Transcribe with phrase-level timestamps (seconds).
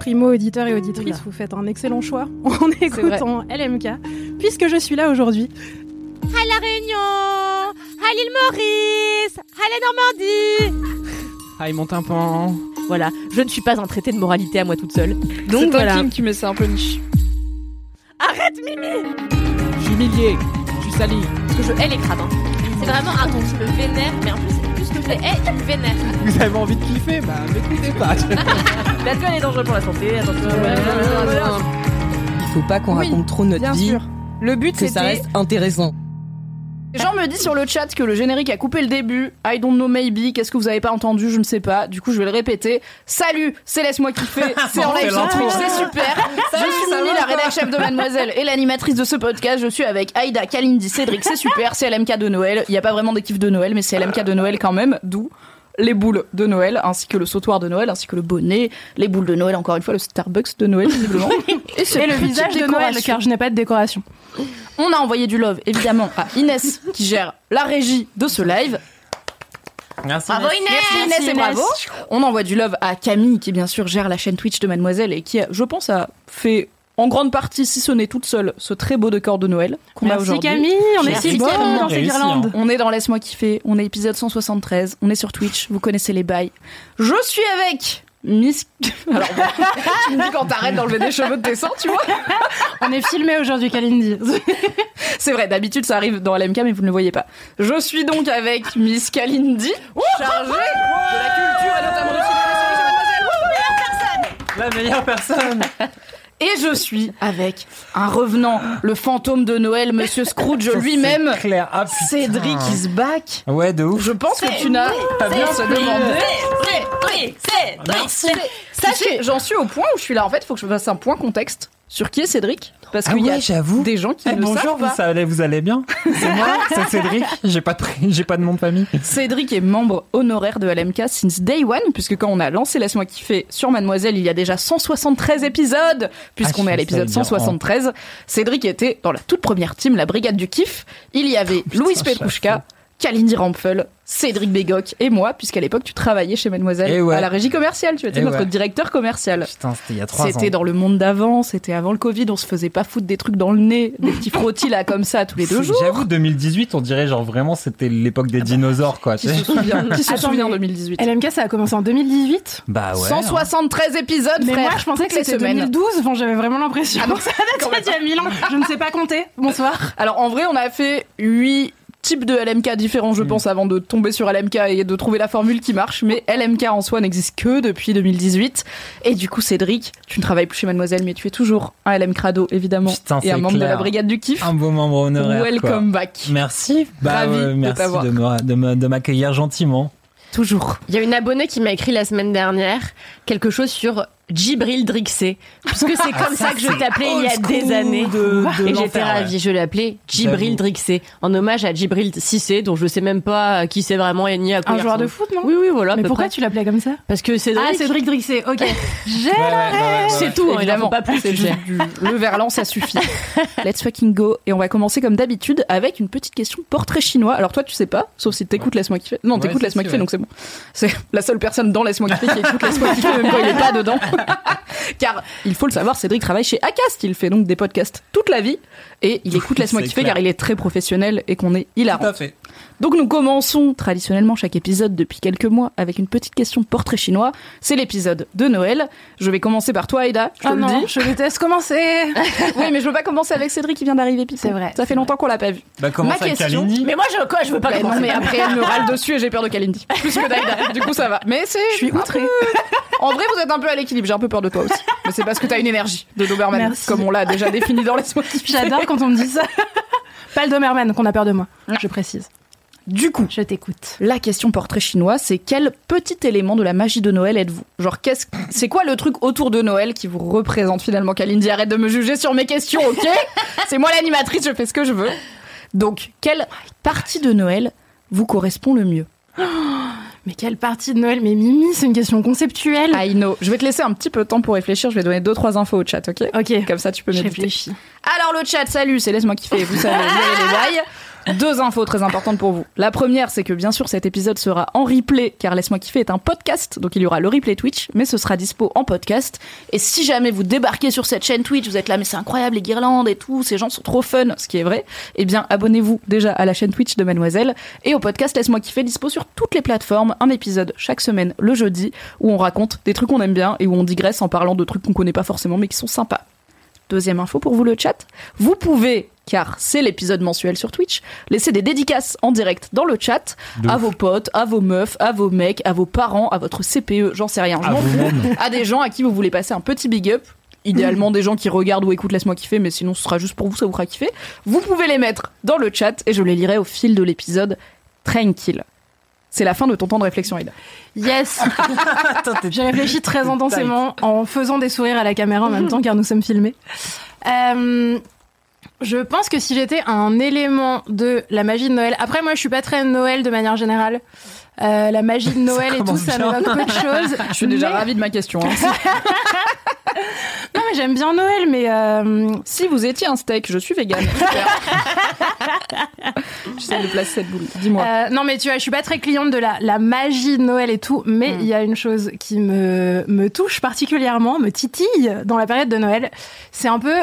[0.00, 3.88] Primo auditeurs et auditrices, vous faites un excellent choix en écoutant LMK,
[4.38, 5.48] puisque je suis là aujourd'hui.
[6.24, 10.84] À La Réunion À l'île Maurice À la Normandie
[11.60, 12.54] Aïe mon tympan.
[12.86, 15.14] Voilà, je ne suis pas un traité de moralité à moi toute seule.
[15.48, 15.92] Donc C'est voilà.
[15.94, 17.00] toi Kim qui met ça un peu niche.
[18.20, 19.08] Arrête Mimi
[19.78, 20.36] Je suis humilié.
[20.78, 21.16] Je suis sali.
[21.48, 22.18] Parce que je hais les crades.
[22.20, 22.28] hein.
[22.80, 24.67] C'est vraiment un ton qui me vénère, mais en plus,
[25.12, 25.94] hais, il me vénère.
[26.24, 28.14] Vous avez envie de kiffer Bah m'écoutez pas.
[29.04, 30.48] L'alcool est dangereux pour la santé, attention.
[32.40, 34.00] Il faut pas qu'on Oui, raconte trop notre Bien vie, sûr.
[34.40, 35.92] Le but que ça reste intéressant.
[36.94, 39.34] Les gens me disent sur le chat que le générique a coupé le début.
[39.46, 40.32] I don't know maybe.
[40.32, 41.30] Qu'est-ce que vous avez pas entendu?
[41.30, 41.86] Je ne sais pas.
[41.86, 42.80] Du coup, je vais le répéter.
[43.04, 44.54] Salut, c'est laisse-moi kiffer.
[44.72, 45.28] C'est en live c'est sur.
[45.28, 46.30] Twitch, c'est super.
[46.52, 49.62] je suis Mimi, la rédac chef de Mademoiselle et l'animatrice de ce podcast.
[49.62, 51.24] Je suis avec Aïda, Kalindi, Cédric.
[51.24, 51.74] C'est super.
[51.74, 52.64] C'est LMK de Noël.
[52.68, 54.98] Il n'y a pas vraiment d'équipe de Noël, mais c'est LMK de Noël quand même.
[55.02, 55.28] D'où
[55.78, 59.08] les boules de Noël, ainsi que le sautoir de Noël, ainsi que le bonnet, les
[59.08, 61.28] boules de Noël, encore une fois, le Starbucks de Noël, visiblement.
[61.76, 64.02] Et, Et le visage de Noël, car je n'ai pas de décoration.
[64.76, 68.78] On a envoyé du love, évidemment, à Inès, qui gère la régie de ce live.
[70.04, 70.28] Merci.
[70.28, 71.36] Bravo Merci Inès Inès et Inès.
[71.36, 71.62] bravo.
[72.10, 75.12] On envoie du love à Camille, qui bien sûr gère la chaîne Twitch de Mademoiselle
[75.12, 76.68] et qui, je pense, a fait
[76.98, 80.06] en grande partie, si ce n'est toute seule, ce très beau décor de Noël qu'on
[80.06, 80.50] a Merci aujourd'hui.
[80.50, 81.78] Camille, on est Merci si Camille.
[81.78, 82.50] dans ces Réussi, guirlandes.
[82.54, 86.12] On est dans Laisse-moi kiffer, on est épisode 173, on est sur Twitch, vous connaissez
[86.12, 86.50] les bails.
[86.98, 88.66] Je suis avec Miss...
[89.10, 89.42] Alors bon,
[90.08, 92.02] tu me dis quand t'arrêtes d'enlever des cheveux de tes seins, tu vois
[92.80, 94.18] On est filmé aujourd'hui, Kalindi.
[95.20, 97.26] C'est vrai, d'habitude ça arrive dans LMK mais vous ne le voyez pas.
[97.60, 99.72] Je suis donc avec Miss Kalindi,
[100.18, 103.24] chargée de la culture et notamment des séries chez
[104.18, 104.58] Mademoiselle.
[104.58, 105.60] La meilleure personne.
[106.40, 111.34] Et je suis avec un revenant, le fantôme de Noël, Monsieur Scrooge lui-même.
[111.72, 111.84] Ah.
[112.08, 113.42] Cédric is back.
[113.48, 114.02] Ouais, de ouf.
[114.02, 116.14] Je pense que tu n'as pas bien se demander.
[118.72, 120.24] Sachez, j'en suis au point où je suis là.
[120.24, 122.72] En fait, il faut que je fasse un point contexte sur qui est Cédric.
[122.92, 123.82] Parce Ah qu'il y a j'avoue.
[123.82, 125.02] des gens qui Eh, ne bonjour, savent vous, pas.
[125.04, 127.24] allez, vous allez bien C'est moi, c'est Cédric.
[127.44, 128.86] J'ai pas de j'ai pas de nom de famille.
[129.02, 133.04] Cédric est membre honoraire de LMK since day one, puisque quand on a lancé Laisse-moi
[133.06, 137.24] kiffer sur Mademoiselle, il y a déjà 173 épisodes, puisqu'on Ah, est à l'épisode savais
[137.24, 137.92] dire, 173.
[138.26, 140.84] Cédric était dans la toute première team, la Brigade du Kiff.
[141.12, 142.64] Il y avait Louise Petrouchka,
[142.98, 147.14] Kalindi Rampfel, Cédric Bégoc et moi, puisqu'à l'époque tu travaillais chez Mademoiselle Eh ouais.
[147.14, 147.94] à la régie commerciale.
[147.96, 148.46] Tu étais Eh notre ouais.
[148.46, 149.46] directeur commercial.
[149.48, 150.30] Putain, c'était il y a trois ans.
[150.32, 153.16] C'était dans le monde d'avant, c'était avant le Covid, on se faisait pas foutre des
[153.16, 155.76] trucs dans le nez, des petits frottis là comme ça tous les deux jours.
[155.80, 159.16] J'avoue, 2018, on dirait genre vraiment c'était l'époque des dinosaures, quoi.
[159.16, 159.44] Qui tu se sais.
[159.44, 162.62] souvient, qui se Attends, souvient en mais 2018 LMK, ça a commencé en 2018.
[162.66, 163.08] Bah ouais.
[163.08, 164.70] 173 épisodes, Mais frère.
[164.70, 165.58] moi, je pensais que c'était semaines.
[165.70, 165.84] 2012.
[166.00, 167.00] Enfin, j'avais vraiment l'impression.
[167.04, 168.30] Ah non, ça datait d'il y a mille ans.
[168.50, 169.24] Je ne sais pas compter.
[169.36, 169.92] Bonsoir.
[169.98, 171.72] Alors en vrai, on a fait 8
[172.02, 175.28] types de LMK différents, je pense, avant de tomber sur LMK et de trouver la
[175.28, 176.02] formule qui marche.
[176.02, 178.64] Mais LMK en soi n'existe que depuis 2018.
[179.04, 181.98] Et du coup, Cédric, tu ne travailles plus chez Mademoiselle, mais tu es toujours un
[181.98, 182.90] LM Crado, évidemment.
[182.92, 184.42] Putain, et c'est un membre de la Brigade du Kiff.
[184.46, 185.40] Un beau membre honoraire.
[185.40, 185.50] quoi.
[185.50, 186.26] Welcome back.
[186.30, 186.86] Merci.
[187.02, 188.04] Bah Ravi de merci t'avoir.
[188.04, 189.90] de me- de me- de m'accueillir gentiment.
[190.32, 190.78] Toujours.
[190.88, 192.80] Il y a une abonnée qui m'a écrit la semaine dernière
[193.26, 195.38] quelque chose sur Djibril Drixé.
[195.64, 198.06] Puisque c'est comme ça, que je t'appelais il y a des années.
[198.06, 199.04] de- de et j'étais ouais.
[199.04, 199.38] ravie.
[199.38, 200.56] Je l'ai appelé Djibril.
[200.56, 201.02] Drixé.
[201.22, 204.54] En hommage à Djibril Cissé, dont je sais même pas qui c'est vraiment et ni
[204.54, 205.42] à quoi Un joueur de foot, non?
[205.44, 205.96] Oui, oui, voilà.
[205.96, 206.34] Mais pourquoi près.
[206.34, 206.92] tu l'appelais comme ça?
[207.06, 207.66] Parce que Cédric.
[207.70, 208.42] Ah, Cédric Drixé.
[208.46, 208.64] Ok.
[209.06, 210.06] J'ai Ouais, ouais, ouais, ouais, ouais.
[210.10, 211.20] C'est tout, hein, Évidemment, pas plus.
[211.20, 212.98] c'est le verlan, ça suffit.
[213.64, 214.36] Let's fucking go.
[214.46, 217.34] Et on va commencer comme d'habitude avec une petite question portrait chinois.
[217.34, 219.18] Alors toi, tu sais pas, sauf si t'écoutes Laisse-moi kiffer.
[219.24, 220.26] Non, t'écoutes Laisse-moi kiffer, donc c'est bon.
[220.72, 223.54] C'est la seule personne dans Laisse-moi kiffer qui écoute Laisse-moi kiffer, même quand il est
[223.58, 223.98] pas dedans.
[224.98, 227.02] car il faut le savoir, Cédric travaille chez Acast.
[227.02, 228.58] Il fait donc des podcasts toute la vie
[229.02, 232.04] et il écoute Laisse-moi kiffer car il est très professionnel et qu'on est hilarant.
[232.04, 232.34] Tout à fait.
[232.80, 237.32] Donc nous commençons traditionnellement chaque épisode depuis quelques mois avec une petite question portrait chinois.
[237.60, 238.88] C'est l'épisode de Noël.
[239.20, 240.30] Je vais commencer par toi, Aïda.
[240.36, 240.86] Je te le non, dis.
[240.86, 241.74] je déteste commencer.
[242.56, 244.26] Oui, mais je veux pas commencer avec Cédric qui vient d'arriver.
[244.36, 245.60] C'est vrai, Ça fait longtemps qu'on l'a pas vu.
[245.80, 246.84] Bah, commence Ma avec question- Kalindi.
[246.84, 248.00] Mais moi, je, quoi, je veux pas Bah non, commencer.
[248.00, 249.86] mais après elle me râle dessus et j'ai peur de Kalindi.
[250.00, 250.72] Plus que d'Aïda.
[250.72, 251.20] Du coup, ça va.
[251.26, 251.58] Mais c'est.
[251.72, 252.22] Je suis outrée.
[253.00, 254.06] En vrai, vous êtes un peu à l'équilibre.
[254.06, 254.74] J'ai un peu peur de toi aussi.
[255.04, 256.86] Mais c'est parce que t'as une énergie de Doberman, Merci.
[256.86, 258.22] comme on l'a déjà défini dans kiffer.
[258.44, 259.42] J'adore quand on me dit ça.
[260.34, 261.46] Pas le Doberman qu'on a peur de moi,
[261.80, 262.28] je précise.
[262.88, 263.96] Du coup, Je t'écoute.
[264.00, 267.62] la question portrait chinois, c'est quel petit élément de la magie de Noël êtes-vous?
[267.78, 271.12] Genre, qu'est-ce, c'est quoi le truc autour de Noël qui vous représente finalement?
[271.12, 273.06] Kalindi, arrête de me juger sur mes questions, ok?
[273.68, 275.10] C'est moi l'animatrice, je fais ce que je veux.
[275.74, 276.46] Donc, quelle
[276.82, 277.72] partie de Noël
[278.10, 279.04] vous correspond le mieux?
[280.26, 281.20] Mais quelle partie de Noël?
[281.22, 282.92] Mais Mimi, c'est une question conceptuelle.
[282.94, 283.36] I know.
[283.40, 284.90] Je vais te laisser un petit peu de temps pour réfléchir.
[284.90, 286.24] Je vais donner deux trois infos au chat, ok?
[286.34, 286.66] Ok.
[286.66, 287.72] Comme ça, tu peux réfléchis.
[288.02, 289.64] Alors le chat, salut, c'est laisse-moi kiffer.
[289.64, 290.82] Vous savez, les bails.
[291.34, 292.64] Deux infos très importantes pour vous.
[292.76, 296.10] La première, c'est que bien sûr cet épisode sera en replay, car Laisse-moi kiffer est
[296.10, 299.38] un podcast, donc il y aura le replay Twitch, mais ce sera dispo en podcast.
[299.72, 302.56] Et si jamais vous débarquez sur cette chaîne Twitch, vous êtes là, mais c'est incroyable,
[302.56, 304.86] les guirlandes et tout, ces gens sont trop fun, ce qui est vrai,
[305.16, 307.54] eh bien abonnez-vous déjà à la chaîne Twitch de Mademoiselle
[307.84, 311.54] et au podcast Laisse-moi kiffer, dispo sur toutes les plateformes, un épisode chaque semaine le
[311.54, 314.54] jeudi, où on raconte des trucs qu'on aime bien et où on digresse en parlant
[314.54, 316.22] de trucs qu'on connaît pas forcément mais qui sont sympas.
[316.88, 318.06] Deuxième info pour vous le chat,
[318.38, 322.96] vous pouvez, car c'est l'épisode mensuel sur Twitch, laisser des dédicaces en direct dans le
[322.98, 323.82] chat De à ouf.
[323.82, 327.28] vos potes, à vos meufs, à vos mecs, à vos parents, à votre CPE, j'en
[327.28, 329.60] sais rien, je À m'en fous, à des gens à qui vous voulez passer un
[329.60, 330.26] petit big up.
[330.64, 333.48] Idéalement des gens qui regardent ou écoutent Laisse-moi kiffer, mais sinon ce sera juste pour
[333.48, 334.10] vous, ça vous fera kiffer.
[334.46, 337.56] Vous pouvez les mettre dans le chat et je les lirai au fil de l'épisode
[338.04, 338.64] tranquille.
[339.30, 340.52] C'est la fin de ton temps de réflexion, Aïda.
[340.96, 341.42] Yes
[342.50, 345.94] J'ai réfléchi très intensément en faisant des sourires à la caméra en même temps car
[345.94, 346.54] nous sommes filmés.
[347.26, 347.98] Euh,
[348.80, 352.40] je pense que si j'étais un élément de la magie de Noël, après moi je
[352.40, 354.00] suis pas très Noël de manière générale.
[354.60, 357.16] Euh, la magie de Noël et tout, ça m'évoque peu de choses.
[357.28, 358.40] Je suis déjà ravie de ma question.
[358.42, 358.48] hein.
[360.54, 363.98] Non mais j'aime bien Noël, mais euh, Si vous étiez un steak, je suis vegan.
[366.58, 367.42] J'essaie de placer cette boule.
[367.56, 367.82] Dis-moi.
[367.84, 370.42] Euh, non, mais tu vois, je suis pas très cliente de la, la magie de
[370.42, 371.40] Noël et tout, mais Hmm.
[371.40, 375.68] il y a une chose qui me, me touche particulièrement, me titille dans la période
[375.68, 376.10] de Noël.
[376.52, 376.94] C'est un peu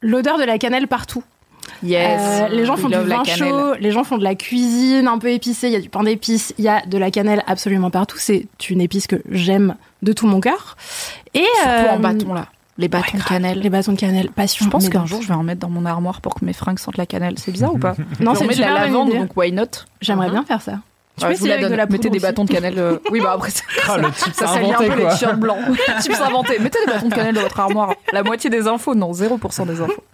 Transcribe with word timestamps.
l'odeur 0.00 0.38
de 0.38 0.44
la 0.44 0.58
cannelle 0.58 0.86
partout. 0.88 1.22
yes. 1.82 2.20
Euh, 2.20 2.48
les 2.48 2.64
gens 2.64 2.76
font 2.76 2.88
du 2.88 2.96
vin 2.96 3.24
chaud, 3.24 3.74
les 3.78 3.90
gens 3.90 4.04
font 4.04 4.18
de 4.18 4.24
la 4.24 4.34
cuisine 4.34 5.08
un 5.08 5.18
peu 5.18 5.30
épicée, 5.30 5.68
il 5.68 5.72
y 5.72 5.76
a 5.76 5.80
du 5.80 5.88
pain 5.88 6.02
d'épices, 6.02 6.54
il 6.58 6.64
y 6.64 6.68
a 6.68 6.84
de 6.86 6.98
la 6.98 7.10
cannelle 7.10 7.42
absolument 7.46 7.90
partout. 7.90 8.18
C'est 8.18 8.46
une 8.68 8.80
épice 8.80 9.06
que 9.06 9.16
j'aime 9.30 9.76
de 10.02 10.12
tout 10.12 10.26
mon 10.26 10.40
cœur. 10.40 10.76
Et 11.34 11.44
Surtout 11.62 11.68
euh, 11.68 11.96
en 11.96 11.98
bâton 11.98 12.34
là. 12.34 12.46
Les 12.78 12.88
bâtons 12.88 13.12
ouais, 13.14 13.18
de 13.20 13.24
cannelle. 13.24 13.60
Les 13.60 13.70
bâtons 13.70 13.92
de 13.92 13.98
cannelle, 13.98 14.30
passion. 14.30 14.66
Je 14.66 14.70
pense 14.70 14.88
qu'un 14.90 15.06
jour 15.06 15.22
je 15.22 15.28
vais 15.28 15.34
en 15.34 15.42
mettre 15.42 15.60
dans 15.60 15.70
mon 15.70 15.86
armoire 15.86 16.20
pour 16.20 16.34
que 16.34 16.44
mes 16.44 16.52
fringues 16.52 16.78
sentent 16.78 16.98
la 16.98 17.06
cannelle. 17.06 17.34
C'est 17.38 17.50
bizarre 17.50 17.74
ou 17.74 17.78
pas? 17.78 17.94
Non, 18.20 18.34
c'est 18.34 18.46
de 18.46 18.60
la 18.60 18.72
lavande, 18.72 19.12
donc 19.12 19.36
why 19.36 19.50
not? 19.52 19.64
J'aimerais 20.00 20.30
bien 20.30 20.44
faire 20.44 20.60
ça. 20.60 20.80
Tu 21.18 21.24
peux 21.26 21.32
essayer 21.32 21.52
avec 21.54 21.68
de 21.68 21.74
la 21.74 21.86
Mettez 21.86 22.10
des 22.10 22.18
bâtons 22.20 22.44
de 22.44 22.50
cannelle. 22.52 22.78
euh, 22.78 22.98
Oui, 23.10 23.20
bah 23.20 23.32
après, 23.34 23.50
ça, 23.50 23.62
Ah, 23.88 23.96
ça 24.34 24.46
un 24.50 24.74
peu 24.76 24.94
les 24.94 25.08
t-shirts 25.08 25.36
blancs. 25.38 25.58
Tips 26.00 26.20
inventés. 26.20 26.58
Mettez 26.58 26.78
des 26.86 26.92
bâtons 26.92 27.08
de 27.08 27.14
cannelle 27.14 27.34
dans 27.34 27.42
votre 27.42 27.58
armoire. 27.60 27.94
La 28.12 28.22
moitié 28.22 28.50
des 28.50 28.66
infos, 28.68 28.94
non, 28.94 29.12
0% 29.12 29.66
des 29.66 29.80
infos. 29.80 30.04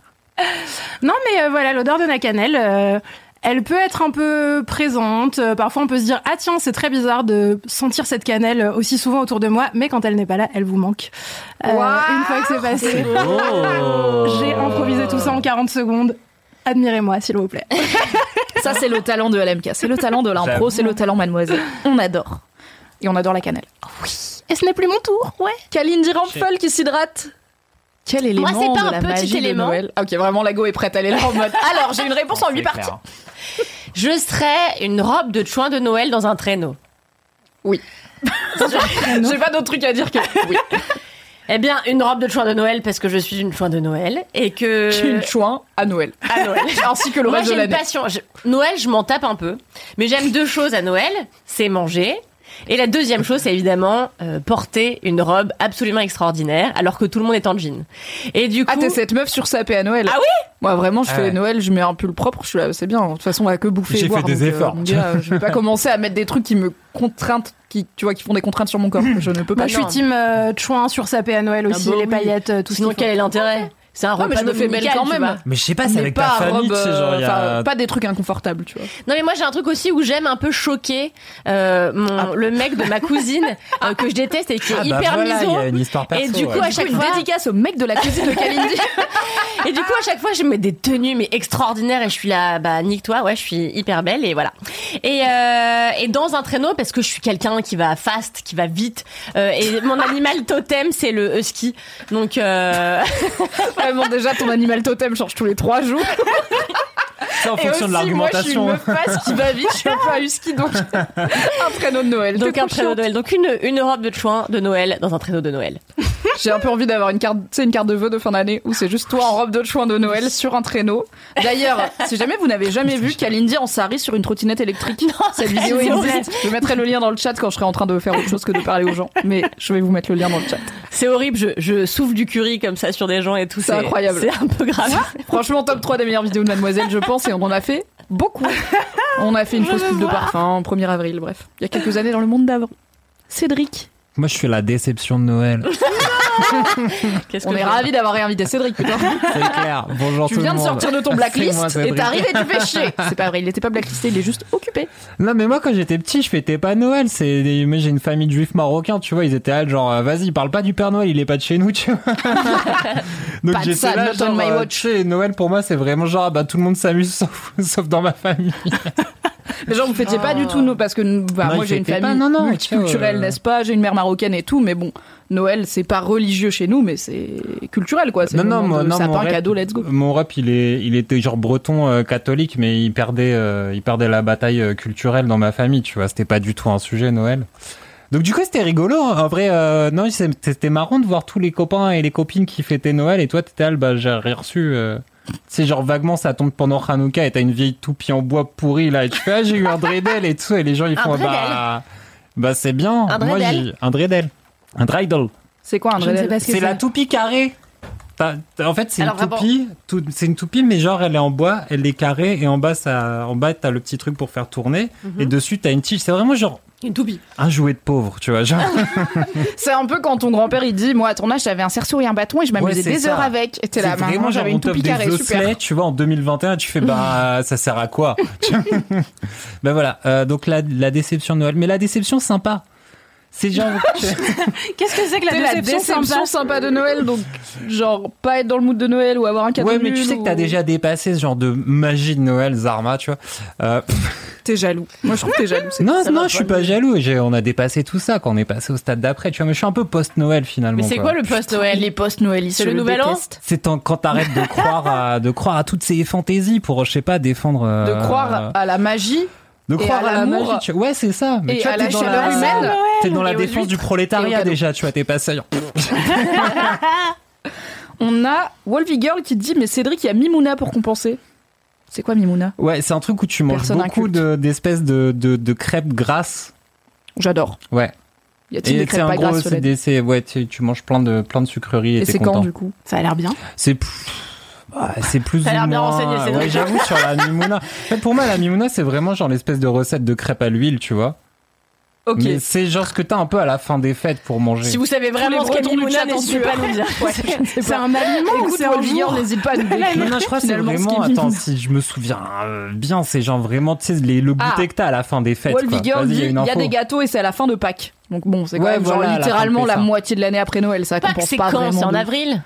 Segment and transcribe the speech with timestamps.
[1.02, 2.98] Non, mais euh, voilà, l'odeur de la cannelle, euh,
[3.42, 5.40] elle peut être un peu présente.
[5.56, 8.96] Parfois, on peut se dire ah tiens, c'est très bizarre de sentir cette cannelle aussi
[8.98, 11.10] souvent autour de moi, mais quand elle n'est pas là, elle vous manque.
[11.66, 14.26] Euh, Waouh, une fois que c'est passé, Oh.
[14.40, 16.16] j'ai improvisé tout ça en 40 secondes.
[16.64, 17.66] Admirez-moi, s'il vous plaît.
[18.62, 19.70] Ça, c'est le talent de LMK.
[19.74, 21.60] C'est le talent de l'impro, c'est le talent mademoiselle.
[21.84, 22.38] On adore.
[23.00, 23.64] Et on adore la cannelle.
[24.48, 25.50] Et ce n'est plus mon tour, ouais.
[25.70, 27.28] Kalindi Rampfel qui s'hydrate.
[28.04, 29.70] Quel élément Moi, c'est pas de un la petit élément.
[29.96, 30.94] Ah, Ok, vraiment, la go est prête.
[30.96, 31.52] Elle est là en mode.
[31.72, 32.80] Alors, j'ai une réponse en C'est 8 parties.
[32.80, 32.98] clair.
[33.94, 36.76] Je serais une robe de chouin de Noël dans un traîneau.
[37.64, 37.78] J'ai
[39.38, 40.18] pas d'autre truc à dire que.
[40.48, 40.56] Oui.
[41.54, 43.78] Eh bien, une robe de chouin de Noël parce que je suis une chouin de
[43.78, 46.12] Noël et que Je suis une chouin à Noël.
[46.34, 46.62] à Noël.
[46.90, 47.84] Ainsi que le Moi, reste de j'ai une l'année.
[48.46, 49.58] Noël, je m'en tape un peu,
[49.98, 51.12] mais j'aime deux choses à Noël,
[51.44, 52.16] c'est manger.
[52.68, 57.18] Et la deuxième chose, c'est évidemment euh, porter une robe absolument extraordinaire, alors que tout
[57.18, 57.84] le monde est en jean.
[58.34, 60.26] Et du coup, Ah, t'es cette meuf sur sapé à Noël Ah oui
[60.60, 61.32] Moi, vraiment, je Ah fais ouais.
[61.32, 63.04] Noël, je mets un pull propre, je suis là, c'est bien.
[63.06, 64.74] De toute façon, on a que bouffer J'ai fait des donc, euh, efforts.
[64.76, 68.04] mon gars, je vais pas commencer à mettre des trucs qui me contraignent, qui, tu
[68.04, 69.02] vois, qui font des contraintes sur mon corps.
[69.18, 69.62] Je ne peux pas.
[69.62, 72.06] Moi, je suis team euh, chouin sur sapé à Noël aussi, bah les oui.
[72.08, 73.70] paillettes, euh, tout ce sinon quel est l'intérêt?
[73.94, 75.38] C'est un repas mais je me fais belle quand même.
[75.44, 77.24] Mais je sais pas, c'est avec pas ta famille, robe, tu sais, genre, il y
[77.24, 77.62] enfin, a...
[77.62, 78.86] pas des trucs inconfortables, tu vois.
[79.06, 81.12] Non mais moi j'ai un truc aussi où j'aime un peu choquer
[81.46, 83.44] euh, mon, le mec de ma cousine
[83.84, 85.58] euh, que je déteste et qui est Ah bah hyper voilà, il miso.
[85.58, 86.24] y a une histoire perso.
[86.24, 86.66] Et du coup, ouais.
[86.66, 88.74] à chaque une fois- dédicace au mec de la cuisine de Kalindi.
[89.66, 92.28] Et du coup, à chaque fois, je mets des tenues mais extraordinaires et je suis
[92.28, 94.52] là, bah nique-toi, ouais, je suis hyper belle et voilà.
[95.04, 98.56] Et euh, et dans un traîneau parce que je suis quelqu'un qui va fast, qui
[98.56, 99.04] va vite.
[99.36, 101.74] euh, et mon animal totem c'est le husky.
[102.10, 103.00] Donc euh,
[103.82, 106.02] Vraiment, déjà, ton animal totem change tous les trois jours.
[107.42, 108.66] C'est en Et fonction de aussi, moi, je suis une l'argumentation.
[108.66, 112.38] meuf qui va vite, je suis un peu un husky, donc un traîneau de Noël.
[112.38, 113.12] donc un traîneau de Noël.
[113.12, 115.78] Donc une une robe de chouin de Noël dans un traîneau de Noël.
[116.40, 118.72] J'ai un peu envie d'avoir une carte, une carte de vœux de fin d'année où
[118.74, 121.04] c'est juste toi en robe de chouin de Noël sur un traîneau.
[121.42, 125.48] D'ailleurs, si jamais vous n'avez jamais vu Kalindi en sari sur une trottinette électrique, cette
[125.50, 126.32] vidéo existe.
[126.44, 128.28] Je mettrai le lien dans le chat quand je serai en train de faire autre
[128.28, 129.10] chose que de parler aux gens.
[129.24, 130.58] Mais je vais vous mettre le lien dans le chat.
[130.90, 133.60] C'est horrible, je, je souffle du curry comme ça sur des gens et tout.
[133.60, 134.18] C'est incroyable.
[134.20, 134.94] C'est un peu grave.
[135.26, 137.84] Franchement, top 3 des meilleures vidéos de Mademoiselle, je pense, et on en a fait
[138.10, 138.46] beaucoup.
[139.18, 141.48] On a fait une fausse pub de parfum, 1er avril, bref.
[141.60, 142.70] Il y a quelques années dans le monde d'avant.
[143.28, 143.90] Cédric.
[144.16, 145.62] Moi, je suis la déception de Noël.
[147.28, 148.96] Qu'est-ce On que est ravis d'avoir réinvité Cédric, putain.
[149.32, 149.86] C'est clair.
[149.98, 150.80] Bonjour Tu tout viens le de monde.
[150.80, 152.90] sortir de ton C'est moi, blacklist et t'es arrivé et tu fais chier.
[153.08, 154.88] C'est pas vrai, il était pas blacklisté, il est juste occupé.
[155.18, 157.66] Non mais moi quand j'étais petit je fêtais pas Noël c'est des...
[157.66, 160.30] moi j'ai une famille de juifs marocains tu vois ils étaient là genre euh, vas-y
[160.32, 162.14] parle pas du Père Noël il est pas de chez nous tu vois
[163.44, 164.80] donc Pas de j'étais ça, là not on genre my euh, watch.
[164.82, 168.02] tu Noël pour moi c'est vraiment genre bah tout le monde s'amuse sauf, sauf dans
[168.02, 168.52] ma famille
[169.68, 171.84] Mais genre, vous fêtiez pas du tout, nous, parce que bah, Non, moi j'ai une
[171.84, 173.62] famille pas, non, non, multiculturelle, tu euh, n'est-ce pas?
[173.62, 174.92] J'ai une mère marocaine et tout, mais bon,
[175.30, 177.28] Noël c'est pas religieux chez nous, mais c'est
[177.70, 178.26] culturel quoi.
[178.26, 179.82] C'est Non, non, moi, non, mon sapin, rep- cadeau, let's go.
[179.88, 183.82] mon rap il est il était genre breton euh, catholique mais il perdait euh, il
[183.82, 186.08] perdait la bataille euh, culturelle dans ma famille tu vois.
[186.08, 187.46] C'était pas du tout un sujet Noël.
[188.10, 191.50] Donc du coup c'était rigolo en vrai euh, non c'était marrant de voir tous les
[191.50, 193.20] copains et les copines qui fêtaient Noël.
[193.20, 194.98] Et toi t'étais là bah j'ai rien reçu euh,
[195.46, 198.90] c'est genre vaguement ça tombe pendant Hanouka et t'as une vieille toupie en bois pourri
[198.90, 199.06] là.
[199.06, 200.54] Et tu fais ah j'ai eu un dreidel et tout.
[200.54, 201.82] Et les gens ils font bah
[202.36, 203.06] bah c'est bien.
[203.08, 204.28] Un moi dreidel j'ai un dreidel
[204.76, 205.28] un dreidel
[205.62, 206.64] C'est quoi un Je ne sais dreidel pas ce que c'est c'est.
[206.64, 207.54] la toupie carrée.
[208.64, 209.68] En fait, c'est une toupie.
[209.88, 212.56] tout- C'est une toupie, mais genre elle est en bois, elle est carrée et en
[212.56, 215.80] bas, ça, en bas, t'as le petit truc pour faire tourner et dessus t'as une
[215.82, 216.00] tige.
[216.00, 217.18] C'est vraiment genre Une toupie.
[217.36, 218.44] un jouet de pauvre, tu vois.
[218.44, 218.60] Genre,
[219.56, 222.00] C'est un peu quand ton grand-père il dit Moi à ton âge j'avais un cerceau
[222.00, 223.12] et un bâton et je m'amusais Ouais, des ça.
[223.14, 223.58] heures avec.
[223.64, 225.40] Et t'es c'est là, vraiment j'avais une top toupie carrée, super.
[225.40, 228.14] osselets, tu vois, en 2021, tu fais bah ça sert à quoi?
[229.64, 229.98] Ben voilà.
[230.06, 232.62] euh, donc la, la déception de Noël, mais la déception sympa.
[233.34, 233.70] C'est genre
[234.76, 237.18] Qu'est-ce que c'est que la la déception, déception sympa sympa de Noël, donc
[237.66, 240.04] genre pas être dans le mood de Noël ou avoir un cadeau ouais, mais tu
[240.04, 243.18] sais que t'as déjà dépassé ce genre de magie de Noël, Zarma, tu vois.
[243.62, 243.80] Euh,
[244.44, 244.86] T'es jaloux.
[245.04, 245.70] Moi je trouve que t'es jaloux.
[245.80, 246.96] non, non, je suis pas jaloux.
[247.20, 249.46] On a dépassé tout ça quand on est passé au stade d'après, tu vois.
[249.46, 250.82] Mais je suis un peu post-Noël finalement.
[250.82, 254.46] Mais c'est quoi le post-Noël Les post-Noël, C'est le nouvel an C'est quand t'arrêtes de
[254.46, 258.02] croire à de croire à toutes ces fantaisies pour je sais pas défendre euh, De
[258.02, 259.26] croire à la magie
[259.68, 260.58] de et croire à à, la l'amour magie.
[260.60, 261.40] tu- Ouais, c'est ça.
[261.44, 262.72] Mais et tu vois, à t'es la dans chaleur la- humaine.
[263.02, 265.38] T'es dans la défense du prolétariat déjà, tu vois, t'es passé.
[268.00, 271.18] On a Wolvie Girl qui dit Mais Cédric, il y a Mimouna pour compenser.
[271.90, 272.52] C'est quoi Mimouna?
[272.58, 276.54] Ouais, c'est un truc où tu manges Personne beaucoup d'espèces de, de, de crêpes grasses.
[277.18, 277.58] J'adore.
[277.70, 277.92] Ouais.
[278.50, 281.00] Y a-t-il Et des c'est crêpes pas gros, grasses des, ouais, tu, tu manges plein
[281.00, 282.72] de, plein de sucreries et, Et c'est quand du coup?
[282.84, 283.30] Ça a l'air bien.
[283.56, 283.76] C'est
[284.72, 287.14] plus- ouais, c'est plus T'as ou l'air bien moins- renseigné, c'est Ouais, j'avoue sur la
[287.26, 287.56] mimouna.
[287.56, 290.48] En fait, pour moi, la mimouna, c'est vraiment genre l'espèce de recette de crêpes à
[290.48, 291.16] l'huile, tu vois.
[292.04, 292.18] Ok.
[292.24, 294.64] Mais c'est genre ce que t'as un peu à la fin des fêtes pour manger.
[294.64, 296.84] Si vous savez vraiment les ce qu'est du Mimouna, n'hésitez pas à nous dire.
[297.60, 299.98] C'est un aliment ou c'est un jour n'hésite pas à nous décrire.
[299.98, 301.00] Non, non, je crois que c'est vraiment.
[301.02, 304.50] Attends, si je me souviens euh, bien, c'est genre vraiment, tu sais, le Ah.
[304.50, 305.54] goûter que t'as à la fin des fêtes.
[305.62, 307.94] Il y a des gâteaux et c'est à la fin de Pâques.
[308.10, 310.84] Donc bon, c'est quand Ouais, même genre littéralement la moitié de l'année après Noël.
[310.84, 311.58] Ça compense c'est pas quand?
[311.58, 311.78] Vraiment.
[311.78, 312.42] C'est en avril?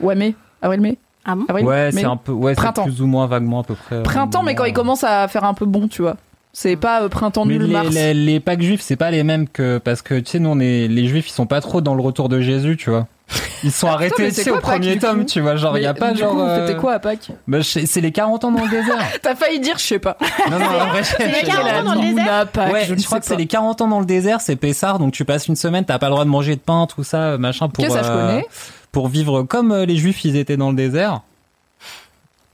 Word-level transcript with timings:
Ouais, 0.00 0.14
mai. 0.14 0.34
Avril, 0.62 0.80
mai. 0.80 0.96
Ah 1.24 1.34
bon 1.34 1.44
Avril, 1.48 1.64
Ouais, 1.66 1.90
c'est 1.92 2.04
un 2.04 2.16
peu, 2.16 2.32
ouais, 2.32 2.52
c'est 2.54 2.60
Printemps. 2.60 2.84
plus 2.84 3.00
ou 3.02 3.06
moins 3.06 3.26
vaguement 3.26 3.60
à 3.60 3.64
peu 3.64 3.74
près. 3.74 3.96
euh, 3.96 4.02
Printemps, 4.02 4.42
mais 4.42 4.54
quand 4.54 4.64
il 4.64 4.72
commence 4.74 5.04
à 5.04 5.26
faire 5.28 5.44
un 5.44 5.54
peu 5.54 5.64
bon, 5.66 5.88
tu 5.88 6.02
vois. 6.02 6.16
C'est 6.56 6.76
pas 6.76 7.02
euh, 7.02 7.08
printemps 7.08 7.44
Mais 7.46 7.54
nul 7.58 7.62
les, 7.64 7.72
mars. 7.72 7.88
les, 7.94 8.14
les 8.14 8.38
Pâques 8.38 8.62
juifs, 8.62 8.80
c'est 8.80 8.94
pas 8.94 9.10
les 9.10 9.24
mêmes 9.24 9.48
que 9.48 9.78
parce 9.78 10.02
que 10.02 10.14
tu 10.20 10.30
sais, 10.32 10.38
nous 10.38 10.50
on 10.50 10.60
est 10.60 10.86
les 10.86 11.08
juifs, 11.08 11.28
ils 11.28 11.32
sont 11.32 11.46
pas 11.46 11.60
trop 11.60 11.80
dans 11.80 11.94
le 11.96 12.00
retour 12.02 12.28
de 12.28 12.40
Jésus, 12.40 12.76
tu 12.76 12.90
vois. 12.90 13.08
Ils 13.64 13.72
sont 13.72 13.86
mais 13.88 13.92
arrêtés 13.94 14.30
c'est 14.30 14.34
tu 14.36 14.42
sais, 14.42 14.50
quoi 14.50 14.58
au 14.58 14.62
Pâques, 14.62 14.70
premier 14.80 14.92
du 14.92 14.98
tome, 15.00 15.24
tu 15.26 15.40
vois. 15.40 15.56
Genre, 15.56 15.76
il 15.78 15.82
y 15.82 15.86
a 15.86 15.92
Mais 15.94 15.98
pas 15.98 16.12
du 16.12 16.18
genre. 16.20 16.30
coup, 16.30 16.36
vous 16.36 16.42
euh, 16.42 16.64
fêtez 16.64 16.78
quoi 16.78 16.92
à 16.92 16.98
Pâques? 17.00 17.30
bah, 17.48 17.58
c'est 17.62 18.00
les 18.00 18.12
40 18.12 18.44
ans 18.44 18.52
dans 18.52 18.62
le 18.62 18.68
désert. 18.70 18.98
T'as 19.22 19.34
failli 19.34 19.58
dire, 19.58 19.78
je 19.78 19.82
sais 19.82 19.98
pas. 19.98 20.16
non, 20.48 20.58
non, 20.60 20.66
en 20.66 20.86
vrai, 20.90 21.02
je- 21.18 21.24
les 21.26 21.40
je- 21.40 21.46
40 21.46 21.66
ans 21.66 21.82
dans 21.86 21.94
le 21.94 22.00
désert 22.02 22.14
Mimouna, 22.14 22.46
Pâques, 22.46 22.72
Ouais, 22.72 22.84
je 22.84 22.94
ne 22.94 23.00
crois 23.02 23.16
sais 23.16 23.20
que 23.20 23.26
c'est 23.26 23.34
pas. 23.34 23.40
les 23.40 23.46
40 23.46 23.80
ans 23.80 23.88
dans 23.88 23.98
le 24.00 24.06
désert, 24.06 24.40
c'est 24.40 24.54
Pessard, 24.54 25.00
donc 25.00 25.12
tu 25.12 25.24
passes 25.24 25.48
une 25.48 25.56
semaine, 25.56 25.84
t'as 25.84 25.98
pas 25.98 26.06
le 26.06 26.12
droit 26.12 26.24
de 26.24 26.30
manger 26.30 26.54
de 26.54 26.60
pain, 26.60 26.86
tout 26.86 27.02
ça, 27.02 27.36
machin, 27.38 27.68
pour 27.68 27.82
Ok, 27.84 27.90
ça, 27.90 28.02
je 28.02 28.08
euh, 28.10 28.12
connais? 28.28 28.46
Pour 28.94 29.08
vivre 29.08 29.42
comme 29.42 29.72
euh, 29.72 29.84
les 29.84 29.96
juifs, 29.96 30.24
ils 30.24 30.36
étaient 30.36 30.56
dans 30.56 30.70
le 30.70 30.76
désert. 30.76 31.20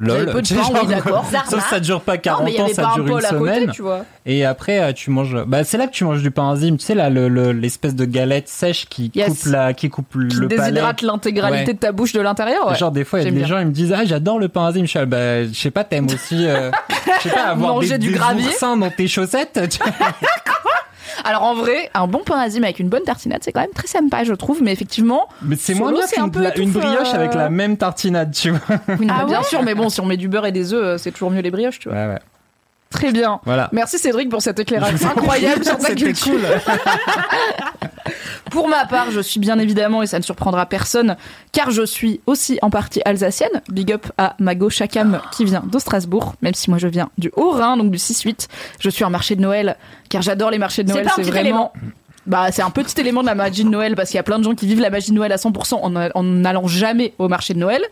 Lol. 0.02 0.30
peu 0.32 0.40
de 0.40 0.48
oui, 0.48 0.56
genre, 0.56 0.86
d'accord. 0.86 1.26
Sauf 1.50 1.68
ça 1.68 1.78
dure 1.78 2.00
pas 2.00 2.14
Non, 2.14 2.20
40 2.22 2.44
mais 2.46 2.52
il 2.52 2.56
y 2.56 2.62
ans, 2.62 2.68
ça 2.74 2.82
pas 2.84 2.88
un 2.88 2.94
dure 2.94 3.04
une 3.18 3.22
à 3.26 3.28
côté, 3.28 3.52
semaine. 3.52 3.70
tu 3.70 3.82
vois. 3.82 4.06
Et 4.24 4.46
après, 4.46 4.80
euh, 4.80 4.92
tu 4.94 5.10
manges. 5.10 5.36
Bah, 5.46 5.62
c'est 5.62 5.76
là 5.76 5.86
que 5.88 5.92
tu 5.92 6.04
manges 6.04 6.22
du 6.22 6.30
pain 6.30 6.44
enzyme. 6.44 6.78
Tu 6.78 6.86
sais 6.86 6.94
là, 6.94 7.10
le- 7.10 7.28
le- 7.28 7.52
l'espèce 7.52 7.94
de 7.94 8.06
galette 8.06 8.48
sèche 8.48 8.86
qui 8.88 9.12
Yes. 9.14 9.28
coupe 9.28 9.52
la, 9.52 9.74
qui 9.74 9.90
coupe 9.90 10.10
Qui 10.12 10.36
le 10.36 10.48
palais. 10.48 10.70
déshydrate 10.70 11.02
l'intégralité 11.02 11.66
Ouais. 11.66 11.74
de 11.74 11.78
ta 11.78 11.92
bouche 11.92 12.14
de 12.14 12.20
l'intérieur. 12.22 12.66
ouais. 12.68 12.76
Genre 12.76 12.90
des 12.92 13.04
fois, 13.04 13.20
il 13.20 13.24
y 13.26 13.28
a 13.28 13.30
des 13.30 13.36
bien. 13.36 13.46
gens 13.46 13.58
ils 13.58 13.66
me 13.66 13.72
disent 13.72 13.92
ah 13.94 14.06
j'adore 14.06 14.38
le 14.38 14.48
pain 14.48 14.62
enzyme. 14.62 14.86
Je 14.86 14.90
suis 14.90 14.98
là, 14.98 15.04
bah 15.04 15.44
je 15.46 15.52
sais 15.52 15.70
pas, 15.70 15.84
t'aimes 15.84 16.06
aussi, 16.06 16.46
euh, 16.46 16.70
je 17.18 17.28
sais 17.28 17.34
pas 17.34 17.42
avoir 17.50 17.74
Manger 17.74 17.98
des, 17.98 18.06
du 18.06 18.12
des 18.12 18.14
gravier 18.14 18.48
dans 18.60 18.90
tes 18.90 19.06
chaussettes. 19.06 19.60
Alors 21.24 21.42
en 21.42 21.54
vrai, 21.54 21.90
un 21.94 22.06
bon 22.06 22.20
pain 22.24 22.38
azim 22.38 22.62
avec 22.62 22.78
une 22.80 22.88
bonne 22.88 23.02
tartinade, 23.04 23.40
c'est 23.42 23.52
quand 23.52 23.60
même 23.60 23.70
très 23.74 23.86
sympa, 23.86 24.24
je 24.24 24.34
trouve. 24.34 24.62
Mais 24.62 24.72
effectivement, 24.72 25.28
Mais 25.42 25.56
c'est 25.56 25.74
moins 25.74 25.92
bien 25.92 26.02
un 26.04 26.06
qu'une 26.22 26.30
peu 26.30 26.42
la- 26.42 26.56
une 26.58 26.70
brioche 26.70 27.12
euh. 27.12 27.16
avec 27.16 27.34
la 27.34 27.48
même 27.50 27.76
tartinade, 27.76 28.32
tu 28.34 28.50
vois. 28.50 28.60
oui, 28.98 29.06
non, 29.06 29.14
Ah 29.18 29.24
bien 29.24 29.38
ouais 29.38 29.44
sûr. 29.44 29.62
Mais 29.62 29.74
bon, 29.74 29.88
si 29.88 30.00
on 30.00 30.06
met 30.06 30.16
du 30.16 30.28
beurre 30.28 30.46
et 30.46 30.52
des 30.52 30.72
œufs, 30.72 30.84
euh, 30.84 30.98
c'est 30.98 31.10
toujours 31.12 31.30
mieux 31.30 31.40
les 31.42 31.50
brioches, 31.50 31.78
tu 31.78 31.88
vois. 31.88 31.98
Ouais 31.98 32.06
ouais. 32.06 32.18
Très 32.90 33.12
bien. 33.12 33.40
Voilà. 33.44 33.68
Merci 33.72 33.98
Cédric 33.98 34.28
pour 34.28 34.42
cet 34.42 34.58
éclairage 34.58 35.02
incroyable 35.04 35.64
sur 35.64 35.78
ta 35.78 35.94
culture. 35.94 36.32
cool. 36.32 36.40
Pour 38.50 38.66
ma 38.66 38.84
part, 38.84 39.12
je 39.12 39.20
suis 39.20 39.38
bien 39.38 39.58
évidemment, 39.60 40.02
et 40.02 40.08
ça 40.08 40.18
ne 40.18 40.24
surprendra 40.24 40.66
personne, 40.66 41.16
car 41.52 41.70
je 41.70 41.82
suis 41.86 42.20
aussi 42.26 42.58
en 42.62 42.70
partie 42.70 43.00
alsacienne. 43.04 43.62
Big 43.68 43.92
up 43.92 44.06
à 44.18 44.34
Mago 44.40 44.70
Chakam 44.70 45.20
qui 45.30 45.44
vient 45.44 45.62
de 45.64 45.78
Strasbourg, 45.78 46.34
même 46.42 46.54
si 46.54 46.68
moi 46.68 46.78
je 46.80 46.88
viens 46.88 47.10
du 47.16 47.30
Haut-Rhin, 47.36 47.76
donc 47.76 47.92
du 47.92 47.98
6-8. 47.98 48.48
Je 48.80 48.90
suis 48.90 49.04
en 49.04 49.10
marché 49.10 49.36
de 49.36 49.40
Noël, 49.40 49.76
car 50.08 50.20
j'adore 50.22 50.50
les 50.50 50.58
marchés 50.58 50.82
de 50.82 50.88
C'est 50.88 50.94
Noël. 50.94 51.08
petit 51.14 51.30
vraiment. 51.30 51.72
Bah, 52.26 52.48
c'est 52.50 52.62
un 52.62 52.70
petit 52.70 53.00
élément 53.00 53.22
de 53.22 53.26
la 53.28 53.34
magie 53.36 53.62
de 53.64 53.70
Noël 53.70 53.94
parce 53.94 54.10
qu'il 54.10 54.16
y 54.16 54.20
a 54.20 54.24
plein 54.24 54.38
de 54.38 54.44
gens 54.44 54.54
qui 54.54 54.66
vivent 54.66 54.80
la 54.80 54.90
magie 54.90 55.10
de 55.10 55.16
Noël 55.16 55.30
à 55.32 55.36
100% 55.36 55.76
en 55.80 55.94
a- 55.96 56.10
en 56.16 56.22
n'allant 56.24 56.66
jamais 56.66 57.14
au 57.18 57.28
marché 57.28 57.54
de 57.54 57.58
Noël. 57.60 57.82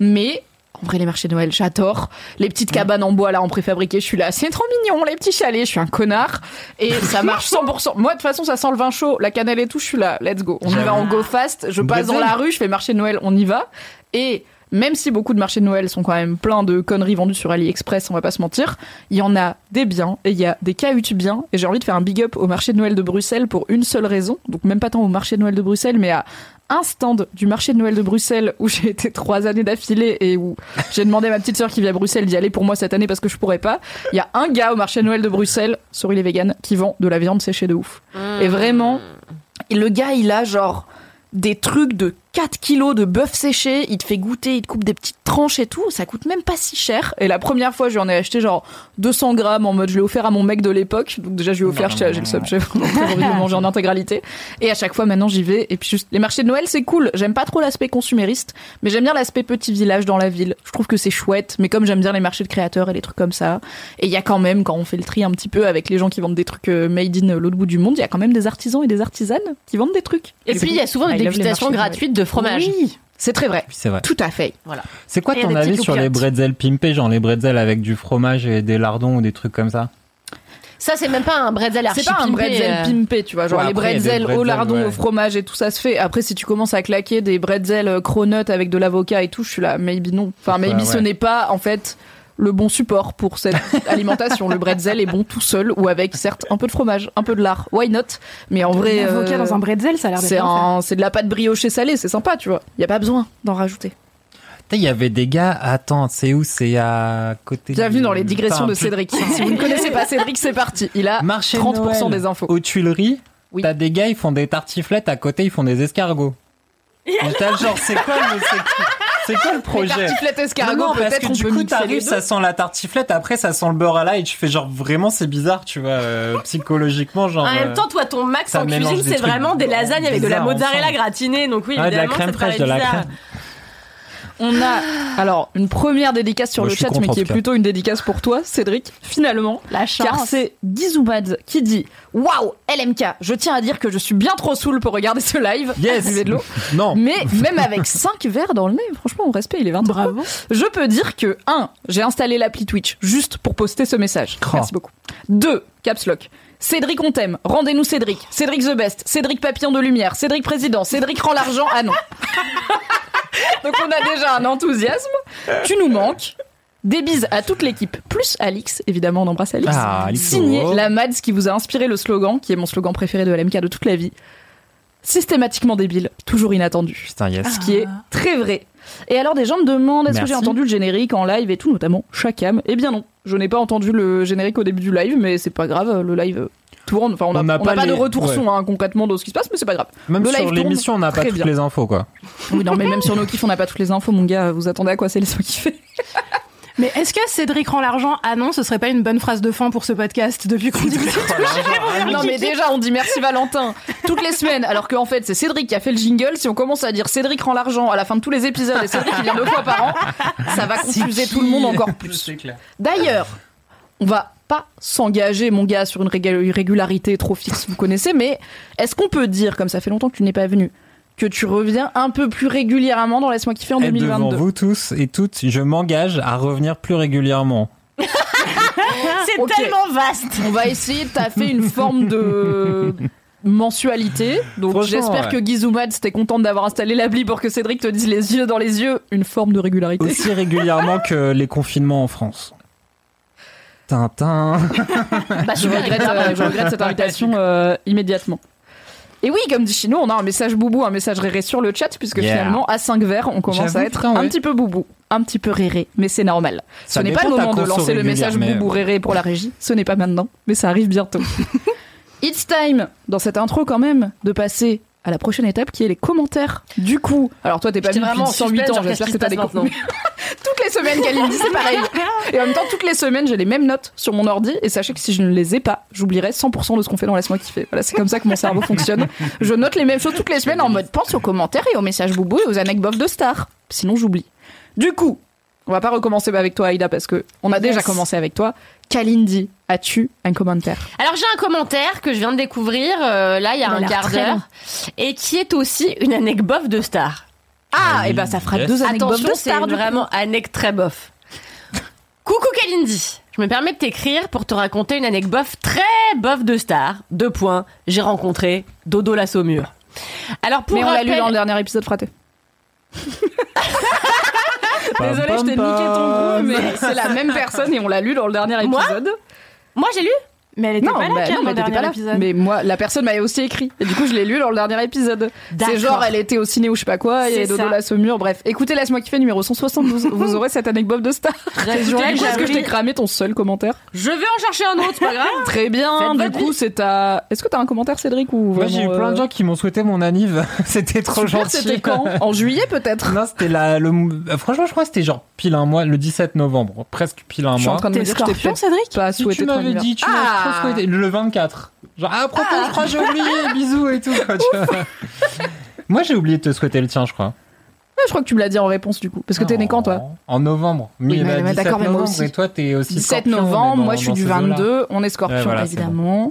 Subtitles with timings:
[0.00, 0.42] Mais
[0.82, 2.08] en vrai, les marchés de Noël, j'adore.
[2.38, 5.14] Les petites cabanes en bois là, en préfabriqué, je suis là, c'est trop mignon, les
[5.14, 6.40] petits chalets, je suis un connard.
[6.78, 7.96] Et ça marche 100%.
[7.96, 9.98] Moi, de toute façon, ça sent le vin chaud, la cannelle et tout, je suis
[9.98, 10.58] là, let's go.
[10.62, 11.70] On y va en go fast.
[11.70, 13.70] Je passe dans la rue, je fais marché de Noël, on y va.
[14.12, 17.34] Et même si beaucoup de marchés de Noël sont quand même pleins de conneries vendues
[17.34, 18.76] sur AliExpress, on va pas se mentir,
[19.10, 21.44] il y en a des biens et il y a des cahuts biens.
[21.52, 23.66] Et j'ai envie de faire un big up au marché de Noël de Bruxelles pour
[23.68, 24.38] une seule raison.
[24.48, 26.24] Donc même pas tant au marché de Noël de Bruxelles, mais à
[26.70, 30.36] un stand du marché de Noël de Bruxelles où j'ai été trois années d'affilée et
[30.36, 30.56] où
[30.92, 32.94] j'ai demandé à ma petite sœur qui vit à Bruxelles d'y aller pour moi cette
[32.94, 33.80] année parce que je pourrais pas.
[34.12, 36.76] Il y a un gars au marché de Noël de Bruxelles, sorry les véganes, qui
[36.76, 38.02] vend de la viande séchée de ouf.
[38.40, 39.00] Et vraiment,
[39.70, 40.86] et le gars, il a genre
[41.32, 44.82] des trucs de 4 kilos de bœuf séché, il te fait goûter, il te coupe
[44.82, 47.14] des petites tranches et tout, ça coûte même pas si cher.
[47.18, 48.64] Et la première fois, je lui en ai acheté genre
[48.98, 51.16] 200 grammes en mode je l'ai offert à mon mec de l'époque.
[51.18, 53.20] Donc déjà, je lui ai offert, j'ai j'ai le seum, j'ai vraiment très envie de
[53.20, 54.20] le manger en intégralité.
[54.60, 55.66] Et à chaque fois, maintenant, j'y vais.
[55.70, 57.10] Et puis juste, les marchés de Noël, c'est cool.
[57.14, 60.56] J'aime pas trop l'aspect consumériste, mais j'aime bien l'aspect petit village dans la ville.
[60.64, 63.00] Je trouve que c'est chouette, mais comme j'aime bien les marchés de créateurs et les
[63.00, 63.60] trucs comme ça,
[64.00, 65.88] et il y a quand même, quand on fait le tri un petit peu avec
[65.88, 68.04] les gens qui vendent des trucs euh, made in l'autre bout du monde, il y
[68.04, 70.34] a quand même des artisans et des artisanes qui vendent des trucs.
[70.46, 72.66] Et Du puis il y a souvent des dégustations marchés de gratuites de fromage.
[72.66, 73.64] Oui, c'est très vrai.
[73.70, 74.00] C'est vrai.
[74.00, 74.54] Tout à fait.
[75.06, 78.62] C'est quoi ton avis sur les bretzels pimpés, genre les bretzels avec du fromage et
[78.62, 79.90] des lardons ou des trucs comme ça?
[80.84, 82.84] Ça, c'est même pas un bretzel archi C'est pas un bretzel euh.
[82.84, 83.48] pimpé, tu vois.
[83.48, 84.84] Genre Ouais, les bretzels au lardon, ouais.
[84.84, 85.96] au fromage et tout ça se fait.
[85.96, 89.44] Après, si tu commences à claquer des bretzels euh, cronuts avec de l'avocat et tout,
[89.44, 90.32] je suis là, maybe non.
[90.42, 91.96] Enfin, maybe Ouais, ce n'est pas, en fait,
[92.36, 93.56] le bon support pour cette
[93.88, 94.48] alimentation.
[94.48, 97.34] Le bretzel est bon tout seul ou avec, certes, un peu de fromage, un peu
[97.34, 97.68] de lard.
[97.72, 98.00] Why not?
[98.50, 99.04] Mais en vrai.
[99.06, 101.70] Euh, dans un bretzel, ça a l'air d'être c'est un- c'est de la pâte briochée
[101.70, 102.60] salée, c'est sympa, tu vois.
[102.78, 103.92] Il y a pas besoin d'en rajouter.
[104.72, 106.42] Il y avait des gars, attends, c'est où?
[106.42, 109.10] C'est à côté Bienvenue du- dans les digressions Enfin, de Cédric.
[109.34, 110.90] si vous ne connaissez pas Cédric, c'est parti.
[110.96, 112.46] Il a Marché 30% Noël, des infos.
[112.48, 113.20] Aux Tuileries,
[113.52, 113.62] Oui.
[113.62, 116.34] t'as des gars, ils font des tartiflettes, à côté, ils font des escargots.
[117.06, 118.40] Là, genre, c'est quoi, le-
[119.26, 122.40] c'est- quoi le projet tartiflettes escargots, non, non, parce que du coup, t'arrives, ça sent
[122.40, 125.26] la tartiflette, après, ça sent le beurre à l'ail, et tu fais genre, vraiment, c'est
[125.26, 127.44] bizarre, tu vois, euh, psychologiquement, genre.
[127.44, 130.28] En euh, même temps, toi, ton max en cuisine, c'est vraiment des lasagnes avec de
[130.28, 131.48] la mozzarella gratinée.
[131.48, 133.04] Donc oui, ouais, de la évidemment, crème fraîche, de la crème.
[134.40, 134.80] On a
[135.16, 138.20] alors une première dédicace sur Moi, le chat, mais qui est plutôt une dédicace pour
[138.20, 139.62] toi, Cédric, finalement.
[139.70, 140.06] La chance.
[140.06, 144.34] Car c'est Gizoumad qui dit Waouh, LMK, je tiens à dire que je suis bien
[144.36, 145.72] trop saoul pour regarder ce live.
[145.78, 146.04] Yes.
[146.24, 146.42] De l'eau.
[146.74, 146.94] Non.
[146.96, 149.94] Mais même avec 5 verres dans le nez, franchement, on respect, il est 23.
[149.94, 150.22] Bravo.
[150.50, 151.70] Je peux dire que 1.
[151.88, 154.38] J'ai installé l'appli Twitch juste pour poster ce message.
[154.52, 154.90] Merci beaucoup.
[155.28, 155.62] 2.
[155.82, 156.30] Caps Lock.
[156.64, 157.36] Cédric on t'aime.
[157.44, 158.26] Rendez-nous Cédric.
[158.30, 159.02] Cédric the best.
[159.04, 160.16] Cédric papillon de lumière.
[160.16, 160.82] Cédric président.
[160.82, 161.66] Cédric rend l'argent.
[161.70, 161.92] Ah non.
[163.64, 165.10] Donc on a déjà un enthousiasme.
[165.64, 166.36] Tu nous manques.
[166.82, 169.72] Des bises à toute l'équipe, plus Alix, évidemment on embrasse Alix.
[169.74, 173.24] Ah, Signé la Mads qui vous a inspiré le slogan, qui est mon slogan préféré
[173.24, 174.12] de LMK de toute la vie.
[175.04, 177.46] Systématiquement débile, toujours inattendu Putain, yes.
[177.54, 178.66] ce qui est très vrai.
[179.08, 181.56] Et alors des gens me demandent est-ce que j'ai entendu le générique en live et
[181.56, 182.60] tout, notamment Chacam.
[182.66, 185.50] Eh bien non, je n'ai pas entendu le générique au début du live, mais c'est
[185.50, 186.48] pas grave, le live
[186.86, 187.14] tourne.
[187.14, 188.34] Enfin, on n'a pas pas, de les- retour ouais.
[188.34, 189.86] son hein, concrètement de ce qui se passe, mais c'est pas grave.
[190.08, 191.44] Même Le sur l'émission, on n'a pas toutes bien.
[191.46, 192.06] les infos, quoi.
[192.52, 194.52] Oui, non, mais même sur nos kiffs, on n'a pas toutes les infos, mon gars.
[194.52, 195.76] Vous attendez à quoi c'est les qui fait?
[196.78, 199.52] Mais est-ce que Cédric rend l'argent Ah non, ce serait pas une bonne phrase de
[199.52, 203.74] fin pour ce podcast depuis qu'on dit que Non, mais déjà, on dit merci Valentin
[204.06, 206.32] toutes les semaines, alors qu'en fait, c'est Cédric qui a fait le jingle.
[206.36, 208.82] Si on commence à dire Cédric rend l'argent à la fin de tous les épisodes
[208.82, 209.94] et Cédric qui vient deux fois par an,
[210.56, 212.28] ça va confuser tout le monde encore plus.
[212.80, 213.26] D'ailleurs,
[214.00, 218.38] on va pas s'engager, mon gars, sur une régul- régularité trop fixe, vous connaissez, mais
[218.78, 220.70] est-ce qu'on peut dire, comme ça fait longtemps que tu n'es pas venu,
[221.16, 224.52] que tu reviens un peu plus régulièrement dans Laisse-moi kiffer en Et devant 2022 vous
[224.52, 227.70] tous et toutes, je m'engage à revenir plus régulièrement.
[227.98, 230.40] C'est tellement vaste.
[230.46, 232.94] On va essayer de taffer une forme de
[233.44, 234.40] mensualité.
[234.58, 235.40] Donc j'espère ouais.
[235.40, 238.58] que Gizoumad, t'es contente d'avoir installé l'appli pour que Cédric te dise les yeux dans
[238.58, 240.04] les yeux, une forme de régularité.
[240.04, 242.54] Aussi régulièrement que les confinements en France.
[243.86, 244.58] Tintin.
[245.46, 248.40] Bah, Je regrette, euh, je regrette cette invitation euh, immédiatement.
[249.24, 251.72] Et oui, comme dit Chino, on a un message boubou, un message réré sur le
[251.74, 252.36] chat, puisque Yeah.
[252.36, 254.28] finalement, à 5 verres, on commence à être putain, un ouais.
[254.28, 256.62] petit peu boubou, un petit peu réré, mais c'est normal.
[256.86, 259.50] Ça ce n'est pas le moment de lancer le message boubou réré pour la régie,
[259.58, 261.20] ce n'est pas maintenant, mais ça arrive bientôt.
[262.22, 265.88] It's time, dans cette intro quand même, de passer à la prochaine étape qui est
[265.88, 266.64] les commentaires.
[266.78, 269.18] Du coup, alors toi t'es pas venu depuis vraiment en 108 suspense, ans, j'espère que
[269.18, 269.52] t'as des coups.
[270.44, 271.78] toutes les semaines qu'Aline dit c'est pareil.
[272.32, 274.56] Et en même temps, toutes les semaines, j'ai les mêmes notes sur mon ordi.
[274.62, 277.06] Et sachez que si je ne les ai pas, j'oublierai 100% de ce qu'on fait
[277.06, 277.66] dans Laisse-moi kiffer.
[277.70, 279.06] Voilà, c'est comme ça que mon cerveau fonctionne.
[279.40, 281.82] Je note les mêmes choses toutes les semaines en mode pense aux commentaires et aux
[281.82, 283.48] messages boubou et aux anecdotes de stars.
[283.68, 284.26] Sinon, j'oublie.
[284.76, 285.18] Du coup,
[285.66, 288.54] on va pas recommencer avec toi, Aïda, parce que on a déjà commencé avec toi.
[288.90, 290.76] Kalindi, as-tu un commentaire?
[290.98, 293.72] Alors j'ai un commentaire que je viens de découvrir euh, là il y a Il
[293.72, 294.38] a un quart d'heure
[294.98, 297.26] et qui est aussi une anecdote de star.
[297.72, 298.68] Ah, Oui, et ben ça fera yes.
[298.68, 299.66] deux anecdotes Attention, de c'est stars.
[299.66, 301.12] du vraiment anecdote très bof.
[302.24, 305.80] Coucou Kalindi, je me permets de t'écrire pour te raconter une anecdote très
[306.18, 306.96] bof de star.
[307.10, 309.72] Deux points, j'ai rencontré Dodo la Saumure.
[310.42, 312.08] Alors pour Mais on l'a lu dans le dernier épisode fraté.
[315.00, 318.14] Désolé, je t'ai niqué ton goût, mais c'est la même personne et on l'a lu
[318.14, 319.10] dans le dernier Moi épisode.
[319.74, 320.10] Moi j'ai lu
[320.56, 321.88] Mais elle était Non, pas là, bah, non, dans mais le t'étais dernier pas là.
[321.88, 322.18] épisode.
[322.18, 323.70] Mais moi, la personne m'avait aussi écrit.
[323.80, 325.30] Et du coup, je l'ai lu dans le dernier épisode.
[325.58, 327.56] C'est genre, elle était au ciné ou je sais pas quoi, il y avait C'est
[327.56, 328.18] Dodo la Saumur.
[328.18, 330.06] Bref, écoutez, laisse-moi kiffer numéro 172.
[330.12, 331.32] Vous aurez cette anecdote de star.
[331.66, 335.04] Est-ce que je t'ai cramé ton seul commentaire Je vais en chercher un autre, c'est
[335.06, 335.26] pas grave.
[335.44, 336.14] Très bien.
[336.18, 337.24] Faites Du coup, c'est ta.
[337.30, 339.44] Est-ce que t'as un commentaire, Cédric ou Moi, j'ai eu plein de euh, gens qui
[339.44, 340.44] m'ont souhaité mon anniv.
[340.66, 341.56] c'était trop Super, gentil.
[341.58, 342.04] C'était quand?
[342.20, 343.12] En juillet peut-être?
[343.12, 345.98] Non, c'était la, le, euh, franchement, je crois que c'était genre pile un mois, le
[345.98, 347.80] 17 novembre, presque pile un Je suis en mois.
[347.80, 348.94] train de me T'es dire que je scorpion, peut-être Cédric?
[348.94, 350.86] pas Si souhaité tu m'avais dit, tu Ah trop souhaité.
[350.86, 351.72] Le 24.
[351.98, 354.14] Genre, à propos, je crois que j'ai oublié, bisous et tout.
[354.26, 354.84] quoi, tu vois.
[355.88, 357.26] Moi, j'ai oublié de te souhaiter le tien, je crois.
[357.96, 359.22] Ouais, je crois que tu me l'as dit en réponse du coup.
[359.26, 360.02] Parce que t'es né quand toi?
[360.26, 360.90] En novembre.
[360.98, 362.24] Oui, Mi- mais- bah, mais 17 d'accord, mais moi aussi.
[362.24, 364.36] Et toi, t'es aussi 17 scorpion, novembre, mais dans- moi je suis du ces eaux-là.
[364.56, 366.30] 22, on est scorpion Ouais, voilà, évidemment.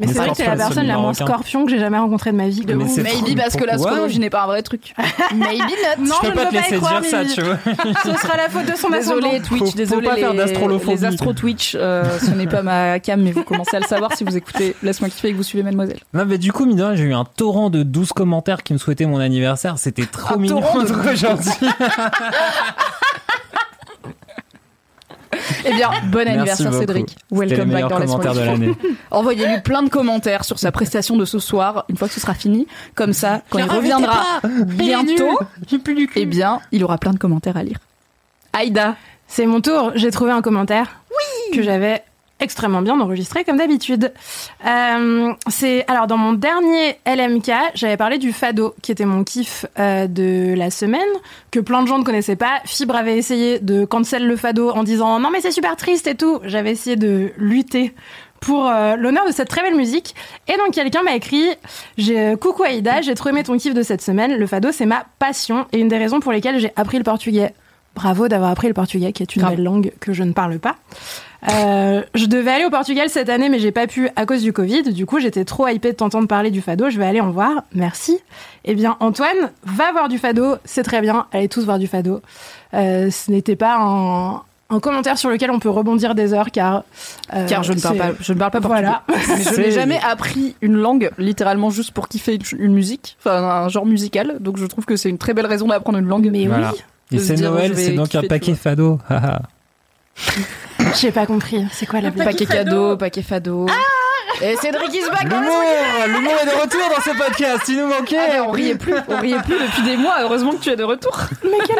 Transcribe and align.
Mais 0.00 0.06
Mais 0.06 0.12
c'est 0.14 0.18
vrai 0.18 0.30
que 0.30 0.36
c'est 0.36 0.44
la 0.46 0.54
scorpion, 0.56 0.66
personne 0.68 0.86
la 0.86 0.96
moins 0.96 1.12
scorpion 1.12 1.64
que 1.66 1.70
j'ai 1.70 1.78
jamais 1.78 1.98
rencontrée 1.98 2.32
de 2.32 2.36
ma 2.36 2.48
vie. 2.48 2.64
De 2.64 2.74
Mais 2.74 2.84
Maybe 2.84 3.36
parce 3.36 3.52
que 3.54 3.58
pourquoi 3.58 3.66
l'astrologie 3.66 4.18
n'est 4.18 4.30
pas 4.30 4.44
un 4.44 4.46
vrai 4.46 4.62
truc. 4.62 4.94
Maybe 5.34 5.58
not. 5.60 6.06
Non, 6.06 6.14
Je 6.22 6.28
peux 6.28 6.34
pas 6.34 6.46
te 6.46 6.54
laisser 6.54 6.78
dire 6.78 7.02
ça, 7.04 7.24
tu 7.26 7.42
vois. 7.42 7.58
Ce 8.04 8.14
sera 8.18 8.36
la 8.38 8.48
faute 8.48 8.64
de 8.64 8.76
son 8.76 8.88
Désolé 8.88 9.26
ascendant. 9.26 9.44
Twitch, 9.44 9.58
Faut- 9.58 9.66
faut 9.66 9.76
désolé 9.76 10.08
pas 10.08 10.16
faire 10.16 10.32
les, 10.32 10.40
astro 11.04 11.32
Twitch, 11.34 11.76
euh, 11.78 12.04
ce 12.18 12.30
n'est 12.30 12.46
pas 12.46 12.62
ma 12.62 12.98
cam 12.98 13.20
mais 13.20 13.32
vous 13.32 13.44
commencez 13.44 13.76
à 13.76 13.80
le 13.80 13.86
savoir 13.86 14.16
si 14.16 14.24
vous 14.24 14.36
écoutez 14.36 14.74
Laisse-moi 14.82 15.10
kiffer 15.10 15.28
et 15.28 15.32
que 15.32 15.36
vous 15.36 15.42
suivez 15.42 15.62
Mademoiselle. 15.62 16.00
Non, 16.14 16.24
mais 16.24 16.38
du 16.38 16.50
coup, 16.50 16.64
mine 16.64 16.78
de 16.78 16.82
rien, 16.82 16.94
j'ai 16.94 17.04
eu 17.04 17.14
un 17.14 17.24
torrent 17.24 17.68
de 17.68 17.82
12 17.82 18.12
commentaires 18.14 18.62
qui 18.62 18.72
me 18.72 18.78
souhaitaient 18.78 19.04
mon 19.06 19.20
anniversaire. 19.20 19.76
C'était 19.76 20.06
trop 20.06 20.36
Un 20.36 20.38
mignon, 20.38 20.60
torrent 20.62 20.82
de 20.82 20.86
trop 20.88 21.14
gentil. 21.14 21.50
Eh 25.64 25.74
bien, 25.74 25.90
bon 26.10 26.26
anniversaire. 26.26 26.72
Cédric. 26.72 27.16
Welcome 27.30 27.70
back 27.70 27.88
dans 27.88 27.98
Laisse-moi 27.98 28.18
commentaires 28.20 28.34
de 28.34 28.40
l'année. 28.40 28.74
Envoyez-lui 29.10 29.60
plein 29.60 29.82
de 29.82 29.88
commentaires 29.88 30.44
sur 30.44 30.58
sa 30.58 30.72
prestation 30.72 31.16
de 31.16 31.24
ce 31.24 31.38
soir, 31.38 31.84
une 31.88 31.96
fois 31.96 32.08
que 32.08 32.14
ce 32.14 32.20
sera 32.20 32.34
fini. 32.34 32.66
Comme 32.94 33.12
ça, 33.12 33.42
quand 33.50 33.58
il 33.58 33.64
reviendra 33.64 34.40
bientôt, 34.64 35.38
eh 36.16 36.26
bien, 36.26 36.60
il 36.72 36.84
aura 36.84 36.98
plein 36.98 37.12
de 37.12 37.18
commentaires 37.18 37.56
à 37.56 37.62
lire. 37.62 37.78
Aïda, 38.52 38.96
C'est 39.28 39.46
mon 39.46 39.60
tour. 39.60 39.92
J'ai 39.94 40.10
trouvé 40.10 40.32
un 40.32 40.42
commentaire 40.42 41.00
que 41.52 41.62
j'avais 41.62 42.02
extrêmement 42.40 42.82
bien 42.82 42.98
enregistré 43.00 43.44
comme 43.44 43.56
d'habitude. 43.56 44.12
Euh, 44.66 45.32
c'est 45.48 45.84
alors 45.88 46.06
dans 46.06 46.16
mon 46.16 46.32
dernier 46.32 46.98
LMK, 47.06 47.50
j'avais 47.74 47.96
parlé 47.96 48.18
du 48.18 48.32
fado 48.32 48.74
qui 48.82 48.92
était 48.92 49.04
mon 49.04 49.24
kiff 49.24 49.66
euh, 49.78 50.06
de 50.06 50.54
la 50.56 50.70
semaine 50.70 51.00
que 51.50 51.60
plein 51.60 51.82
de 51.82 51.88
gens 51.88 51.98
ne 51.98 52.04
connaissaient 52.04 52.36
pas. 52.36 52.60
Fibre 52.64 52.96
avait 52.96 53.16
essayé 53.16 53.58
de 53.58 53.84
cancel 53.84 54.26
le 54.26 54.36
fado 54.36 54.70
en 54.70 54.82
disant 54.82 55.20
non 55.20 55.30
mais 55.30 55.40
c'est 55.40 55.52
super 55.52 55.76
triste 55.76 56.06
et 56.06 56.14
tout. 56.14 56.40
J'avais 56.44 56.72
essayé 56.72 56.96
de 56.96 57.32
lutter 57.36 57.94
pour 58.40 58.68
euh, 58.68 58.96
l'honneur 58.96 59.26
de 59.26 59.32
cette 59.32 59.48
très 59.48 59.62
belle 59.62 59.76
musique. 59.76 60.14
Et 60.48 60.56
donc 60.56 60.72
quelqu'un 60.72 61.02
m'a 61.02 61.14
écrit 61.14 61.46
j'ai 61.98 62.36
coucou 62.40 62.62
Aïda, 62.62 63.02
j'ai 63.02 63.14
trop 63.14 63.28
aimé 63.28 63.42
ton 63.42 63.56
kiff 63.56 63.74
de 63.74 63.82
cette 63.82 64.02
semaine. 64.02 64.36
Le 64.36 64.46
fado 64.46 64.72
c'est 64.72 64.86
ma 64.86 65.04
passion 65.18 65.66
et 65.72 65.78
une 65.78 65.88
des 65.88 65.98
raisons 65.98 66.20
pour 66.20 66.32
lesquelles 66.32 66.58
j'ai 66.58 66.72
appris 66.76 66.98
le 66.98 67.04
portugais. 67.04 67.52
Bravo 67.94 68.28
d'avoir 68.28 68.50
appris 68.50 68.68
le 68.68 68.74
portugais, 68.74 69.12
qui 69.12 69.22
est 69.22 69.34
une 69.34 69.42
Grave. 69.42 69.56
belle 69.56 69.64
langue 69.64 69.92
que 70.00 70.12
je 70.12 70.22
ne 70.22 70.32
parle 70.32 70.58
pas. 70.58 70.76
Euh, 71.48 72.02
je 72.14 72.26
devais 72.26 72.50
aller 72.50 72.64
au 72.64 72.70
Portugal 72.70 73.08
cette 73.08 73.28
année, 73.28 73.48
mais 73.48 73.58
j'ai 73.58 73.72
pas 73.72 73.86
pu 73.86 74.08
à 74.16 74.26
cause 74.26 74.42
du 74.42 74.52
Covid. 74.52 74.82
Du 74.92 75.06
coup, 75.06 75.20
j'étais 75.20 75.44
trop 75.44 75.66
hypée 75.68 75.92
de 75.92 75.96
t'entendre 75.96 76.28
parler 76.28 76.50
du 76.50 76.60
fado. 76.60 76.90
Je 76.90 76.98
vais 76.98 77.06
aller 77.06 77.20
en 77.20 77.30
voir. 77.30 77.62
Merci. 77.74 78.18
Eh 78.64 78.74
bien, 78.74 78.96
Antoine, 79.00 79.50
va 79.64 79.92
voir 79.92 80.08
du 80.08 80.18
fado. 80.18 80.56
C'est 80.64 80.82
très 80.82 81.00
bien. 81.00 81.26
Allez 81.32 81.48
tous 81.48 81.64
voir 81.64 81.78
du 81.78 81.86
fado. 81.86 82.20
Euh, 82.74 83.10
ce 83.10 83.30
n'était 83.30 83.56
pas 83.56 83.76
un, 83.78 84.42
un 84.68 84.80
commentaire 84.80 85.16
sur 85.18 85.30
lequel 85.30 85.50
on 85.50 85.58
peut 85.58 85.70
rebondir 85.70 86.14
des 86.14 86.34
heures, 86.34 86.50
car 86.50 86.84
euh, 87.34 87.46
car 87.46 87.62
je 87.62 87.72
ne 87.72 87.80
parle 87.80 87.96
pas, 87.96 88.10
je 88.20 88.32
ne 88.32 88.38
parle 88.38 88.50
pas 88.52 88.60
portugais. 88.60 88.82
Voilà. 88.82 89.02
Mais 89.36 89.42
je 89.42 89.60
n'ai 89.60 89.70
jamais 89.70 89.98
appris 89.98 90.56
une 90.60 90.76
langue 90.76 91.10
littéralement 91.18 91.70
juste 91.70 91.92
pour 91.92 92.08
kiffer 92.08 92.34
une, 92.34 92.42
une 92.60 92.74
musique, 92.74 93.16
enfin 93.20 93.42
un 93.42 93.68
genre 93.68 93.86
musical. 93.86 94.36
Donc 94.40 94.58
je 94.58 94.66
trouve 94.66 94.84
que 94.84 94.96
c'est 94.96 95.08
une 95.08 95.18
très 95.18 95.32
belle 95.34 95.46
raison 95.46 95.66
d'apprendre 95.68 95.98
une 95.98 96.06
langue. 96.06 96.28
Mais 96.30 96.46
Voilà. 96.46 96.72
oui, 97.10 97.16
Et 97.16 97.18
c'est 97.18 97.36
Noël, 97.36 97.72
c'est 97.76 97.92
donc 97.92 98.14
un 98.14 98.22
paquet 98.22 98.54
fado. 98.54 98.98
J'ai 101.00 101.12
pas 101.12 101.26
compris. 101.26 101.64
C'est 101.72 101.86
quoi 101.86 102.00
la 102.00 102.10
blague 102.10 102.26
Paquet 102.28 102.46
cadeau, 102.46 102.96
paquet 102.96 103.22
fado. 103.22 103.66
Et 104.42 104.56
Cédric 104.56 104.94
is 104.94 105.02
back 105.10 105.28
dans 105.28 105.40
le 105.40 105.46
L'humour, 105.46 105.62
l'humour 106.06 106.32
est 106.42 106.46
de 106.46 106.50
retour 106.62 106.80
dans 106.96 107.02
ce 107.02 107.16
podcast. 107.16 107.62
Il 107.68 107.76
nous 107.76 107.84
Ah, 107.84 107.88
mais 107.90 107.98
manquait. 107.98 108.40
on 108.40 108.50
riait 108.50 108.74
plus, 108.74 108.94
on 109.08 109.16
riait 109.18 109.42
plus 109.42 109.54
depuis 109.58 109.82
des 109.82 109.96
mois. 109.98 110.16
Heureusement 110.22 110.52
que 110.52 110.60
tu 110.62 110.70
es 110.70 110.76
de 110.76 110.84
retour. 110.84 111.16
Mais 111.44 111.58
quelle 111.66 111.76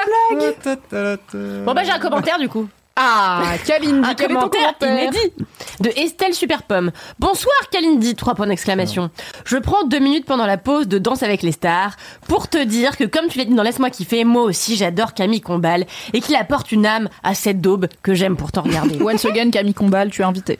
blague 0.90 1.64
Bon 1.64 1.72
bah 1.72 1.82
j'ai 1.84 1.90
un 1.92 1.98
commentaire 1.98 2.38
du 2.38 2.48
coup. 2.48 2.68
Ah, 3.02 3.54
Kalindi, 3.66 4.14
quel 4.14 4.28
ton 4.28 4.48
commentaire 4.48 4.74
inédit 4.82 5.32
de 5.80 5.90
Estelle 5.96 6.34
Superpomme. 6.34 6.90
Bonsoir 7.18 7.54
Kalindi, 7.70 8.14
trois 8.14 8.34
points 8.34 8.46
d'exclamation. 8.46 9.08
Je 9.46 9.56
prends 9.56 9.84
deux 9.84 10.00
minutes 10.00 10.26
pendant 10.26 10.44
la 10.44 10.58
pause 10.58 10.86
de 10.86 10.98
Danse 10.98 11.22
avec 11.22 11.40
les 11.42 11.52
stars 11.52 11.96
pour 12.28 12.48
te 12.48 12.62
dire 12.62 12.98
que 12.98 13.04
comme 13.04 13.28
tu 13.28 13.38
l'as 13.38 13.46
dit 13.46 13.54
dans 13.54 13.62
Laisse-moi 13.62 13.88
kiffer, 13.88 14.24
moi 14.24 14.42
aussi 14.42 14.76
j'adore 14.76 15.14
Camille 15.14 15.40
Combal 15.40 15.86
et 16.12 16.20
qu'il 16.20 16.36
apporte 16.36 16.72
une 16.72 16.84
âme 16.84 17.08
à 17.22 17.34
cette 17.34 17.62
daube 17.62 17.86
que 18.02 18.12
j'aime 18.12 18.36
pourtant 18.36 18.62
regarder. 18.62 19.00
Once 19.02 19.24
again, 19.24 19.50
Camille 19.50 19.72
Combal, 19.72 20.10
tu 20.10 20.20
es 20.20 20.24
invité. 20.24 20.58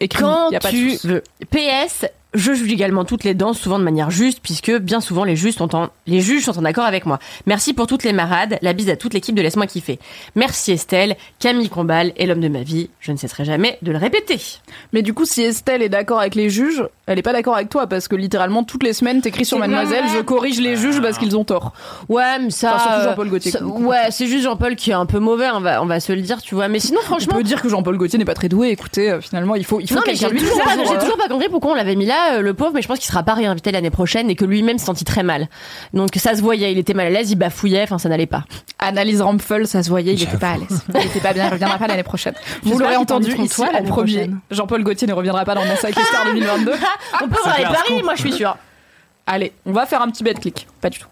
Écris, 0.00 0.22
Quand 0.22 0.50
y 0.50 0.56
a 0.56 0.60
pas 0.60 0.70
de 0.70 0.76
tu 0.76 1.06
veux. 1.06 1.22
PS, 1.50 2.04
je 2.34 2.52
juge 2.52 2.70
également 2.72 3.04
toutes 3.04 3.24
les 3.24 3.34
danses, 3.34 3.58
souvent 3.58 3.78
de 3.78 3.84
manière 3.84 4.10
juste, 4.10 4.40
puisque 4.42 4.70
bien 4.78 5.00
souvent 5.00 5.24
les, 5.24 5.34
juges 5.36 5.54
sont 5.54 5.74
en, 5.74 5.88
les 6.06 6.20
juges 6.20 6.44
sont 6.44 6.58
en 6.58 6.64
accord 6.64 6.84
avec 6.84 7.06
moi. 7.06 7.18
Merci 7.46 7.72
pour 7.72 7.86
toutes 7.86 8.04
les 8.04 8.12
marades, 8.12 8.58
la 8.60 8.72
bise 8.74 8.90
à 8.90 8.96
toute 8.96 9.14
l'équipe 9.14 9.34
de 9.34 9.40
Laisse-moi 9.42 9.66
kiffer. 9.66 9.98
Merci 10.34 10.72
Estelle, 10.72 11.16
Camille 11.38 11.68
Combal 11.70 12.12
est 12.16 12.26
l'homme 12.26 12.40
de 12.40 12.48
ma 12.48 12.62
vie, 12.62 12.90
je 13.00 13.12
ne 13.12 13.16
cesserai 13.16 13.44
jamais 13.44 13.78
de 13.82 13.92
le 13.92 13.98
répéter. 13.98 14.38
Mais 14.92 15.02
du 15.02 15.14
coup, 15.14 15.24
si 15.24 15.42
Estelle 15.42 15.82
est 15.82 15.88
d'accord 15.88 16.20
avec 16.20 16.34
les 16.34 16.50
juges, 16.50 16.84
elle 17.06 17.18
est 17.18 17.22
pas 17.22 17.32
d'accord 17.32 17.54
avec 17.56 17.70
toi 17.70 17.86
parce 17.86 18.08
que 18.08 18.16
littéralement 18.16 18.62
toutes 18.62 18.82
les 18.82 18.92
semaines 18.92 19.22
t'écris 19.22 19.46
sur 19.46 19.58
Mademoiselle, 19.58 20.04
je 20.14 20.20
corrige 20.20 20.60
les 20.60 20.76
juges 20.76 21.00
parce 21.00 21.16
qu'ils 21.18 21.36
ont 21.36 21.44
tort. 21.44 21.72
Ouais, 22.10 22.38
mais 22.38 22.50
ça. 22.50 22.74
Enfin, 22.74 22.84
surtout 22.90 23.04
Jean-Paul 23.08 23.28
Gaultier, 23.30 23.50
ça- 23.52 23.64
ouais, 23.64 24.08
c'est 24.10 24.26
juste 24.26 24.44
Jean-Paul 24.44 24.76
qui 24.76 24.90
est 24.90 24.94
un 24.94 25.06
peu 25.06 25.18
mauvais, 25.18 25.48
on 25.54 25.60
va, 25.60 25.82
on 25.82 25.86
va 25.86 25.98
se 26.00 26.12
le 26.12 26.20
dire, 26.20 26.42
tu 26.42 26.54
vois. 26.54 26.68
Mais 26.68 26.78
sinon, 26.78 27.00
Je 27.00 27.06
franchement. 27.06 27.36
peux 27.36 27.42
dire 27.42 27.62
que 27.62 27.68
Jean-Paul 27.70 27.96
Gaultier 27.96 28.18
n'est 28.18 28.24
pas 28.26 28.34
très 28.34 28.50
doué. 28.50 28.68
Écoutez, 28.68 29.10
euh, 29.10 29.20
finalement, 29.22 29.54
il 29.54 29.64
faut, 29.64 29.80
il 29.80 29.88
faut 29.88 29.94
Non, 29.94 30.02
mais 30.06 30.12
quelqu'un 30.12 30.28
j'ai 30.28 30.34
lui 30.34 30.40
toujours, 30.40 30.98
toujours 31.00 31.16
pas 31.16 31.28
compris 31.28 31.48
pourquoi 31.48 31.72
on 31.72 31.74
l'avait 31.74 31.96
mis 31.96 32.04
là, 32.06 32.17
euh, 32.34 32.40
le 32.40 32.54
pauvre, 32.54 32.72
mais 32.74 32.82
je 32.82 32.88
pense 32.88 32.98
qu'il 32.98 33.08
sera 33.08 33.22
pas 33.22 33.34
réinvité 33.34 33.72
l'année 33.72 33.90
prochaine 33.90 34.30
et 34.30 34.34
que 34.36 34.44
lui-même 34.44 34.78
se 34.78 34.86
sentit 34.86 35.04
très 35.04 35.22
mal. 35.22 35.48
Donc 35.92 36.14
ça 36.16 36.34
se 36.34 36.42
voyait, 36.42 36.72
il 36.72 36.78
était 36.78 36.94
mal 36.94 37.06
à 37.06 37.10
l'aise, 37.10 37.30
il 37.30 37.36
bafouillait, 37.36 37.82
enfin 37.82 37.98
ça 37.98 38.08
n'allait 38.08 38.26
pas. 38.26 38.44
Analyse 38.78 39.20
Rampfel, 39.20 39.66
ça 39.66 39.82
se 39.82 39.88
voyait, 39.88 40.14
il 40.14 40.22
était 40.22 40.36
pas 40.36 40.50
à 40.50 40.56
l'aise. 40.56 40.82
Il 40.94 41.06
était 41.06 41.20
pas 41.20 41.32
bien, 41.32 41.46
il 41.46 41.52
reviendra 41.52 41.78
pas 41.78 41.86
l'année 41.86 42.02
prochaine. 42.02 42.34
Vous 42.62 42.78
l'aurez 42.78 42.96
entendu 42.96 43.30
ici 43.30 43.56
toi 43.56 43.68
en 43.74 43.82
premier. 43.84 44.30
Jean-Paul 44.50 44.82
Gaultier 44.82 45.06
ne 45.06 45.12
reviendra 45.12 45.44
pas 45.44 45.54
dans 45.54 45.64
les 45.64 45.76
stars 45.76 45.92
2022. 46.26 46.72
on 47.22 47.28
peut 47.28 47.36
voir 47.42 47.58
les 47.58 47.64
paris, 47.64 48.02
moi 48.02 48.14
je 48.14 48.20
suis 48.20 48.32
sûre. 48.32 48.56
Allez, 49.26 49.52
on 49.66 49.72
va 49.72 49.84
faire 49.84 50.00
un 50.00 50.10
petit 50.10 50.24
bet-click. 50.24 50.66
Pas 50.80 50.88
du 50.88 50.98
tout. 50.98 51.08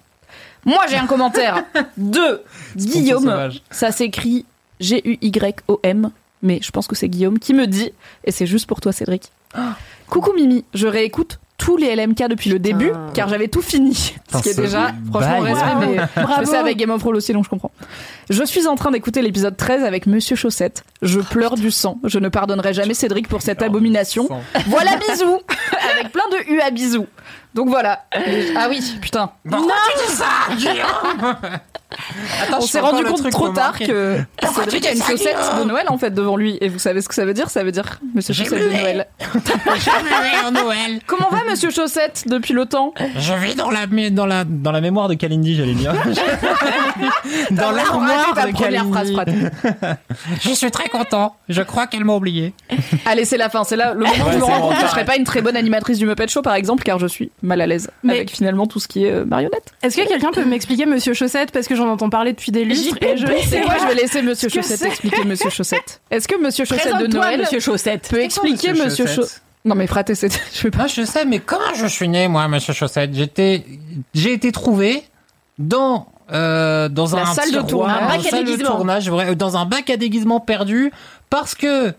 Moi, 0.64 0.84
j'ai 0.88 0.96
un 0.96 1.06
commentaire 1.06 1.62
de 1.96 2.42
Guillaume. 2.76 3.50
Ça 3.70 3.92
s'écrit 3.92 4.44
G-U-Y-O-M, 4.80 6.10
mais 6.42 6.58
je 6.62 6.70
pense 6.70 6.88
que 6.88 6.96
c'est 6.96 7.08
Guillaume 7.08 7.38
qui 7.38 7.54
me 7.54 7.66
dit, 7.66 7.92
et 8.24 8.32
c'est 8.32 8.46
juste 8.46 8.66
pour 8.66 8.80
toi, 8.80 8.92
Cédric. 8.92 9.30
Coucou 10.08 10.32
Mimi, 10.34 10.64
je 10.74 10.86
réécoute 10.86 11.38
tous 11.58 11.76
les 11.78 11.96
LMK 11.96 12.28
depuis 12.28 12.50
le 12.50 12.58
début, 12.58 12.92
car 13.14 13.28
j'avais 13.28 13.48
tout 13.48 13.62
fini. 13.62 13.94
Ce 13.94 14.42
qui 14.42 14.50
est 14.50 14.54
déjà, 14.54 14.92
franchement, 15.10 15.40
respect, 15.40 15.86
mais 15.86 15.96
je 16.16 16.32
fais 16.40 16.44
ça 16.44 16.60
avec 16.60 16.76
Game 16.76 16.90
of 16.90 17.00
Thrones 17.00 17.16
aussi, 17.16 17.32
donc 17.32 17.44
je 17.44 17.48
comprends. 17.48 17.70
Je 18.28 18.44
suis 18.44 18.66
en 18.66 18.76
train 18.76 18.90
d'écouter 18.90 19.22
l'épisode 19.22 19.56
13 19.56 19.82
avec 19.82 20.06
Monsieur 20.06 20.36
Chaussette. 20.36 20.84
Je 21.02 21.18
pleure 21.18 21.54
du 21.56 21.70
sang. 21.70 21.98
Je 22.04 22.18
ne 22.18 22.28
pardonnerai 22.28 22.74
jamais 22.74 22.94
Cédric 22.94 23.26
pour 23.28 23.40
cette 23.42 23.62
abomination. 23.62 24.28
Voilà, 24.66 24.92
bisous 24.96 25.40
Avec 25.94 26.12
plein 26.12 26.28
de 26.30 26.52
U 26.52 26.60
à 26.60 26.70
bisous. 26.70 27.06
Donc 27.54 27.68
voilà. 27.68 28.04
Ah 28.56 28.66
oui, 28.68 28.80
putain. 29.00 29.30
On 32.52 32.60
s'est 32.60 32.80
rendu 32.80 33.04
compte 33.04 33.30
trop 33.30 33.48
tard 33.50 33.78
que 33.78 34.18
Cédric 34.54 34.86
a 34.86 34.92
une 34.92 35.02
chaussette 35.02 35.36
de 35.58 35.64
Noël 35.64 35.86
en 35.88 35.96
fait 35.98 36.10
devant 36.10 36.36
lui. 36.36 36.58
Et 36.60 36.68
vous 36.68 36.78
savez 36.78 37.00
ce 37.00 37.08
que 37.08 37.14
ça 37.14 37.24
veut 37.24 37.32
dire? 37.32 37.48
Ça 37.48 37.62
veut 37.64 37.72
dire 37.72 38.00
Monsieur 38.14 38.34
Chaussette 38.34 38.58
de 38.60 38.68
Noël. 38.68 39.06
en 40.46 40.50
Noël. 40.50 41.00
Comment 41.06 41.28
va 41.30 41.44
Monsieur 41.48 41.70
Chaussette 41.70 42.24
depuis 42.26 42.52
le 42.54 42.66
temps? 42.66 42.92
Je 43.16 43.32
vis 43.34 43.54
dans 43.54 43.70
la, 43.70 43.86
mé- 43.86 44.10
dans 44.12 44.26
la, 44.26 44.44
dans 44.44 44.72
la 44.72 44.80
mémoire 44.80 45.08
de 45.08 45.14
Kalindi, 45.14 45.54
j'allais 45.56 45.74
dire. 45.74 45.94
dans 47.52 47.70
l'armoire 47.70 48.34
de 48.34 48.52
Kalindi. 48.52 49.46
Je 50.42 50.50
suis 50.50 50.70
très 50.70 50.88
content. 50.88 51.36
Je 51.48 51.62
crois 51.62 51.86
qu'elle 51.86 52.04
m'a 52.04 52.14
oublié. 52.14 52.52
Allez, 53.06 53.24
c'est 53.24 53.38
la 53.38 53.48
fin. 53.48 53.64
C'est 53.64 53.76
là 53.76 53.94
le 53.94 54.00
moment 54.04 54.26
où 54.28 54.32
je 54.32 54.38
me 54.38 54.44
rends 54.44 54.60
compte 54.68 54.76
que 54.76 54.82
je 54.86 54.90
serais 54.90 55.04
pas 55.04 55.16
une 55.16 55.24
très 55.24 55.40
bonne 55.40 55.56
animatrice 55.56 55.98
du 55.98 56.06
Muppet 56.06 56.28
Show 56.28 56.42
par 56.42 56.54
exemple, 56.54 56.82
car 56.82 56.98
je 56.98 57.06
suis 57.06 57.30
mal 57.46 57.60
à 57.62 57.66
l'aise 57.66 57.90
Mais- 58.02 58.14
avec 58.16 58.30
finalement 58.30 58.66
tout 58.66 58.80
ce 58.80 58.88
qui 58.88 59.04
est 59.04 59.10
euh, 59.12 59.24
marionnette. 59.24 59.72
Est-ce 59.82 59.96
que 59.96 60.06
quelqu'un 60.06 60.30
peut 60.32 60.44
m'expliquer 60.44 60.84
Monsieur 60.86 61.14
Chaussette? 61.14 61.50
Parce 61.52 61.66
que 61.66 61.74
j'en 61.74 61.88
entends 61.88 62.10
parler 62.10 62.32
depuis 62.32 62.52
des 62.52 62.64
lustres. 62.64 62.96
Et 63.00 63.16
je 63.16 63.26
C'est 63.48 63.60
moi, 63.62 63.74
je 63.80 63.86
vais 63.86 63.94
laisser 63.94 64.20
Monsieur 64.22 64.48
Chaussette 64.48 64.82
expliquer 64.82 65.24
Monsieur 65.24 65.50
Chaussette. 65.50 66.00
Est-ce 66.10 66.28
que 66.28 66.36
Monsieur 66.40 66.64
Chaussette 66.64 66.98
de 66.98 67.06
Noël 67.06 67.40
Monsieur 67.40 67.60
Chaussette. 67.60 68.08
peut 68.10 68.20
expliquer 68.20 68.72
Monsieur 68.74 69.06
Chaussette 69.06 69.42
Non 69.64 69.74
mais 69.74 69.86
fraté, 69.86 70.14
c'est 70.14 70.28
je 70.54 70.62
veux 70.64 70.70
pas. 70.70 70.86
Je 70.86 71.04
sais, 71.04 71.24
mais 71.24 71.38
comment 71.38 71.74
je 71.74 71.86
suis 71.86 72.08
né, 72.08 72.28
moi, 72.28 72.46
monsieur 72.48 72.72
Chaussette? 72.74 73.14
J'étais, 73.14 73.64
j'ai 74.14 74.32
été 74.32 74.52
trouvé 74.52 75.02
dans 75.58 76.08
euh, 76.32 76.88
dans 76.88 77.06
La 77.14 77.22
un 77.22 77.26
salle 77.34 77.52
de 77.52 77.60
tournage. 77.60 78.02
Un 78.02 78.06
bac 78.18 78.32
à 78.32 78.42
déguisement. 78.42 78.84
euh, 79.20 79.34
dans 79.36 79.56
un 79.56 79.64
bac 79.64 79.88
à 79.90 79.96
déguisement 79.96 80.40
perdu, 80.40 80.90
parce 81.30 81.54
que 81.54 81.92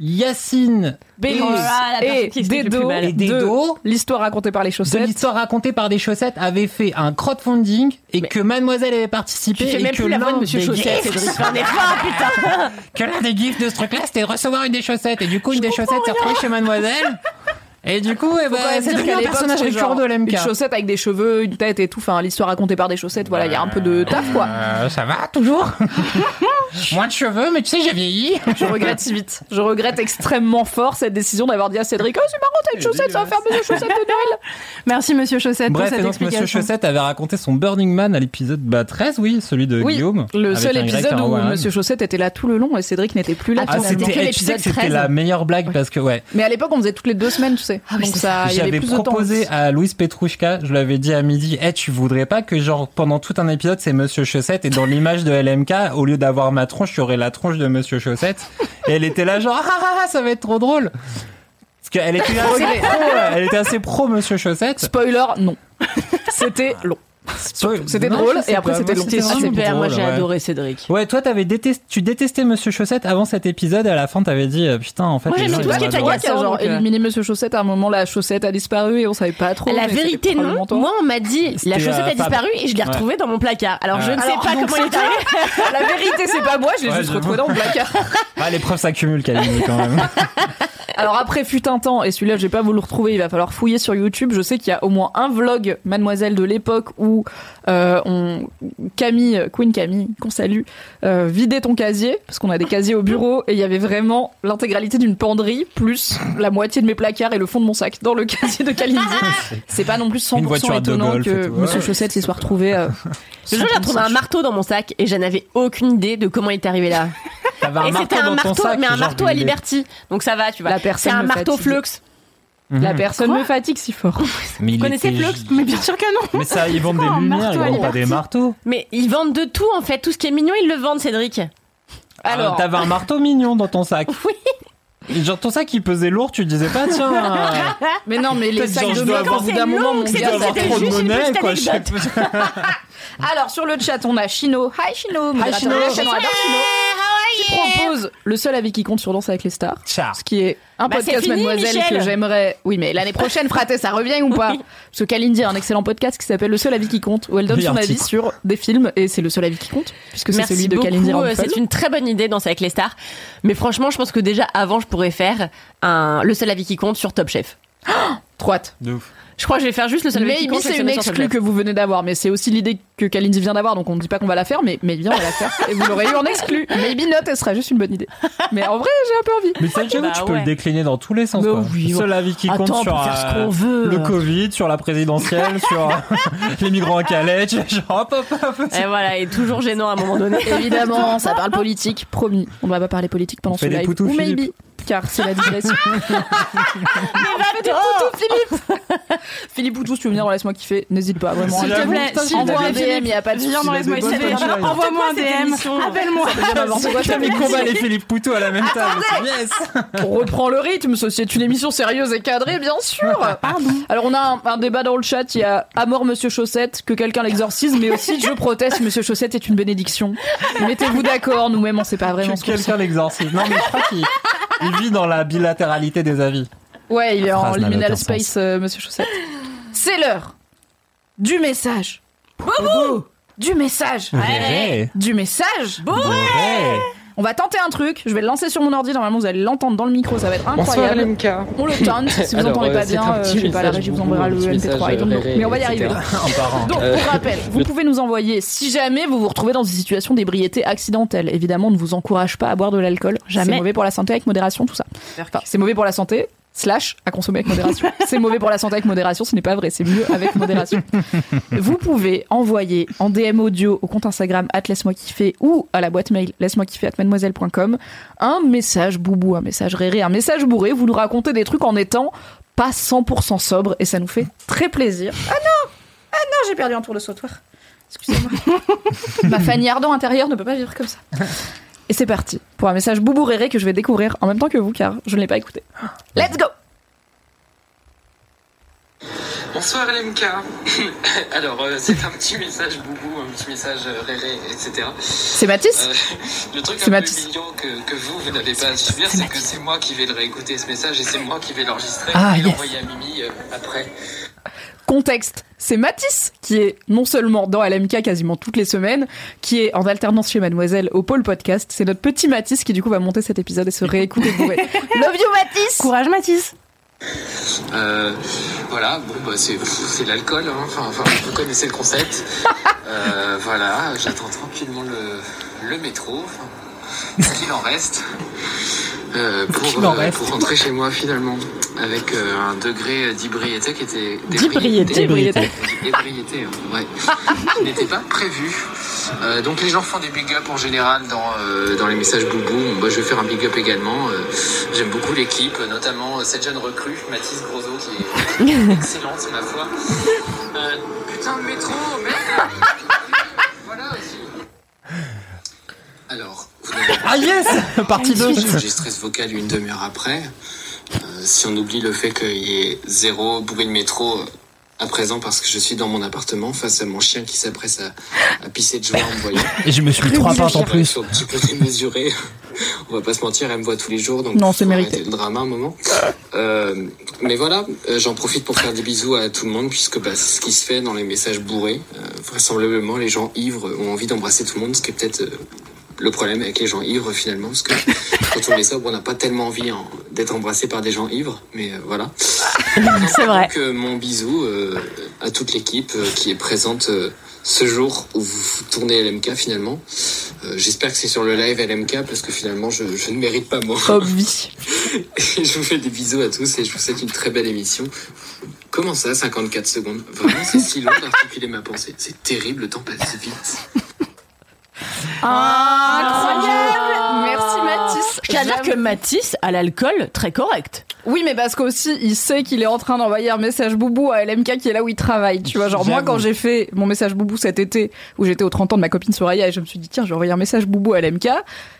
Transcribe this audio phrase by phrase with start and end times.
[0.00, 5.06] Yacine Bélus Oh et Dedo, et Dedo de l'histoire racontée par les de chaussettes.
[5.06, 9.64] l'histoire racontée par des chaussettes avait fait un crowdfunding et Mais- que Mademoiselle avait participé
[9.64, 11.24] Tu fais et même que plus la voix de l'un Monsieur des Chaussette, Cédric.
[11.24, 12.70] Effort, putain.
[12.94, 15.20] que l'un des gifs de ce truc-là, c'était de recevoir une des chaussettes.
[15.22, 17.18] Et du coup, une des chaussettes s'est retrouvée chez Mademoiselle.
[17.84, 20.32] Et du coup, eh ben, c'est devenu un personnage récurrent de l'MK.
[20.32, 22.00] Une chaussette avec des cheveux, une tête et tout.
[22.00, 23.28] Enfin, l'histoire racontée par des chaussettes.
[23.28, 24.46] Voilà, il y a un peu de taf, quoi.
[24.46, 25.70] Euh, ça va, toujours
[26.92, 28.32] Moins de cheveux, mais tu sais, j'ai vieilli.
[28.58, 29.40] Je regrette si vite.
[29.50, 32.82] Je regrette extrêmement fort cette décision d'avoir dit à Cédric Oh, c'est marrant, t'as une
[32.82, 34.38] chaussette, ça va faire Monsieur Chaussette de Noël.
[34.86, 36.60] Merci Monsieur Chaussette Bref, pour et cette donc Monsieur explication.
[36.60, 40.26] Chaussette avait raconté son Burning Man à l'épisode bah, 13, oui, celui de Oui, Guillaume.
[40.34, 41.36] le seul épisode où.
[41.36, 43.64] Monsieur Chaussette était là tout le long et Cédric n'était plus là.
[43.66, 44.92] Ah, c'était c'était que tu sais que l'épisode c'était 13.
[44.92, 47.56] la meilleure blague parce que, ouais, Mais à l'époque, on faisait toutes les deux semaines,
[47.56, 47.80] tu sais.
[47.90, 49.02] Ah oui, Donc ça, il y avait J'avais plus de temps.
[49.02, 52.58] proposé à Louise Petrouchka, je lui avais dit à midi, eh, tu voudrais pas que
[52.60, 56.18] genre pendant tout un épisode c'est Monsieur Chaussette et dans l'image de LMK, au lieu
[56.18, 58.50] d'avoir ma tronche, il y aurait la tronche de Monsieur Chaussette.
[58.88, 60.90] Et elle était là genre, ah, ah, ah, ça va être trop drôle.
[60.90, 64.80] Parce qu'elle était assez pro, elle était assez pro Monsieur Chaussette.
[64.80, 65.56] Spoiler, non.
[66.30, 66.98] C'était long.
[67.36, 69.04] C'était drôle, et après, c'était long.
[69.04, 70.04] C'était vraiment super, moi j'ai ouais.
[70.04, 70.86] adoré Cédric.
[70.88, 74.22] Ouais, toi, t'avais détesté, tu détestais Monsieur Chaussette avant cet épisode, et à la fin,
[74.22, 76.12] t'avais dit, euh, putain, en fait, Moi, j'aimais tout ce qui était adorer.
[76.14, 79.00] Ouais, qui a genre euh, éliminé Monsieur Chaussette à un moment, la chaussette a disparu
[79.00, 79.70] et on savait pas trop.
[79.74, 80.64] La vérité, non.
[80.70, 83.38] Moi, on m'a dit la chaussette euh, a disparu et je l'ai retrouvée dans mon
[83.38, 83.78] placard.
[83.82, 85.72] Alors, je ne sais pas comment il est.
[85.72, 87.18] La vérité, c'est pas moi, je l'ai juste j'avoue.
[87.18, 87.92] retrouvé dans mon placard.
[88.40, 89.96] Ah, les preuves s'accumulent, Camille, quand même.
[90.98, 93.28] Alors après fut un temps, et celui-là je vais pas vous le retrouver, il va
[93.28, 94.32] falloir fouiller sur YouTube.
[94.34, 97.24] Je sais qu'il y a au moins un vlog Mademoiselle de l'époque où
[97.68, 98.48] euh, on
[98.96, 100.62] Camille, Queen Camille, qu'on salue,
[101.04, 103.78] euh, vidait ton casier parce qu'on a des casiers au bureau et il y avait
[103.78, 107.74] vraiment l'intégralité d'une penderie plus la moitié de mes placards et le fond de mon
[107.74, 108.98] sac dans le casier de Kalindi.
[109.68, 111.52] C'est pas non plus Une voiture 100% de étonnant que tout.
[111.54, 111.84] Monsieur Ouais.
[111.86, 112.74] Chaussette s'y soit retrouvé.
[112.74, 112.88] euh,
[113.52, 116.26] Le jour, j'ai trouvé un marteau dans mon sac et je n'avais aucune idée de
[116.26, 117.06] comment il est arrivé là.
[117.72, 119.32] T'avais un et marteau c'était un dans ton marteau, sac, mais un genre, marteau à
[119.32, 119.84] Liberty.
[120.10, 120.72] Donc ça va, tu vois.
[120.72, 121.56] La C'est un marteau.
[121.56, 121.82] Flux.
[122.70, 122.96] La Mhm.
[122.98, 124.20] personne me fatigue si fort.
[124.60, 126.28] Mais il connaissez était- Flux Mais bien sûr que non.
[126.38, 128.54] Mais ça, ils vendent des lumières, marteau ils vendent pas des marteaux.
[128.66, 129.98] Mais ils vendent de tout en fait.
[130.00, 131.40] Tout ce qui est mignon, ils le vendent, Cédric.
[132.24, 134.08] Alors, t'avais un marteau mignon dans ton sac.
[134.26, 134.34] Oui.
[135.22, 137.10] Genre ton sac il pesait lourd, tu disais pas tiens.
[137.14, 137.48] euh,
[138.06, 139.94] Mais non, mais les sacs genre, de je dois mecs, avoir- au bout d'un moment,
[139.94, 141.54] mon gars, c'était juste monnaie quoi.
[143.32, 144.70] Alors sur le chat, on a Chino.
[144.78, 145.32] Hi Chino.
[145.32, 145.74] modérateur Chino.
[145.74, 146.58] de chaîne, on adore Chino.
[147.36, 149.76] Qui propose le seul avis qui compte sur Danse avec les stars.
[149.86, 150.12] Ciao.
[150.14, 151.98] Ce qui est un Bah, podcast fini, Mademoiselle Michel.
[151.98, 152.56] que j'aimerais.
[152.64, 154.48] Oui, mais l'année prochaine, fraté, ça revient ou pas?
[154.90, 157.38] Parce que Kalindi a un excellent podcast qui s'appelle Le seul avis qui compte, où
[157.38, 158.06] elle donne son avis titre.
[158.06, 160.76] sur des films et c'est le seul avis qui compte, puisque c'est Merci celui de
[160.76, 160.88] beaucoup.
[160.88, 161.34] Kalindi euh.
[161.36, 162.96] C'est une très bonne idée, danser avec les stars.
[163.42, 165.50] Mais franchement, je pense que déjà avant, je pourrais faire
[165.82, 167.58] un le seul avis qui compte sur Top Chef.
[168.38, 168.74] Trop hâte.
[168.80, 169.10] De ouf.
[169.38, 171.28] Je crois que je vais faire juste le seul avis qui Maybe c'est une exclue
[171.28, 174.00] que vous venez d'avoir, mais c'est aussi l'idée que Kalindi vient d'avoir, donc on ne
[174.00, 175.52] dit pas qu'on va la faire, mais, mais bien on va la faire.
[175.68, 176.66] Et vous l'aurez eu en exclu.
[176.80, 178.08] Maybe not, elle sera juste une bonne idée.
[178.50, 179.52] Mais en vrai, j'ai un peu envie.
[179.60, 181.44] Mais ça, Bah tu peux le décliner dans tous les sens.
[181.44, 181.64] Mais quoi.
[181.72, 183.88] oui, Seul avis qui compte Attends, sur peut faire ce euh, veut.
[183.88, 185.92] le Covid, sur la présidentielle, sur euh,
[186.60, 188.68] les migrants à Calais, genre hop hop hop.
[188.76, 190.38] Et voilà, et toujours gênant à un moment donné.
[190.58, 192.48] Évidemment, ça parle politique, promis.
[192.64, 193.86] On ne va pas parler politique pendant On fait ce des live.
[193.86, 194.38] poutous, Ou Philippe.
[194.40, 194.50] maybe,
[194.88, 195.74] car c'est la digression.
[199.54, 201.60] Philippe Poutou, si tu veux venir dans Laisse-moi kiffer, n'hésite pas, vraiment.
[201.60, 203.40] S'il te plaît, putain, s'il te envoie un plaît, DM, il n'y a pas de
[203.40, 204.34] Viens dans Laisse-moi kiffer.
[204.34, 205.52] Envoie-moi un DM.
[205.86, 206.26] Appelle-moi.
[207.18, 209.02] mes combats les Philippe Poutou à la même table.
[209.24, 209.50] Yes.
[210.02, 213.18] On reprend le rythme, ceci est une émission sérieuse et cadrée, bien sûr.
[213.88, 216.82] Alors on a un, débat dans le chat, il y a à mort Monsieur Chaussette,
[216.86, 220.14] que quelqu'un l'exorcise, mais aussi je proteste, Monsieur Chaussette est une bénédiction.
[220.60, 223.32] Mettez-vous d'accord, nous-mêmes on sait pas vraiment Que ce qu'on quelqu'un l'exorcise.
[223.32, 224.04] Non mais je crois qu'il
[224.62, 226.48] il vit dans la bilatéralité des avis.
[226.90, 229.06] Ouais, il est en liminal space, euh, Monsieur Chaussette.
[229.72, 230.34] C'est l'heure
[231.18, 232.02] du message.
[232.38, 233.04] Boubou
[233.36, 234.10] Du message.
[234.12, 234.90] Vrai.
[234.94, 235.82] Du message.
[235.84, 236.78] Vrai.
[237.18, 238.04] On va tenter un truc.
[238.06, 238.92] Je vais le lancer sur mon ordi.
[238.92, 240.18] Normalement, vous allez l'entendre dans le micro.
[240.18, 241.16] Ça va être Bonsoir incroyable.
[241.58, 242.10] On le tente.
[242.10, 244.00] Si vous Alors, entendez euh, pas c'est bien, euh, je sais pas, la régie vous
[244.00, 244.52] enverra le petit MP3.
[244.52, 245.20] message, I don't know.
[245.20, 245.88] réré, Mais on va y arriver.
[246.68, 249.68] Donc, Euh, pour rappel, vous pouvez nous envoyer si jamais vous vous retrouvez dans une
[249.74, 251.28] situation d'ébriété accidentelle.
[251.34, 253.18] Évidemment, on ne vous encourage pas à boire de l'alcool.
[253.26, 253.50] Jamais.
[253.52, 254.84] C'est mauvais pour la santé avec modération, tout ça.
[255.20, 256.28] Enfin, c'est mauvais pour la santé.
[256.58, 257.88] Slash à consommer avec modération.
[258.08, 260.82] c'est mauvais pour la santé avec modération, ce n'est pas vrai, c'est mieux avec modération.
[261.52, 265.90] vous pouvez envoyer en DM audio au compte Instagram at laisse-moi kiffer ou à la
[265.90, 267.78] boîte mail laisse-moi kiffer at mademoiselle.com
[268.20, 270.72] un message boubou, un message réré, un message bourré.
[270.72, 272.12] Vous nous racontez des trucs en étant
[272.56, 275.14] pas 100% sobre et ça nous fait très plaisir.
[275.30, 275.70] Ah non
[276.12, 277.30] Ah non, j'ai perdu un tour de sautoir.
[277.88, 278.30] Excusez-moi.
[279.24, 280.98] Ma Fanny Ardant intérieure ne peut pas vivre comme ça.
[281.88, 284.48] Et c'est parti pour un message boubou réré que je vais découvrir en même temps
[284.48, 285.62] que vous car je ne l'ai pas écouté.
[286.16, 286.44] Let's go
[289.54, 290.24] Bonsoir LMK.
[291.32, 294.86] Alors, euh, c'est un petit message boubou, un petit message euh, réré, etc.
[295.00, 295.94] C'est Mathis Euh,
[296.54, 297.26] le truc C'est un peu Mathis.
[297.28, 300.04] mignon que, que vous, vous n'avez pas à subir, c'est que c'est moi qui vais
[300.06, 302.46] le réécouter ce message et c'est moi qui vais l'enregistrer Ah, et yes.
[302.46, 303.90] l'envoyer à Mimi euh, après.
[304.86, 309.06] Contexte, c'est Mathis qui est non seulement dans LMK quasiment toutes les semaines,
[309.40, 311.70] qui est en alternance chez Mademoiselle au pôle podcast.
[311.74, 314.56] C'est notre petit Mathis qui du coup va monter cet épisode et se réécouter bourré.
[314.94, 316.54] Love you Mathis Courage Mathis
[317.72, 318.12] Euh,
[318.70, 320.54] voilà, bon, bah, c'est, c'est l'alcool, hein.
[320.64, 322.24] enfin, enfin, vous connaissez le concept.
[322.90, 326.46] Euh, voilà, j'attends tranquillement le, le métro, enfin,
[327.20, 328.02] ce qu'il en reste,
[329.16, 331.36] euh, pour, euh, pour rentrer chez moi finalement,
[331.80, 334.18] avec euh, un degré d'hybriété qui était...
[334.28, 336.86] D'hybriété, D'hybriété, hein, ouais.
[337.56, 338.54] qui n'était pas prévu.
[339.42, 341.32] Donc les gens font des big up en général dans,
[341.78, 342.58] dans les messages boubou.
[342.78, 344.08] Moi je vais faire un big up également.
[344.74, 349.66] J'aime beaucoup l'équipe, notamment cette jeune recrue, Mathis Grosso, qui est excellente, ma foi.
[351.10, 352.50] Putain de métro, merde
[353.66, 354.18] Voilà aussi.
[356.10, 356.48] Alors,
[357.04, 357.46] Ah yes
[357.88, 360.22] Partie 2 enregistré ce vocal une demi-heure après.
[360.94, 364.24] Euh, si on oublie le fait qu'il y ait zéro bruit de métro euh,
[364.78, 367.80] à présent parce que je suis dans mon appartement face à mon chien qui s'apprête
[368.40, 369.42] à, à pisser de joie en me voyant.
[369.66, 370.96] Et je me suis trois pintes en plus.
[370.96, 372.12] un petit peu démesuré.
[372.90, 374.98] On va pas se mentir, elle me voit tous les jours, donc Non, c'est mérité.
[375.04, 375.76] le drama un moment.
[376.34, 376.86] Euh,
[377.22, 380.10] mais voilà, euh, j'en profite pour faire des bisous à tout le monde puisque bah,
[380.14, 381.80] c'est ce qui se fait dans les messages bourrés.
[381.96, 385.20] Euh, vraisemblablement, les gens ivres ont envie d'embrasser tout le monde, ce qui est peut-être
[385.22, 385.30] euh,
[385.98, 387.74] le problème avec les gens ivres finalement, parce que
[388.34, 389.72] quand on est sobre, on n'a pas tellement envie
[390.12, 392.10] d'être embrassé par des gens ivres, mais euh, voilà.
[393.16, 393.48] C'est vrai.
[393.48, 394.78] Donc euh, mon bisou euh,
[395.20, 396.90] à toute l'équipe qui est présente
[397.48, 399.80] ce jour où vous tournez LMK finalement.
[400.44, 403.48] Euh, J'espère que c'est sur le live LMK parce que finalement je, je ne mérite
[403.48, 403.78] pas moi.
[403.88, 404.50] Obvi.
[405.38, 407.46] Et je vous fais des bisous à tous et je vous souhaite une très belle
[407.46, 407.84] émission.
[408.70, 410.02] Comment ça, 54 secondes?
[410.12, 411.94] Vraiment, c'est si long d'articuler ma pensée.
[411.96, 413.84] C'est terrible, le temps passe vite.
[415.22, 418.20] Incroyable Merci Mathis.
[418.22, 420.86] Je tiens à dire que Mathis a l'alcool très correct.
[421.06, 424.24] Oui, mais parce qu'aussi, il sait qu'il est en train d'envoyer un message boubou à
[424.24, 425.42] LMK qui est là où il travaille.
[425.42, 428.50] Tu vois, genre, moi, quand j'ai fait mon message boubou cet été, où j'étais au
[428.50, 430.32] 30 ans de ma copine Soraya, et je me suis dit, tiens, je vais envoyer
[430.32, 431.28] un message boubou à LMK,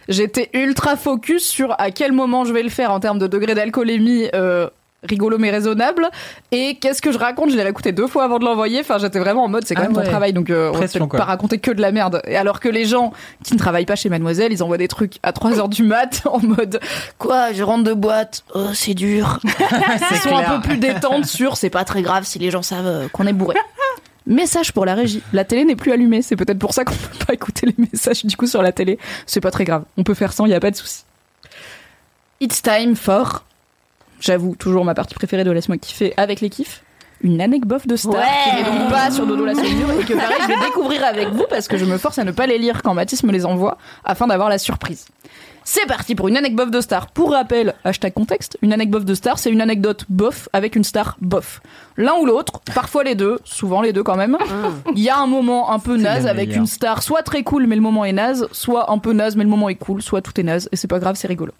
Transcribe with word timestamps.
j'étais 0.08 0.48
ultra 0.54 0.96
focus 0.96 1.46
sur 1.46 1.74
à 1.78 1.90
quel 1.90 2.12
moment 2.12 2.44
je 2.44 2.52
vais 2.52 2.62
le 2.62 2.70
faire 2.70 2.90
en 2.90 3.00
termes 3.00 3.18
de 3.18 3.26
degré 3.26 3.54
d'alcoolémie, 3.54 4.28
euh, 4.34 4.70
rigolo 5.04 5.38
mais 5.38 5.50
raisonnable. 5.50 6.08
Et 6.50 6.76
qu'est-ce 6.76 7.00
que 7.00 7.12
je 7.12 7.18
raconte? 7.18 7.50
Je 7.50 7.56
l'ai 7.56 7.62
réécouté 7.62 7.92
deux 7.92 8.06
fois 8.06 8.24
avant 8.24 8.38
de 8.38 8.44
l'envoyer. 8.44 8.80
Enfin, 8.80 8.98
j'étais 8.98 9.18
vraiment 9.18 9.44
en 9.44 9.48
mode, 9.48 9.64
c'est 9.64 9.74
quand 9.74 9.82
Ah 9.82 9.88
même 9.88 9.94
ton 9.94 10.02
travail, 10.02 10.32
donc 10.32 10.50
euh, 10.50 10.68
on 10.68 10.72
va 10.72 10.78
Pression, 10.78 11.00
peut-être 11.00 11.10
quoi. 11.10 11.18
pas 11.20 11.24
raconter 11.26 11.58
que 11.58 11.70
de 11.70 11.80
la 11.80 11.92
merde. 11.92 12.20
Et 12.26 12.36
alors 12.36 12.60
que 12.60 12.68
les 12.68 12.84
gens 12.84 13.12
qui 13.44 13.54
ne 13.54 13.58
travaillent 13.58 13.86
pas 13.86 13.96
chez 13.96 14.08
Mademoiselle, 14.08 14.52
ils 14.52 14.62
envoient 14.62 14.78
des 14.78 14.88
trucs 14.88 15.18
à 15.22 15.32
3 15.32 15.58
heures 15.58 15.68
du 15.68 15.82
mat 15.82 16.22
en 16.30 16.40
mode, 16.40 16.80
quoi, 17.18 17.52
je 17.52 17.62
rentre 17.62 17.84
de 17.84 17.92
boîte, 17.92 18.44
oh, 18.54 18.68
c'est 18.74 18.94
dur. 18.94 19.38
Ils 20.10 20.16
sont 20.18 20.36
un 20.36 20.58
peu 20.58 20.68
plus 20.68 20.78
détentes 20.78 21.26
sur 21.26 21.56
c'est 21.56 21.70
pas 21.70 21.84
très 21.84 22.02
grave 22.02 22.24
si 22.24 22.38
les 22.38 22.50
gens 22.50 22.62
savent 22.62 22.86
euh, 22.86 23.08
qu'on 23.08 23.26
est 23.26 23.32
bourré. 23.32 23.56
Message 24.26 24.72
pour 24.72 24.84
la 24.84 24.94
régie. 24.94 25.22
La 25.32 25.44
télé 25.44 25.64
n'est 25.64 25.76
plus 25.76 25.90
allumée. 25.90 26.20
C'est 26.20 26.36
peut-être 26.36 26.58
pour 26.58 26.74
ça 26.74 26.84
qu'on 26.84 26.94
peut 26.94 27.24
pas 27.26 27.32
écouter 27.32 27.64
les 27.66 27.74
messages 27.78 28.26
du 28.26 28.36
coup 28.36 28.46
sur 28.46 28.60
la 28.60 28.72
télé. 28.72 28.98
C'est 29.24 29.40
pas 29.40 29.50
très 29.50 29.64
grave. 29.64 29.84
On 29.96 30.02
peut 30.02 30.12
faire 30.12 30.34
sans, 30.34 30.44
il 30.44 30.50
y 30.50 30.54
a 30.54 30.60
pas 30.60 30.70
de 30.70 30.76
souci. 30.76 31.04
It's 32.40 32.60
time 32.60 32.94
for, 32.94 33.44
j'avoue, 34.20 34.54
toujours 34.56 34.84
ma 34.84 34.94
partie 34.94 35.14
préférée 35.14 35.44
de 35.44 35.50
Laisse-moi 35.50 35.78
kiffer 35.78 36.14
avec 36.16 36.40
les 36.40 36.50
kiffs. 36.50 36.82
Une 37.20 37.40
anecdote 37.40 37.84
de 37.88 37.96
star 37.96 38.14
Ouais. 38.14 38.20
qui 38.48 38.54
n'est 38.56 38.62
donc 38.78 38.90
pas 38.90 39.10
sur 39.10 39.26
Dodo 39.26 39.44
la 39.44 39.52
Saumure 39.54 39.90
et 40.00 40.04
que 40.04 40.12
pareil 40.14 40.36
je 40.40 40.46
vais 40.46 40.64
découvrir 40.66 41.02
avec 41.04 41.30
vous 41.30 41.46
parce 41.50 41.66
que 41.66 41.76
je 41.76 41.84
me 41.84 41.98
force 41.98 42.16
à 42.20 42.24
ne 42.24 42.30
pas 42.30 42.46
les 42.46 42.58
lire 42.58 42.80
quand 42.84 42.94
Mathis 42.94 43.24
me 43.24 43.32
les 43.32 43.44
envoie 43.44 43.76
afin 44.04 44.28
d'avoir 44.28 44.48
la 44.48 44.58
surprise. 44.58 45.06
C'est 45.64 45.84
parti 45.86 46.14
pour 46.14 46.28
une 46.28 46.36
anecdote 46.36 46.70
de 46.70 46.80
star. 46.80 47.08
Pour 47.08 47.32
rappel, 47.32 47.74
hashtag 47.84 48.14
contexte, 48.14 48.56
une 48.62 48.72
anecdote 48.72 49.04
de 49.04 49.14
star, 49.14 49.38
c'est 49.40 49.50
une 49.50 49.60
anecdote 49.60 50.04
bof 50.08 50.48
avec 50.52 50.76
une 50.76 50.84
star 50.84 51.16
bof. 51.20 51.60
L'un 51.96 52.14
ou 52.20 52.24
l'autre, 52.24 52.60
parfois 52.72 53.02
les 53.02 53.16
deux, 53.16 53.40
souvent 53.44 53.82
les 53.82 53.92
deux 53.92 54.04
quand 54.04 54.16
même. 54.16 54.38
Il 54.94 55.02
y 55.02 55.08
a 55.10 55.18
un 55.18 55.26
moment 55.26 55.72
un 55.72 55.80
peu 55.80 55.96
naze 55.96 56.24
avec 56.28 56.54
une 56.54 56.66
star 56.66 57.02
soit 57.02 57.22
très 57.24 57.42
cool 57.42 57.66
mais 57.66 57.74
le 57.74 57.82
moment 57.82 58.04
est 58.04 58.12
naze, 58.12 58.46
soit 58.52 58.92
un 58.92 58.98
peu 58.98 59.12
naze 59.12 59.34
mais 59.34 59.42
le 59.42 59.50
moment 59.50 59.68
est 59.68 59.74
cool, 59.74 60.02
soit 60.02 60.22
tout 60.22 60.38
est 60.40 60.44
naze 60.44 60.68
et 60.70 60.76
c'est 60.76 60.86
pas 60.88 61.00
grave, 61.00 61.16
c'est 61.18 61.26
rigolo. 61.28 61.52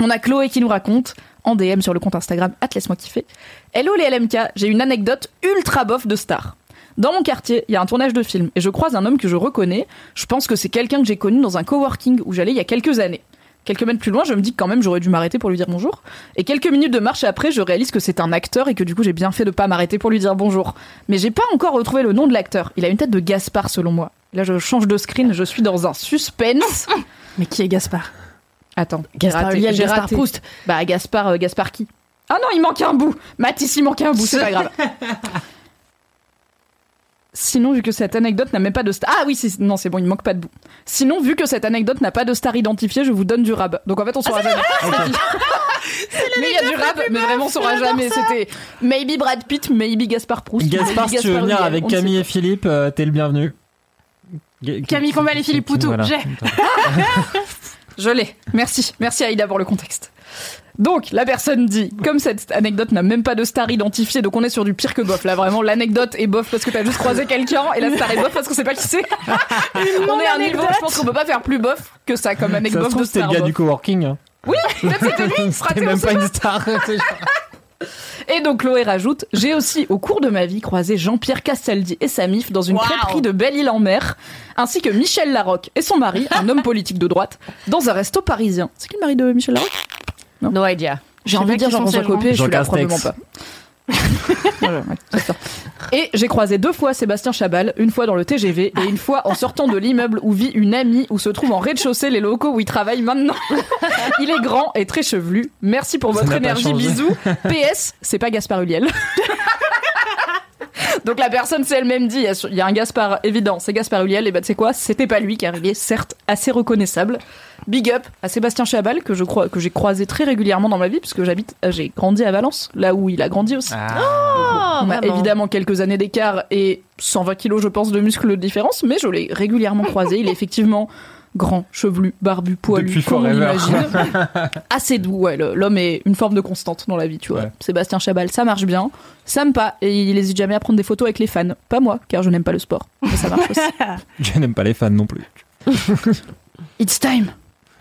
On 0.00 0.10
a 0.10 0.18
Chloé 0.18 0.48
qui 0.48 0.60
nous 0.60 0.68
raconte 0.68 1.14
en 1.44 1.56
DM 1.56 1.80
sur 1.80 1.94
le 1.94 2.00
compte 2.00 2.14
Instagram 2.14 2.52
Laisse-moi 2.74 2.96
kiffer. 2.96 3.24
Hello 3.72 3.94
les 3.96 4.08
LMK, 4.10 4.36
j'ai 4.56 4.66
une 4.66 4.80
anecdote 4.80 5.28
ultra 5.42 5.84
bof 5.84 6.06
de 6.06 6.16
star. 6.16 6.56
Dans 6.98 7.12
mon 7.12 7.22
quartier, 7.22 7.64
il 7.68 7.72
y 7.72 7.76
a 7.76 7.80
un 7.80 7.86
tournage 7.86 8.12
de 8.12 8.22
film 8.22 8.50
et 8.54 8.60
je 8.60 8.70
croise 8.70 8.94
un 8.96 9.06
homme 9.06 9.18
que 9.18 9.28
je 9.28 9.36
reconnais. 9.36 9.86
Je 10.14 10.26
pense 10.26 10.46
que 10.46 10.56
c'est 10.56 10.68
quelqu'un 10.68 10.98
que 10.98 11.06
j'ai 11.06 11.16
connu 11.16 11.40
dans 11.40 11.58
un 11.58 11.64
coworking 11.64 12.20
où 12.24 12.32
j'allais 12.32 12.52
il 12.52 12.56
y 12.56 12.60
a 12.60 12.64
quelques 12.64 12.98
années. 12.98 13.22
Quelques 13.64 13.84
mètres 13.84 14.00
plus 14.00 14.10
loin, 14.10 14.24
je 14.24 14.34
me 14.34 14.40
dis 14.40 14.52
que 14.52 14.56
quand 14.56 14.66
même 14.66 14.82
j'aurais 14.82 15.00
dû 15.00 15.08
m'arrêter 15.08 15.38
pour 15.38 15.48
lui 15.48 15.56
dire 15.56 15.68
bonjour. 15.68 16.02
Et 16.36 16.44
quelques 16.44 16.66
minutes 16.66 16.92
de 16.92 16.98
marche 16.98 17.22
après, 17.24 17.52
je 17.52 17.60
réalise 17.62 17.92
que 17.92 18.00
c'est 18.00 18.20
un 18.20 18.32
acteur 18.32 18.68
et 18.68 18.74
que 18.74 18.82
du 18.82 18.94
coup 18.94 19.04
j'ai 19.04 19.12
bien 19.12 19.30
fait 19.30 19.44
de 19.44 19.52
pas 19.52 19.68
m'arrêter 19.68 19.98
pour 19.98 20.10
lui 20.10 20.18
dire 20.18 20.34
bonjour. 20.34 20.74
Mais 21.08 21.18
j'ai 21.18 21.30
pas 21.30 21.44
encore 21.54 21.72
retrouvé 21.72 22.02
le 22.02 22.12
nom 22.12 22.26
de 22.26 22.32
l'acteur. 22.32 22.72
Il 22.76 22.84
a 22.84 22.88
une 22.88 22.96
tête 22.96 23.10
de 23.10 23.20
Gaspard 23.20 23.70
selon 23.70 23.92
moi. 23.92 24.10
Là, 24.32 24.44
je 24.44 24.58
change 24.58 24.88
de 24.88 24.96
screen, 24.96 25.32
je 25.32 25.44
suis 25.44 25.62
dans 25.62 25.86
un 25.86 25.92
suspense. 25.92 26.86
Mais 27.38 27.46
qui 27.46 27.62
est 27.62 27.68
Gaspard? 27.68 28.10
Attends, 28.76 29.02
Gaspard 29.16 29.44
raté, 29.44 29.58
Ulliel, 29.58 29.74
j'ai 29.74 29.82
Gaspard 29.82 30.02
raté. 30.02 30.14
Proust. 30.14 30.42
Bah 30.66 30.84
Gaspard, 30.84 31.28
euh, 31.28 31.36
Gaspard 31.36 31.72
qui? 31.72 31.86
Ah 32.28 32.38
non, 32.40 32.48
il 32.54 32.60
manque 32.60 32.80
un 32.80 32.94
bout. 32.94 33.14
Mathis, 33.38 33.76
il 33.76 33.84
manque 33.84 34.00
un 34.00 34.12
bout, 34.12 34.26
c'est 34.26 34.40
pas 34.40 34.50
grave. 34.50 34.70
Sinon, 37.34 37.72
vu 37.72 37.80
que 37.80 37.92
cette 37.92 38.14
anecdote 38.14 38.52
n'a 38.52 38.58
même 38.58 38.74
pas 38.74 38.82
de 38.82 38.92
star. 38.92 39.10
Ah 39.18 39.24
oui, 39.26 39.38
non, 39.58 39.78
c'est 39.78 39.88
bon, 39.88 39.96
il 39.98 40.04
manque 40.04 40.22
pas 40.22 40.34
de 40.34 40.40
bout. 40.40 40.50
Sinon, 40.84 41.20
vu 41.20 41.34
que 41.34 41.46
cette 41.46 41.64
anecdote 41.64 42.02
n'a 42.02 42.10
pas 42.10 42.26
de 42.26 42.34
star 42.34 42.54
identifiée, 42.56 43.04
je 43.04 43.12
vous 43.12 43.24
donne 43.24 43.42
du 43.42 43.54
rab. 43.54 43.80
Donc 43.86 44.00
en 44.00 44.04
fait, 44.04 44.14
on 44.16 44.20
saura 44.22 44.42
jamais. 44.42 44.62
mais 46.40 46.46
il 46.50 46.54
y 46.54 46.58
a 46.58 46.68
du 46.68 46.76
rab, 46.76 47.00
mais 47.10 47.20
vraiment, 47.20 47.46
on 47.46 47.48
saura 47.48 47.76
jamais. 47.76 48.10
C'était 48.10 48.48
maybe 48.82 49.18
Brad 49.18 49.44
Pitt, 49.46 49.70
maybe 49.70 50.06
Gaspard 50.06 50.42
Proust. 50.42 50.68
Gaspard, 50.68 51.08
si 51.08 51.16
tu 51.16 51.28
veux 51.28 51.40
venir 51.40 51.62
avec 51.62 51.86
Camille 51.86 52.18
et 52.18 52.24
Philippe, 52.24 52.66
euh, 52.66 52.90
t'es 52.90 53.06
le 53.06 53.12
bienvenu. 53.12 53.54
Camille 54.86 55.12
Combal 55.12 55.38
et 55.38 55.42
Philippe 55.42 55.66
Poutou, 55.66 55.88
Voilà. 55.88 56.04
j'ai. 56.04 56.18
Je 57.98 58.10
l'ai. 58.10 58.34
Merci. 58.52 58.92
Merci 59.00 59.24
Aïda 59.24 59.46
pour 59.46 59.58
le 59.58 59.64
contexte. 59.64 60.12
Donc, 60.78 61.10
la 61.12 61.26
personne 61.26 61.66
dit, 61.66 61.90
comme 62.02 62.18
cette 62.18 62.50
anecdote 62.50 62.92
n'a 62.92 63.02
même 63.02 63.22
pas 63.22 63.34
de 63.34 63.44
star 63.44 63.70
identifiée, 63.70 64.22
donc 64.22 64.34
on 64.34 64.42
est 64.42 64.48
sur 64.48 64.64
du 64.64 64.72
pire 64.72 64.94
que 64.94 65.02
bof. 65.02 65.22
Là, 65.24 65.34
vraiment, 65.34 65.60
l'anecdote 65.60 66.14
est 66.18 66.26
bof 66.26 66.50
parce 66.50 66.64
que 66.64 66.70
t'as 66.70 66.82
juste 66.82 66.96
croisé 66.96 67.26
quelqu'un, 67.26 67.64
et 67.76 67.80
la 67.80 67.94
star 67.94 68.10
est 68.10 68.16
bof 68.16 68.30
parce 68.32 68.48
qu'on 68.48 68.54
sait 68.54 68.64
pas 68.64 68.74
qui 68.74 68.88
c'est. 68.88 69.04
on 69.74 70.18
est 70.20 70.26
à 70.26 70.34
un 70.36 70.38
niveau, 70.38 70.62
je 70.72 70.78
pense 70.80 70.96
qu'on 70.96 71.04
peut 71.04 71.12
pas 71.12 71.26
faire 71.26 71.42
plus 71.42 71.58
bof 71.58 71.92
que 72.06 72.16
ça 72.16 72.34
comme 72.34 72.52
Ça 72.52 72.54
se 72.54 72.56
anecdote 72.56 72.84
de 72.84 72.88
trouve, 72.90 73.04
c'était 73.04 73.18
star. 73.18 73.28
le 73.28 73.34
gars 73.34 73.40
bof. 73.40 73.46
du 73.48 73.52
coworking. 73.54 74.04
hein. 74.06 74.18
Oui, 74.46 74.56
peut-être 74.80 75.04
c'était 75.04 75.26
lui, 75.26 75.52
C'était 75.52 75.80
même 75.82 76.00
pas. 76.00 76.12
une 76.12 76.26
star. 76.26 76.64
Et 78.34 78.40
donc 78.40 78.60
Chloé 78.60 78.82
rajoute 78.82 79.24
J'ai 79.32 79.54
aussi, 79.54 79.86
au 79.88 79.98
cours 79.98 80.20
de 80.20 80.28
ma 80.28 80.46
vie, 80.46 80.60
croisé 80.60 80.96
Jean-Pierre 80.96 81.42
Castaldi 81.42 81.96
et 82.00 82.08
sa 82.08 82.26
mif 82.26 82.52
dans 82.52 82.62
une 82.62 82.76
Wow. 82.76 82.82
crêperie 82.82 83.20
de 83.22 83.30
Belle-Île-en-Mer, 83.32 84.16
ainsi 84.56 84.80
que 84.80 84.90
Michel 84.90 85.32
Larocque 85.32 85.70
et 85.74 85.82
son 85.82 85.98
mari, 85.98 86.26
un 86.30 86.48
homme 86.48 86.62
politique 86.62 86.98
de 86.98 87.06
droite, 87.06 87.38
dans 87.68 87.88
un 87.88 87.92
resto 87.92 88.22
parisien. 88.22 88.70
C'est 88.78 88.88
qui 88.88 88.94
le 88.96 89.00
mari 89.00 89.16
de 89.16 89.32
Michel 89.32 89.54
Larocque? 89.54 89.72
No 90.40 90.66
idea. 90.66 90.98
J'ai 91.24 91.36
envie 91.38 91.52
de 91.52 91.58
dire 91.58 91.70
Jean-François. 91.70 92.02
Copé, 92.02 92.34
je 92.34 92.42
suis 92.42 92.50
là 92.50 92.62
probablement 92.64 92.98
pas. 92.98 93.14
Et 95.92 96.10
j'ai 96.14 96.28
croisé 96.28 96.58
deux 96.58 96.72
fois 96.72 96.94
Sébastien 96.94 97.32
Chabal, 97.32 97.74
une 97.76 97.90
fois 97.90 98.06
dans 98.06 98.14
le 98.14 98.24
TGV 98.24 98.72
et 98.80 98.88
une 98.88 98.96
fois 98.96 99.26
en 99.26 99.34
sortant 99.34 99.66
de 99.68 99.76
l'immeuble 99.76 100.20
où 100.22 100.32
vit 100.32 100.50
une 100.54 100.74
amie 100.74 101.06
où 101.10 101.18
se 101.18 101.28
trouvent 101.28 101.52
en 101.52 101.58
rez-de-chaussée 101.58 102.10
les 102.10 102.20
locaux 102.20 102.52
où 102.54 102.60
il 102.60 102.64
travaille 102.64 103.02
maintenant. 103.02 103.34
Il 104.20 104.30
est 104.30 104.40
grand 104.40 104.72
et 104.74 104.86
très 104.86 105.02
chevelu. 105.02 105.50
Merci 105.60 105.98
pour 105.98 106.14
Ça 106.14 106.20
votre 106.22 106.32
énergie, 106.32 106.72
bisous. 106.72 107.14
PS, 107.44 107.94
c'est 108.00 108.18
pas 108.18 108.30
Gaspard 108.30 108.62
Huliel. 108.62 108.86
Donc 111.04 111.18
la 111.18 111.28
personne 111.30 111.64
s'est 111.64 111.78
elle-même 111.78 112.06
dit, 112.08 112.18
il 112.18 112.22
y 112.22 112.28
a- 112.28 112.46
il 112.48 112.54
y, 112.54 112.60
a 112.60 112.66
un 112.66 112.72
Gaspard 112.72 113.18
évident, 113.24 113.58
c'est 113.58 113.72
Gaspard 113.72 114.04
Huliel, 114.04 114.26
et 114.26 114.32
bah 114.32 114.40
tu 114.40 114.46
sais 114.46 114.54
quoi, 114.54 114.72
c'était 114.72 115.06
pas 115.06 115.18
lui 115.20 115.36
car 115.36 115.56
il 115.56 115.66
est 115.66 115.74
certes 115.74 116.14
assez 116.28 116.50
reconnaissable. 116.50 117.18
Big 117.68 117.90
up 117.90 118.02
à 118.22 118.28
Sébastien 118.28 118.64
Chabal 118.64 119.02
que 119.02 119.14
je 119.14 119.22
crois 119.24 119.48
que 119.48 119.60
j'ai 119.60 119.70
croisé 119.70 120.04
très 120.06 120.24
régulièrement 120.24 120.68
dans 120.68 120.78
ma 120.78 120.88
vie 120.88 120.98
puisque 121.00 121.22
j'habite, 121.24 121.54
euh, 121.64 121.70
j'ai 121.70 121.92
grandi 121.96 122.24
à 122.24 122.32
Valence, 122.32 122.70
là 122.74 122.94
où 122.94 123.08
il 123.08 123.22
a 123.22 123.28
grandi 123.28 123.56
aussi. 123.56 123.72
Ah. 123.76 124.80
Oh, 124.82 124.84
On 124.86 124.90
a 124.90 124.98
évidemment 125.04 125.46
quelques 125.48 125.80
années 125.80 125.98
d'écart 125.98 126.44
et 126.50 126.82
120 126.98 127.34
kilos, 127.36 127.62
je 127.62 127.68
pense, 127.68 127.92
de 127.92 128.00
muscles 128.00 128.28
de 128.30 128.34
différence, 128.36 128.82
mais 128.82 128.96
je 129.00 129.06
l'ai 129.08 129.28
régulièrement 129.32 129.84
croisé. 129.84 130.18
Il 130.18 130.28
est 130.28 130.32
effectivement 130.32 130.88
grand, 131.36 131.64
chevelu, 131.72 132.14
barbu, 132.20 132.56
poilu, 132.56 132.88
Depuis 132.88 133.02
comme 133.02 133.24
on 133.24 133.30
l'imagine. 133.30 133.74
Assez 134.70 134.98
doux, 134.98 135.16
ouais. 135.16 135.36
L'homme 135.36 135.78
est 135.78 136.02
une 136.04 136.14
forme 136.14 136.34
de 136.34 136.40
constante 136.40 136.84
dans 136.88 136.96
la 136.96 137.06
vie, 137.06 137.18
tu 137.18 137.32
vois. 137.32 137.42
Ouais. 137.42 137.52
Sébastien 137.60 137.98
Chabal, 137.98 138.30
ça 138.30 138.44
marche 138.44 138.64
bien. 138.64 138.90
Ça 139.24 139.44
me 139.44 139.52
pas, 139.52 139.76
et 139.80 140.02
il 140.02 140.18
hésite 140.18 140.36
jamais 140.36 140.54
à 140.54 140.60
prendre 140.60 140.76
des 140.76 140.82
photos 140.82 141.06
avec 141.06 141.18
les 141.18 141.26
fans. 141.26 141.48
Pas 141.68 141.80
moi, 141.80 142.00
car 142.08 142.22
je 142.22 142.30
n'aime 142.30 142.44
pas 142.44 142.52
le 142.52 142.58
sport. 142.58 142.88
Mais 143.02 143.16
ça 143.16 143.28
marche 143.28 143.50
aussi. 143.50 143.60
Je 144.20 144.38
n'aime 144.38 144.54
pas 144.54 144.64
les 144.64 144.74
fans 144.74 144.90
non 144.90 145.06
plus. 145.06 145.24
It's 146.78 146.98
time. 147.00 147.32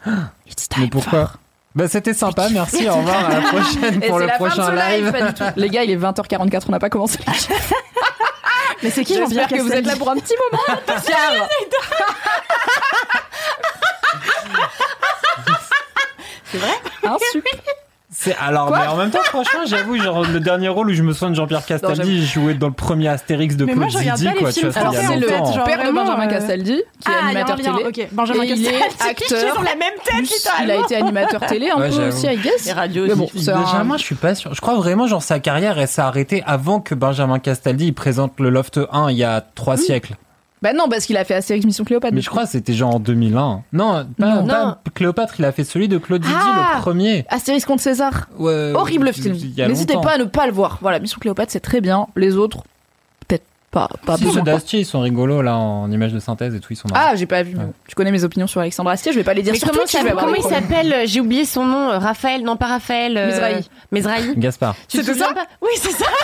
It's 0.47 0.69
time. 0.69 0.83
Mais 0.83 0.89
pourquoi 0.89 1.27
for- 1.27 1.37
Bah 1.75 1.87
c'était 1.87 2.13
sympa, 2.13 2.47
merci, 2.51 2.87
au 2.89 2.93
revoir, 2.95 3.25
à 3.25 3.33
la 3.35 3.41
prochaine 3.41 4.03
Et 4.03 4.07
pour 4.07 4.17
c'est 4.19 4.23
le 4.23 4.27
la 4.27 4.37
fin 4.37 4.45
de 4.45 4.49
prochain 4.51 4.65
ce 4.67 4.71
live, 4.71 5.03
live. 5.05 5.11
pas 5.11 5.27
du 5.31 5.33
tout. 5.33 5.43
Les 5.59 5.69
gars, 5.69 5.83
il 5.83 5.91
est 5.91 5.97
20h44, 5.97 6.63
on 6.67 6.71
n'a 6.71 6.79
pas 6.79 6.89
commencé. 6.89 7.19
Mais 8.83 8.89
c'est 8.89 9.03
qui 9.03 9.13
J'espère 9.15 9.47
que 9.47 9.61
vous 9.61 9.71
êtes 9.71 9.85
là 9.85 9.95
pour 9.95 10.09
un 10.09 10.15
petit 10.15 10.33
moment. 10.51 10.63
car- 10.87 11.47
C'est 16.51 16.57
vrai 16.57 16.71
super. 17.31 17.51
C'est 18.13 18.35
alors 18.35 18.67
Quoi 18.67 18.79
mais 18.79 18.87
en 18.87 18.97
même 18.97 19.09
temps 19.09 19.23
franchement 19.23 19.61
j'avoue 19.65 19.95
genre 19.95 20.25
le 20.25 20.41
dernier 20.41 20.67
rôle 20.67 20.89
où 20.89 20.93
je 20.93 21.01
me 21.01 21.13
souviens 21.13 21.29
de 21.29 21.35
Jean-Pierre 21.35 21.65
Castaldi 21.65 22.11
il 22.17 22.25
jouait 22.25 22.55
dans 22.55 22.67
le 22.67 22.73
premier 22.73 23.07
Astérix 23.07 23.55
de 23.55 23.63
Mais 23.63 23.73
moi, 23.73 23.85
Claude 23.87 23.93
je 23.93 23.97
regarde 23.99 24.17
Zidi 24.19 24.29
pas 24.29 24.35
les 24.35 24.41
quoi 24.41 24.51
films 24.51 24.67
tu 24.73 24.79
vois 24.79 24.81
Alors, 24.89 24.93
c'est 25.01 25.15
le 25.15 25.27
père 25.27 25.77
de 25.77 25.83
vraiment, 25.83 26.03
Benjamin 26.03 26.25
euh, 26.27 26.29
Castaldi, 26.29 26.75
qui 26.99 27.09
est 27.09 27.13
Ah, 27.15 27.23
un 27.23 27.27
animateur 27.27 27.55
lien, 27.57 27.77
télé. 27.93 28.09
Benjamin 28.11 28.43
Et 28.43 28.47
il 28.49 28.67
est 28.67 28.71
Castaldi. 28.79 29.09
acteur. 29.11 29.53
sur 29.53 29.63
la 29.63 29.75
même 29.77 29.93
tête, 30.03 30.15
Plus, 30.17 30.47
il 30.61 30.71
a 30.71 30.75
été 30.75 30.95
animateur 30.97 31.39
télé 31.45 31.69
un 31.69 31.79
Ouais, 31.79 31.89
peu 31.89 32.07
aussi, 32.09 32.27
I 32.27 32.35
guess. 32.35 32.69
Radios 32.73 33.07
Mais 33.07 33.15
bon, 33.15 33.29
un- 33.33 33.53
Benjamin, 33.61 33.95
je 33.97 34.03
suis 34.03 34.15
pas 34.15 34.35
sûr. 34.35 34.53
Je 34.53 34.59
crois 34.59 34.75
vraiment, 34.75 35.07
genre, 35.07 35.23
sa 35.23 35.39
carrière, 35.39 35.79
elle 35.79 35.87
s'est 35.87 36.01
arrêtée 36.01 36.43
avant 36.45 36.81
que 36.81 36.93
Benjamin 36.93 37.39
Castaldi 37.39 37.85
il 37.87 37.93
présente 37.93 38.41
le 38.41 38.49
Loft 38.49 38.77
1 38.91 39.09
il 39.09 39.17
y 39.19 39.23
a 39.23 39.39
trois 39.39 39.77
siècles. 39.77 40.15
Bah 40.61 40.73
non, 40.73 40.87
parce 40.89 41.05
qu'il 41.05 41.17
a 41.17 41.23
fait 41.25 41.33
Astérix 41.33 41.65
Mission 41.65 41.83
Cléopâtre. 41.83 42.13
Mais 42.13 42.21
je 42.21 42.29
crois 42.29 42.43
que 42.43 42.49
c'était 42.51 42.73
genre 42.73 42.95
en 42.95 42.99
2001. 42.99 43.63
Non, 43.73 44.05
pas, 44.17 44.35
Non. 44.41 44.45
pas 44.45 44.65
Non. 44.65 44.75
Cléopâtre, 44.93 45.35
il 45.39 45.45
a 45.45 45.51
fait 45.51 45.63
celui 45.63 45.87
de 45.87 45.97
Claude 45.97 46.23
Zidi, 46.23 46.35
Ah 46.37 46.73
le 46.75 46.81
premier. 46.81 47.25
Astérix 47.29 47.65
contre 47.65 47.81
César. 47.81 48.27
Ouais, 48.37 48.71
Horrible 48.75 49.11
film. 49.11 49.35
N'hésitez 49.67 49.95
pas 50.01 50.11
à 50.13 50.17
ne 50.19 50.25
pas 50.25 50.45
le 50.45 50.53
voir. 50.53 50.77
Voilà, 50.81 50.99
Mission 50.99 51.17
Cléopâtre, 51.19 51.51
c'est 51.51 51.59
très 51.61 51.81
bien. 51.81 52.07
Les 52.15 52.35
autres, 52.37 52.63
pas, 53.71 53.87
pas 54.05 54.17
Si, 54.17 54.29
ceux 54.31 54.41
d'Astier, 54.41 54.79
ils 54.81 54.85
sont 54.85 54.99
rigolos, 54.99 55.41
là, 55.41 55.55
en 55.55 55.89
images 55.91 56.11
de 56.13 56.19
synthèse 56.19 56.53
et 56.53 56.59
tout, 56.59 56.73
ils 56.73 56.75
sont 56.75 56.89
marrants. 56.89 57.07
Ah, 57.11 57.15
j'ai 57.15 57.25
pas 57.25 57.41
vu. 57.43 57.55
Ouais. 57.55 57.63
Tu 57.87 57.95
connais 57.95 58.11
mes 58.11 58.23
opinions 58.23 58.47
sur 58.47 58.59
Alexandre 58.61 58.89
Astier, 58.89 59.11
je 59.13 59.17
vais 59.17 59.23
pas 59.23 59.33
les 59.33 59.41
dire 59.43 59.53
Mais 59.53 59.59
sur 59.59 59.69
comment, 59.71 59.83
Twitch, 59.83 60.13
comment 60.19 60.35
il 60.35 60.43
s'appelle 60.43 61.03
J'ai 61.07 61.21
oublié 61.21 61.45
son 61.45 61.65
nom. 61.65 61.89
euh, 61.89 61.97
Raphaël 61.97 62.43
Non, 62.43 62.57
pas 62.57 62.67
Raphaël. 62.67 63.17
euh, 63.17 63.27
Mezrahi. 63.27 63.69
Mezrahi. 63.91 64.33
Gaspard. 64.37 64.75
C'était 64.87 65.05
souviens 65.05 65.27
ça 65.27 65.33
pas 65.33 65.45
Oui, 65.61 65.71
c'est 65.75 65.91
ça. 65.91 66.05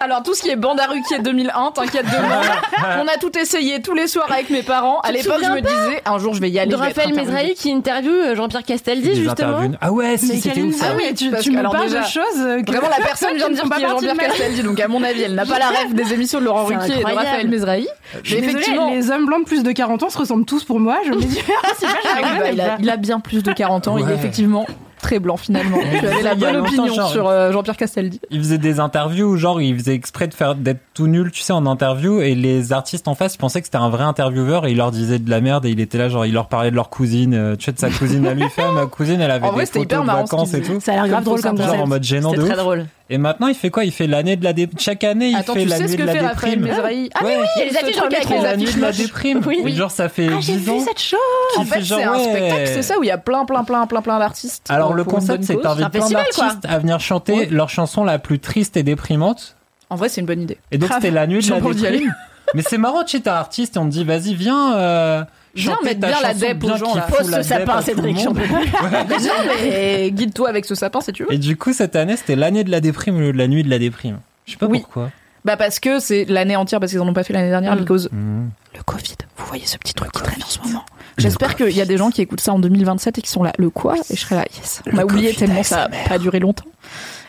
Alors 0.00 0.22
tout 0.22 0.34
ce 0.34 0.42
qui 0.42 0.50
est 0.50 0.56
bande 0.56 0.78
à 0.80 0.86
Ruquier 0.86 1.18
2001, 1.20 1.70
t'inquiète 1.72 2.04
de 2.06 2.26
moi. 2.26 2.42
On 3.02 3.06
a 3.06 3.16
tout 3.18 3.36
essayé 3.38 3.80
tous 3.80 3.94
les 3.94 4.06
soirs 4.06 4.30
avec 4.30 4.50
mes 4.50 4.62
parents. 4.62 5.00
À 5.00 5.12
l'époque, 5.12 5.40
je 5.42 5.50
me 5.50 5.60
disais, 5.60 6.02
un 6.04 6.18
jour 6.18 6.34
je 6.34 6.40
vais 6.40 6.50
y 6.50 6.58
aller. 6.58 6.70
De 6.70 6.76
Raphaël. 6.76 7.14
Mezrahi 7.14 7.54
qui 7.54 7.72
interviewe 7.72 8.34
Jean-Pierre 8.34 8.64
Castaldi, 8.64 9.14
justement. 9.14 9.60
Ah 9.80 9.92
ouais, 9.92 10.16
si, 10.18 10.40
c'était 10.40 10.60
ouf. 10.62 10.74
ça. 10.74 10.86
Ah 10.90 10.94
oui, 10.96 11.04
mais 11.08 11.14
tu, 11.14 11.30
tu 11.42 11.50
me 11.52 11.62
parles 11.62 11.86
déjà, 11.86 12.00
de 12.02 12.06
choses 12.06 12.22
euh, 12.38 12.62
que 12.62 12.70
Vraiment, 12.72 12.88
la 12.88 13.04
personne 13.04 13.36
vient 13.36 13.48
de 13.48 13.54
dire 13.54 13.64
qui 13.64 13.82
est 13.82 13.88
Jean-Pierre. 13.88 14.16
Castaldi, 14.16 14.62
donc 14.62 14.80
à 14.80 14.88
mon 14.88 15.02
avis, 15.02 15.22
elle 15.22 15.34
n'a 15.34 15.46
pas 15.46 15.58
la 15.58 15.68
rêve 15.68 15.94
des 15.94 16.12
émissions 16.12 16.40
de 16.44 16.48
Laurent 16.48 16.64
Ruquier 16.64 16.94
et 17.00 17.02
de. 17.02 17.04
Raphaël 17.04 17.46
Mais 17.48 17.50
désolée, 17.56 17.86
effectivement, 18.24 18.90
les 18.90 19.10
hommes 19.10 19.26
blancs 19.26 19.44
de 19.44 19.48
plus 19.48 19.62
de 19.62 19.72
40 19.72 20.02
ans 20.02 20.10
se 20.10 20.18
ressemblent 20.18 20.44
tous 20.46 20.64
pour 20.64 20.80
moi. 20.80 20.98
Je 21.06 21.10
me 21.10 21.20
dis, 21.20 21.40
ah, 21.64 21.68
Ah 22.16 22.38
bah, 22.40 22.76
il, 22.80 22.90
a, 22.90 22.96
bien 22.96 23.20
plus 23.20 23.42
de 23.42 23.52
40 23.52 23.88
ans, 23.88 23.98
il 23.98 24.08
est 24.08 24.14
effectivement 24.14 24.66
très 25.00 25.18
blanc 25.18 25.36
finalement. 25.36 25.76
Tu 26.00 26.06
avais 26.06 26.22
la 26.22 26.32
Il 26.32 26.40
y 26.40 26.44
a 26.46 26.52
bonne 26.52 26.62
opinion 26.62 26.94
genre- 26.94 27.10
sur 27.10 27.28
euh, 27.28 27.52
Jean-Pierre 27.52 27.76
Castaldi. 27.76 28.20
Il 28.30 28.38
faisait 28.38 28.56
des 28.56 28.80
interviews 28.80 29.26
où 29.32 29.36
genre 29.36 29.60
il 29.60 29.76
faisait 29.78 29.92
exprès 29.94 30.28
de 30.28 30.32
faire 30.34 30.54
d'être 30.54 30.80
tout 30.94 31.08
nul, 31.08 31.30
tu 31.30 31.42
sais, 31.42 31.52
en 31.52 31.66
interview 31.66 32.22
et 32.22 32.34
les 32.34 32.72
artistes 32.72 33.06
en 33.06 33.14
face 33.14 33.34
ils 33.34 33.38
pensaient 33.38 33.60
que 33.60 33.66
c'était 33.66 33.76
un 33.76 33.90
vrai 33.90 34.04
intervieweur 34.04 34.64
et 34.66 34.70
il 34.70 34.78
leur 34.78 34.92
disait 34.92 35.18
de 35.18 35.28
la 35.28 35.42
merde 35.42 35.66
et 35.66 35.70
il 35.70 35.80
était 35.80 35.98
là 35.98 36.08
genre 36.08 36.24
il 36.24 36.32
leur 36.32 36.46
parlait 36.48 36.70
de 36.70 36.76
leur 36.76 36.88
cousine, 36.88 37.34
euh, 37.34 37.54
tu 37.54 37.66
sais 37.66 37.72
de 37.72 37.78
sa 37.78 37.90
cousine 37.90 38.26
à 38.26 38.32
lui 38.32 38.48
faire 38.48 38.72
ma 38.72 38.86
cousine 38.86 39.20
elle 39.20 39.30
avait 39.30 39.44
En 39.46 39.50
des 39.50 39.56
vrai, 39.56 39.66
c'était 39.66 39.80
photos 39.80 40.02
hyper 40.04 40.14
de 40.14 40.20
vacances 40.22 40.54
et 40.54 40.62
tout. 40.62 40.80
Ça 40.80 40.92
a 40.92 40.94
l'air 40.94 41.08
grave 41.08 41.16
Comme 41.18 41.24
drôle 41.24 41.40
ça, 41.40 41.48
comme 41.50 41.58
genre 41.58 41.74
Genre 41.74 41.82
en 41.82 41.86
mode 41.86 42.02
gênant 42.02 42.32
de 42.32 42.36
très 42.40 42.52
ouf. 42.52 42.56
drôle. 42.58 42.86
Et 43.10 43.18
maintenant 43.18 43.48
il 43.48 43.54
fait 43.54 43.68
quoi? 43.70 43.84
Il 43.84 43.92
fait 43.92 44.06
l'année 44.06 44.36
de 44.36 44.44
la 44.44 44.52
dé... 44.54 44.68
chaque 44.78 45.04
année 45.04 45.28
il 45.28 45.36
Attends, 45.36 45.52
fait 45.54 45.62
tu 45.64 45.68
la 45.68 45.76
sais 45.76 45.82
nuit 45.82 45.88
ce 45.90 45.96
de 45.96 46.00
que 46.02 46.06
la 46.06 46.12
fait 46.12 46.20
Raphaël 46.26 46.58
déprime. 46.60 46.74
Ah 46.80 46.86
Ouais. 46.86 47.36
oui, 47.38 47.46
Il 47.56 47.58
y 47.58 47.62
a 47.62 47.70
les 47.70 47.76
affiches 47.76 47.96
dans 47.96 48.02
le 48.02 48.06
avec 48.06 48.18
métro. 48.20 48.34
les 48.34 48.40
la 48.42 48.56
nuit 48.56 48.64
affiches 48.64 48.76
de 48.76 48.80
la 48.82 48.92
déprime. 48.92 49.40
Oui. 49.46 49.62
Et 49.66 49.72
genre 49.72 49.90
ça 49.90 50.08
fait 50.08 50.28
Ah, 50.32 50.40
j'ai 50.40 50.56
10 50.56 50.58
vu 50.70 50.80
cette 50.80 51.00
chose. 51.00 51.18
En 51.58 51.64
fait, 51.64 51.82
genre, 51.82 51.98
c'est 51.98 52.04
un 52.04 52.18
spectacle, 52.18 52.66
c'est 52.66 52.82
ça, 52.82 52.98
où 52.98 53.02
il 53.04 53.08
y 53.08 53.10
a 53.10 53.18
plein, 53.18 53.44
plein, 53.44 53.62
plein, 53.64 53.86
plein, 53.86 54.00
plein 54.00 54.18
d'artistes. 54.18 54.66
Alors 54.70 54.92
euh, 54.92 54.94
le 54.94 55.04
concept 55.04 55.44
c'est 55.44 55.56
que 55.56 55.60
t'invites 55.62 55.88
plein 55.90 56.08
d'artistes 56.08 56.64
à 56.66 56.78
venir 56.78 56.98
chanter 57.00 57.32
Ouais. 57.34 57.46
leurs 57.50 57.68
chansons 57.70 58.04
la 58.04 58.18
plus 58.18 58.38
triste 58.38 58.76
et 58.78 58.82
déprimante. 58.82 59.56
En 59.90 59.96
vrai, 59.96 60.08
c'est 60.08 60.20
une 60.22 60.26
bonne 60.26 60.40
idée. 60.40 60.56
Et 60.70 60.78
donc 60.78 60.90
c'était 60.94 61.10
la 61.10 61.26
nuit 61.26 61.40
de 61.44 61.50
la 61.50 61.60
déprime. 61.60 62.14
Mais 62.54 62.62
c'est 62.62 62.78
marrant, 62.78 63.04
tu 63.04 63.16
sais, 63.18 63.22
t'es 63.24 63.30
artiste 63.30 63.76
et 63.76 63.78
on 63.78 63.84
te 63.86 63.90
dit 63.90 64.04
vas-y 64.04 64.34
viens. 64.34 65.26
Viens 65.54 65.78
mettre 65.84 66.00
bien 66.00 66.20
la 66.20 66.34
dep 66.34 66.62
aux 66.64 66.76
gens, 66.76 66.94
Pose 67.08 67.30
ce 67.34 67.42
sapin, 67.42 67.80
Cédric. 67.82 68.16
Déjà, 68.16 69.30
mais 69.64 70.10
guide-toi 70.10 70.48
avec 70.48 70.64
ce 70.64 70.74
sapin 70.74 71.00
si 71.00 71.12
tu 71.12 71.24
veux. 71.24 71.32
Et 71.32 71.38
du 71.38 71.56
coup, 71.56 71.72
cette 71.72 71.96
année, 71.96 72.16
c'était 72.16 72.36
l'année 72.36 72.64
de 72.64 72.70
la 72.70 72.80
déprime 72.80 73.16
au 73.16 73.20
lieu 73.20 73.32
de 73.32 73.38
la 73.38 73.46
nuit 73.48 73.62
de 73.62 73.70
la 73.70 73.78
déprime. 73.78 74.18
Je 74.46 74.52
sais 74.52 74.58
pas 74.58 74.66
Oui. 74.66 74.80
pourquoi. 74.80 75.10
Bah 75.44 75.56
parce 75.58 75.78
que 75.78 75.98
c'est 76.00 76.24
l'année 76.24 76.56
entière, 76.56 76.80
parce 76.80 76.90
qu'ils 76.92 77.00
en 77.02 77.06
ont 77.08 77.12
pas 77.12 77.22
fait 77.22 77.34
l'année 77.34 77.50
dernière, 77.50 77.76
Mm. 77.76 77.82
à 77.82 77.84
cause 77.84 78.08
Mmh. 78.10 78.48
le 78.76 78.82
Covid. 78.82 79.14
Vous 79.36 79.44
voyez 79.46 79.66
ce 79.66 79.76
petit 79.76 79.92
truc 79.92 80.10
qui 80.12 80.22
traîne 80.22 80.42
en 80.42 80.46
ce 80.46 80.58
moment. 80.60 80.84
J'espère 81.18 81.54
qu'il 81.54 81.70
y 81.70 81.80
a 81.82 81.84
des 81.84 81.98
gens 81.98 82.10
qui 82.10 82.22
écoutent 82.22 82.40
ça 82.40 82.52
en 82.54 82.58
2027 82.58 83.18
et 83.18 83.22
qui 83.22 83.30
sont 83.30 83.42
là. 83.42 83.52
Le 83.58 83.68
quoi? 83.70 83.94
Et 84.10 84.16
je 84.16 84.20
serai 84.20 84.36
là, 84.36 84.44
yes. 84.56 84.82
On 84.92 84.96
a 84.98 85.04
oublié 85.04 85.34
tellement 85.34 85.62
ça 85.62 85.84
a 85.84 85.88
pas 86.08 86.18
duré 86.18 86.40
longtemps. 86.40 86.64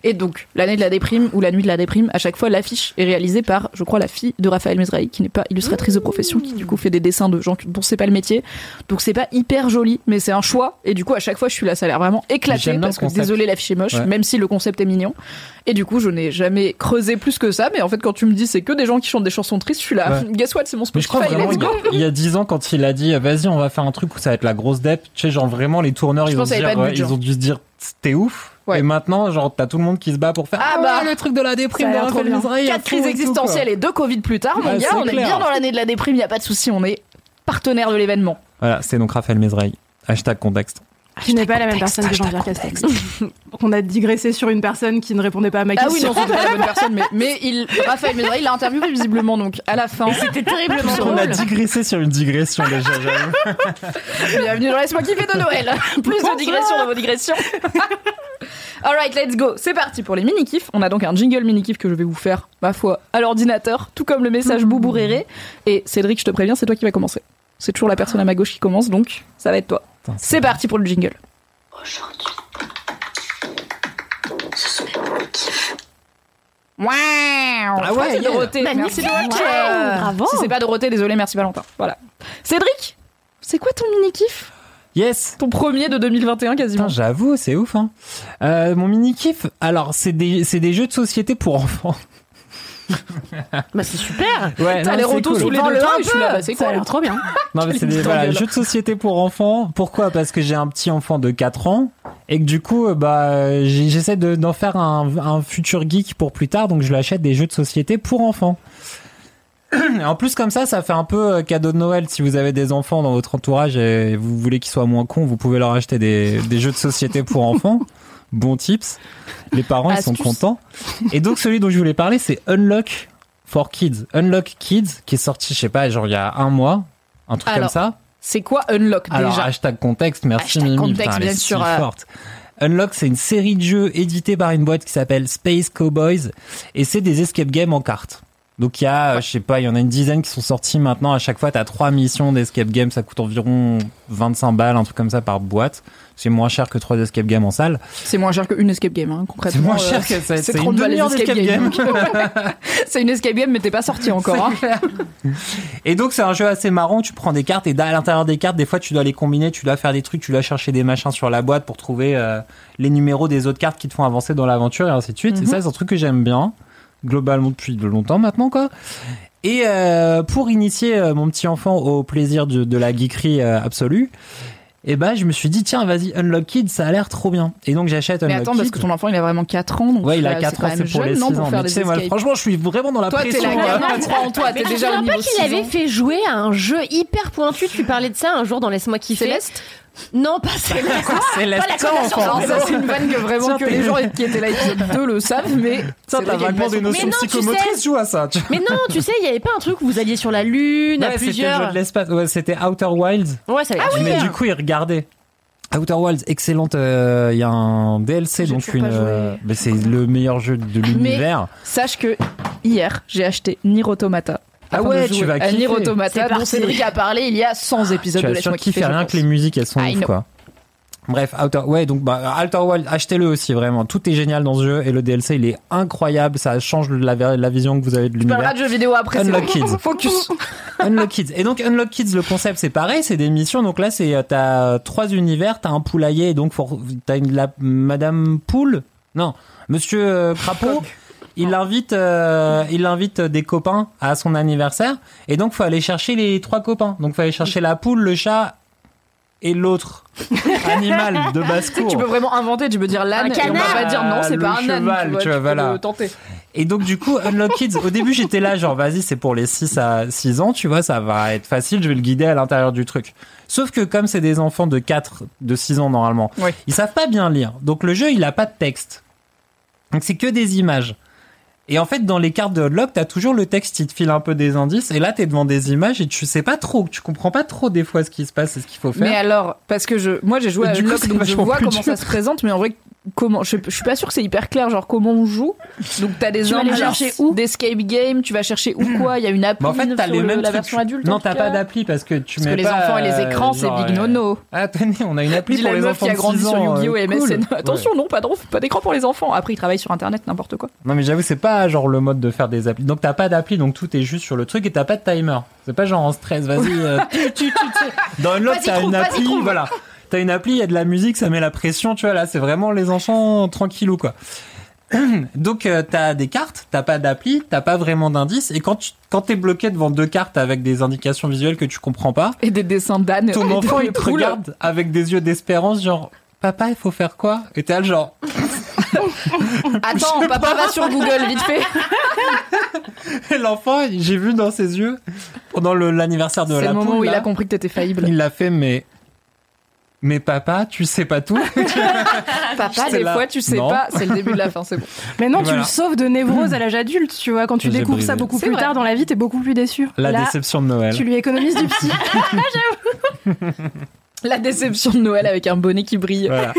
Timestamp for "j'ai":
100.41-100.55, 208.45-208.53, 213.07-213.25, 280.39-280.51, 333.91-334.17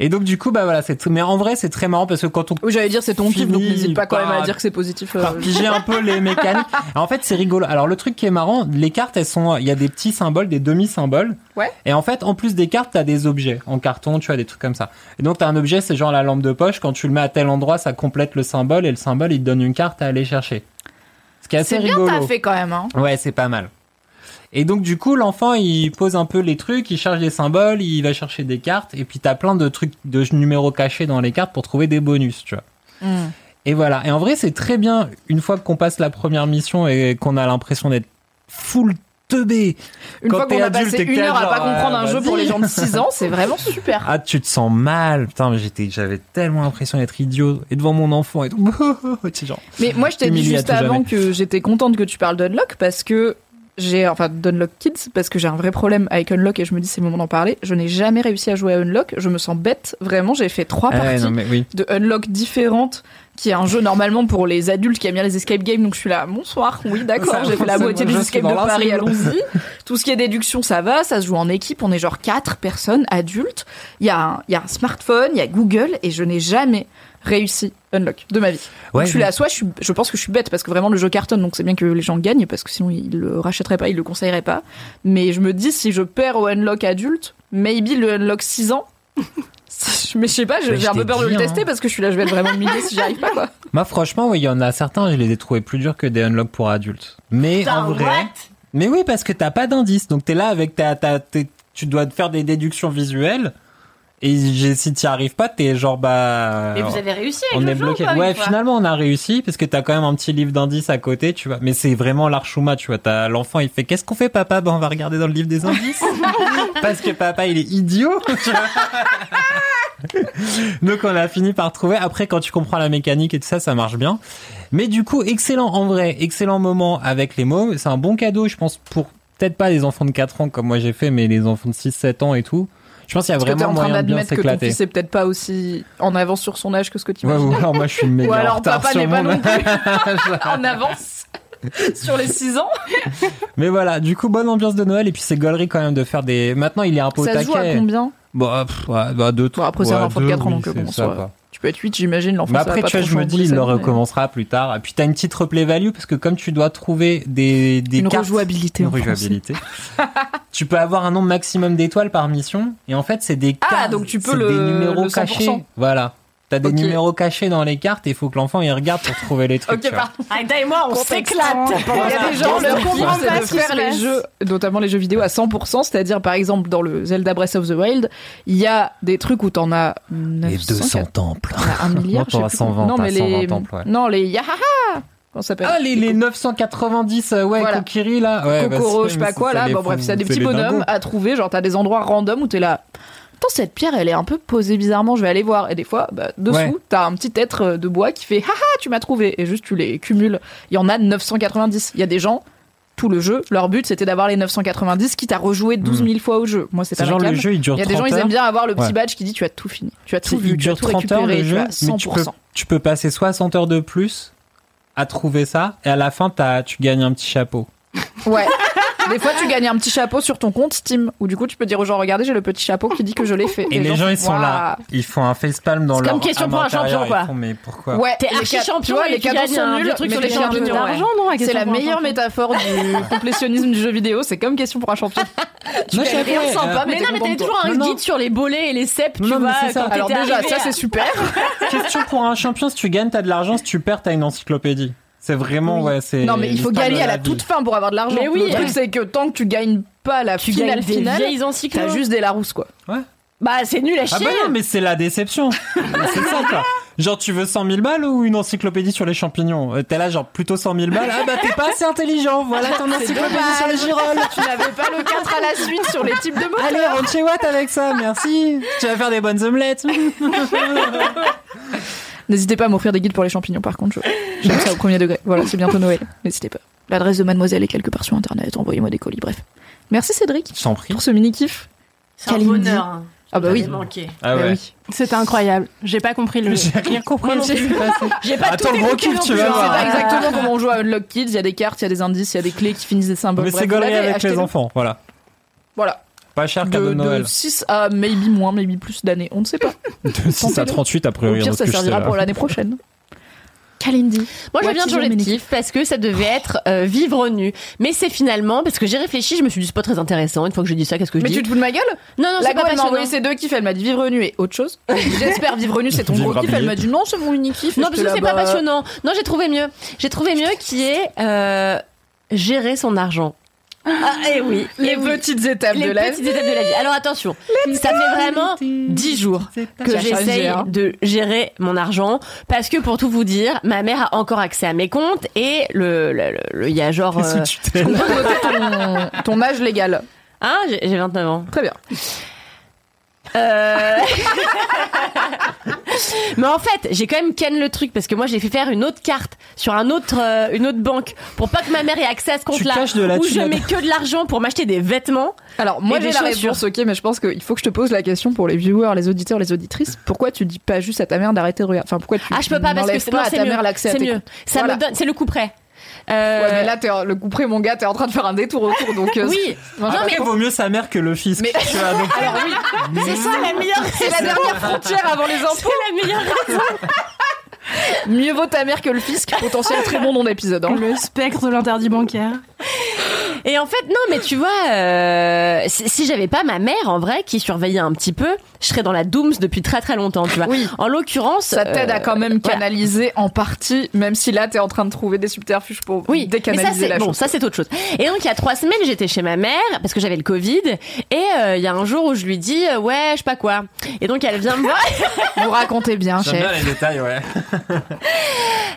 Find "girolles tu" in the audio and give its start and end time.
263.76-264.40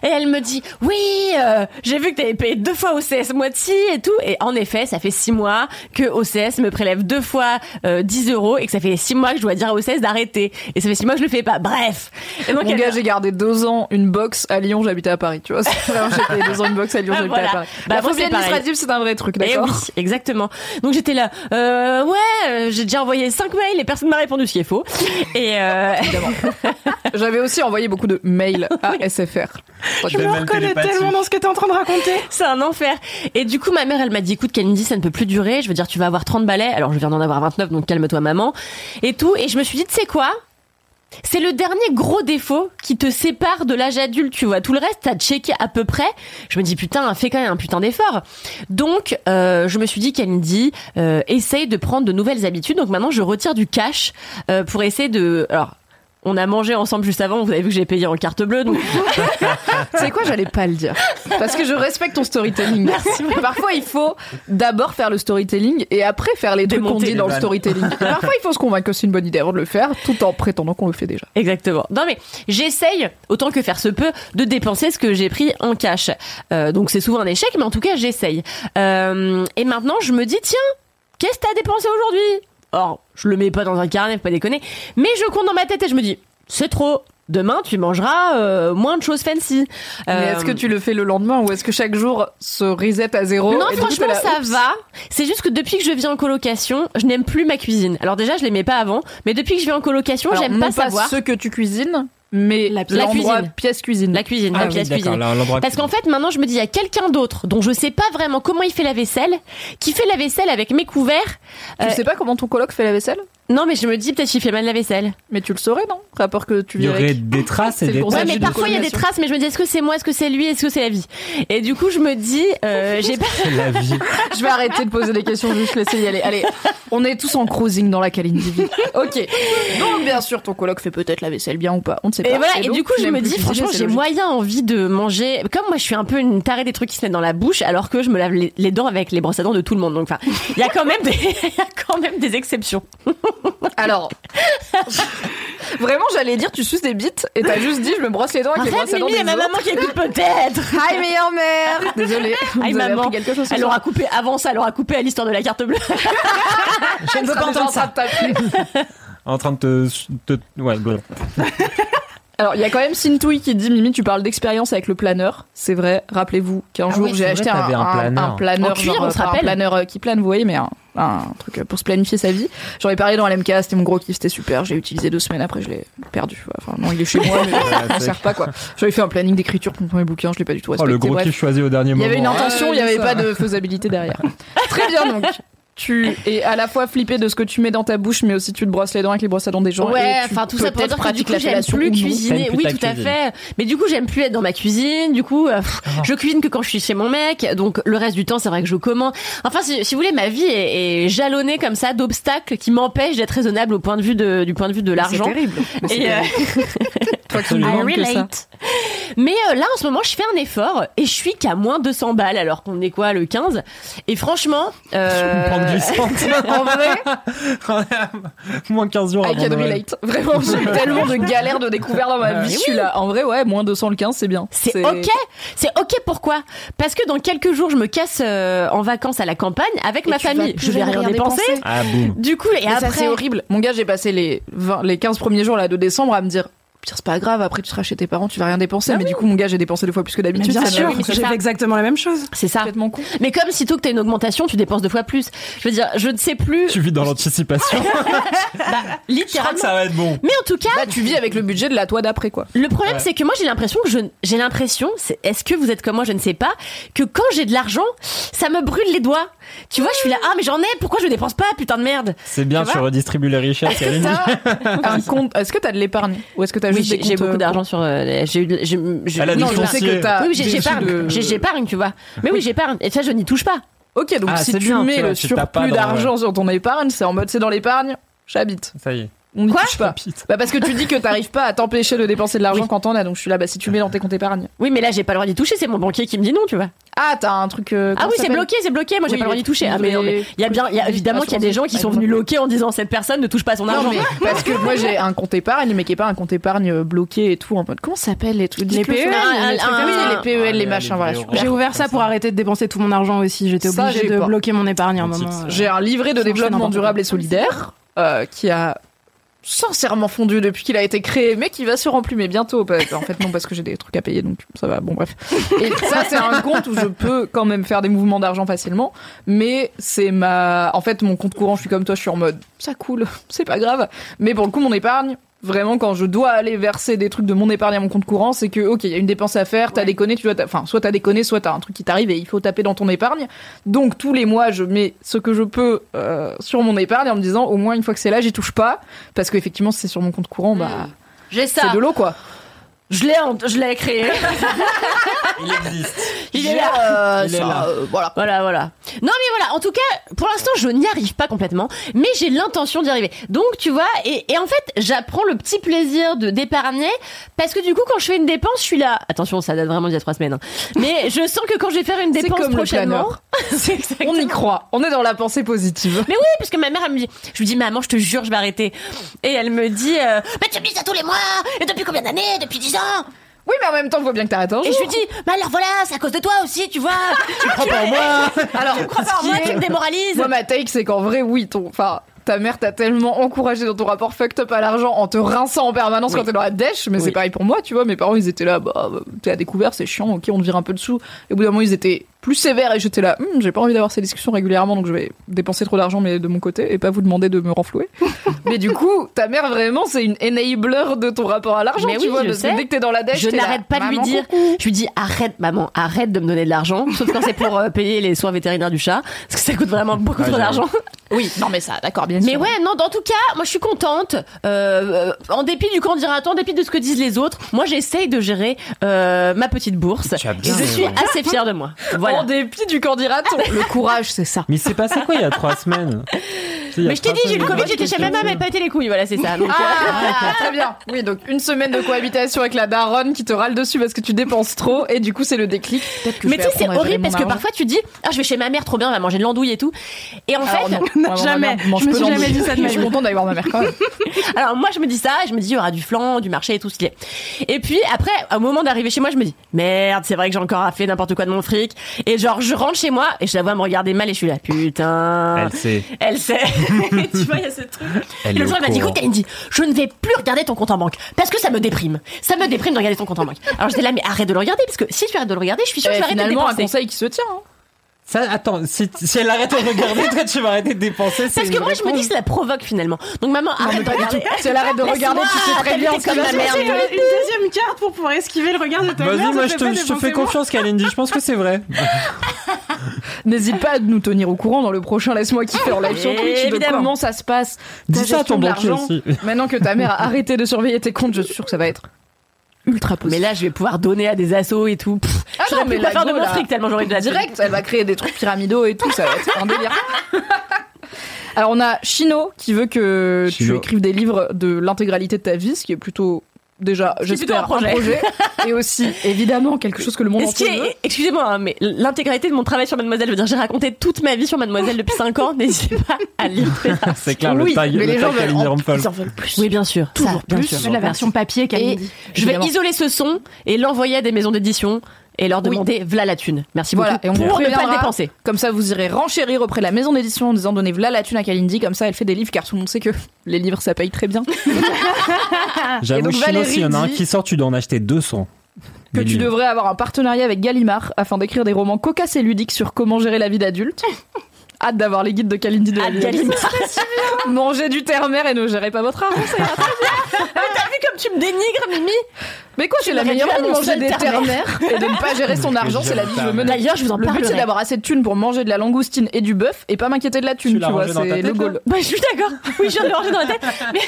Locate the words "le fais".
11.25-11.43, 90.67-90.93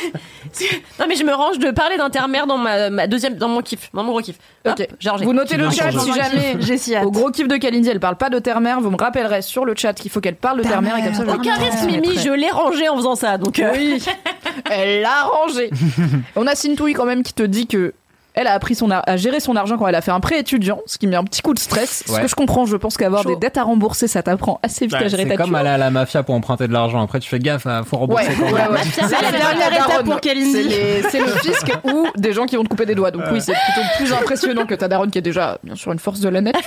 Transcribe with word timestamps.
non, 0.99 1.05
mais 1.07 1.16
je 1.16 1.24
me 1.24 1.34
range 1.34 1.59
de 1.59 1.72
parler 1.72 1.97
d'intermère 1.97 2.47
dans 2.47 2.57
ma, 2.57 2.89
ma 2.89 3.07
deuxième, 3.07 3.36
dans 3.36 3.47
mon 3.49 3.61
kiff, 3.61 3.89
dans 3.93 4.03
mon 4.03 4.11
gros 4.11 4.22
kiff. 4.22 4.38
Hop, 4.66 4.74
Ok. 4.80 4.88
j'ai 4.99 5.09
rangé. 5.09 5.26
Vous 5.26 5.34
notez 5.34 5.57
le 5.57 5.70
chat 5.70 5.91
si 5.91 6.14
jamais 6.14 6.55
J'ai 6.61 6.99
au 7.01 7.11
gros 7.11 7.32
kiff 7.32 7.47
de 7.47 7.57
Kalindi, 7.57 7.89
elle 7.89 7.99
parle 7.99 8.16
pas 8.16 8.30
de 8.30 8.39
terre-mer, 8.39 8.80
vous 8.82 8.89
me 8.91 8.97
rappellerez 8.97 9.41
sur 9.41 9.66
le 9.66 9.74
chat 9.76 9.93
qu'il 9.93 10.09
faut 10.11 10.22
qu'elle 10.22 10.36
parle 10.36 10.59
de 10.59 10.64
terre-mer 10.64 10.95
et 10.97 11.03
comme 11.03 11.14
ça 11.14 11.24
je 11.26 11.32
Aucun 11.32 11.55
risque, 11.55 11.84
Mimi, 11.86 12.18
je 12.18 12.32
l'ai 12.32 12.49
rangé 12.49 12.88
en 12.89 12.95
faisant 12.95 13.16
ça. 13.16 13.38
Donc, 13.38 13.59
euh, 13.59 13.72
Oui, 13.74 14.03
elle 14.72 15.01
l'a 15.01 15.24
rangé. 15.24 15.70
On 16.36 16.47
a 16.47 16.55
Sintouille 16.55 16.93
quand 16.93 17.05
même 17.05 17.24
qui 17.24 17.34
te 17.34 17.43
dit 17.43 17.68
que 17.68 17.93
elle 18.36 18.47
a 18.47 18.53
appris 18.53 18.75
son 18.75 18.89
ar- 18.91 19.03
à 19.05 19.15
gérer 19.17 19.39
son 19.39 19.55
argent 19.55 19.77
quand 19.77 19.88
elle 19.88 19.95
a 19.95 20.01
fait 20.01 20.11
un 20.11 20.19
prêt 20.19 20.39
étudiant, 20.39 20.79
ce 20.86 20.97
qui 20.97 21.07
met 21.07 21.15
un 21.15 21.23
petit 21.23 21.41
coup 21.41 21.53
de 21.53 21.59
stress. 21.59 22.03
Ce 22.07 22.19
que 22.19 22.27
je 22.27 22.36
comprends, 22.36 22.65
je 22.65 22.75
pense 22.77 22.97
qu'avoir 22.97 23.25
des 23.25 23.36
dettes 23.36 23.57
à 23.57 23.63
rembourser, 23.63 24.07
ça 24.07 24.23
t'apprend 24.23 24.59
assez 24.63 24.86
vite 24.86 24.95
à 24.95 25.07
gérer 25.07 25.23
c'est 25.23 25.29
ta 25.29 25.38
comme 25.38 25.47
thune. 25.47 25.55
aller 25.55 25.69
à 25.69 25.77
la 25.77 25.89
mafia 25.91 26.23
pour 26.23 26.36
emprunter 26.36 26.67
de 26.67 26.73
l'argent. 26.73 27.01
Après, 27.03 27.19
tu 27.19 27.29
fais 27.29 27.39
gaffe, 27.39 27.65
hein, 27.67 27.84
faut 27.86 27.97
rembourser 27.97 28.27
Ouais, 28.29 28.36
quand 28.39 28.71
même. 28.71 28.81
C'est 28.91 29.03
c'est 29.03 29.21
la 29.21 29.31
dernière 29.31 29.73
étape 29.73 30.03
pour 30.05 30.19
Kalindi. 30.21 30.69
C'est 30.69 31.09
c'est 31.09 31.19
le 31.19 31.27
fisc 31.41 31.71
ou 31.86 32.07
des 32.17 32.34
gens 32.34 32.45
qui 32.45 32.55
vont 32.55 32.63
te 32.63 32.69
couper 32.69 32.86
des 32.86 32.95
doigts. 32.95 33.11
Donc 33.11 33.23
oui, 33.31 33.41
c'est 33.41 33.53
plutôt 33.53 33.88
plus 33.97 34.13
impressionnant 34.13 34.65
que 34.65 34.75
ta 34.75 34.88
daronne 34.88 35.11
qui 35.11 35.17
est 35.19 35.21
déjà, 35.21 35.57
bien 35.63 35.75
sûr, 35.75 35.91
une 35.91 35.99
force 35.99 36.19
de 36.19 36.29
la 36.29 36.41
nature. 36.41 36.61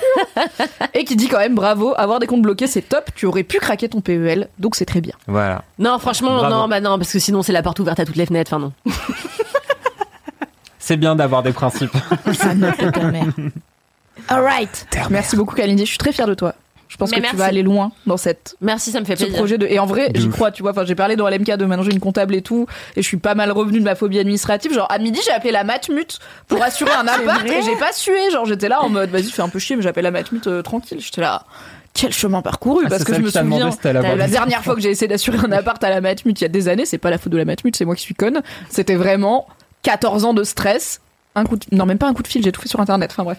Et 0.95 1.05
qui 1.05 1.17
dit 1.17 1.29
quand 1.29 1.39
même 1.39 1.55
bravo, 1.55 1.95
avoir 1.97 2.19
des 2.21 2.27
comptes 2.27 2.43
bloqués, 2.43 2.67
c'est 2.67 2.83
top. 2.83 3.11
Tu 3.15 3.27
aurais 3.27 3.43
pu 3.43 3.59
craquer 3.59 3.89
ton 3.89 4.01
PEL, 4.01 4.49
donc 4.59 4.77
c'est 4.77 4.85
très 4.87 5.01
bien. 5.01 5.15
Voilà. 5.27 5.63
non, 5.79 5.99
franchement, 5.99 6.37
Bravo. 6.37 6.55
non, 6.55 6.69
bah 6.69 6.81
non, 6.81 6.99
parce 6.99 7.13
que 7.13 7.19
sinon, 7.19 7.43
c'est 7.43 7.53
la 7.53 7.63
porte 7.63 7.79
ouverte 7.81 8.01
à 8.01 8.05
toutes 8.05 8.17
les 8.17 8.27
fenêtres. 8.27 8.53
Enfin, 8.55 8.73
non. 8.87 8.93
C'est 10.87 10.97
bien 10.97 11.17
d'avoir 11.17 11.43
des 11.43 11.51
principes. 11.53 11.91
Ça 12.33 12.55
ta 12.93 13.03
mère. 13.11 13.25
Alright. 14.29 14.87
Merci 15.11 15.35
beaucoup, 15.35 15.57
Kalindi. 15.57 15.85
Je 15.85 15.89
suis 15.91 15.99
très 15.99 16.13
fière 16.13 16.29
de 16.29 16.35
toi. 16.35 16.55
Je 16.89 16.97
pense 16.97 17.11
Mais 17.11 17.17
que 17.17 17.23
merci. 17.23 17.35
tu 17.35 17.41
vas 17.41 17.47
aller 17.47 17.65
loin 17.65 17.91
dans 18.07 18.17
cette 18.17 18.55
Merci, 18.61 18.93
ça 18.93 19.01
me 19.01 19.05
fait 19.05 19.17
ce 19.17 19.25
plaisir. 19.25 19.37
projet 19.37 19.59
de 19.59 19.67
et 19.67 19.81
en 19.81 19.87
vrai 19.87 20.13
j'y 20.15 20.29
crois 20.29 20.53
tu 20.53 20.63
vois 20.63 20.71
enfin 20.71 20.85
j'ai 20.85 20.95
parlé 20.95 21.17
dans 21.17 21.29
LMK 21.29 21.57
de 21.57 21.83
j'ai 21.83 21.91
une 21.91 21.99
comptable 21.99 22.37
et 22.37 22.43
tout 22.43 22.69
et 22.95 23.03
je 23.03 23.07
suis 23.09 23.17
pas 23.17 23.35
mal 23.35 23.51
revenue 23.51 23.81
de 23.81 23.85
ma 23.85 23.97
phobie 23.97 24.21
administrative 24.21 24.73
genre 24.73 24.87
à 24.89 24.99
midi 24.99 25.19
j'ai 25.25 25.33
appelé 25.33 25.51
la 25.51 25.65
matmut 25.65 26.21
pour 26.47 26.63
assurer 26.63 26.93
un 26.93 27.09
appart 27.09 27.45
et 27.45 27.61
j'ai 27.63 27.75
pas 27.75 27.93
sué 27.93 28.31
genre 28.31 28.47
j'étais 28.47 28.69
là 28.69 28.83
en 28.83 28.89
mode 28.89 29.11
vas-y 29.11 29.25
fais 29.33 29.43
un 29.43 29.49
peu 29.49 29.59
chier 29.59 29.75
mais 29.75 29.83
j'appelle 29.83 30.05
la 30.05 30.13
matmut 30.13 30.47
euh, 30.47 30.63
tranquille 30.63 30.99
j'étais 31.01 31.23
là 31.23 31.43
quel 31.93 32.13
chemin 32.13 32.41
parcouru 32.41 32.85
Ah, 32.87 32.89
parce 32.91 33.03
que 33.03 33.15
je 33.15 33.21
me 33.21 33.31
souviens 33.31 33.73
si 33.73 33.79
la 33.83 34.03
des 34.17 34.31
dernière 34.31 34.63
fois 34.63 34.77
que 34.77 34.81
j'ai 34.81 34.91
essayé 34.91 35.09
d'assurer 35.09 35.39
un 35.39 35.51
appart 35.51 35.83
à 35.83 35.91
la 35.91 36.01
matmut 36.01 36.41
il 36.41 36.45
y 36.45 36.47
a 36.47 36.49
des 36.49 36.69
années 36.69 36.87
c'est 36.87 36.99
pas 36.99 37.11
la 37.11 37.19
faute 37.19 37.33
de 37.33 37.39
la 37.39 37.45
matmut 37.45 37.75
c'est 37.75 37.85
moi 37.85 37.97
qui 37.97 38.03
suis 38.03 38.15
conne 38.15 38.43
c'était 38.71 38.95
vraiment 38.95 39.49
14 39.87 40.25
ans 40.25 40.35
de 40.35 40.43
stress 40.43 41.01
un 41.37 41.45
coup 41.45 41.57
de... 41.57 41.65
non 41.71 41.87
même 41.87 41.99
pas 41.99 42.09
un 42.09 42.15
coup 42.15 42.23
de 42.23 42.29
fil 42.29 42.43
j'ai 42.43 42.51
tout 42.51 42.61
fait 42.61 42.69
sur 42.69 42.81
internet 42.81 43.11
enfin 43.13 43.23
bref 43.23 43.39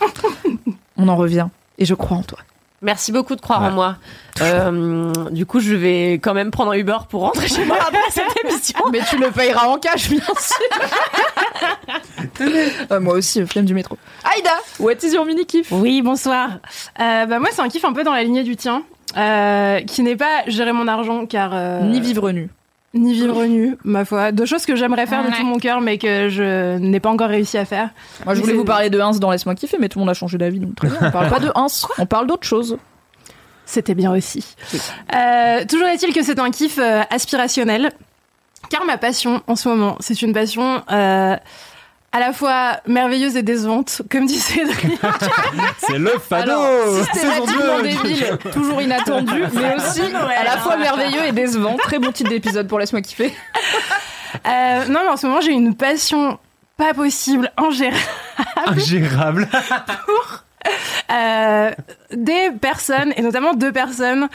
on 0.97 1.07
en 1.09 1.15
revient 1.17 1.47
et 1.77 1.83
je 1.85 1.93
crois 1.93 2.15
en 2.17 2.23
toi 2.23 2.39
Merci 2.83 3.11
beaucoup 3.11 3.35
de 3.35 3.41
croire 3.41 3.61
Ouais. 3.63 3.69
en 3.69 3.71
moi. 3.71 3.95
Euh, 4.39 5.11
du 5.31 5.47
coup, 5.47 5.59
je 5.59 5.73
vais 5.73 6.11
quand 6.21 6.35
même 6.35 6.51
prendre 6.51 6.73
un 6.73 6.75
Uber 6.75 6.97
pour 7.09 7.21
rentrer 7.21 7.47
chez 7.47 7.65
moi 7.65 7.77
après 7.81 7.97
cette 8.11 8.23
émission. 8.45 8.77
Mais 8.91 8.99
tu 9.09 9.17
le 9.17 9.31
payeras 9.31 9.65
en 9.65 9.79
cash, 9.79 10.09
bien 10.11 10.19
sûr. 10.19 10.67
Euh, 12.91 12.99
moi 12.99 13.15
aussi, 13.15 13.43
flemme 13.47 13.65
du 13.65 13.73
métro. 13.73 13.97
Aïda, 14.23 14.51
what 14.79 14.93
is 15.01 15.11
your 15.13 15.25
mini 15.25 15.47
kiff? 15.47 15.71
Oui, 15.71 16.03
bonsoir. 16.03 16.49
Euh, 16.99 17.25
bah 17.25 17.39
moi, 17.39 17.49
c'est 17.51 17.61
un 17.61 17.69
kiff 17.69 17.83
un 17.83 17.93
peu 17.93 18.03
dans 18.03 18.13
la 18.13 18.21
lignée 18.23 18.43
du 18.43 18.55
tien, 18.55 18.83
euh, 19.17 19.79
qui 19.81 20.03
n'est 20.03 20.15
pas 20.15 20.43
gérer 20.45 20.71
mon 20.71 20.87
argent, 20.87 21.25
car 21.25 21.51
euh, 21.53 21.81
Ni 21.81 21.99
vivre 21.99 22.29
nu. 22.31 22.47
Ni 22.93 23.13
vivre 23.13 23.45
nu, 23.45 23.77
ma 23.83 24.05
foi. 24.05 24.31
Deux 24.31 24.45
choses 24.45 24.65
que 24.65 24.75
j'aimerais 24.75 25.05
faire 25.07 25.23
de 25.23 25.35
tout 25.35 25.45
mon 25.45 25.57
cœur, 25.57 25.81
mais 25.81 25.97
que 25.97 26.29
je 26.29 26.77
n'ai 26.77 26.99
pas 26.99 27.09
encore 27.09 27.29
réussi 27.29 27.57
à 27.57 27.65
faire. 27.65 27.89
Moi, 28.25 28.33
je 28.33 28.41
voulais 28.41 28.53
vous 28.53 28.65
parler 28.65 28.89
de 28.89 28.99
Ins 28.99 29.19
dans 29.19 29.31
Laisse-moi 29.31 29.55
kiffer, 29.55 29.77
mais 29.79 29.89
tout 29.89 29.99
le 29.99 30.01
monde 30.01 30.09
a 30.09 30.13
changé 30.13 30.37
d'avis, 30.37 30.59
donc 30.59 30.75
très 30.75 30.87
bien. 30.87 30.97
On 31.01 31.11
parle 31.11 31.29
pas 31.29 31.39
de 31.39 31.51
Ins, 31.55 31.87
on 31.97 32.05
parle 32.05 32.27
d'autre 32.27 32.45
chose. 32.47 32.77
C'était 33.65 33.95
bien 33.95 34.13
aussi. 34.13 34.55
Euh, 35.13 35.65
toujours 35.65 35.87
est-il 35.87 36.13
que 36.13 36.23
c'est 36.23 36.39
un 36.39 36.51
kiff 36.51 36.79
euh, 36.79 37.01
aspirationnel, 37.09 37.91
car 38.69 38.85
ma 38.85 38.97
passion 38.97 39.41
en 39.47 39.57
ce 39.57 39.67
moment, 39.67 39.97
c'est 39.99 40.21
une 40.21 40.33
passion 40.33 40.81
euh, 40.89 41.35
à 42.11 42.19
la 42.19 42.33
fois 42.33 42.79
merveilleuse 42.87 43.35
et 43.35 43.43
décevante, 43.43 44.01
comme 44.09 44.25
dit 44.25 44.39
Cédric. 44.39 44.99
C'est 45.77 45.97
le 45.97 46.11
fado 46.19 46.51
Alors, 46.51 47.05
Saison 47.13 47.45
systématiquement 47.45 47.77
2. 47.77 47.83
débile, 47.83 48.37
toujours 48.51 48.81
inattendu, 48.81 49.43
mais 49.53 49.75
aussi 49.75 50.01
à 50.01 50.43
la 50.43 50.57
fois 50.57 50.77
merveilleux 50.77 51.25
et 51.25 51.31
décevant. 51.31 51.75
Très 51.77 51.99
bon 51.99 52.11
titre 52.11 52.29
d'épisode 52.29 52.67
pour 52.67 52.79
Laisse-moi 52.79 53.01
kiffer. 53.01 53.33
Euh, 54.45 54.85
non, 54.85 54.99
mais 55.03 55.09
en 55.09 55.17
ce 55.17 55.25
moment, 55.25 55.41
j'ai 55.41 55.53
une 55.53 55.73
passion 55.73 56.37
pas 56.75 56.93
possible, 56.93 57.51
ingérable. 57.57 57.97
Ingérable. 58.67 59.49
Euh, 61.11 61.71
des 62.11 62.51
personnes, 62.61 63.13
et 63.17 63.21
notamment 63.21 63.53
deux 63.53 63.71
personnes 63.71 64.27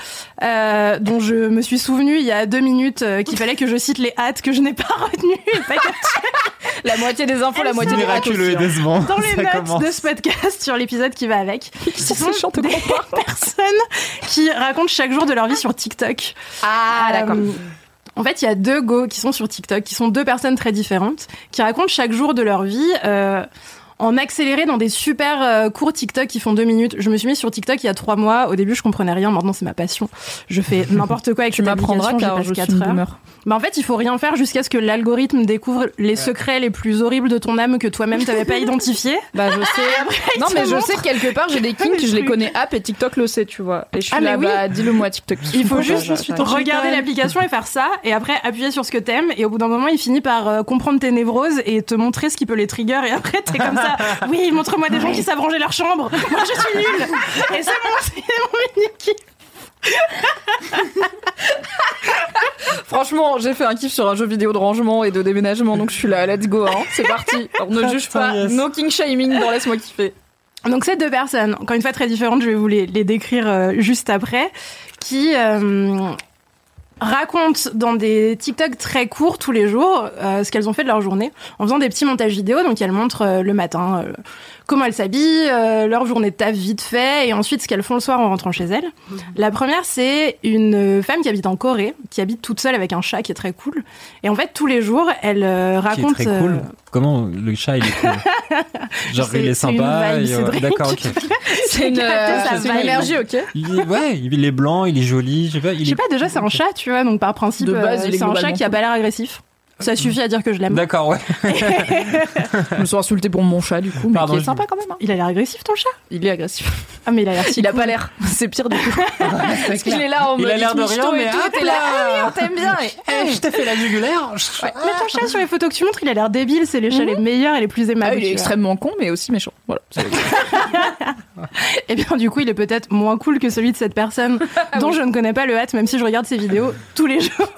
euh, 0.43 0.99
dont 0.99 1.21
je 1.21 1.35
me 1.35 1.61
suis 1.63 1.79
souvenu 1.79 2.17
il 2.19 2.25
y 2.25 2.33
a 2.33 2.47
deux 2.47 2.61
minutes 2.61 3.03
euh, 3.03 3.23
qu'il 3.23 3.37
fallait 3.39 3.57
que 3.57 3.67
je 3.67 3.77
cite 3.77 3.99
les 3.99 4.13
hâtes 4.19 4.43
que 4.43 4.53
je 4.53 4.61
n'ai 4.61 4.73
pas 4.73 4.85
retenues 4.95 5.35
et 5.55 5.59
pas 5.69 5.75
La 6.85 6.97
moitié 6.97 7.27
des 7.27 7.43
infos, 7.43 7.63
la 7.63 7.73
moitié 7.73 7.97
des 7.97 8.03
hâtes 8.05 8.27
Miraculeux 8.27 8.51
et 8.51 8.57
aussi, 8.57 8.57
hein. 8.57 8.69
décevant. 8.69 9.01
dans 9.01 9.19
les 9.19 9.35
Ça 9.35 9.43
notes 9.43 9.53
commence. 9.65 9.83
de 9.83 9.91
ce 9.91 10.01
podcast 10.01 10.63
sur 10.63 10.77
l'épisode 10.77 11.15
qui 11.15 11.27
va 11.27 11.39
avec. 11.39 11.71
Ce 11.97 12.15
sont 12.15 12.51
des 12.57 12.63
personnes 13.27 13.65
qui 14.29 14.51
racontent 14.51 14.89
chaque 14.89 15.13
jour 15.13 15.27
de 15.27 15.33
leur 15.33 15.47
vie 15.47 15.57
sur 15.57 15.75
TikTok. 15.75 16.35
Ah, 16.63 17.11
d'accord. 17.13 17.37
En 18.17 18.25
fait, 18.25 18.43
il 18.43 18.45
y 18.45 18.49
a 18.49 18.55
deux 18.55 18.81
go 18.83 19.07
qui 19.07 19.21
sont 19.21 19.33
sur 19.33 19.49
TikTok, 19.49 19.85
qui 19.85 19.95
sont 19.95 20.09
deux 20.09 20.25
personnes 20.25 20.57
très 20.57 20.73
différentes, 20.73 21.29
qui 21.51 21.63
racontent 21.63 21.89
chaque 21.89 22.13
jour 22.13 22.35
de 22.35 22.43
leur 22.43 22.63
vie. 22.63 22.93
euh, 23.05 23.45
en 24.03 24.17
accéléré 24.17 24.65
dans 24.67 24.77
des 24.77 24.89
super 24.89 25.41
euh, 25.43 25.71
courts 25.71 25.93
TikTok 25.93 26.27
qui 26.27 26.41
font 26.41 26.53
deux 26.53 26.65
minutes. 26.65 26.97
Je 26.99 27.09
me 27.11 27.17
suis 27.17 27.29
mis 27.29 27.37
sur 27.37 27.51
TikTok 27.51 27.83
il 27.83 27.87
y 27.87 27.89
a 27.89 27.95
trois 27.95 28.17
mois. 28.17 28.49
Au 28.49 28.57
début, 28.57 28.75
je 28.75 28.83
comprenais 28.83 29.13
rien. 29.13 29.31
Maintenant, 29.31 29.53
c'est 29.53 29.65
ma 29.65 29.75
passion. 29.75 30.09
Je 30.49 30.61
fais 30.61 30.87
n'importe 30.91 31.33
quoi 31.35 31.45
avec 31.45 31.55
Tu 31.55 31.59
cette 31.59 31.67
m'apprendras 31.67 32.09
application. 32.11 32.19
Car 32.29 32.37
passe 32.37 32.47
je 32.49 32.53
suis 32.55 32.57
quatre 32.57 32.73
une 32.73 32.83
heures. 32.83 32.89
boomer. 32.89 33.19
Bah, 33.47 33.57
en 33.57 33.61
fait, 33.61 33.77
il 33.77 33.83
faut 33.85 33.97
rien 33.97 34.17
faire 34.19 34.37
jusqu'à 34.37 34.63
ce 34.63 34.71
que 34.71 34.79
l'algorithme 34.79 35.45
découvre 35.45 35.87
les 35.99 36.17
secrets 36.17 36.61
les 36.61 36.71
plus 36.71 37.03
horribles 37.03 37.29
de 37.29 37.39
ton 37.39 37.59
âme 37.59 37.79
que 37.79 37.89
toi-même 37.89 38.23
t'avais 38.25 38.45
pas 38.45 38.59
identifiés. 38.59 39.17
Bah 39.35 39.51
je 39.51 39.61
sais. 39.65 40.41
non 40.41 40.47
mais 40.55 40.65
je 40.67 40.75
montre 40.75 40.87
sais 40.87 40.95
que 40.97 41.03
quelque 41.03 41.33
part 41.35 41.49
j'ai 41.49 41.61
des 41.61 41.73
kinks, 41.75 42.05
je 42.05 42.15
les 42.15 42.25
connais 42.25 42.53
app 42.55 42.73
et 42.75 42.81
TikTok 42.81 43.17
le 43.17 43.27
sait, 43.27 43.45
tu 43.47 43.63
vois. 43.63 43.87
Et 43.95 44.01
je 44.01 44.07
suis 44.07 44.15
Ah, 44.17 44.21
là, 44.21 44.37
oui. 44.39 44.45
bah 44.47 44.69
dis-le 44.69 44.93
moi 44.93 45.11
TikTok. 45.11 45.39
Il 45.55 45.67
faut 45.67 45.81
juste 45.83 46.09
regarder 46.39 46.91
l'application 46.91 47.41
et 47.41 47.49
faire 47.49 47.67
ça, 47.67 47.89
et 48.05 48.13
après 48.13 48.35
appuyer 48.45 48.71
sur 48.71 48.85
ce 48.85 48.93
que 48.93 48.99
t'aimes, 48.99 49.33
et 49.37 49.45
au 49.45 49.51
bout 49.51 49.59
d'un 49.59 49.69
moment, 49.69 49.89
il 49.89 49.99
finit 49.99 50.21
par 50.21 50.49
euh, 50.49 50.63
comprendre 50.63 51.01
tes 51.01 51.11
névroses 51.11 51.61
et 51.67 51.83
te 51.83 51.95
montrer 51.95 52.31
ce 52.31 52.37
qui 52.37 52.47
peut 52.47 52.55
les 52.55 52.67
trigger, 52.67 53.01
et 53.09 53.11
après 53.11 53.43
t'es 53.43 53.59
comme 53.59 53.77
ça. 53.77 53.92
Oui, 54.29 54.51
montre-moi 54.53 54.89
des 54.89 55.01
gens 55.01 55.13
qui 55.13 55.23
savent 55.23 55.41
ranger 55.41 55.59
leur 55.59 55.73
chambre. 55.73 56.11
Moi, 56.31 56.41
je 56.41 56.61
suis 56.61 56.77
nulle. 56.79 57.09
Et 57.59 57.63
c'est 57.63 57.71
mon, 57.71 57.97
c'est 58.01 58.15
mon 58.17 58.83
mini-kiff. 58.83 59.17
Franchement, 62.87 63.39
j'ai 63.39 63.55
fait 63.55 63.65
un 63.65 63.75
kiff 63.75 63.93
sur 63.93 64.09
un 64.09 64.15
jeu 64.15 64.27
vidéo 64.27 64.53
de 64.53 64.59
rangement 64.59 65.03
et 65.05 65.11
de 65.11 65.23
déménagement, 65.23 65.77
donc 65.77 65.91
je 65.91 65.97
suis 65.97 66.09
là, 66.09 66.27
let's 66.27 66.47
go, 66.47 66.67
hein. 66.67 66.85
c'est 66.93 67.07
parti. 67.07 67.49
Alors, 67.55 67.71
ne 67.71 67.89
juge 67.89 68.09
pas, 68.11 68.35
yes. 68.35 68.53
no 68.53 68.69
king 68.71 68.91
shaming 68.91 69.39
dans 69.41 69.51
laisse-moi 69.51 69.77
kiffer. 69.77 70.13
Donc 70.67 70.85
ces 70.85 70.97
deux 70.97 71.11
personnes, 71.11 71.55
encore 71.55 71.75
une 71.75 71.83
fois 71.83 71.93
très 71.93 72.07
différentes, 72.07 72.43
je 72.43 72.49
vais 72.49 72.55
vous 72.55 72.69
les, 72.69 72.87
les 72.87 73.03
décrire 73.03 73.49
euh, 73.49 73.73
juste 73.79 74.11
après, 74.11 74.51
qui 75.01 75.35
euh, 75.35 76.13
racontent 77.01 77.71
dans 77.75 77.95
des 77.95 78.37
TikTok 78.37 78.79
très 78.79 79.09
courts 79.09 79.39
tous 79.39 79.53
les 79.53 79.69
jours 79.69 80.09
euh, 80.19 80.45
ce 80.45 80.51
qu'elles 80.51 80.69
ont 80.69 80.73
fait 80.73 80.83
de 80.83 80.89
leur 80.89 81.01
journée 81.01 81.33
en 81.59 81.65
faisant 81.65 81.79
des 81.79 81.89
petits 81.89 82.05
montages 82.05 82.33
vidéo. 82.33 82.63
Donc 82.63 82.81
elles 82.81 82.93
montrent 82.93 83.23
euh, 83.23 83.43
le 83.43 83.55
matin 83.55 84.05
euh, 84.07 84.13
comment 84.73 84.87
elles 84.87 84.95
s'habillent, 84.95 85.49
euh, 85.51 85.87
leur 85.87 86.07
journée 86.07 86.31
de 86.31 86.35
taf 86.37 86.55
vite 86.55 86.81
fait, 86.81 87.29
et 87.29 87.35
ensuite 87.35 87.61
ce 87.61 87.69
qu'elles 87.69 87.83
font 87.83 87.93
le 87.95 88.01
soir 88.01 88.19
en 88.21 88.31
rentrant 88.31 88.53
chez 88.53 88.65
elles. 88.65 88.87
La 89.37 89.51
première, 89.51 89.85
c'est 89.85 90.39
une 90.43 91.03
femme 91.03 91.21
qui 91.21 91.29
habite 91.29 91.45
en 91.47 91.57
Corée, 91.57 91.95
qui 92.09 92.23
habite 92.23 92.41
toute 92.41 92.59
seule 92.59 92.75
avec 92.75 92.95
un 92.95 93.03
chat 93.03 93.21
qui 93.23 93.33
est 93.33 93.35
très 93.35 93.53
cool. 93.53 93.85
Et 94.23 94.31
en 94.31 94.35
fait, 94.35 94.51
tous 94.55 94.67
les 94.67 94.81
jours, 94.81 95.11
elle 95.21 95.43
euh, 95.45 95.79
Qui 95.81 95.87
est 95.87 95.89
raconte... 95.91 96.15
très 96.15 96.25
cool. 96.25 96.53
euh, 96.53 96.59
Comment 96.91 97.27
le 97.27 97.55
chat 97.55 97.77
il 97.77 97.85
est 97.85 98.01
cool 98.01 98.11
Genre 99.15 99.29
il 99.35 99.47
est 99.49 99.55
sympa. 99.55 100.13
euh. 100.15 100.61
D'accord, 100.61 100.93
ok. 100.93 101.01
C'est 101.67 101.89
une, 101.89 102.01
une 102.01 102.77
énergie, 102.79 103.19
ok 103.19 103.37
Il 103.55 103.79
est, 103.79 103.85
ouais, 103.85 104.19
il 104.19 104.45
est 104.45 104.51
blanc, 104.51 104.85
il 104.87 104.97
est 104.99 105.03
joli. 105.03 105.49
Je 105.49 105.53
sais 105.53 105.61
pas. 105.61 105.73
Il 105.75 105.81
Je 105.81 105.85
sais 105.85 105.91
est... 105.93 105.95
pas, 105.97 106.03
déjà 106.11 106.29
c'est 106.29 106.39
un 106.39 106.49
chat, 106.49 106.73
tu 106.75 106.91
vois, 106.91 107.05
donc 107.05 107.21
par 107.21 107.35
principe, 107.35 107.69
euh, 107.69 107.97
c'est 107.99 108.23
un 108.23 108.35
chat 108.35 108.53
qui 108.53 108.65
a 108.65 108.71
pas 108.71 108.81
l'air 108.81 108.91
agressif. 108.91 109.43
Ça 109.81 109.97
suffit 109.97 110.21
à 110.23 110.29
dire 110.29 110.43
que 110.45 110.53
je 110.53 110.61
l'aime. 110.61 110.75
D'accord, 110.75 111.09
ouais. 111.09 111.19
Je 111.43 112.77
me 112.81 112.85
suis 112.85 112.97
insulté 112.97 113.29
pour 113.29 113.43
mon 113.43 113.61
chat, 113.61 113.81
du 113.81 113.91
coup, 113.91 114.09
mais 114.09 114.15
Pardon, 114.15 114.35
qui 114.35 114.37
est 114.39 114.41
je- 114.41 114.45
sympa 114.47 114.65
quand 114.69 114.77
même. 114.77 114.87
hein. 114.91 114.97
Il 115.01 115.11
a 115.11 115.15
l'air 115.17 115.27
agressif 115.27 115.65
ton 115.65 115.75
chat? 115.75 115.89
Il 116.11 116.25
est 116.25 116.31
agressif. 116.31 116.71
Ah 117.05 117.11
mais 117.11 117.23
il 117.23 117.29
a 117.29 117.33
l'air 117.33 117.45
si 117.49 117.59
Il 117.61 117.67
a 117.67 117.71
cool. 117.71 117.81
pas 117.81 117.87
l'air. 117.87 118.11
C'est 118.27 118.47
pire 118.49 118.69
du 118.69 118.77
coup. 118.77 119.01
Parce 119.67 119.83
qu'il 119.83 120.01
est 120.01 120.07
là 120.09 120.31
en 120.31 120.37
Il 120.37 120.43
mode 120.43 120.51
a 120.53 120.57
l'air 120.57 120.75
de 120.77 120.83
rien, 120.83 121.11
mais 121.13 121.31
tout, 121.31 121.37
hop 121.37 121.53
t'es 121.53 121.65
là. 121.65 121.73
là. 121.73 121.79
Ah 121.83 122.07
oui, 122.15 122.21
on 122.29 122.31
t'aime 122.47 122.55
bien. 122.55 122.77
et- 122.85 123.27
Eh, 123.29 123.33
je 123.33 123.39
t'ai 123.41 123.51
fait 123.51 123.65
la 123.65 123.75
jugulaire. 123.75 124.31
Mais 124.63 124.71
ton 124.73 125.09
chat 125.09 125.27
sur 125.27 125.39
les 125.41 125.47
photos 125.47 125.69
que 125.71 125.75
tu 125.75 125.85
montres, 125.85 125.99
il 126.03 126.09
a 126.09 126.15
l'air 126.15 126.31
débile, 126.31 126.67
c'est 126.67 126.81
les 126.81 126.91
chats 126.93 127.05
les 127.05 127.17
meilleurs 127.17 127.57
et 127.57 127.61
les 127.61 127.69
plus 127.69 127.91
aimables. 127.91 128.13
Ah, 128.15 128.19
il 128.19 128.23
est 128.25 128.27
vois. 128.29 128.33
extrêmement 128.35 128.77
con, 128.77 128.91
mais 129.01 129.11
aussi 129.11 129.33
méchant. 129.33 129.53
Voilà. 129.67 129.81
Et 131.89 131.95
bien 131.97 132.17
du 132.17 132.31
coup, 132.31 132.41
il 132.41 132.49
est 132.49 132.55
peut-être 132.55 132.93
moins 132.93 133.19
cool 133.19 133.39
que 133.39 133.51
celui 133.51 133.73
de 133.73 133.77
cette 133.77 133.95
personne 133.95 134.39
Ah 134.71 134.79
dont 134.79 134.93
je 134.93 135.01
ne 135.03 135.13
connais 135.13 135.33
pas 135.33 135.47
le 135.47 135.57
hâte, 135.59 135.75
même 135.75 135.87
si 135.87 135.99
je 135.99 136.05
regarde 136.05 136.27
ses 136.27 136.37
vidéos 136.37 136.73
tous 136.95 137.07
les 137.07 137.21
jours. 137.21 137.49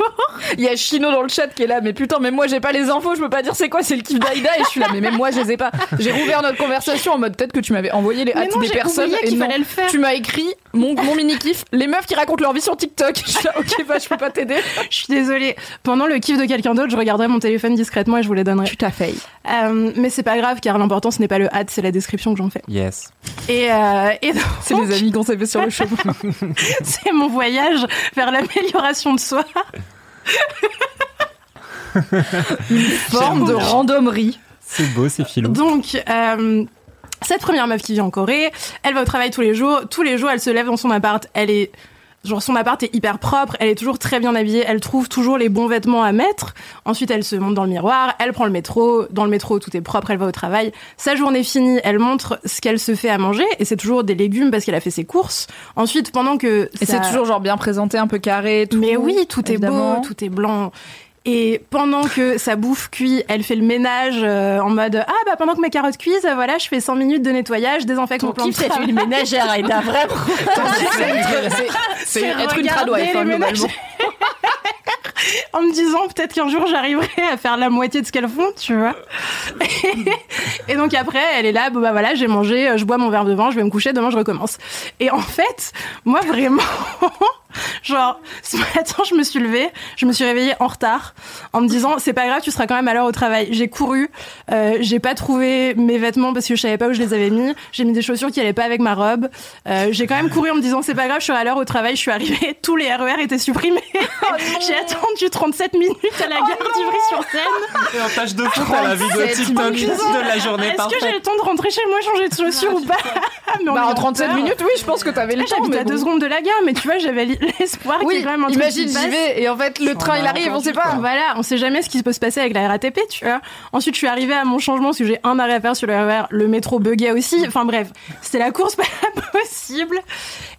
Il 0.57 0.61
y 0.65 0.69
a 0.69 0.77
Chino 0.77 1.11
dans 1.11 1.23
le 1.23 1.29
chat 1.29 1.49
qui 1.49 1.63
est 1.65 1.67
là, 1.67 1.81
mais 1.83 1.93
putain, 2.05 2.19
même 2.19 2.35
moi 2.35 2.47
j'ai 2.47 2.61
pas 2.61 2.73
les 2.73 2.91
infos, 2.91 3.15
je 3.15 3.21
peux 3.21 3.31
pas 3.31 3.41
dire 3.43 3.57
c'est 3.57 3.71
quoi, 3.71 3.83
c'est 3.83 3.97
le 3.97 4.03
kiff 4.03 4.19
d'Aïda, 4.19 4.51
et 4.59 4.63
je 4.65 4.69
suis 4.69 4.81
là, 4.81 4.89
mais 4.93 5.01
même 5.01 5.17
moi 5.17 5.31
je 5.31 5.41
les 5.41 5.53
ai 5.53 5.57
pas. 5.57 5.71
J'ai 5.99 6.13
rouvert 6.13 6.43
notre 6.43 6.59
conversation 6.59 7.13
en 7.15 7.19
mode 7.19 7.35
peut-être 7.37 7.53
que 7.53 7.61
tu 7.61 7.73
m'avais 7.73 7.91
envoyé 7.93 8.27
les 8.27 8.35
Mais 8.35 8.43
hâtes 8.43 8.61
des 8.61 8.69
personnes, 8.69 9.11
et 9.23 9.27
qu'il 9.27 9.39
non. 9.39 9.47
fallait 9.47 9.59
le 9.59 9.65
faire. 9.65 9.89
Tu 9.91 9.99
m'as 9.99 10.13
écrit 10.13 10.47
mon, 10.75 10.95
mon 10.95 11.15
mini 11.15 11.39
kiff, 11.39 11.65
les 11.73 11.87
meufs 11.87 12.05
qui 12.05 12.15
racontent 12.15 12.43
leur 12.43 12.53
vie 12.53 12.61
sur 12.61 12.77
TikTok. 12.77 13.17
Je 13.27 13.31
suis 13.31 13.45
là, 13.45 13.55
ok, 13.59 13.87
bah 13.89 13.97
je 14.03 14.07
peux 14.09 14.17
pas 14.19 14.31
t'aider. 14.31 14.57
Je 14.91 14.97
suis 14.97 15.07
désolée. 15.09 15.57
Pendant 15.83 16.07
le 16.07 16.19
kiff 16.19 16.37
de 16.39 16.45
quelqu'un 16.45 16.75
d'autre, 16.75 16.91
je 16.91 16.97
regarderai 16.97 17.29
mon 17.29 17.39
téléphone 17.39 17.75
discrètement 17.75 18.19
et 18.19 18.23
je 18.23 18.29
vous 18.29 18.35
les 18.35 18.45
donnerai. 18.45 18.71
t'as 18.79 18.91
fait. 18.91 19.15
Euh, 19.51 19.93
mais 19.97 20.11
c'est 20.11 20.23
pas 20.23 20.37
grave 20.37 20.59
car 20.61 20.77
l'important 20.79 21.11
ce 21.11 21.21
n'est 21.21 21.29
pas 21.29 21.39
le 21.39 21.53
hâte, 21.55 21.71
c'est 21.71 21.83
la 21.83 21.91
description 21.91 22.33
que 22.33 22.39
j'en 22.39 22.51
fais. 22.51 22.63
Yes. 22.69 23.11
Et, 23.49 23.71
euh, 23.73 24.11
et 24.21 24.33
donc, 24.33 24.43
C'est 24.63 24.75
les 24.75 24.93
amis 24.99 25.13
qu'on 25.13 25.23
s'est 25.23 25.37
fait 25.39 25.47
sur 25.47 25.63
le 25.63 25.71
chemin. 25.71 25.89
c'est 26.83 27.13
mon 27.13 27.29
voyage 27.29 27.87
vers 28.17 28.31
l'amélioration 28.31 29.15
de 29.15 29.21
soi. 29.21 29.45
Forme 33.11 33.47
de 33.47 33.55
randomerie. 33.55 34.39
C'est 34.61 34.93
beau, 34.95 35.09
c'est 35.09 35.27
filou. 35.27 35.51
Donc, 35.53 36.03
euh, 36.09 36.65
cette 37.23 37.41
première 37.41 37.67
meuf 37.67 37.83
qui 37.83 37.93
vit 37.95 38.01
en 38.01 38.11
Corée, 38.11 38.51
elle 38.83 38.95
va 38.95 39.03
au 39.03 39.05
travail 39.05 39.31
tous 39.31 39.41
les 39.43 39.55
jours. 39.55 39.83
Tous 39.91 40.03
les 40.03 40.19
jours, 40.19 40.31
elle 40.31 40.41
se 40.41 40.51
lève 40.51 40.67
dans 40.67 40.77
son 40.77 40.91
appart. 40.91 41.27
Elle 41.35 41.51
est 41.51 41.71
Genre 42.25 42.43
son 42.43 42.57
appart 42.57 42.83
est 42.83 42.95
hyper 42.95 43.19
propre, 43.19 43.55
elle 43.61 43.69
est 43.69 43.75
toujours 43.75 43.99
très 43.99 44.19
bien 44.19 44.35
habillée, 44.35 44.65
elle 44.67 44.81
trouve 44.81 45.11
toujours 45.11 45.37
les 45.37 45.51
bons 45.51 45.67
vêtements 45.67 46.03
à 46.03 46.13
mettre. 46.13 46.55
Ensuite, 46.87 47.11
elle 47.11 47.23
se 47.23 47.37
monte 47.37 47.53
dans 47.53 47.65
le 47.65 47.69
miroir, 47.69 48.15
elle 48.19 48.33
prend 48.33 48.47
le 48.47 48.51
métro, 48.51 49.05
dans 49.11 49.25
le 49.25 49.31
métro 49.31 49.59
tout 49.59 49.77
est 49.77 49.83
propre, 49.83 50.11
elle 50.11 50.17
va 50.17 50.25
au 50.25 50.33
travail. 50.33 50.73
Sa 50.97 51.17
journée 51.17 51.43
finie, 51.45 51.81
elle 51.85 51.99
montre 51.99 52.41
ce 52.47 52.63
qu'elle 52.63 52.79
se 52.79 52.95
fait 52.95 53.11
à 53.11 53.19
manger 53.19 53.45
et 53.59 53.67
c'est 53.67 53.77
toujours 53.77 54.05
des 54.05 54.15
légumes 54.15 54.51
parce 54.51 54.65
qu'elle 54.65 54.75
a 54.75 54.81
fait 54.81 54.91
ses 54.91 55.05
courses. 55.05 55.49
Ensuite, 55.77 56.13
pendant 56.13 56.39
que 56.39 56.71
Et 56.81 56.87
ça- 56.87 57.03
c'est 57.03 57.11
toujours 57.11 57.27
genre 57.27 57.41
bien 57.41 57.59
présenté, 57.59 57.99
un 57.99 58.07
peu 58.07 58.17
carré. 58.17 58.69
Tout, 58.71 58.81
mais 58.81 58.97
oui, 58.97 59.27
tout 59.29 59.47
évidemment. 59.51 59.97
est 59.97 59.97
beau, 59.99 60.07
tout 60.07 60.25
est 60.25 60.31
blanc. 60.31 60.73
Et 61.27 61.63
pendant 61.71 62.03
que 62.05 62.37
sa 62.37 62.55
bouffe 62.55 62.91
cuit, 62.91 63.23
elle 63.29 63.43
fait 63.43 63.55
le 63.57 63.63
ménage 63.65 64.17
euh, 64.23 64.59
en 64.61 64.69
mode 64.69 65.03
ah 65.07 65.13
bah 65.25 65.37
pendant 65.39 65.55
que 65.55 65.61
mes 65.63 65.71
carottes 65.71 65.97
cuisent, 65.97 66.27
euh, 66.27 66.35
voilà, 66.35 66.59
je 66.59 66.69
fais 66.69 66.81
100 66.81 66.97
minutes 66.97 67.23
de 67.23 67.31
nettoyage, 67.31 67.87
désinfecte 67.87 68.21
Ton 68.21 68.27
mon 68.29 68.33
plan 68.35 68.47
de 68.47 68.51
kiff, 68.53 68.59
c'est 68.71 68.83
une 68.85 68.95
ménagère, 68.95 69.51
Aïda, 69.51 69.81
vraiment. 69.81 70.15
C'est 72.05 72.25
être- 72.29 72.59
une 72.59 72.67
tradwife, 72.67 73.15
ménages. 73.15 73.63
en 75.55 75.63
me 75.63 75.73
disant 75.73 76.07
peut-être 76.15 76.35
qu'un 76.35 76.49
jour 76.49 76.67
j'arriverai 76.67 77.09
à 77.33 77.39
faire 77.39 77.57
la 77.57 77.71
moitié 77.71 78.03
de 78.03 78.07
ce 78.07 78.13
qu'elles 78.13 78.29
font, 78.29 78.53
tu 78.61 78.75
vois. 78.77 78.95
et 80.69 80.75
donc 80.75 80.93
après, 80.93 81.23
elle 81.39 81.47
est 81.47 81.53
là, 81.53 81.71
bon 81.71 81.81
bah 81.81 81.93
voilà, 81.93 82.15
j'ai 82.15 82.27
mangé, 82.27 82.69
euh, 82.69 82.77
je 82.77 82.85
bois 82.85 82.99
mon 82.99 83.09
verre 83.09 83.25
de 83.25 83.33
vin, 83.33 83.51
je 83.51 83.57
vais 83.57 83.65
me 83.65 83.71
coucher, 83.71 83.95
demain 83.95 84.11
je 84.11 84.19
recommence. 84.19 84.59
Et 85.01 85.11
en 85.11 85.21
fait, 85.21 85.73
moi 86.05 86.21
vraiment, 86.21 86.61
genre 87.83 88.21
ce 88.43 88.57
matin 88.57 89.03
je 89.09 89.15
me 89.15 89.23
suis 89.23 89.41
levée, 89.41 89.69
je 89.97 90.07
me 90.07 90.13
suis 90.13 90.25
réveillée 90.25 90.55
en 90.61 90.67
retard 90.67 91.15
en 91.53 91.61
me 91.61 91.69
disant 91.69 91.97
c'est 91.99 92.13
pas 92.13 92.27
grave, 92.27 92.41
tu 92.43 92.51
seras 92.51 92.67
quand 92.67 92.75
même 92.75 92.89
à 92.89 92.95
l'heure 92.95 93.07
au 93.07 93.13
travail. 93.13 93.49
J'ai 93.51 93.69
couru, 93.69 94.11
euh, 94.53 94.77
j'ai 94.81 94.99
pas 94.99 95.15
trouvé 95.15 95.75
mes 95.75 95.99
vêtements 95.99 96.33
parce 96.33 96.47
que 96.47 96.57
je 96.57 96.61
savais 96.61 96.79
pas 96.79 96.89
où 96.89 96.93
je 96.93 97.01
les 97.01 97.13
avais 97.15 97.31
mis, 97.31 97.55
j'ai 97.73 97.85
mis 97.85 97.93
des 97.93 98.03
chaussures 98.03 98.31
qui 98.31 98.41
allaient 98.41 98.53
pas 98.53 98.65
avec 98.65 98.81
ma 98.81 98.95
robe. 98.95 99.29
Euh, 99.69 99.89
j'ai 99.91 100.07
quand 100.07 100.17
même 100.17 100.31
couru 100.31 100.51
en 100.51 100.55
me 100.55 100.61
disant 100.61 100.83
c'est 100.83 100.95
pas 100.95 101.07
grave, 101.07 101.19
je 101.21 101.25
suis 101.25 101.33
à 101.33 101.45
l'heure 101.45 101.57
au 101.57 101.65
travail, 101.65 101.97
je 101.97 102.01
suis 102.01 102.11
arrivée, 102.11 102.59
tous 102.63 102.77
les 102.77 102.93
RER 102.95 103.21
étaient 103.21 103.39
supprimés. 103.39 103.83
j'ai 104.67 104.75
attendu 104.77 105.31
37 105.31 105.75
minutes 105.75 105.97
à 106.25 106.29
la 106.29 106.37
gare 106.37 106.47
d'Ivry-sur-Seine. 106.75 107.95
Et 107.95 108.01
en 108.01 108.09
tâche 108.09 108.35
de 108.35 108.45
fond, 108.45 108.63
t'as 108.71 108.83
la 108.83 108.95
vidéo 108.95 109.27
TikTok 109.35 109.73
de 109.75 110.27
la 110.29 110.39
journée 110.39 110.69
Est-ce 110.69 110.89
que 110.89 111.01
j'ai 111.01 111.13
le 111.13 111.21
temps 111.21 111.35
de 111.37 111.41
rentrer 111.43 111.71
chez 111.71 111.81
moi, 111.89 111.99
changer 112.01 112.29
de 112.29 112.35
chaussures 112.35 112.75
ou 112.75 112.81
pas 112.85 112.97
Mais 113.65 113.71
Bah, 113.73 113.87
en 113.87 113.95
37 113.95 114.27
retard. 114.29 114.37
minutes, 114.43 114.57
oui, 114.61 114.71
je 114.79 114.85
pense 114.85 115.05
que 115.05 115.11
t'avais 115.11 115.37
le 115.37 115.43
Ah, 115.43 115.49
temps. 115.49 115.57
J'habite 115.57 115.71
mais 115.73 115.79
à 115.79 115.85
bon. 115.85 115.91
deux 115.91 115.99
secondes 115.99 116.21
de 116.21 116.27
la 116.27 116.41
gare, 116.43 116.55
mais 116.65 116.73
tu 116.73 116.87
vois, 116.89 116.99
j'avais 116.99 117.27
l'espoir 117.59 118.01
qu'il 118.01 118.09
y 118.09 118.13
ait 118.13 118.17
Oui, 118.19 118.23
quand 118.25 118.31
même 118.31 118.45
un 118.45 118.49
imagine, 118.49 118.89
j'y 118.89 119.09
vais 119.09 119.43
et 119.43 119.49
en 119.49 119.57
fait, 119.57 119.79
le 119.79 119.95
train 119.95 120.19
il 120.19 120.27
arrive, 120.27 120.53
on 120.53 120.61
sait 120.61 120.73
pas. 120.73 120.97
Voilà, 120.99 121.35
on 121.37 121.43
sait 121.43 121.59
jamais 121.59 121.83
ce 121.83 121.89
qui 121.89 122.03
peut 122.03 122.13
se 122.13 122.21
passer 122.21 122.41
avec 122.41 122.55
la 122.55 122.69
RATP, 122.69 123.01
tu 123.11 123.25
vois. 123.25 123.41
Ensuite, 123.73 123.95
je 123.95 123.99
suis 123.99 124.07
arrivée 124.07 124.35
à 124.35 124.45
mon 124.45 124.59
changement 124.59 124.89
parce 124.89 124.99
que 124.99 125.05
j'ai 125.05 125.19
un 125.25 125.39
arrêt 125.39 125.55
à 125.55 125.61
faire 125.61 125.77
sur 125.77 125.87
le 125.87 125.95
RER. 125.95 126.25
Le 126.31 126.49
métro 126.49 126.79
buguait 126.79 127.13
aussi. 127.13 127.45
Enfin 127.47 127.65
bref, 127.65 127.89
c'était 128.23 128.39
la 128.39 128.51
course 128.51 128.77
pas 128.77 128.85
possible. 129.33 129.99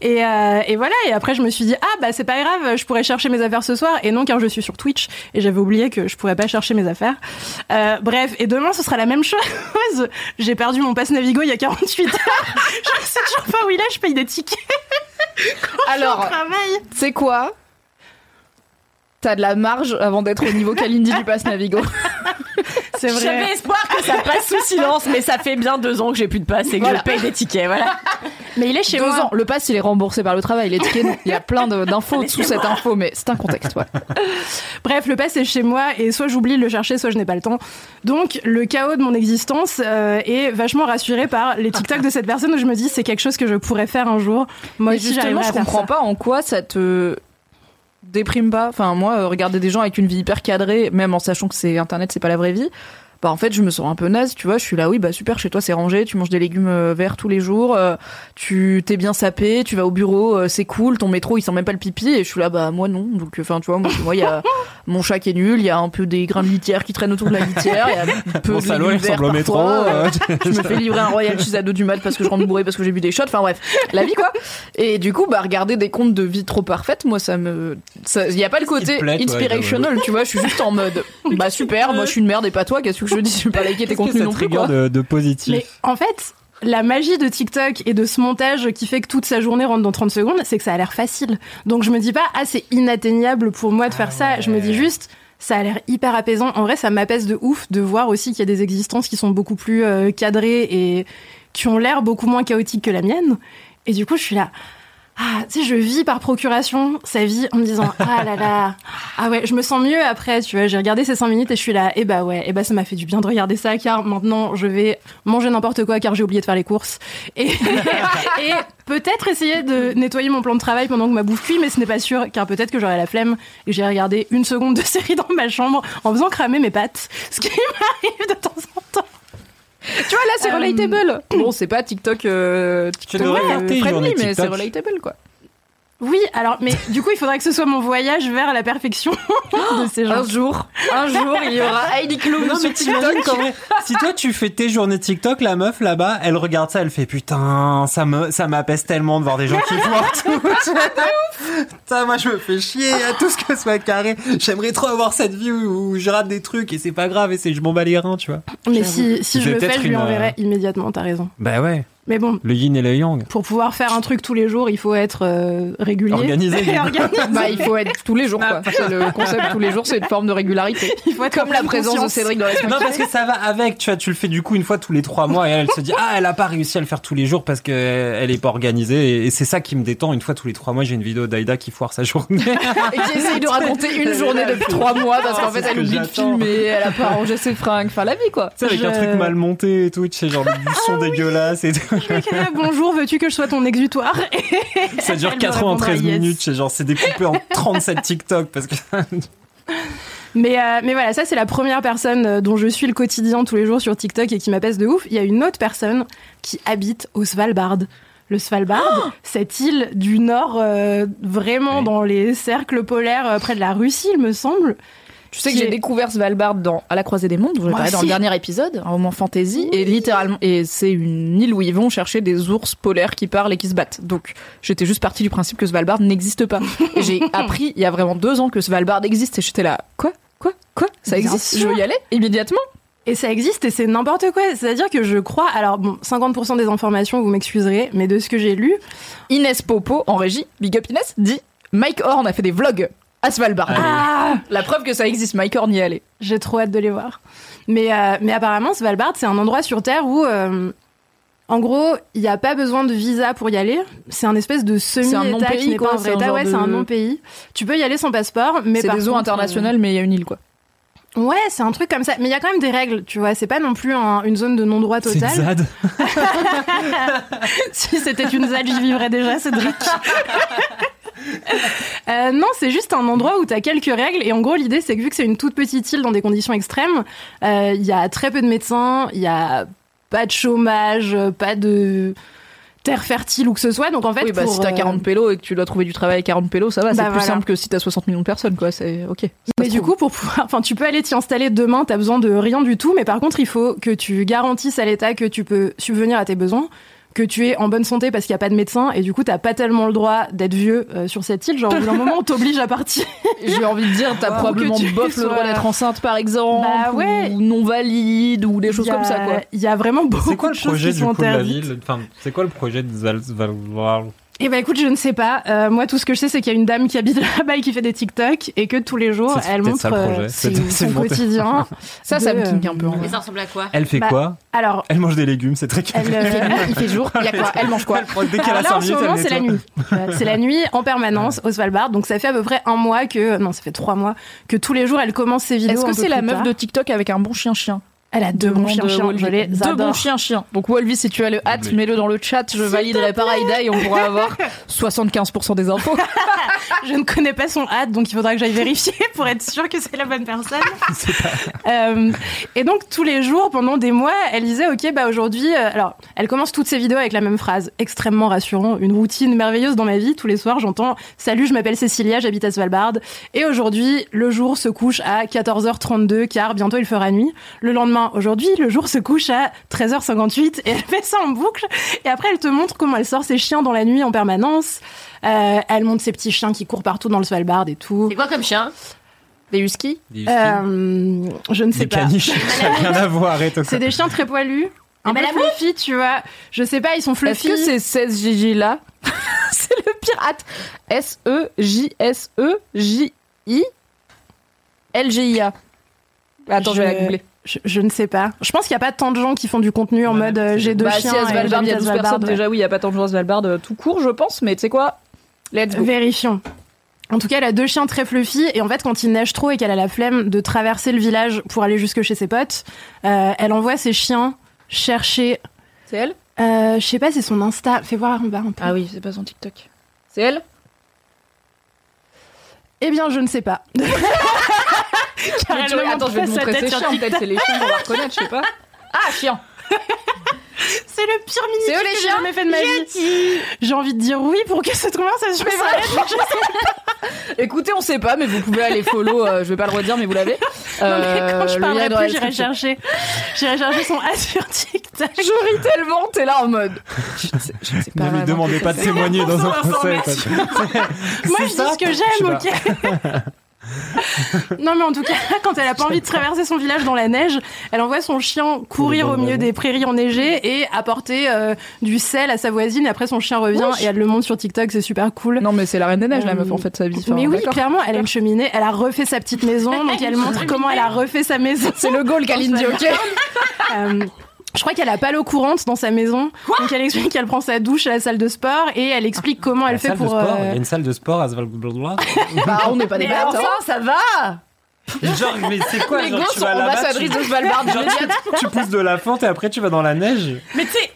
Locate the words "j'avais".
5.42-5.60, 23.40-23.52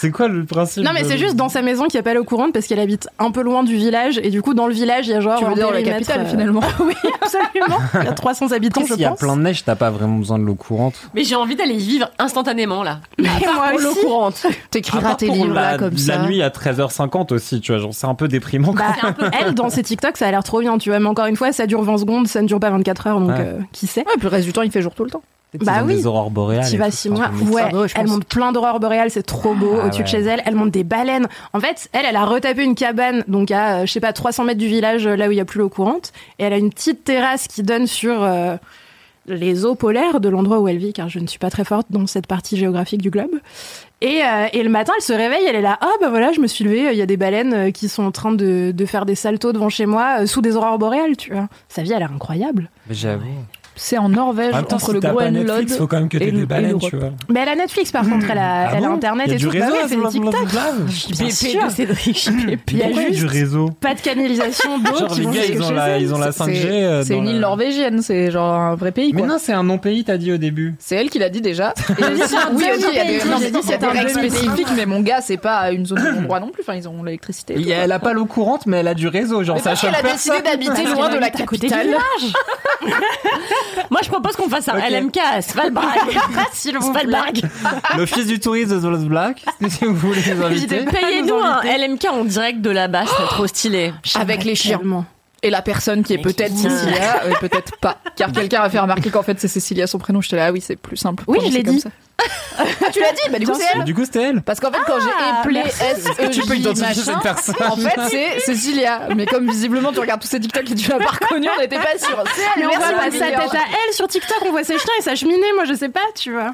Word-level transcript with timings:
C'est 0.00 0.12
quoi 0.12 0.28
le 0.28 0.44
principe 0.44 0.84
Non 0.84 0.92
mais 0.94 1.02
de- 1.02 1.08
c'est 1.08 1.18
juste 1.18 1.34
dans 1.34 1.48
sa 1.48 1.62
maison 1.62 1.86
qu'il 1.86 1.94
n'y 1.94 2.00
a 2.00 2.02
pas 2.04 2.14
l'eau 2.14 2.22
courante 2.22 2.52
parce 2.52 2.66
qu'elle 2.68 2.78
habite 2.78 3.08
un 3.18 3.32
peu 3.32 3.42
loin 3.42 3.64
du 3.64 3.74
village 3.74 4.18
et 4.22 4.30
du 4.30 4.40
coup 4.40 4.54
dans 4.54 4.68
le 4.68 4.72
village 4.72 5.08
il 5.08 5.10
y 5.10 5.14
a 5.14 5.20
genre 5.20 5.36
Tu 5.38 5.44
veux 5.44 5.50
un 5.50 5.54
dire 5.54 5.72
la 5.72 5.82
capitale, 5.82 6.20
euh, 6.20 6.26
finalement 6.26 6.60
oui 6.80 6.94
absolument 7.20 7.78
il 7.94 8.04
y 8.04 8.08
a 8.08 8.12
300 8.12 8.52
habitants 8.52 8.80
Après, 8.82 8.88
je 8.88 8.94
s'il 8.94 9.02
y 9.02 9.04
a 9.04 9.08
pense 9.10 9.18
plein 9.18 9.36
de 9.36 9.42
neige, 9.42 9.64
t'as 9.64 9.74
pas 9.74 9.90
vraiment 9.90 10.18
besoin 10.18 10.38
de 10.38 10.44
l'eau 10.44 10.54
courante. 10.54 10.94
mais 11.12 11.24
j'ai 11.24 11.34
envie 11.34 11.56
d'aller 11.56 11.74
y 11.74 11.78
vivre 11.78 12.08
instantanément 12.20 12.84
là. 12.84 13.00
mais 13.18 13.28
moi 13.52 13.70
Pour 13.70 13.80
l'eau 13.80 13.90
aussi 13.90 14.00
courante. 14.02 14.46
T'écriras 14.70 15.16
tes 15.16 15.26
pour 15.26 15.34
livres, 15.34 15.54
la, 15.54 15.72
là, 15.72 15.78
comme 15.78 15.94
la 15.94 15.98
ça. 15.98 16.18
nuit 16.22 16.40
à 16.40 16.50
13h50 16.50 17.32
aussi, 17.34 17.60
tu 17.60 17.72
vois, 17.72 17.80
genre 17.80 17.92
c'est 17.92 18.06
un 18.06 18.14
peu 18.14 18.28
déprimant. 18.28 18.72
quoi. 18.72 18.84
bah, 19.18 19.30
elle 19.40 19.54
dans 19.54 19.70
ses 19.70 19.82
TikTok 19.82 20.16
ça 20.18 20.28
a 20.28 20.30
l'air 20.30 20.44
trop 20.44 20.60
bien 20.60 20.78
tu 20.78 20.90
vois 20.90 21.00
mais 21.00 21.08
encore 21.08 21.26
une 21.26 21.36
fois 21.36 21.50
ça 21.52 21.66
dure 21.66 21.82
20 21.82 21.98
secondes 21.98 22.28
ça 22.28 22.42
ne 22.42 22.46
dure 22.46 22.60
pas 22.60 22.70
24 22.70 23.06
heures 23.08 23.20
donc 23.20 23.30
Ouais. 23.30 23.36
euh, 23.40 23.58
qui 23.72 23.86
sait 23.88 24.00
Ouais, 24.06 24.12
puis 24.14 24.22
le 24.22 24.28
reste 24.28 24.46
du 24.46 24.52
temps, 24.52 24.62
il 24.62 24.70
fait 24.70 24.82
jour 24.82 24.94
tout 24.94 25.02
le 25.04 25.10
temps. 25.10 25.22
Bah 25.54 25.82
oui. 25.84 25.94
Des 25.96 26.06
aurores 26.06 26.30
boréales. 26.30 26.68
Tu 26.70 26.76
vas 26.76 26.90
six 26.90 27.08
mois. 27.08 27.30
Ouais, 27.50 27.62
Ah 27.72 27.86
elle 28.00 28.06
monte 28.06 28.26
plein 28.26 28.52
d'aurores 28.52 28.80
boréales, 28.80 29.10
c'est 29.10 29.22
trop 29.22 29.54
beau 29.54 29.76
Ah 29.80 29.86
au-dessus 29.86 30.02
de 30.02 30.08
chez 30.08 30.20
elle. 30.20 30.42
Elle 30.44 30.54
monte 30.54 30.70
des 30.70 30.84
baleines. 30.84 31.26
En 31.54 31.60
fait, 31.60 31.88
elle, 31.92 32.04
elle 32.04 32.16
a 32.16 32.26
retapé 32.26 32.64
une 32.64 32.74
cabane, 32.74 33.24
donc 33.28 33.50
à, 33.50 33.78
euh, 33.78 33.86
je 33.86 33.92
sais 33.92 34.00
pas, 34.00 34.12
300 34.12 34.44
mètres 34.44 34.58
du 34.60 34.66
village, 34.66 35.06
euh, 35.06 35.16
là 35.16 35.28
où 35.28 35.30
il 35.30 35.36
y 35.38 35.40
a 35.40 35.46
plus 35.46 35.60
l'eau 35.60 35.70
courante. 35.70 36.12
Et 36.38 36.44
elle 36.44 36.52
a 36.52 36.58
une 36.58 36.70
petite 36.70 37.02
terrasse 37.02 37.48
qui 37.48 37.62
donne 37.62 37.86
sur 37.86 38.22
euh, 38.22 38.56
les 39.26 39.64
eaux 39.64 39.74
polaires 39.74 40.20
de 40.20 40.28
l'endroit 40.28 40.58
où 40.60 40.68
elle 40.68 40.78
vit, 40.78 40.92
car 40.92 41.08
je 41.08 41.18
ne 41.18 41.26
suis 41.26 41.38
pas 41.38 41.50
très 41.50 41.64
forte 41.64 41.86
dans 41.90 42.06
cette 42.06 42.26
partie 42.26 42.58
géographique 42.58 43.00
du 43.00 43.08
globe. 43.10 43.30
Et, 44.00 44.20
euh, 44.22 44.46
et 44.52 44.62
le 44.62 44.68
matin, 44.68 44.92
elle 44.96 45.02
se 45.02 45.12
réveille, 45.12 45.44
elle 45.48 45.56
est 45.56 45.60
là, 45.62 45.76
ah 45.80 45.90
bah 46.00 46.08
voilà, 46.10 46.30
je 46.32 46.40
me 46.40 46.46
suis 46.46 46.62
levée, 46.64 46.88
il 46.92 46.96
y 46.98 47.02
a 47.02 47.06
des 47.06 47.16
baleines 47.16 47.72
qui 47.72 47.88
sont 47.88 48.04
en 48.04 48.12
train 48.12 48.32
de, 48.32 48.70
de 48.72 48.86
faire 48.86 49.06
des 49.06 49.16
saltos 49.16 49.52
devant 49.52 49.70
chez 49.70 49.86
moi, 49.86 50.24
sous 50.26 50.40
des 50.40 50.56
aurores 50.56 50.78
boréales, 50.78 51.16
tu 51.16 51.32
vois. 51.32 51.48
Sa 51.68 51.82
vie, 51.82 51.90
elle 51.90 51.96
a 51.96 51.98
l'air 52.00 52.12
incroyable. 52.12 52.70
Mais 52.88 52.94
j'avoue. 52.94 53.24
C'est 53.80 53.96
en 53.96 54.08
Norvège, 54.08 54.54
En 54.54 54.58
entre 54.58 54.80
si 54.80 54.92
le 54.92 55.00
Groenland. 55.00 55.32
Netflix, 55.46 55.76
faut 55.76 55.86
quand 55.86 55.98
même 56.00 56.08
que 56.08 56.16
et 56.16 56.20
t'aies 56.20 56.30
le- 56.32 56.38
des 56.40 56.46
baleines, 56.46 56.78
tu 56.78 56.96
vois. 56.96 57.10
Mais 57.28 57.40
elle 57.40 57.48
a 57.50 57.54
Netflix, 57.56 57.92
par 57.92 58.02
contre, 58.08 58.26
elle 58.30 58.38
a, 58.38 58.68
Ah 58.68 58.72
elle 58.76 58.84
a 58.84 58.88
bon 58.88 58.94
Internet 58.94 59.26
Il 59.28 59.30
y 59.30 59.32
a 59.32 59.36
et 59.36 59.38
du 59.38 59.46
tout. 59.46 59.52
Bah 59.58 59.64
réseau 59.66 59.72
oui, 59.72 59.78
elle 59.82 59.88
fait 59.88 59.96
des 59.96 60.08
TikTok. 60.08 60.48
Bien 61.18 61.30
sûr. 61.30 61.70
Cédric. 61.70 62.26
Il 62.26 62.76
y 62.78 62.82
a 62.82 62.84
Pourquoi 62.86 63.02
il 63.02 63.04
y 63.04 63.06
a 63.06 63.12
juste 63.12 63.20
du 63.20 63.26
réseau 63.26 63.70
pas 63.80 63.94
de 63.94 64.00
canalisation 64.00 64.78
d'eau 64.78 64.96
Genre 64.98 65.14
les 65.14 65.24
gars, 65.26 65.44
ils 65.48 65.62
ont 65.62 65.70
la, 65.70 65.88
elle. 65.90 66.02
ils 66.02 66.14
ont 66.14 66.18
la 66.18 66.32
C'est- 66.32 66.44
5G. 66.44 66.66
euh, 66.66 67.02
C'est 67.04 67.14
dans 67.14 67.20
une 67.22 67.28
île 67.28 67.40
norvégienne, 67.40 68.02
c'est 68.02 68.30
genre 68.30 68.52
un 68.52 68.74
vrai 68.74 68.90
pays, 68.92 69.12
Mais 69.12 69.22
non, 69.22 69.36
c'est 69.38 69.52
un 69.52 69.62
non-pays, 69.62 70.02
t'as 70.04 70.16
dit 70.16 70.32
au 70.32 70.36
début. 70.38 70.74
C'est 70.78 70.96
elle 70.96 71.08
qui 71.10 71.18
l'a 71.18 71.28
dit 71.28 71.40
déjà. 71.40 71.72
C'est 71.86 71.92
oui, 71.92 72.02
il 72.02 72.14
il 72.16 72.98
a 72.98 73.62
c'est 73.62 73.84
un 73.84 73.90
règles 73.90 74.12
demi-pays. 74.12 74.30
spécifiques, 74.30 74.68
mais 74.76 74.86
mon 74.86 75.00
gars, 75.00 75.20
c'est 75.20 75.36
pas 75.36 75.70
une 75.70 75.86
zone 75.86 76.02
de 76.02 76.10
non-droit 76.10 76.40
non 76.40 76.48
plus. 76.50 76.62
Enfin, 76.62 76.74
ils 76.74 76.88
ont 76.88 77.02
l'électricité. 77.02 77.54
elle 77.70 77.92
a 77.92 77.98
pas 77.98 78.12
l'eau 78.12 78.26
courante, 78.26 78.66
mais 78.66 78.78
elle 78.78 78.88
a 78.88 78.94
du 78.94 79.06
réseau. 79.08 79.42
Genre, 79.44 79.58
ça 79.60 79.74
choque 79.74 79.90
a 79.94 80.02
décidé 80.02 80.40
d'habiter 80.42 80.84
loin 80.84 81.08
de 81.10 81.18
la 81.18 81.30
capitale. 81.30 81.96
Moi, 83.90 84.00
je 84.02 84.08
propose 84.08 84.36
qu'on 84.36 84.48
fasse 84.48 84.68
un. 84.68 84.78
LMK 84.78 85.18
à 85.18 85.42
Svalbard. 85.42 85.94
Svalbard. 86.52 87.32
L'office 87.96 88.26
du 88.26 88.38
tourisme 88.40 88.74
de 88.76 88.80
Svalbard, 88.80 89.34
si 89.68 89.84
vous 89.84 89.94
voulez 89.94 90.20
les 90.22 90.42
inviter. 90.42 90.84
Payez-nous 90.84 91.36
un 91.36 91.62
LMK 91.62 92.06
en 92.10 92.24
direct 92.24 92.60
de 92.60 92.70
là-bas, 92.70 93.06
ce 93.06 93.14
serait 93.14 93.26
trop 93.26 93.46
stylé. 93.46 93.92
Avec 94.14 94.44
les 94.44 94.54
chiens. 94.54 94.80
Et 95.42 95.50
la 95.50 95.62
personne 95.62 96.02
qui 96.02 96.14
est 96.14 96.18
peut-être 96.18 96.56
Cécilia, 96.56 97.22
euh, 97.24 97.32
peut-être 97.40 97.76
pas. 97.78 97.98
Car 98.16 98.32
quelqu'un 98.32 98.62
a 98.62 98.68
fait 98.70 98.80
remarquer 98.80 99.10
qu'en 99.10 99.22
fait 99.22 99.38
c'est 99.38 99.46
Cécilia 99.48 99.86
son 99.86 99.98
prénom. 99.98 100.20
J'étais 100.20 100.36
là, 100.36 100.46
ah 100.46 100.52
oui, 100.52 100.60
c'est 100.60 100.74
plus 100.76 100.96
simple. 100.96 101.22
Oui, 101.28 101.38
je 101.46 101.52
l'ai 101.52 101.62
comme 101.62 101.74
dit. 101.76 101.80
ça. 101.80 101.90
Ah, 102.60 102.90
tu 102.92 102.98
l'as 102.98 103.12
dit 103.12 103.20
Bah 103.30 103.38
du 103.38 103.46
coup 103.46 103.52
Bien 103.56 103.60
c'est 103.60 103.78
elle. 103.78 103.84
du 103.84 103.94
coup, 103.94 104.04
c'était 104.04 104.22
elle. 104.22 104.42
Parce 104.42 104.58
qu'en 104.58 104.72
fait 104.72 104.80
quand 104.84 104.96
j'ai 105.00 105.48
éplé 105.50 105.60
S 105.60 106.04
E 106.18 106.28
Tu 106.30 106.40
peux 106.40 106.56
identifier 106.56 106.88
machin, 106.88 107.02
cette 107.04 107.22
personne. 107.22 107.54
en 107.64 107.76
fait 107.76 108.00
c'est 108.10 108.40
Cécilia. 108.52 109.08
Mais 109.14 109.26
comme 109.26 109.48
visiblement 109.48 109.92
tu 109.92 110.00
regardes 110.00 110.20
tous 110.20 110.26
ces 110.26 110.40
TikTok 110.40 110.68
et 110.68 110.74
tu 110.74 110.90
l'as 110.90 110.98
pas 110.98 111.10
reconnu, 111.10 111.48
on 111.56 111.60
n'était 111.60 111.76
pas 111.78 111.96
sûr. 111.96 112.24
C'est 112.34 112.42
elle. 112.42 112.48
Mais 112.58 112.66
on 112.66 112.70
voit 112.70 112.90
pas 112.90 113.06
la 113.06 113.12
sa 113.12 113.26
tête 113.26 113.54
à 113.54 113.64
elle 113.86 113.94
sur 113.94 114.08
TikTok, 114.08 114.38
on 114.46 114.50
voit 114.50 114.64
ses 114.64 114.76
chiens 114.78 114.92
et 114.98 115.02
sa 115.02 115.14
cheminée, 115.14 115.52
moi 115.54 115.64
je 115.66 115.74
sais 115.74 115.88
pas, 115.90 116.00
tu 116.16 116.32
vois. 116.32 116.52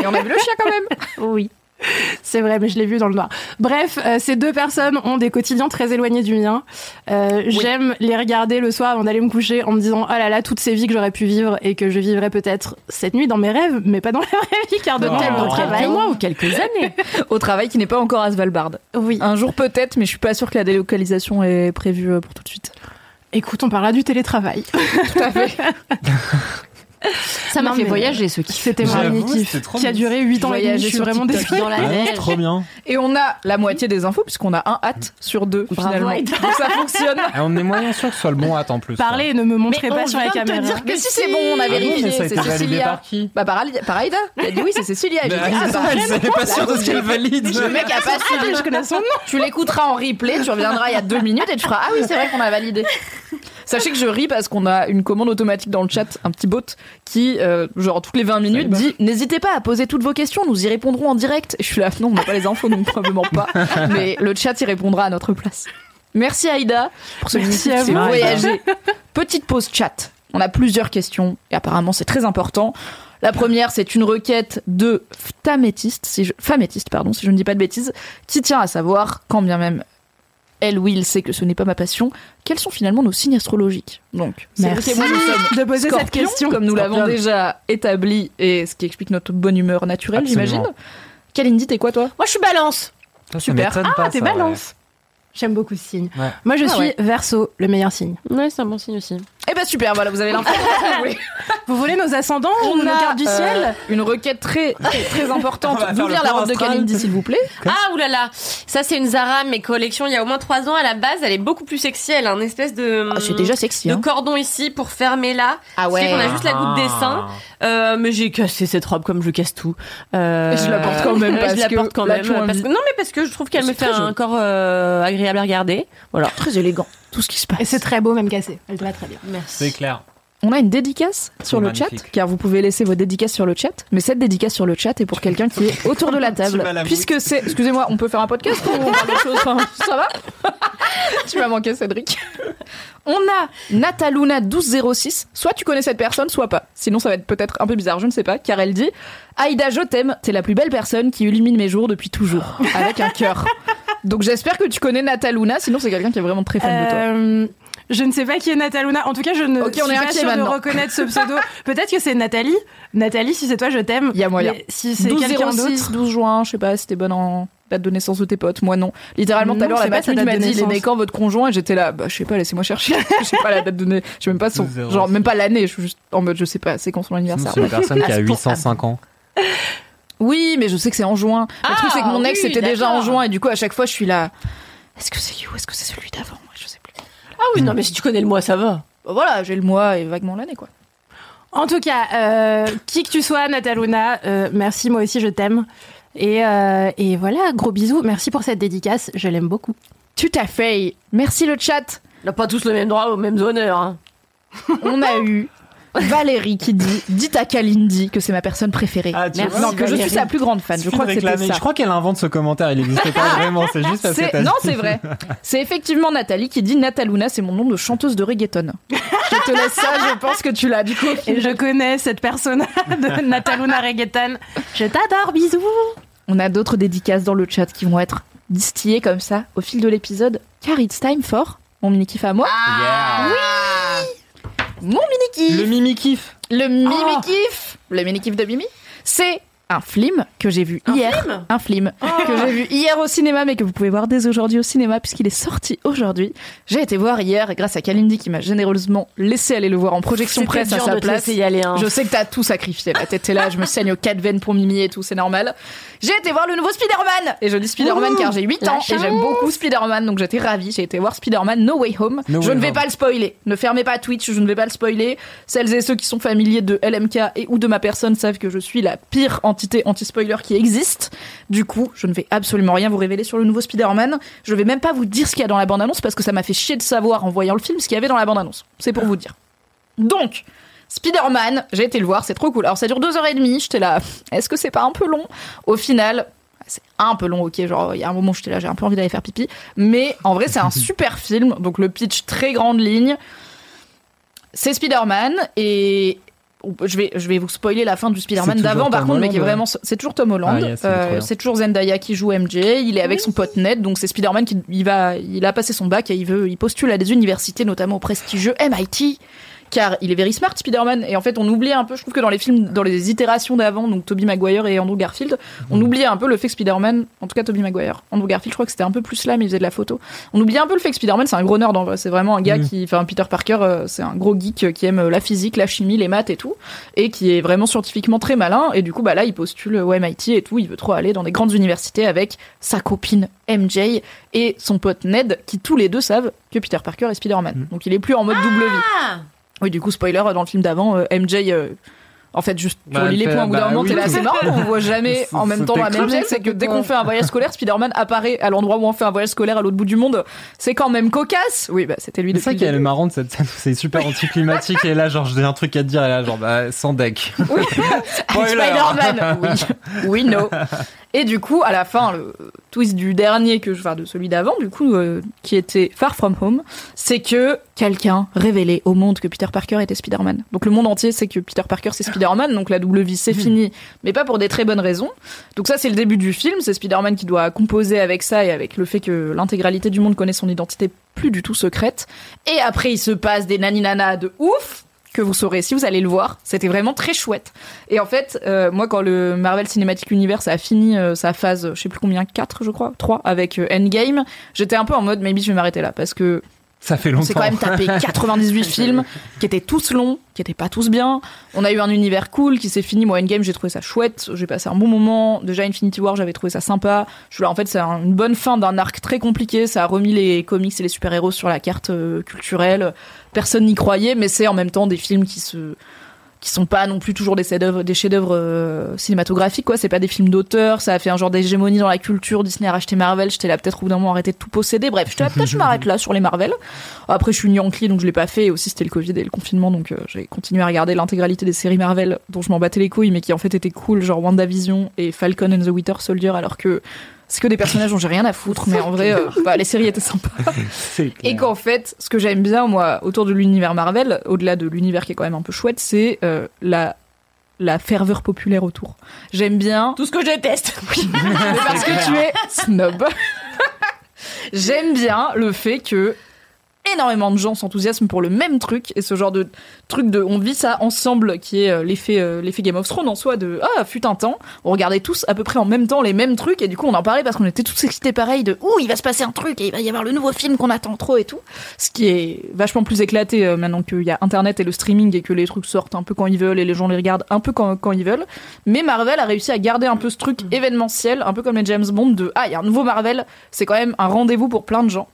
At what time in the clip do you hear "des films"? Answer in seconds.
414.86-415.24, 419.98-420.28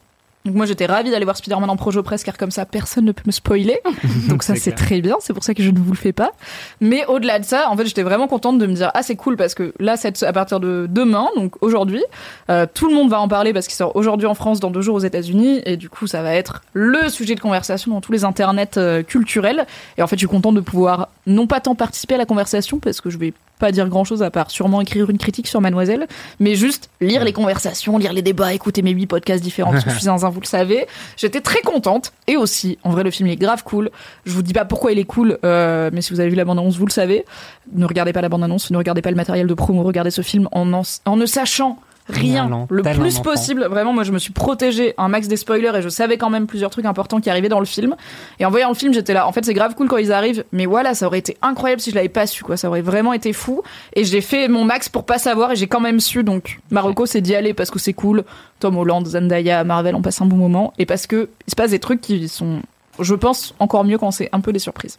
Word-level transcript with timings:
donc 0.47 0.55
moi 0.55 0.65
j'étais 0.65 0.87
ravie 0.87 1.11
d'aller 1.11 1.25
voir 1.25 1.37
Spider-Man 1.37 1.69
en 1.69 1.77
Projo 1.77 2.03
Press 2.03 2.25
car 2.25 2.39
comme 2.39 2.51
ça 2.51 2.65
personne 2.65 3.05
ne 3.05 3.13
peut 3.13 3.25
me 3.27 3.33
spoiler. 3.33 3.79
Donc 4.29 4.43
ça 4.43 4.55
C'est 4.57 4.73
très 4.73 5.03
bien, 5.03 5.17
c'est 5.21 5.35
pour 5.35 5.45
ça 5.45 5.53
que 5.53 5.63
je 5.63 5.71
ne 5.71 5.79
vous 5.79 5.93
le 5.93 5.99
fais 5.99 6.13
pas. 6.13 6.33
Mais 6.81 7.05
au-delà 7.07 7.39
de 7.39 7.45
ça, 7.45 7.69
en 7.71 7.77
fait 7.77 7.85
j'étais 7.85 8.03
vraiment 8.03 8.27
contente 8.27 8.59
de 8.59 8.67
me 8.67 8.73
dire 8.73 8.91
ah 8.95 9.03
c'est 9.03 9.17
cool 9.17 9.37
parce 9.37 9.55
que 9.55 9.75
là 9.79 9.99
cette, 9.99 10.23
à 10.23 10.33
partir 10.33 10.59
de 10.59 10.87
demain, 10.89 11.29
donc 11.37 11.57
aujourd'hui, 11.61 12.03
euh, 12.49 12.67
tout 12.73 12.89
le 12.89 12.95
monde 12.95 13.11
va 13.11 13.21
en 13.21 13.29
parler 13.29 13.53
parce 13.53 13.67
qu'il 13.67 13.77
sort 13.77 13.95
aujourd'hui 13.97 14.27
en 14.27 14.35
France, 14.35 14.61
dans 14.61 14.71
deux 14.71 14.81
jours 14.81 14.95
aux 14.95 15.01
États-Unis 15.01 15.61
et 15.67 15.77
du 15.77 15.91
coup 15.91 16.07
ça 16.07 16.23
va 16.23 16.35
être 16.35 16.63
le 16.73 17.11
sujet 17.11 17.35
de 17.35 17.41
conversation 17.41 17.91
dans 17.93 18.01
tous 18.01 18.13
les 18.13 18.25
internets 18.25 18.79
euh, 18.79 19.03
culturels. 19.03 19.67
Et 19.99 20.03
en 20.03 20.07
fait 20.07 20.17
je 20.17 20.21
suis 20.21 20.29
contente 20.29 20.55
de 20.55 20.61
pouvoir 20.61 21.09
non 21.27 21.47
pas 21.47 21.61
tant 21.61 21.75
participer 21.75 22.15
à 22.15 22.19
la 22.19 22.27
conversation 22.27 22.79
parce 22.79 23.03
que 23.03 23.11
je 23.11 23.19
vais 23.19 23.35
pas 23.61 23.71
dire 23.71 23.89
grand 23.89 24.05
chose 24.05 24.23
à 24.23 24.31
part 24.31 24.51
sûrement 24.51 24.81
écrire 24.81 25.09
une 25.11 25.19
critique 25.19 25.47
sur 25.47 25.61
Mademoiselle, 25.61 26.09
mais 26.41 26.57
juste 26.57 26.91
lire 27.01 27.25
les 27.25 27.33
conversations, 27.33 27.99
lire 27.99 28.13
les 28.13 28.23
débats, 28.23 28.53
écouter 28.53 28.83
mes 28.83 28.91
huit 28.91 29.07
podcasts 29.07 29.43
différents 29.43 29.71
parce 29.71 29.85
que 29.85 29.91
je 29.91 29.95
suis 29.97 30.05
zinzin, 30.07 30.31
vous 30.31 30.41
le 30.41 30.47
savez. 30.47 30.87
J'étais 31.17 31.41
très 31.41 31.61
contente 31.61 32.13
et 32.27 32.37
aussi, 32.37 32.79
en 32.83 32.91
vrai, 32.91 33.05
le 33.05 33.11
film 33.11 33.29
il 33.29 33.33
est 33.33 33.37
grave 33.37 33.63
cool. 33.63 33.91
Je 34.25 34.33
vous 34.33 34.43
dis 34.43 34.53
pas 34.53 34.65
pourquoi 34.65 34.93
il 34.93 34.99
est 34.99 35.05
cool, 35.05 35.39
euh, 35.45 35.91
mais 35.93 36.03
si 36.03 36.13
vous 36.13 36.21
avez 36.21 36.31
vu 36.31 36.37
la 36.37 36.45
bande-annonce, 36.45 36.77
vous 36.77 36.87
le 36.87 36.93
savez. 36.93 37.25
Ne 37.73 37.87
regardez 37.87 38.13
pas 38.13 38.23
la 38.23 38.29
bande-annonce, 38.29 38.71
ne 38.71 38.77
regardez 38.77 39.03
pas 39.03 39.11
le 39.11 39.17
matériel 39.17 39.47
de 39.47 39.55
promo, 39.55 39.83
regardez 39.83 40.11
ce 40.11 40.23
film 40.23 40.49
en, 40.53 40.73
en, 40.73 40.83
en 41.05 41.17
ne 41.17 41.27
sachant 41.27 41.79
rien 42.11 42.47
Rien, 42.47 42.67
le 42.71 42.83
plus 42.83 43.19
enfant. 43.19 43.23
possible. 43.23 43.67
Vraiment, 43.71 43.93
moi, 43.93 44.05
je 44.05 44.13
me 44.13 44.19
suis 44.19 44.33
protégée 44.33 44.95
un 44.99 45.09
max 45.09 45.29
des 45.29 45.37
spoilers 45.37 45.73
et 45.77 45.83
je 45.83 45.89
savais 45.89 46.19
quand 46.19 46.31
même 46.31 46.47
plusieurs 46.47 46.71
trucs 46.71 46.85
importants 46.85 47.21
qui 47.21 47.31
arrivaient 47.31 47.49
dans 47.49 47.61
le 47.61 47.67
film. 47.67 47.97
Et 48.39 48.45
en 48.45 48.51
voyant 48.51 48.69
le 48.69 48.75
film, 48.75 48.93
j'étais 48.93 49.15
là. 49.15 49.27
En 49.27 49.33
fait, 49.33 49.45
c'est 49.45 49.55
grave 49.55 49.75
cool 49.75 49.89
quand 49.89 49.97
ils 49.97 50.13
arrivent, 50.13 50.45
mais 50.53 50.67
voilà, 50.67 50.95
ça 50.95 51.07
aurait 51.07 51.19
été 51.19 51.37
incroyable 51.43 51.81
si 51.81 51.91
je 51.91 51.95
l'avais 51.95 52.09
pas 52.09 52.27
su, 52.27 52.45
quoi. 52.45 52.57
Ça 52.57 52.69
aurait 52.69 52.83
vraiment 52.83 53.13
été 53.13 53.33
fou. 53.33 53.63
Et 53.95 54.05
j'ai 54.05 54.21
fait 54.21 54.49
mon 54.49 54.65
max 54.65 54.89
pour 54.89 55.05
pas 55.05 55.19
savoir 55.19 55.53
et 55.53 55.57
j'ai 55.57 55.67
quand 55.67 55.81
même 55.81 56.01
su. 56.01 56.25
Donc, 56.25 56.61
Marocco, 56.71 57.07
c'est 57.07 57.21
d'y 57.21 57.35
aller 57.35 57.55
parce 57.55 57.71
que 57.71 57.79
c'est 57.79 57.93
cool. 57.95 58.25
Tom 58.59 58.77
Holland, 58.77 59.07
Zendaya, 59.07 59.65
Marvel, 59.65 59.95
on 59.95 60.03
passe 60.03 60.21
un 60.21 60.27
bon 60.27 60.37
moment. 60.37 60.73
Et 60.79 60.87
parce 60.87 61.07
que 61.07 61.29
il 61.47 61.51
se 61.51 61.57
passe 61.57 61.71
des 61.71 61.79
trucs 61.79 62.01
qui 62.01 62.29
sont, 62.29 62.61
je 62.99 63.15
pense, 63.15 63.55
encore 63.59 63.85
mieux 63.85 63.99
quand 63.99 64.11
c'est 64.11 64.29
un 64.33 64.41
peu 64.41 64.53
des 64.53 64.59
surprises. 64.59 64.99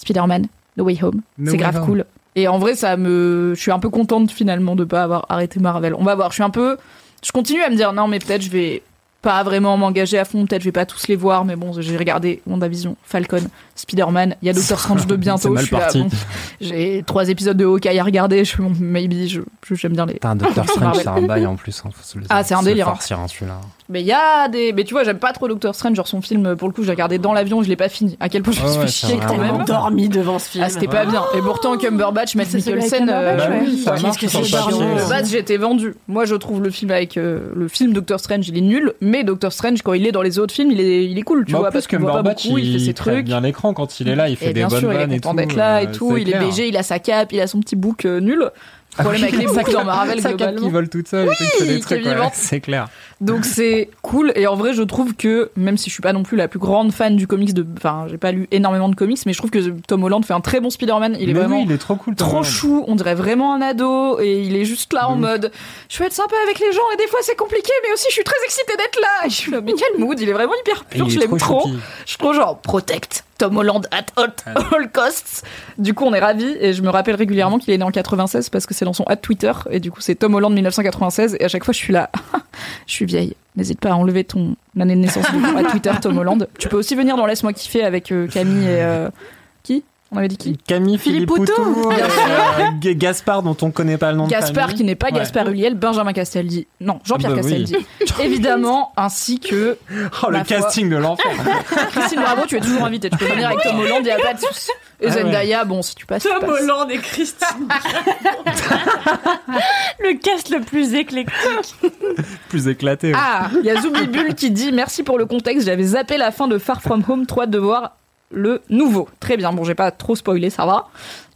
Spider-Man, 0.00 0.46
No 0.76 0.84
Way 0.84 0.98
Home. 1.02 1.20
No 1.38 1.50
c'est 1.50 1.56
grave 1.56 1.76
Home. 1.76 1.86
cool. 1.86 2.04
Et 2.36 2.48
en 2.48 2.58
vrai, 2.58 2.74
ça 2.74 2.96
me, 2.96 3.52
je 3.54 3.60
suis 3.60 3.72
un 3.72 3.78
peu 3.78 3.90
contente 3.90 4.30
finalement 4.30 4.76
de 4.76 4.84
pas 4.84 5.02
avoir 5.02 5.26
arrêté 5.28 5.60
Marvel. 5.60 5.94
On 5.94 6.04
va 6.04 6.14
voir. 6.14 6.30
Je 6.30 6.34
suis 6.34 6.42
un 6.42 6.50
peu, 6.50 6.76
je 7.24 7.32
continue 7.32 7.62
à 7.62 7.70
me 7.70 7.76
dire 7.76 7.92
non, 7.92 8.08
mais 8.08 8.18
peut-être 8.18 8.42
je 8.42 8.50
vais 8.50 8.82
pas 9.20 9.42
vraiment 9.42 9.76
m'engager 9.76 10.18
à 10.18 10.24
fond. 10.24 10.46
Peut-être 10.46 10.62
je 10.62 10.68
vais 10.68 10.72
pas 10.72 10.86
tous 10.86 11.08
les 11.08 11.16
voir, 11.16 11.44
mais 11.44 11.56
bon, 11.56 11.72
j'ai 11.80 11.96
regardé 11.96 12.40
WandaVision, 12.46 12.96
Falcon, 13.02 13.42
Spider-Man. 13.80 14.36
Il 14.42 14.46
y 14.46 14.50
a 14.50 14.52
Doctor 14.52 14.78
Strange 14.78 15.06
de 15.06 15.16
bientôt. 15.16 15.42
C'est 15.42 15.50
mal 15.50 15.60
je 15.62 15.66
suis 15.66 15.74
là, 15.76 15.80
parti. 15.82 16.02
bon, 16.02 16.08
j'ai 16.60 17.02
trois 17.06 17.28
épisodes 17.28 17.56
de 17.56 17.64
Hawkeye 17.64 17.98
à 17.98 18.04
regarder. 18.04 18.38
Je 18.38 18.50
suis 18.50 18.62
bon, 18.62 18.72
maybe. 18.80 19.26
Je, 19.28 19.40
je- 19.68 19.74
j'aime 19.74 19.92
bien 19.92 20.06
les. 20.06 20.14
Putain, 20.14 20.36
Doctor 20.36 20.64
Strange, 20.68 20.96
c'est 20.98 21.08
un 21.08 21.22
bail 21.22 21.46
en 21.46 21.56
plus. 21.56 21.82
hein, 21.84 21.90
faut 21.94 22.02
se 22.02 22.18
le- 22.18 22.24
Ah, 22.30 22.44
c'est 22.44 22.54
un 22.54 22.62
délire, 22.62 22.88
hein. 22.88 22.92
farcir, 22.92 23.18
hein, 23.18 23.26
celui-là. 23.28 23.60
Mais 23.88 24.02
il 24.02 24.06
y 24.06 24.12
a 24.12 24.46
des, 24.48 24.72
mais 24.72 24.84
tu 24.84 24.94
vois, 24.94 25.02
j'aime 25.02 25.18
pas 25.18 25.32
trop 25.32 25.48
Doctor 25.48 25.74
Strange. 25.74 25.96
Genre 25.96 26.06
son 26.06 26.20
film, 26.22 26.54
pour 26.56 26.68
le 26.68 26.74
coup, 26.74 26.84
j'ai 26.84 26.90
regardé 26.90 27.18
dans 27.18 27.32
l'avion, 27.32 27.62
je 27.62 27.68
l'ai 27.68 27.74
pas 27.76 27.88
fini. 27.88 28.16
À 28.20 28.28
quel 28.28 28.42
point 28.42 28.52
je 28.52 28.62
me 28.62 28.86
suis 28.86 29.06
chier 29.08 29.18
quand 29.26 29.36
même. 29.36 29.64
dormi 29.64 30.08
devant 30.08 30.38
ce 30.38 30.48
film. 30.50 30.64
Ah, 30.66 30.70
c'était 30.70 30.86
pas 30.86 31.04
bien. 31.06 31.22
Et 31.36 31.40
pourtant, 31.40 31.76
Cumberbatch, 31.76 32.34
Matt 32.36 32.52
Mikkelsen, 32.54 33.06
Qu'est-ce 33.06 34.18
que 34.18 34.28
c'est 34.28 35.26
j'étais 35.30 35.56
vendu. 35.56 35.94
Moi, 36.08 36.24
je 36.24 36.34
trouve 36.34 36.62
le 36.62 36.70
film 36.70 36.90
avec 36.90 37.16
euh, 37.16 37.50
le 37.54 37.68
film 37.68 37.92
Doctor 37.92 38.18
Strange, 38.20 38.48
il 38.48 38.56
est 38.56 38.60
nul, 38.62 38.94
mais 39.00 39.24
Doctor 39.24 39.52
Strange, 39.52 39.82
quand 39.82 39.92
il 39.92 40.06
est 40.06 40.12
dans 40.12 40.22
les 40.22 40.38
autres 40.38 40.54
films, 40.54 40.70
il 40.72 40.80
est, 40.80 41.04
il 41.06 41.18
est 41.18 41.22
cool, 41.22 41.44
tu 41.44 41.52
Bah, 41.52 41.58
en 41.58 41.60
vois, 41.62 41.70
plus, 41.70 41.76
parce 41.78 41.86
qu'on 41.88 41.98
voit 41.98 42.06
pas 42.12 42.16
Cumberbatch, 42.18 42.46
beaucoup, 42.46 42.58
il, 42.58 42.72
fait 42.78 42.84
ses 42.84 42.94
trucs. 42.94 43.24
bien 43.26 43.40
l'écran 43.40 43.69
quand 43.74 44.00
il 44.00 44.08
est 44.08 44.16
là, 44.16 44.28
il 44.28 44.36
fait 44.36 44.50
et 44.50 44.52
des 44.52 44.64
bonnes 44.64 44.78
sûr, 44.80 44.92
il 44.92 44.98
vannes 44.98 45.12
est 45.12 45.16
et 45.16 45.20
content 45.20 45.30
tout. 45.30 45.36
d'être 45.36 45.56
là 45.56 45.82
et 45.82 45.86
euh, 45.86 45.92
tout. 45.92 46.16
Il 46.16 46.28
est. 46.32 46.38
BG, 46.38 46.68
il 46.68 46.76
a 46.76 46.82
sa 46.82 46.98
cape, 46.98 47.32
il 47.32 47.40
a 47.40 47.46
son 47.46 47.60
petit 47.60 47.76
bouc 47.76 48.04
euh, 48.04 48.20
nul. 48.20 48.50
Ah 48.98 49.04
Problème 49.04 49.22
oui, 49.22 49.28
avec 49.28 49.40
les 49.40 49.46
sa 49.54 49.62
boucs 49.62 49.72
dans 49.72 49.84
Marvel, 49.84 50.20
Sa 50.20 50.30
cape 50.30 50.38
qui 50.38 50.44
globalement. 50.46 50.68
vole 50.68 50.88
toute 50.88 51.06
seule 51.06 51.26
et 51.26 51.30
Oui, 51.30 51.36
des 51.60 51.66
qui 51.66 51.76
est 51.76 51.78
trucs, 51.78 52.04
ouais, 52.04 52.28
c'est 52.32 52.58
clair. 52.58 52.88
Donc 53.20 53.44
c'est 53.44 53.88
cool 54.02 54.32
et 54.34 54.48
en 54.48 54.56
vrai 54.56 54.74
je 54.74 54.82
trouve 54.82 55.14
que 55.14 55.52
même 55.54 55.76
si 55.78 55.90
je 55.90 55.94
suis 55.94 56.02
pas 56.02 56.12
non 56.12 56.24
plus 56.24 56.36
la 56.36 56.48
plus 56.48 56.58
grande 56.58 56.90
fan 56.90 57.14
du 57.14 57.28
comics 57.28 57.54
de 57.54 57.64
enfin 57.76 58.06
j'ai 58.10 58.18
pas 58.18 58.32
lu 58.32 58.48
énormément 58.50 58.88
de 58.88 58.96
comics 58.96 59.20
mais 59.26 59.32
je 59.32 59.38
trouve 59.38 59.50
que 59.52 59.60
Tom 59.86 60.02
Holland 60.02 60.24
fait 60.24 60.32
un 60.32 60.40
très 60.40 60.58
bon 60.58 60.70
Spider-Man 60.70 61.16
il 61.20 61.30
est 61.30 61.34
Mais 61.34 61.38
vraiment 61.38 61.58
oui, 61.58 61.66
il 61.68 61.72
est 61.72 61.78
trop 61.78 61.94
cool. 61.94 62.16
Tom 62.16 62.26
trop 62.26 62.38
Holland. 62.38 62.50
chou, 62.50 62.84
on 62.88 62.96
dirait 62.96 63.14
vraiment 63.14 63.54
un 63.54 63.60
ado 63.60 64.18
et 64.18 64.42
il 64.42 64.56
est 64.56 64.64
juste 64.64 64.92
là 64.92 65.02
De 65.02 65.06
en 65.06 65.14
ouf. 65.14 65.20
mode 65.20 65.52
je 65.88 65.98
veux 65.98 66.06
être 66.06 66.12
sympa 66.12 66.34
avec 66.44 66.58
les 66.58 66.72
gens 66.72 66.82
et 66.92 66.96
des 66.96 67.06
fois 67.06 67.20
c'est 67.22 67.36
compliqué 67.36 67.70
mais 67.86 67.92
aussi 67.92 68.06
je 68.08 68.14
suis 68.14 68.24
très 68.24 68.34
excitée 68.44 68.76
d'être 68.76 68.98
là 69.00 69.26
et 69.26 69.30
je 69.30 69.36
suis 69.36 69.52
là 69.52 69.60
mais 69.60 69.74
quel 69.74 70.00
mood 70.04 70.18
il 70.18 70.28
est 70.28 70.32
vraiment 70.32 70.54
hyper 70.64 70.84
pur 70.86 71.08
je 71.08 71.18
l'aime 71.20 71.36
trop 71.38 71.68
je 72.06 72.08
suis 72.08 72.18
trop 72.18 72.32
genre 72.32 72.58
protect 72.58 73.22
Tom 73.40 73.56
Holland 73.56 73.86
at 73.90 74.04
all, 74.16 74.32
all 74.54 74.90
costs. 74.92 75.44
Du 75.78 75.94
coup, 75.94 76.04
on 76.04 76.12
est 76.12 76.20
ravis 76.20 76.56
et 76.60 76.74
je 76.74 76.82
me 76.82 76.90
rappelle 76.90 77.14
régulièrement 77.14 77.58
qu'il 77.58 77.72
est 77.72 77.78
né 77.78 77.84
en 77.84 77.90
96 77.90 78.50
parce 78.50 78.66
que 78.66 78.74
c'est 78.74 78.84
dans 78.84 78.92
son 78.92 79.04
at 79.04 79.16
Twitter 79.16 79.52
et 79.70 79.80
du 79.80 79.90
coup, 79.90 80.02
c'est 80.02 80.14
Tom 80.14 80.34
Holland 80.34 80.52
1996 80.52 81.38
et 81.40 81.44
à 81.44 81.48
chaque 81.48 81.64
fois, 81.64 81.72
je 81.72 81.78
suis 81.78 81.92
là, 81.94 82.10
je 82.86 82.92
suis 82.92 83.06
vieille. 83.06 83.34
N'hésite 83.56 83.80
pas 83.80 83.92
à 83.92 83.94
enlever 83.94 84.24
ton 84.24 84.56
année 84.78 84.94
de 84.94 85.00
naissance 85.00 85.24
at 85.26 85.70
Twitter 85.70 85.90
Tom 86.02 86.18
Holland. 86.18 86.46
Tu 86.58 86.68
peux 86.68 86.76
aussi 86.76 86.94
venir 86.94 87.16
dans 87.16 87.24
Laisse-moi 87.24 87.54
kiffer 87.54 87.82
avec 87.82 88.12
euh, 88.12 88.28
Camille 88.28 88.66
et 88.66 88.82
euh, 88.82 89.08
qui? 89.62 89.84
On 90.12 90.16
avait 90.16 90.26
dit 90.26 90.36
qui 90.36 90.56
Camille 90.56 90.98
Philippe 90.98 91.30
Philippe 91.32 91.52
Poutou, 91.54 91.90
euh, 91.92 92.94
Gaspard 92.94 93.44
dont 93.44 93.56
on 93.62 93.70
connaît 93.70 93.96
pas 93.96 94.10
le 94.10 94.16
nom 94.18 94.24
de 94.26 94.30
Gaspard 94.30 94.74
qui 94.74 94.82
n'est 94.82 94.96
pas 94.96 95.06
Ouais. 95.06 95.12
Gaspard 95.20 95.46
Ulliel, 95.48 95.74
Benjamin 95.74 96.12
Castaldi, 96.12 96.66
non, 96.80 96.98
Jean-Pierre 97.04 97.30
Ah 97.32 97.36
bah 97.36 97.42
oui. 97.44 97.62
Castaldi, 97.64 97.86
évidemment, 98.24 98.92
ainsi 98.96 99.38
que 99.38 99.78
Oh, 100.24 100.30
le 100.30 100.38
foi. 100.38 100.44
casting 100.44 100.90
de 100.90 100.96
l'enfer. 100.96 101.30
Christine 101.92 102.20
Bravo, 102.22 102.42
tu 102.46 102.56
es 102.56 102.60
toujours 102.60 102.84
invitée. 102.84 103.08
Tu 103.08 103.18
peux 103.18 103.26
venir 103.26 103.50
avec 103.50 103.62
Tom 103.62 103.78
Holland, 103.78 104.00
il 104.00 104.04
n'y 104.04 104.10
a 104.10 104.18
pas 104.18 104.34
de 104.34 104.40
souci. 104.40 104.70
Et 105.00 105.06
Ah 105.08 105.14
ouais. 105.14 105.22
Zendaya, 105.22 105.64
bon, 105.64 105.80
si 105.82 105.94
tu 105.94 106.06
passes. 106.06 106.22
tu 106.24 106.28
Tom 106.28 106.40
passes. 106.40 106.60
Holland 106.62 106.90
et 106.90 106.98
Christine. 106.98 107.68
le 110.00 110.18
cast 110.18 110.50
le 110.50 110.60
plus 110.60 110.94
éclectique. 110.94 111.74
Plus 112.48 112.68
éclaté. 112.68 113.08
ouais. 113.12 113.18
Ah, 113.20 113.48
il 113.58 113.64
y 113.64 113.70
a 113.70 113.80
Zoubibul 113.80 114.34
qui 114.34 114.50
dit 114.50 114.72
merci 114.72 115.02
pour 115.02 115.18
le 115.18 115.26
contexte. 115.26 115.66
J'avais 115.66 115.84
zappé 115.84 116.16
la 116.18 116.30
fin 116.32 116.48
de 116.48 116.58
Far 116.58 116.82
From 116.82 117.02
Home 117.08 117.26
3 117.26 117.46
de 117.46 117.58
voir 117.58 117.96
le 118.30 118.62
nouveau. 118.68 119.08
Très 119.18 119.36
bien, 119.36 119.52
bon, 119.52 119.64
j'ai 119.64 119.74
pas 119.74 119.90
trop 119.90 120.14
spoilé, 120.14 120.50
ça 120.50 120.66
va. 120.66 120.88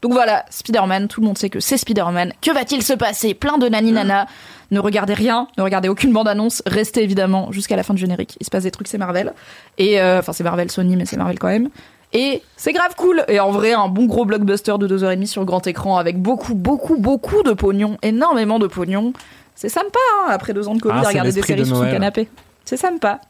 Donc 0.02 0.12
voilà, 0.12 0.44
Spider-Man, 0.50 1.08
tout 1.08 1.20
le 1.20 1.26
monde 1.26 1.38
sait 1.38 1.50
que 1.50 1.60
c'est 1.60 1.76
Spider-Man. 1.76 2.32
Que 2.40 2.52
va-t-il 2.52 2.82
se 2.82 2.92
passer? 2.92 3.34
Plein 3.34 3.58
de 3.58 3.68
nani 3.68 3.92
nana. 3.92 4.26
Ne 4.70 4.80
regardez 4.80 5.14
rien, 5.14 5.48
ne 5.58 5.62
regardez 5.62 5.88
aucune 5.88 6.12
bande-annonce. 6.12 6.62
Restez 6.66 7.02
évidemment 7.02 7.52
jusqu'à 7.52 7.76
la 7.76 7.82
fin 7.82 7.94
du 7.94 8.00
générique. 8.00 8.36
Il 8.40 8.44
se 8.44 8.50
passe 8.50 8.64
des 8.64 8.70
trucs, 8.70 8.88
c'est 8.88 8.98
Marvel. 8.98 9.32
Et 9.78 10.00
euh, 10.00 10.18
enfin, 10.20 10.32
c'est 10.32 10.44
Marvel 10.44 10.70
Sony, 10.70 10.96
mais 10.96 11.04
c'est 11.06 11.16
Marvel 11.16 11.38
quand 11.38 11.48
même. 11.48 11.68
Et 12.12 12.42
c'est 12.56 12.72
grave 12.72 12.94
cool. 12.96 13.24
Et 13.28 13.40
en 13.40 13.50
vrai, 13.50 13.72
un 13.72 13.88
bon 13.88 14.06
gros 14.06 14.24
blockbuster 14.24 14.74
de 14.78 14.86
2h30 14.86 15.26
sur 15.26 15.44
grand 15.44 15.66
écran 15.66 15.96
avec 15.96 16.20
beaucoup, 16.20 16.54
beaucoup, 16.54 16.96
beaucoup 16.96 17.42
de 17.42 17.52
pognon. 17.52 17.98
Énormément 18.02 18.58
de 18.58 18.66
pognon. 18.66 19.12
C'est 19.54 19.68
sympa, 19.68 19.98
hein, 20.20 20.28
après 20.30 20.52
deux 20.52 20.66
ans 20.68 20.74
de 20.74 20.80
Covid, 20.80 20.94
Ah, 20.96 21.00
à 21.00 21.02
c'est 21.04 21.08
regarder 21.10 21.32
des 21.32 21.42
séries 21.42 21.60
de 21.60 21.64
sur 21.64 21.76
son 21.76 21.84
canapé. 21.84 22.28
C'est 22.64 22.76
sympa. 22.76 23.20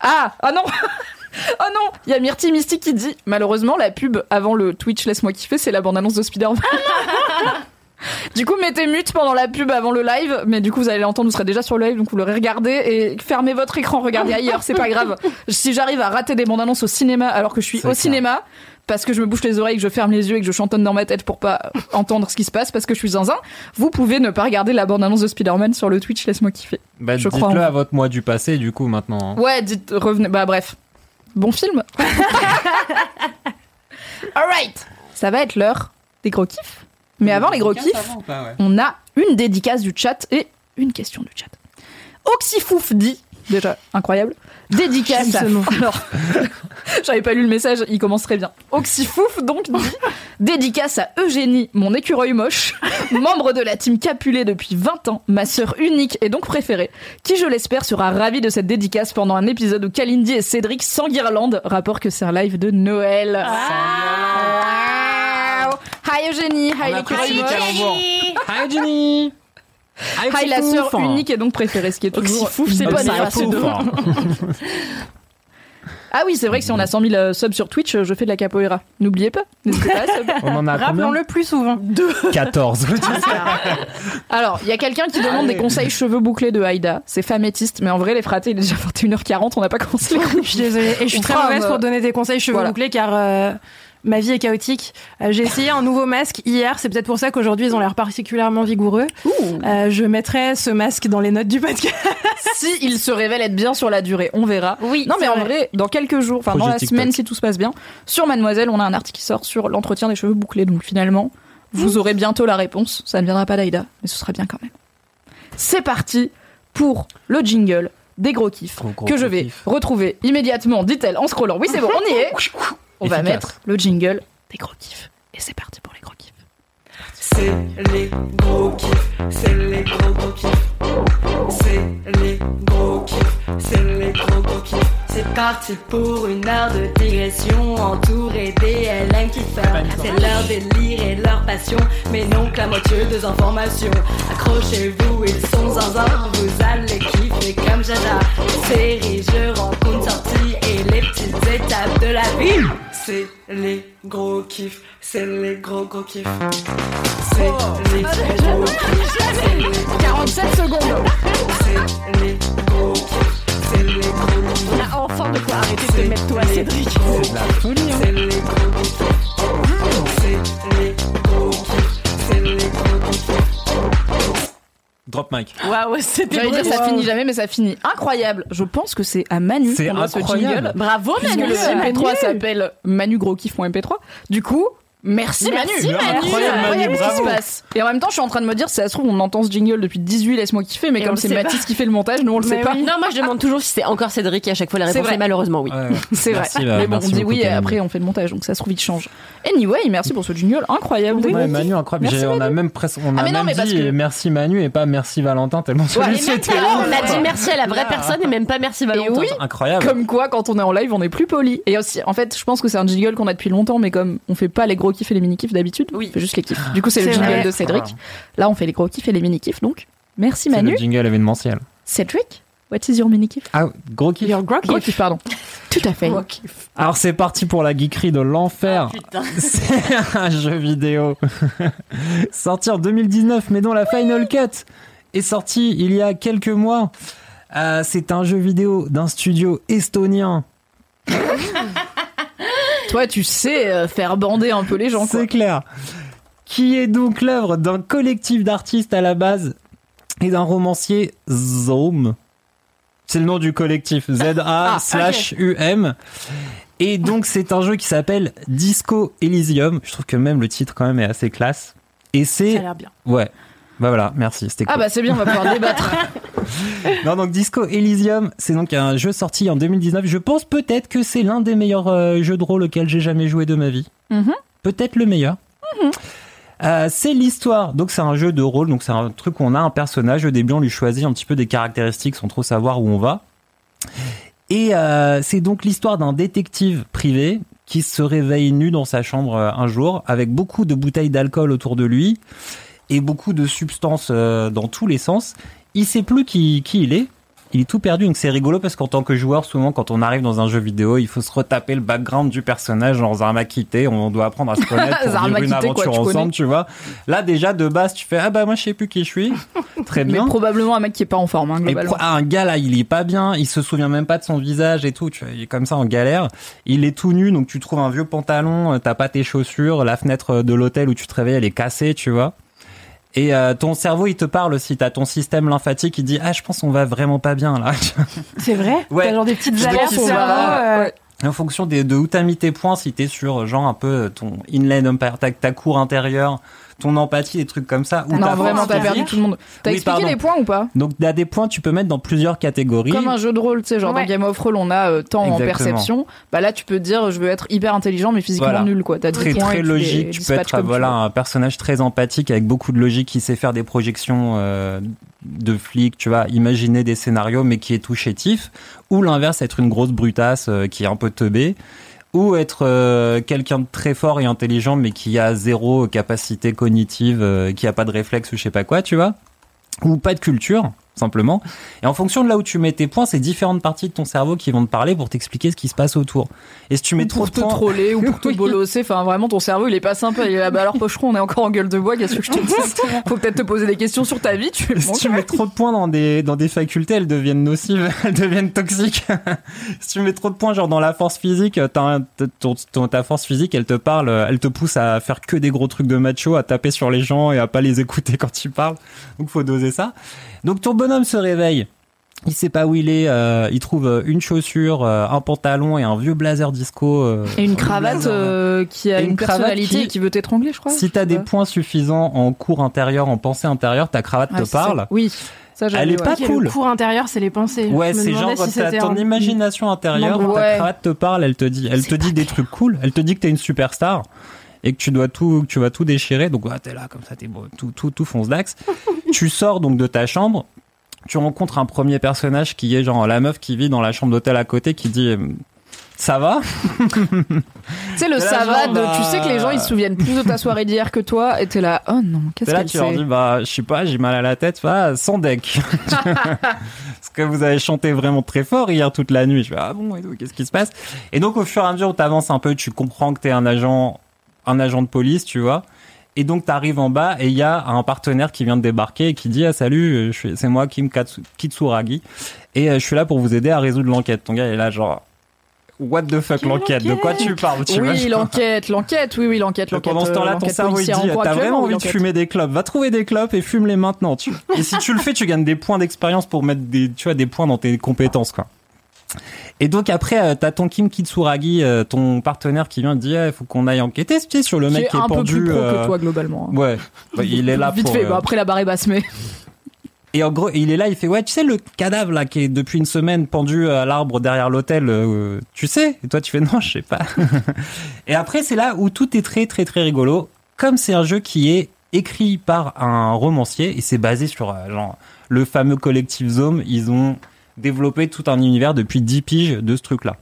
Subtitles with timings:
[0.00, 0.62] Ah, oh non
[1.60, 5.06] Oh non Il y a Myrtille Mystique qui dit Malheureusement, la pub avant le Twitch
[5.06, 6.58] Laisse-moi kiffer, c'est la bande-annonce de Spider-Man.
[8.36, 11.00] du coup, mettez mute pendant la pub avant le live, mais du coup, vous allez
[11.00, 14.00] l'entendre, vous serez déjà sur le live, donc vous l'aurez regardé et fermez votre écran,
[14.00, 15.16] regardez ailleurs, c'est pas grave.
[15.48, 18.42] Si j'arrive à rater des bandes-annonces au cinéma alors que je suis au cinéma,
[18.86, 20.52] parce que je me bouche les oreilles, que je ferme les yeux et que je
[20.52, 23.10] chantonne dans ma tête pour pas entendre ce qui se passe parce que je suis
[23.10, 23.36] zinzin,
[23.74, 26.80] vous pouvez ne pas regarder la bande-annonce de Spider-Man sur le Twitch Laisse-moi kiffer.
[27.00, 29.36] Bah, je crois en dites-le à votre moi du passé, du coup, maintenant.
[29.36, 29.40] hein.
[29.40, 30.28] Ouais, dites, revenez.
[30.28, 30.76] Bah, bref.
[31.34, 31.82] Bon film.
[34.34, 34.86] Alright.
[35.14, 35.92] Ça va être l'heure
[36.22, 36.84] des gros kiffs.
[37.20, 38.10] Mais avant les gros kiffs,
[38.58, 40.46] on a une dédicace du chat et
[40.76, 41.46] une question du chat.
[42.24, 44.34] Oxyfouf dit, déjà incroyable,
[44.70, 45.34] dédicace.
[45.34, 45.98] Alors,
[47.04, 48.50] j'avais pas lu le message, il commence très bien.
[48.70, 49.90] Oxyfouf donc dit,
[50.40, 52.74] dédicace à Eugénie, mon écureuil moche,
[53.10, 56.90] membre de la team Capulet depuis 20 ans, ma sœur unique et donc préférée,
[57.22, 60.82] qui je l'espère sera ravie de cette dédicace pendant un épisode où Kalindi et Cédric
[60.82, 63.34] sans guirlande, rapport que c'est un live de Noël.
[63.34, 63.48] Wow.
[66.10, 67.52] Hi Eugénie, hi l'écureuil moche.
[68.48, 69.32] Hi Jenny
[70.00, 74.62] Hi la sœur unique et donc préférée, ce qui est toujours une c'est bonne fouf.
[76.10, 78.04] Ah oui, c'est vrai que si on a 100 000 euh, subs sur Twitch, euh,
[78.04, 78.80] je fais de la capoeira.
[78.98, 80.30] N'oubliez pas, n'hésitez pas à sub.
[80.42, 81.78] On en a combien Rappelons-le plus souvent.
[82.32, 82.86] 14.
[84.30, 87.02] Alors, il y a quelqu'un qui demande des conseils cheveux bouclés de Haïda.
[87.04, 90.16] C'est famétiste, mais en vrai, les fratés, il est déjà 21h40, on n'a pas commencé
[90.16, 90.96] les Je suis désolée.
[91.00, 92.70] Et je suis On très mauvaise pour donner des conseils cheveux voilà.
[92.70, 93.52] bouclés car euh,
[94.04, 94.94] ma vie est chaotique.
[95.20, 96.78] Euh, J'ai essayé un nouveau masque hier.
[96.78, 99.06] C'est peut-être pour ça qu'aujourd'hui ils ont l'air particulièrement vigoureux.
[99.64, 101.94] Euh, je mettrai ce masque dans les notes du podcast.
[102.54, 104.78] Si il se révèle être bien sur la durée, on verra.
[104.80, 105.70] Oui, Non, mais en vrai.
[105.74, 106.88] dans quelques jours, enfin dans la TikTok.
[106.98, 107.72] semaine, si tout se passe bien,
[108.04, 110.64] sur Mademoiselle, on a un article qui sort sur l'entretien des cheveux bouclés.
[110.64, 111.30] Donc finalement,
[111.72, 113.02] vous aurez bientôt la réponse.
[113.06, 114.72] Ça ne viendra pas d'Aïda, mais ce sera bien quand même.
[115.56, 116.30] C'est parti
[116.74, 119.62] pour le jingle des gros kiffs Gros, gros, que je vais kiff.
[119.66, 121.58] retrouver immédiatement, dit-elle en scrollant.
[121.60, 122.32] Oui, c'est bon, on y est.
[123.00, 124.20] On va mettre le jingle
[124.50, 125.10] des gros kiffs.
[125.34, 126.32] Et c'est parti pour les gros kiffs.
[127.14, 127.52] C'est
[127.92, 130.48] les gros kiffs, c'est les gros gros kiffs.
[131.50, 134.92] C'est les gros kiffs, c'est les gros gros kiffs.
[135.08, 139.40] C'est parti pour une heure de digression entourée des LM qui
[140.02, 141.78] C'est leur délire et leur passion,
[142.10, 143.90] mais non que la moitié des informations.
[144.32, 148.18] Accrochez-vous, ils sont zinzin, vous allez kiffer comme Jaja.
[148.66, 152.87] Série, je rencontre sortie et les petites étapes de la vie.
[153.10, 156.28] C'est les gros kiffs, c'est les gros gros kiffs.
[157.32, 157.44] C'est
[157.96, 161.06] les gros kiffs, c'est les gros 47 secondes.
[161.64, 162.36] c'est les
[162.66, 164.68] gros kiffs, c'est les gros gros kiffs.
[164.70, 166.88] On a enfin de quoi arrêter de mettre toi, Cédric.
[166.90, 167.94] C'est de la folie.
[167.98, 169.16] C'est les gros gros kiffs.
[170.20, 174.47] C'est les gros kiffs, c'est les gros gros kiffs.
[175.08, 175.54] Drop mic.
[175.68, 178.44] Waouh, c'était J'allais dire ça finit jamais, mais ça finit incroyable.
[178.50, 180.54] Je pense que c'est à Manu C'est qu'on doit ce incroyable.
[180.54, 180.72] jingle.
[180.76, 181.48] Bravo, Puisque Manu.
[181.52, 183.94] le MP3 s'appelle Manu Gros Kiff mon MP3.
[184.28, 184.66] Du coup,
[185.02, 185.96] merci, Merci, Manu.
[185.96, 186.16] Manu.
[186.18, 187.64] Incroyable, Manu, ce qui se passe.
[187.74, 189.06] Et en même temps, je suis en train de me dire, si ça se trouve,
[189.08, 191.84] on entend ce jingle depuis 18, laisse-moi kiffer, mais Et comme c'est Mathis qui fait
[191.84, 192.72] le montage, nous on le sait pas.
[192.74, 192.82] oui.
[192.82, 195.10] Non, moi je demande toujours si c'est encore Cédric et à chaque fois la réponse
[195.10, 195.70] est malheureusement oui.
[195.70, 195.96] Ouais.
[196.12, 196.46] C'est vrai.
[196.56, 198.60] Bah, mais bon, on dit oui et après on fait le montage, donc ça se
[198.60, 199.08] trouve, il change.
[199.48, 201.20] Anyway, merci pour ce jingle incroyable.
[201.26, 202.08] Ouais, Manu, incroyable.
[202.10, 204.30] Merci, on a même presque, on Ah, a mais non, même mais dit que- merci
[204.30, 206.10] Manu et pas merci Valentin tellement Ouais, on a
[207.06, 209.12] dit merci à la vraie personne et même pas merci Valentin.
[209.20, 209.86] oui, Incroyable.
[209.86, 211.62] Comme quoi, quand on est en live, on est plus poli.
[211.66, 213.90] Et aussi, en fait, je pense que c'est un jingle qu'on a depuis longtemps, mais
[213.90, 216.06] comme on fait pas les gros kiffs et les mini kiffs d'habitude, Oui.
[216.10, 216.72] on fait juste les kiffs.
[216.72, 217.44] Du coup, c'est le C'est jingle vrai.
[217.44, 217.94] de Cédric.
[218.36, 219.86] Là, on fait les gros kiffs et les mini kiffs, donc
[220.16, 220.72] merci C'est Manu.
[220.72, 221.58] le jingle événementiel.
[221.84, 224.28] Cédric, What is your mini kiff Ah, gros kiff.
[224.28, 225.16] Your gros Gros kiff, pardon.
[225.70, 226.12] Tout à fait.
[226.76, 228.90] Alors c'est parti pour la geekerie de l'enfer.
[228.92, 229.22] Putain.
[229.38, 231.16] C'est un jeu vidéo
[232.30, 234.64] sorti en 2019, mais dont la Final Cut
[235.14, 236.92] est sortie il y a quelques mois.
[237.56, 240.44] Euh, c'est un jeu vidéo d'un studio estonien.
[242.88, 245.06] Toi, tu sais euh, faire bander un peu les gens.
[245.06, 245.62] C'est clair.
[246.44, 249.54] Qui est donc l'œuvre d'un collectif d'artistes à la base
[250.20, 252.14] et d'un romancier Zome.
[253.06, 255.94] C'est le nom du collectif Z-A slash U-M.
[256.80, 259.80] Et donc c'est un jeu qui s'appelle Disco Elysium.
[259.82, 261.74] Je trouve que même le titre quand même est assez classe.
[262.12, 262.90] Et Ça a c'est l'air bien.
[263.06, 263.30] ouais.
[263.80, 264.80] Bah voilà, merci, c'était Ah cool.
[264.82, 265.90] bah c'est bien, on va pouvoir débattre.
[267.04, 270.04] Non, donc Disco Elysium, c'est donc un jeu sorti en 2019.
[270.06, 273.28] Je pense peut-être que c'est l'un des meilleurs euh, jeux de rôle auxquels j'ai jamais
[273.28, 273.88] joué de ma vie.
[274.10, 274.32] Mhm.
[274.62, 275.36] Peut-être le meilleur.
[276.64, 277.72] Euh, c'est l'histoire.
[277.74, 278.68] Donc c'est un jeu de rôle.
[278.68, 280.24] Donc c'est un truc où on a un personnage.
[280.24, 282.98] Au début, on lui choisit un petit peu des caractéristiques sans trop savoir où on
[282.98, 283.22] va.
[284.50, 289.36] Et euh, c'est donc l'histoire d'un détective privé qui se réveille nu dans sa chambre
[289.36, 292.18] un jour avec beaucoup de bouteilles d'alcool autour de lui
[292.90, 295.34] et beaucoup de substances euh, dans tous les sens.
[295.74, 297.06] Il sait plus qui, qui il est.
[297.54, 300.02] Il est tout perdu, donc c'est rigolo parce qu'en tant que joueur, souvent quand on
[300.02, 303.88] arrive dans un jeu vidéo, il faut se retaper le background du personnage un quitté.
[303.88, 306.08] On doit apprendre à se connaître pour vivre une quitté, quoi, aventure tu connais.
[306.10, 306.66] ensemble, tu vois.
[307.06, 309.32] Là déjà de base, tu fais ah bah moi je sais plus qui je suis.
[309.86, 310.26] Très Mais bien.
[310.26, 311.96] probablement un mec qui est pas en forme, hein, Et globalement.
[311.98, 314.36] ah, un gars là, il est pas bien, il se souvient même pas de son
[314.36, 316.28] visage et tout, tu vois, il est comme ça en galère.
[316.66, 319.84] Il est tout nu, donc tu trouves un vieux pantalon, euh, t'as pas tes chaussures,
[319.84, 322.34] la fenêtre de l'hôtel où tu te réveilles, elle est cassée, tu vois.
[323.14, 326.32] Et euh, ton cerveau, il te parle aussi, t'as ton système lymphatique qui dit ah
[326.32, 327.72] je pense qu'on va vraiment pas bien là.
[328.36, 329.04] C'est vrai Ouais.
[329.08, 330.32] T'as genre des petites alertes au cerveau.
[330.32, 330.90] euh,
[331.24, 334.10] en fonction des, de où t'as mis tes points, si t'es sur genre un peu
[334.14, 336.40] ton inland ta, ta cour intérieure,
[336.80, 338.06] ton empathie, des trucs comme ça.
[338.08, 339.38] ou Non, vraiment, t'as perdu tout le monde.
[339.62, 340.06] T'as Oui, expliqué pardon.
[340.08, 340.68] les points ou pas?
[340.76, 342.92] Donc t'as des points, tu peux mettre dans plusieurs catégories.
[342.92, 344.02] Comme un jeu de rôle, tu sais, genre Ouais.
[344.02, 346.06] dans Game of Thrones, on a euh, temps en perception.
[346.30, 348.64] Bah là, tu peux te dire, je veux être hyper intelligent, mais physiquement Voilà.
[348.64, 348.98] nul, quoi.
[348.98, 350.10] T'as des très points très et tu les logique.
[350.10, 353.52] Tu peux être voilà un personnage très empathique avec beaucoup de logique qui sait faire
[353.52, 354.80] des projections euh,
[355.24, 358.52] de flics, tu vois, imaginer des scénarios mais qui est tout chétif.
[358.90, 361.56] Ou l'inverse, être une grosse brutasse euh, qui est un peu teubée.
[362.14, 367.22] Ou être euh, quelqu'un de très fort et intelligent mais qui a zéro capacité cognitive,
[367.22, 369.14] euh, qui a pas de réflexe ou je sais pas quoi, tu vois.
[369.82, 371.42] Ou pas de culture, simplement.
[371.82, 374.04] Et en fonction de là où tu mets tes points, c'est différentes parties de ton
[374.04, 376.28] cerveau qui vont te parler pour t'expliquer ce qui se passe autour.
[376.70, 378.80] Et si tu mets Ou trop pour de te points, troller ou pour te bolosser.
[378.80, 380.26] Enfin, vraiment, ton cerveau, il est pas sympa.
[380.26, 381.96] Il est là, bah alors, pocheron, on est encore en gueule de bois.
[381.96, 382.52] Qu'est-ce que je te dis?
[383.08, 384.50] Faut peut-être te poser des questions sur ta vie.
[384.50, 387.88] Tu Si tu mets trop de points dans des, dans des facultés, elles deviennent nocives,
[388.04, 389.06] elles deviennent toxiques.
[389.80, 393.54] si tu mets trop de points, genre dans la force physique, ton- ta force physique,
[393.54, 396.42] elle te parle, elle te pousse à faire que des gros trucs de macho, à
[396.42, 398.76] taper sur les gens et à pas les écouter quand ils parlent.
[399.18, 399.92] Donc faut doser ça.
[400.44, 401.66] Donc ton bonhomme se réveille.
[402.26, 405.78] Il sait pas où il est, euh, il trouve euh, une chaussure, euh, un pantalon
[405.78, 407.02] et un vieux blazer disco.
[407.02, 409.86] euh, Et une un cravate euh, qui a Et une, une cravate personnalité qui- et
[409.86, 410.72] qui veut t'étrangler, je crois.
[410.72, 414.46] Si t'as des points suffisants en cours intérieur, en pensée intérieure, ta cravate te c'est
[414.46, 414.64] ça.
[414.64, 414.86] parle.
[414.90, 415.12] Oui,
[415.54, 416.04] ça Elle est ouais.
[416.04, 416.42] pas cool.
[416.44, 417.66] Le cours intérieur, c'est les pensées.
[417.68, 420.54] Ouais, c'est genre si t'as ton un- imagination intérieure, Non, ta ouais.
[420.56, 423.14] cravate te parle, elle te dit, elle te dit des trucs cool, elle te dit
[423.14, 424.02] que t'es une superstar
[424.68, 426.28] et que tu dois tout, tu vas tout déchirer.
[426.28, 428.54] Donc ouais, t'es là comme ça, t'es beau, tout, tout, tout fonce d'axe.
[429.12, 430.44] tu sors donc de ta chambre,
[431.08, 434.12] tu rencontres un premier personnage qui est genre la meuf qui vit dans la chambre
[434.12, 435.16] d'hôtel à côté qui dit.
[435.96, 436.40] Ça va
[436.78, 436.88] Tu
[437.96, 439.96] sais, le T'es là, savade, genre, bah- tu sais que les gens ils se souviennent
[439.96, 442.62] plus de ta soirée d'hier que toi, et t'es là, oh non, qu'est-ce C'est là
[442.62, 445.18] qu'elle tu leur dis bah je sais pas j'ai mal à la tête bah sans
[445.18, 445.58] deck
[445.90, 449.72] parce que vous avez chanté vraiment très fort hier toute la nuit je fais ah
[449.74, 450.70] bon et qu'est-ce qui se passe?
[451.12, 453.32] Et donc au fur et à mesure où t'avances un peu tu comprends que t'es
[453.32, 453.98] un agent
[454.48, 455.62] un agent de police tu vois
[456.16, 459.08] et donc t'arrives en bas et il y a un partenaire qui vient de débarquer
[459.08, 462.02] et qui dit ah salut euh, c'est moi Kim Katsu- Kitsuragi
[462.54, 464.70] et euh, je suis là pour vous aider à résoudre l'enquête ton gars est là
[464.70, 465.02] genre
[465.78, 466.82] what the fuck l'enquête?
[466.82, 469.92] De quoi tu parles tu Oui, l'enquête, l'enquête, oui, oui, l'enquête, l'enquête.
[469.92, 470.92] pendant ce temps-là, ton cerveau il dit
[471.22, 472.50] T'as vraiment envie de fumer des clopes?
[472.50, 474.16] Va trouver des clopes et fume-les maintenant.
[474.16, 474.32] Tu...
[474.56, 477.14] Et si tu le fais, tu gagnes des points d'expérience pour mettre des, tu vois,
[477.14, 478.32] des points dans tes compétences.
[478.32, 478.48] quoi.
[479.60, 483.26] Et donc après, euh, t'as ton Kim Kitsuragi, euh, ton partenaire qui vient te dire
[483.26, 485.32] il faut qu'on aille enquêter sur le mec est qui est un peu pendu.
[485.32, 486.50] plus pro euh, que toi, globalement.
[486.52, 486.56] hein.
[486.56, 486.78] Ouais,
[487.16, 487.94] Ouais, il est là Vite pour.
[487.94, 489.02] fait, euh, bah, après la barre est basse, mais.
[490.14, 492.40] Et en gros, il est là, il fait ouais, tu sais le cadavre là qui
[492.40, 495.98] est depuis une semaine pendu à l'arbre derrière l'hôtel, euh, tu sais?
[496.02, 497.00] Et toi tu fais non, je sais pas.
[498.06, 500.28] et après c'est là où tout est très très très rigolo.
[500.56, 504.68] Comme c'est un jeu qui est écrit par un romancier et c'est basé sur euh,
[504.70, 504.96] genre
[505.28, 507.16] le fameux collectif Zome, ils ont
[507.58, 510.16] développé tout un univers depuis 10 piges de ce truc là.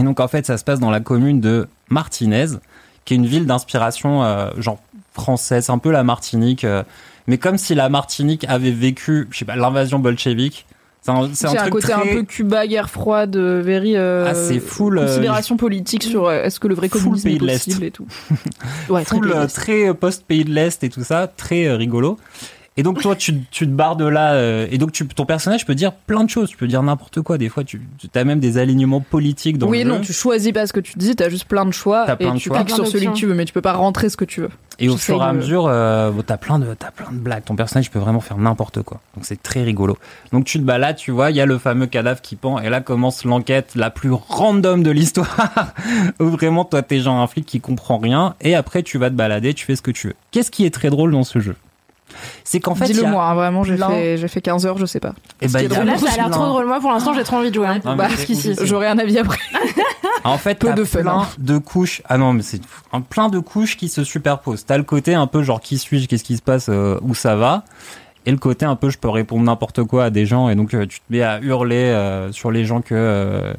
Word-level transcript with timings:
Et 0.00 0.04
donc 0.04 0.20
en 0.20 0.28
fait, 0.28 0.44
ça 0.46 0.58
se 0.58 0.64
passe 0.64 0.80
dans 0.80 0.90
la 0.90 1.00
commune 1.00 1.40
de 1.40 1.68
Martinez, 1.88 2.46
qui 3.04 3.14
est 3.14 3.16
une 3.16 3.26
ville 3.26 3.46
d'inspiration 3.46 4.24
euh, 4.24 4.50
genre 4.58 4.78
française, 5.12 5.70
un 5.70 5.78
peu 5.78 5.90
la 5.90 6.02
Martinique. 6.04 6.64
euh, 6.64 6.82
mais 7.26 7.38
comme 7.38 7.56
si 7.58 7.74
la 7.74 7.88
Martinique 7.88 8.44
avait 8.48 8.70
vécu, 8.72 9.28
je 9.30 9.38
sais 9.38 9.44
pas, 9.44 9.56
l'invasion 9.56 9.98
bolchevique, 9.98 10.66
C'est 11.02 11.10
un, 11.12 11.30
c'est 11.32 11.46
un 11.46 11.64
un 11.64 11.70
côté 11.70 11.92
un 11.92 12.00
peu 12.00 12.22
Cuba, 12.24 12.66
guerre 12.66 12.90
froide, 12.90 13.36
euh, 13.36 13.62
very. 13.62 13.96
euh, 13.96 14.26
Ah, 14.28 14.34
c'est 14.34 14.58
full, 14.58 14.98
euh, 14.98 15.06
Considération 15.06 15.56
politique 15.56 16.02
sur 16.02 16.26
euh, 16.26 16.42
est-ce 16.42 16.58
que 16.60 16.66
le 16.68 16.74
vrai 16.74 16.88
communisme 16.88 17.24
pays 17.28 17.36
est 17.36 17.38
de 17.38 17.46
l'Est. 17.46 17.64
possible 17.66 17.84
et 17.84 17.90
tout. 17.92 18.06
Ouais, 18.90 19.04
très 19.04 19.16
full, 19.16 19.30
pays 19.30 19.46
très 19.48 19.88
euh, 19.88 19.94
post-pays 19.94 20.44
de 20.44 20.50
l'Est 20.52 20.82
et 20.82 20.88
tout 20.90 21.04
ça, 21.04 21.26
très 21.28 21.70
rigolo. 21.72 22.18
Et 22.76 22.82
donc 22.82 23.00
toi, 23.00 23.14
tu, 23.14 23.40
tu 23.52 23.66
te 23.66 23.70
barres 23.70 23.94
de 23.94 24.04
là, 24.04 24.32
euh, 24.32 24.66
et 24.68 24.78
donc 24.78 24.90
tu, 24.90 25.06
ton 25.06 25.24
personnage 25.26 25.64
peut 25.64 25.76
dire 25.76 25.92
plein 25.92 26.24
de 26.24 26.30
choses, 26.30 26.48
tu 26.50 26.56
peux 26.56 26.66
dire 26.66 26.82
n'importe 26.82 27.20
quoi. 27.22 27.38
Des 27.38 27.48
fois, 27.48 27.62
tu, 27.62 27.80
tu 27.98 28.08
as 28.18 28.24
même 28.24 28.40
des 28.40 28.58
alignements 28.58 29.00
politiques 29.00 29.58
dans 29.58 29.68
Oui, 29.68 29.84
le 29.84 29.90
non, 29.90 29.96
jeu. 29.98 30.06
tu 30.06 30.12
choisis 30.12 30.50
pas 30.52 30.66
ce 30.66 30.72
que 30.72 30.80
tu 30.80 30.94
dis, 30.98 31.14
t'as 31.14 31.28
juste 31.28 31.44
plein 31.44 31.66
de 31.66 31.70
choix 31.70 32.02
T'as 32.04 32.16
plein 32.16 32.30
et 32.30 32.32
de 32.34 32.38
tu 32.38 32.48
choix. 32.48 32.56
cliques 32.64 32.74
sur 32.74 32.86
celui 32.88 33.06
que 33.06 33.12
tu 33.12 33.26
veux, 33.26 33.34
mais 33.34 33.44
tu 33.44 33.52
peux 33.52 33.60
pas 33.60 33.74
rentrer 33.74 34.08
ce 34.08 34.16
que 34.16 34.24
tu 34.24 34.40
veux. 34.40 34.50
Et 34.80 34.88
au 34.88 34.96
fur 34.96 35.22
et 35.22 35.24
à 35.24 35.30
de- 35.32 35.36
mesure, 35.36 35.66
euh, 35.68 36.10
t'as 36.26 36.36
plein 36.36 36.58
de, 36.58 36.74
t'as 36.76 36.90
plein 36.90 37.12
de 37.12 37.18
blagues. 37.18 37.44
Ton 37.44 37.54
personnage 37.54 37.92
peut 37.92 38.00
vraiment 38.00 38.18
faire 38.18 38.38
n'importe 38.38 38.82
quoi. 38.82 39.00
Donc 39.14 39.24
c'est 39.24 39.40
très 39.40 39.62
rigolo. 39.62 39.96
Donc 40.32 40.44
tu 40.44 40.58
te 40.58 40.64
balades, 40.64 40.96
tu 40.96 41.12
vois, 41.12 41.30
il 41.30 41.36
y 41.36 41.40
a 41.40 41.46
le 41.46 41.58
fameux 41.58 41.86
cadavre 41.86 42.20
qui 42.22 42.34
pend, 42.34 42.58
et 42.58 42.70
là 42.70 42.80
commence 42.80 43.24
l'enquête 43.24 43.76
la 43.76 43.90
plus 43.90 44.10
random 44.10 44.82
de 44.82 44.90
l'histoire, 44.90 45.72
où 46.18 46.24
vraiment 46.24 46.64
toi 46.64 46.82
t'es 46.82 46.98
genre 46.98 47.20
un 47.20 47.28
flic 47.28 47.46
qui 47.46 47.60
comprend 47.60 47.98
rien, 47.98 48.34
et 48.40 48.56
après 48.56 48.82
tu 48.82 48.98
vas 48.98 49.10
te 49.10 49.14
balader, 49.14 49.54
tu 49.54 49.64
fais 49.64 49.76
ce 49.76 49.82
que 49.82 49.92
tu 49.92 50.08
veux. 50.08 50.14
Qu'est-ce 50.32 50.50
qui 50.50 50.64
est 50.64 50.74
très 50.74 50.90
drôle 50.90 51.12
dans 51.12 51.22
ce 51.22 51.38
jeu? 51.38 51.54
C'est 52.44 52.60
qu'en 52.60 52.74
fait, 52.74 52.86
Dis-le 52.86 53.04
a- 53.04 53.10
moi, 53.10 53.24
hein, 53.24 53.34
vraiment, 53.34 53.64
j'ai 53.64 53.76
fait, 53.76 54.16
j'ai 54.16 54.28
fait 54.28 54.40
15 54.40 54.66
heures, 54.66 54.78
je 54.78 54.86
sais 54.86 55.00
pas. 55.00 55.14
Eh 55.40 55.48
ben, 55.48 55.60
il 55.60 55.62
y 55.62 55.66
a 55.66 55.68
drôle, 55.68 55.84
Là, 55.86 55.98
ça 55.98 56.12
a 56.12 56.16
l'air 56.16 56.30
trop 56.30 56.46
drôle. 56.46 56.66
Moi, 56.66 56.80
pour 56.80 56.90
l'instant, 56.92 57.14
j'ai 57.14 57.24
trop 57.24 57.36
envie 57.36 57.50
de 57.50 57.54
jouer. 57.54 57.66
hein. 57.66 57.80
Bah. 57.96 58.08
J'aurai 58.62 58.86
un 58.88 58.98
avis 58.98 59.18
après. 59.18 59.38
En 60.26 60.38
fait, 60.38 60.58
Peu 60.58 60.72
de 60.72 60.84
plein 60.84 61.06
hein. 61.20 61.26
de 61.38 61.58
couches. 61.58 62.00
Ah 62.08 62.16
non, 62.16 62.32
mais 62.32 62.40
c'est 62.42 62.60
un 62.94 63.02
plein 63.02 63.28
de 63.28 63.38
couches 63.40 63.76
qui 63.76 63.90
se 63.90 64.04
superposent. 64.04 64.64
T'as 64.64 64.78
le 64.78 64.82
côté 64.82 65.14
un 65.14 65.26
peu 65.26 65.42
genre 65.42 65.60
qui 65.60 65.76
suis-je, 65.76 66.06
qu'est-ce 66.08 66.24
qui 66.24 66.36
se 66.38 66.42
passe, 66.42 66.68
euh, 66.70 66.98
où 67.02 67.14
ça 67.14 67.36
va, 67.36 67.64
et 68.24 68.30
le 68.30 68.38
côté 68.38 68.64
un 68.64 68.74
peu 68.74 68.88
je 68.88 68.96
peux 68.96 69.10
répondre 69.10 69.42
n'importe 69.44 69.82
quoi 69.84 70.04
à 70.04 70.10
des 70.10 70.24
gens, 70.24 70.48
et 70.48 70.54
donc 70.54 70.72
euh, 70.72 70.86
tu 70.86 71.00
te 71.00 71.04
mets 71.10 71.22
à 71.22 71.40
hurler 71.40 71.76
euh, 71.76 72.32
sur 72.32 72.50
les 72.50 72.64
gens 72.64 72.80
que. 72.80 72.94
euh, 72.94 73.52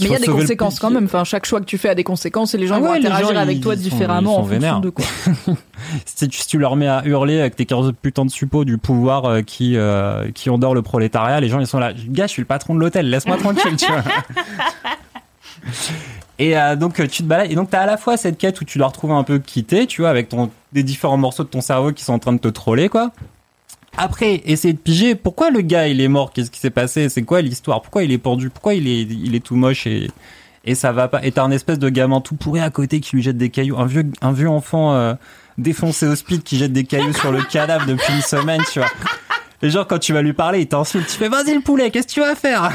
Mais 0.00 0.06
il 0.06 0.12
y 0.12 0.14
a 0.14 0.18
des 0.18 0.26
conséquences 0.26 0.78
quand 0.80 0.90
même. 0.90 1.04
Enfin, 1.04 1.24
chaque 1.24 1.44
choix 1.46 1.60
que 1.60 1.64
tu 1.66 1.78
fais 1.78 1.88
a 1.88 1.94
des 1.94 2.04
conséquences 2.04 2.54
et 2.54 2.58
les 2.58 2.66
gens 2.66 2.76
Ah 2.76 2.80
vont 2.80 2.92
les 2.94 3.00
interagir 3.00 3.28
gens, 3.28 3.36
avec 3.36 3.56
ils- 3.58 3.60
toi 3.60 3.74
ils 3.74 3.80
différemment 3.80 4.34
sont 4.36 4.40
en 4.40 4.44
fonction 4.46 4.80
de 4.80 4.90
quoi. 4.90 5.04
Si 6.04 6.28
tu, 6.28 6.38
si 6.38 6.46
tu 6.46 6.58
leur 6.58 6.76
mets 6.76 6.86
à 6.88 7.02
hurler 7.06 7.40
avec 7.40 7.56
tes 7.56 7.64
15 7.66 7.92
putains 8.00 8.24
de 8.24 8.30
suppôts 8.30 8.64
du 8.64 8.76
pouvoir 8.78 9.24
euh, 9.24 9.42
qui 9.42 9.76
euh, 9.76 10.30
qui 10.32 10.50
endort 10.50 10.74
le 10.74 10.82
prolétariat, 10.82 11.40
les 11.40 11.48
gens 11.48 11.58
ils 11.60 11.66
sont 11.66 11.78
là. 11.78 11.92
Gars, 12.08 12.26
je 12.26 12.32
suis 12.32 12.42
le 12.42 12.46
patron 12.46 12.74
de 12.74 12.80
l'hôtel, 12.80 13.08
laisse-moi 13.08 13.36
tranquille, 13.38 13.76
tu 13.76 13.86
vois. 13.86 14.02
Et 16.38 16.56
euh, 16.56 16.74
donc 16.76 16.94
tu 17.08 17.22
te 17.22 17.28
balades 17.28 17.50
et 17.50 17.54
donc 17.54 17.68
t'as 17.70 17.80
à 17.82 17.86
la 17.86 17.96
fois 17.98 18.16
cette 18.16 18.38
quête 18.38 18.60
où 18.60 18.64
tu 18.64 18.78
dois 18.78 18.86
retrouver 18.86 19.12
un 19.12 19.24
peu 19.24 19.38
quitté, 19.38 19.86
tu 19.86 20.00
vois, 20.00 20.10
avec 20.10 20.28
ton 20.30 20.50
des 20.72 20.82
différents 20.82 21.18
morceaux 21.18 21.42
de 21.44 21.48
ton 21.48 21.60
cerveau 21.60 21.92
qui 21.92 22.02
sont 22.04 22.14
en 22.14 22.18
train 22.18 22.32
de 22.32 22.38
te 22.38 22.48
troller 22.48 22.88
quoi. 22.88 23.10
Après, 23.96 24.42
essayer 24.46 24.72
de 24.72 24.78
piger. 24.78 25.14
Pourquoi 25.14 25.50
le 25.50 25.60
gars 25.60 25.88
il 25.88 26.00
est 26.00 26.08
mort, 26.08 26.32
qu'est-ce 26.32 26.50
qui 26.50 26.60
s'est 26.60 26.70
passé, 26.70 27.08
c'est 27.08 27.22
quoi 27.22 27.42
l'histoire, 27.42 27.82
pourquoi 27.82 28.02
il 28.02 28.12
est 28.12 28.18
pendu, 28.18 28.48
pourquoi 28.50 28.74
il 28.74 28.86
est 28.88 29.02
il 29.02 29.34
est 29.34 29.44
tout 29.44 29.56
moche 29.56 29.86
et 29.86 30.10
et 30.64 30.74
ça 30.74 30.92
va 30.92 31.08
pas? 31.08 31.24
Et 31.24 31.32
t'as 31.32 31.42
un 31.42 31.50
espèce 31.50 31.78
de 31.78 31.88
gamin 31.88 32.20
tout 32.20 32.36
pourri 32.36 32.60
à 32.60 32.70
côté 32.70 33.00
qui 33.00 33.16
lui 33.16 33.22
jette 33.22 33.36
des 33.36 33.50
cailloux, 33.50 33.78
un 33.78 33.86
vieux 33.86 34.06
un 34.22 34.32
vieux 34.32 34.48
enfant 34.48 34.94
euh, 34.94 35.14
défoncé 35.58 36.06
au 36.06 36.14
speed 36.14 36.42
qui 36.42 36.56
jette 36.56 36.72
des 36.72 36.84
cailloux 36.84 37.12
sur 37.12 37.32
le 37.32 37.42
cadavre 37.42 37.86
depuis 37.86 38.14
une 38.14 38.22
semaine, 38.22 38.62
tu 38.72 38.78
vois. 38.78 38.88
Et 39.62 39.70
genre 39.70 39.86
quand 39.86 39.98
tu 39.98 40.12
vas 40.12 40.22
lui 40.22 40.32
parler, 40.32 40.60
il 40.60 40.68
t'insulte, 40.68 41.06
tu 41.06 41.16
fais 41.16 41.28
vas-y 41.28 41.54
le 41.54 41.60
poulet, 41.60 41.90
qu'est-ce 41.90 42.06
que 42.06 42.12
tu 42.12 42.20
vas 42.20 42.34
faire 42.34 42.70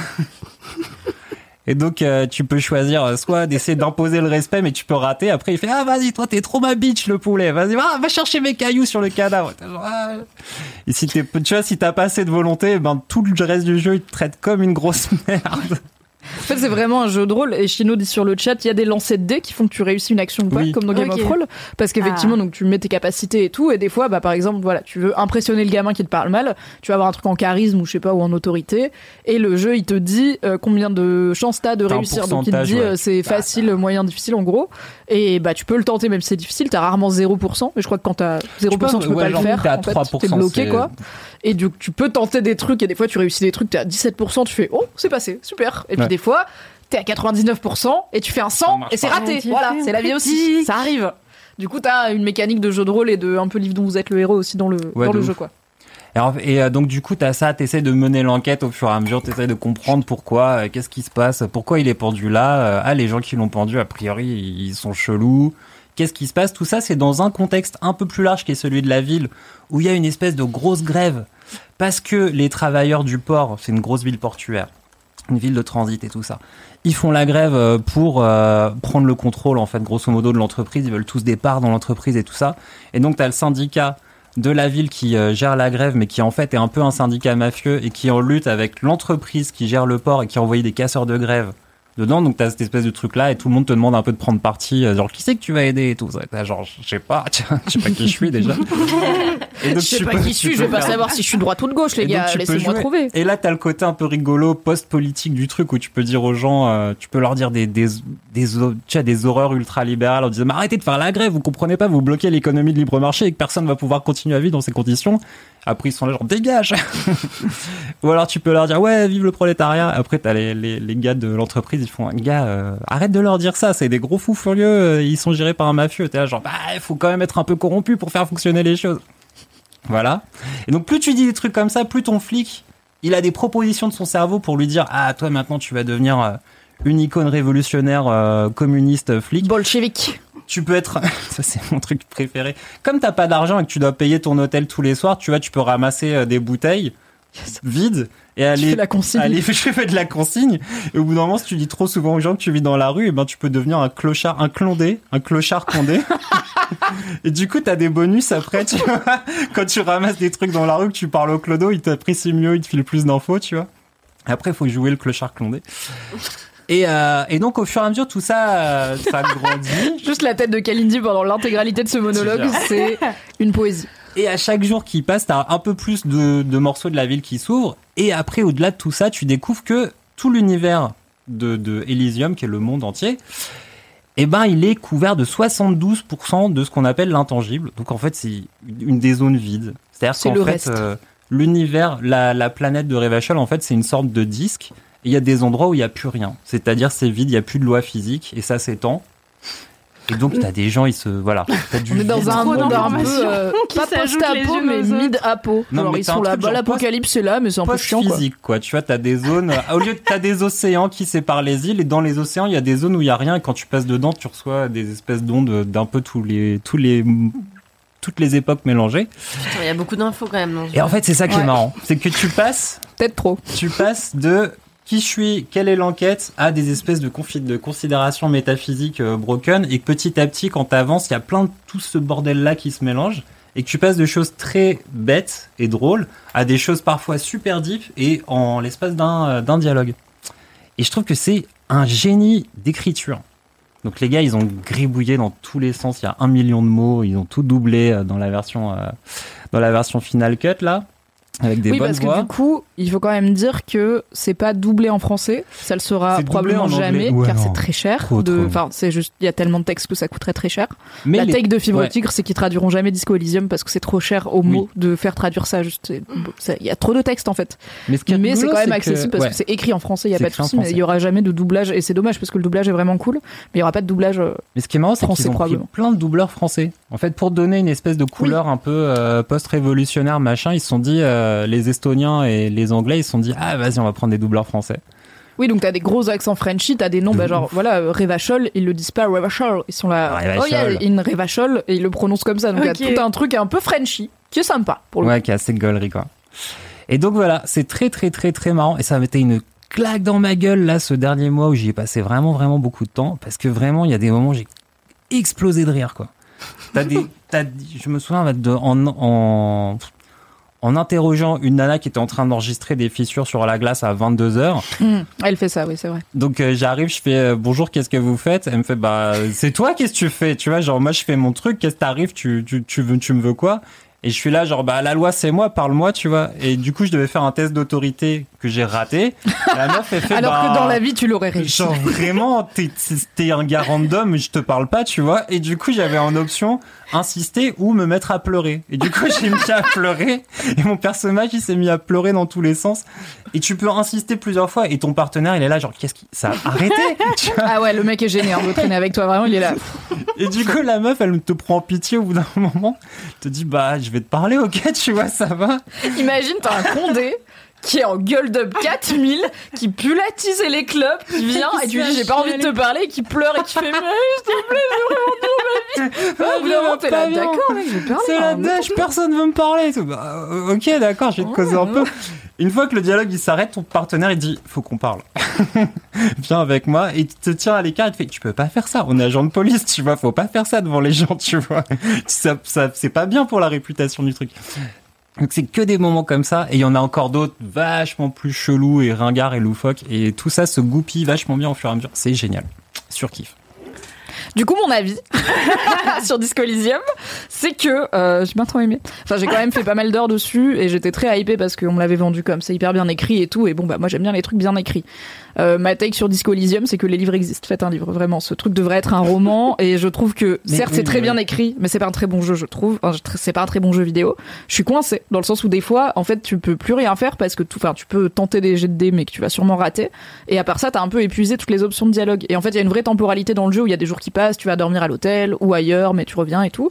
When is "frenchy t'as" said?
286.36-286.88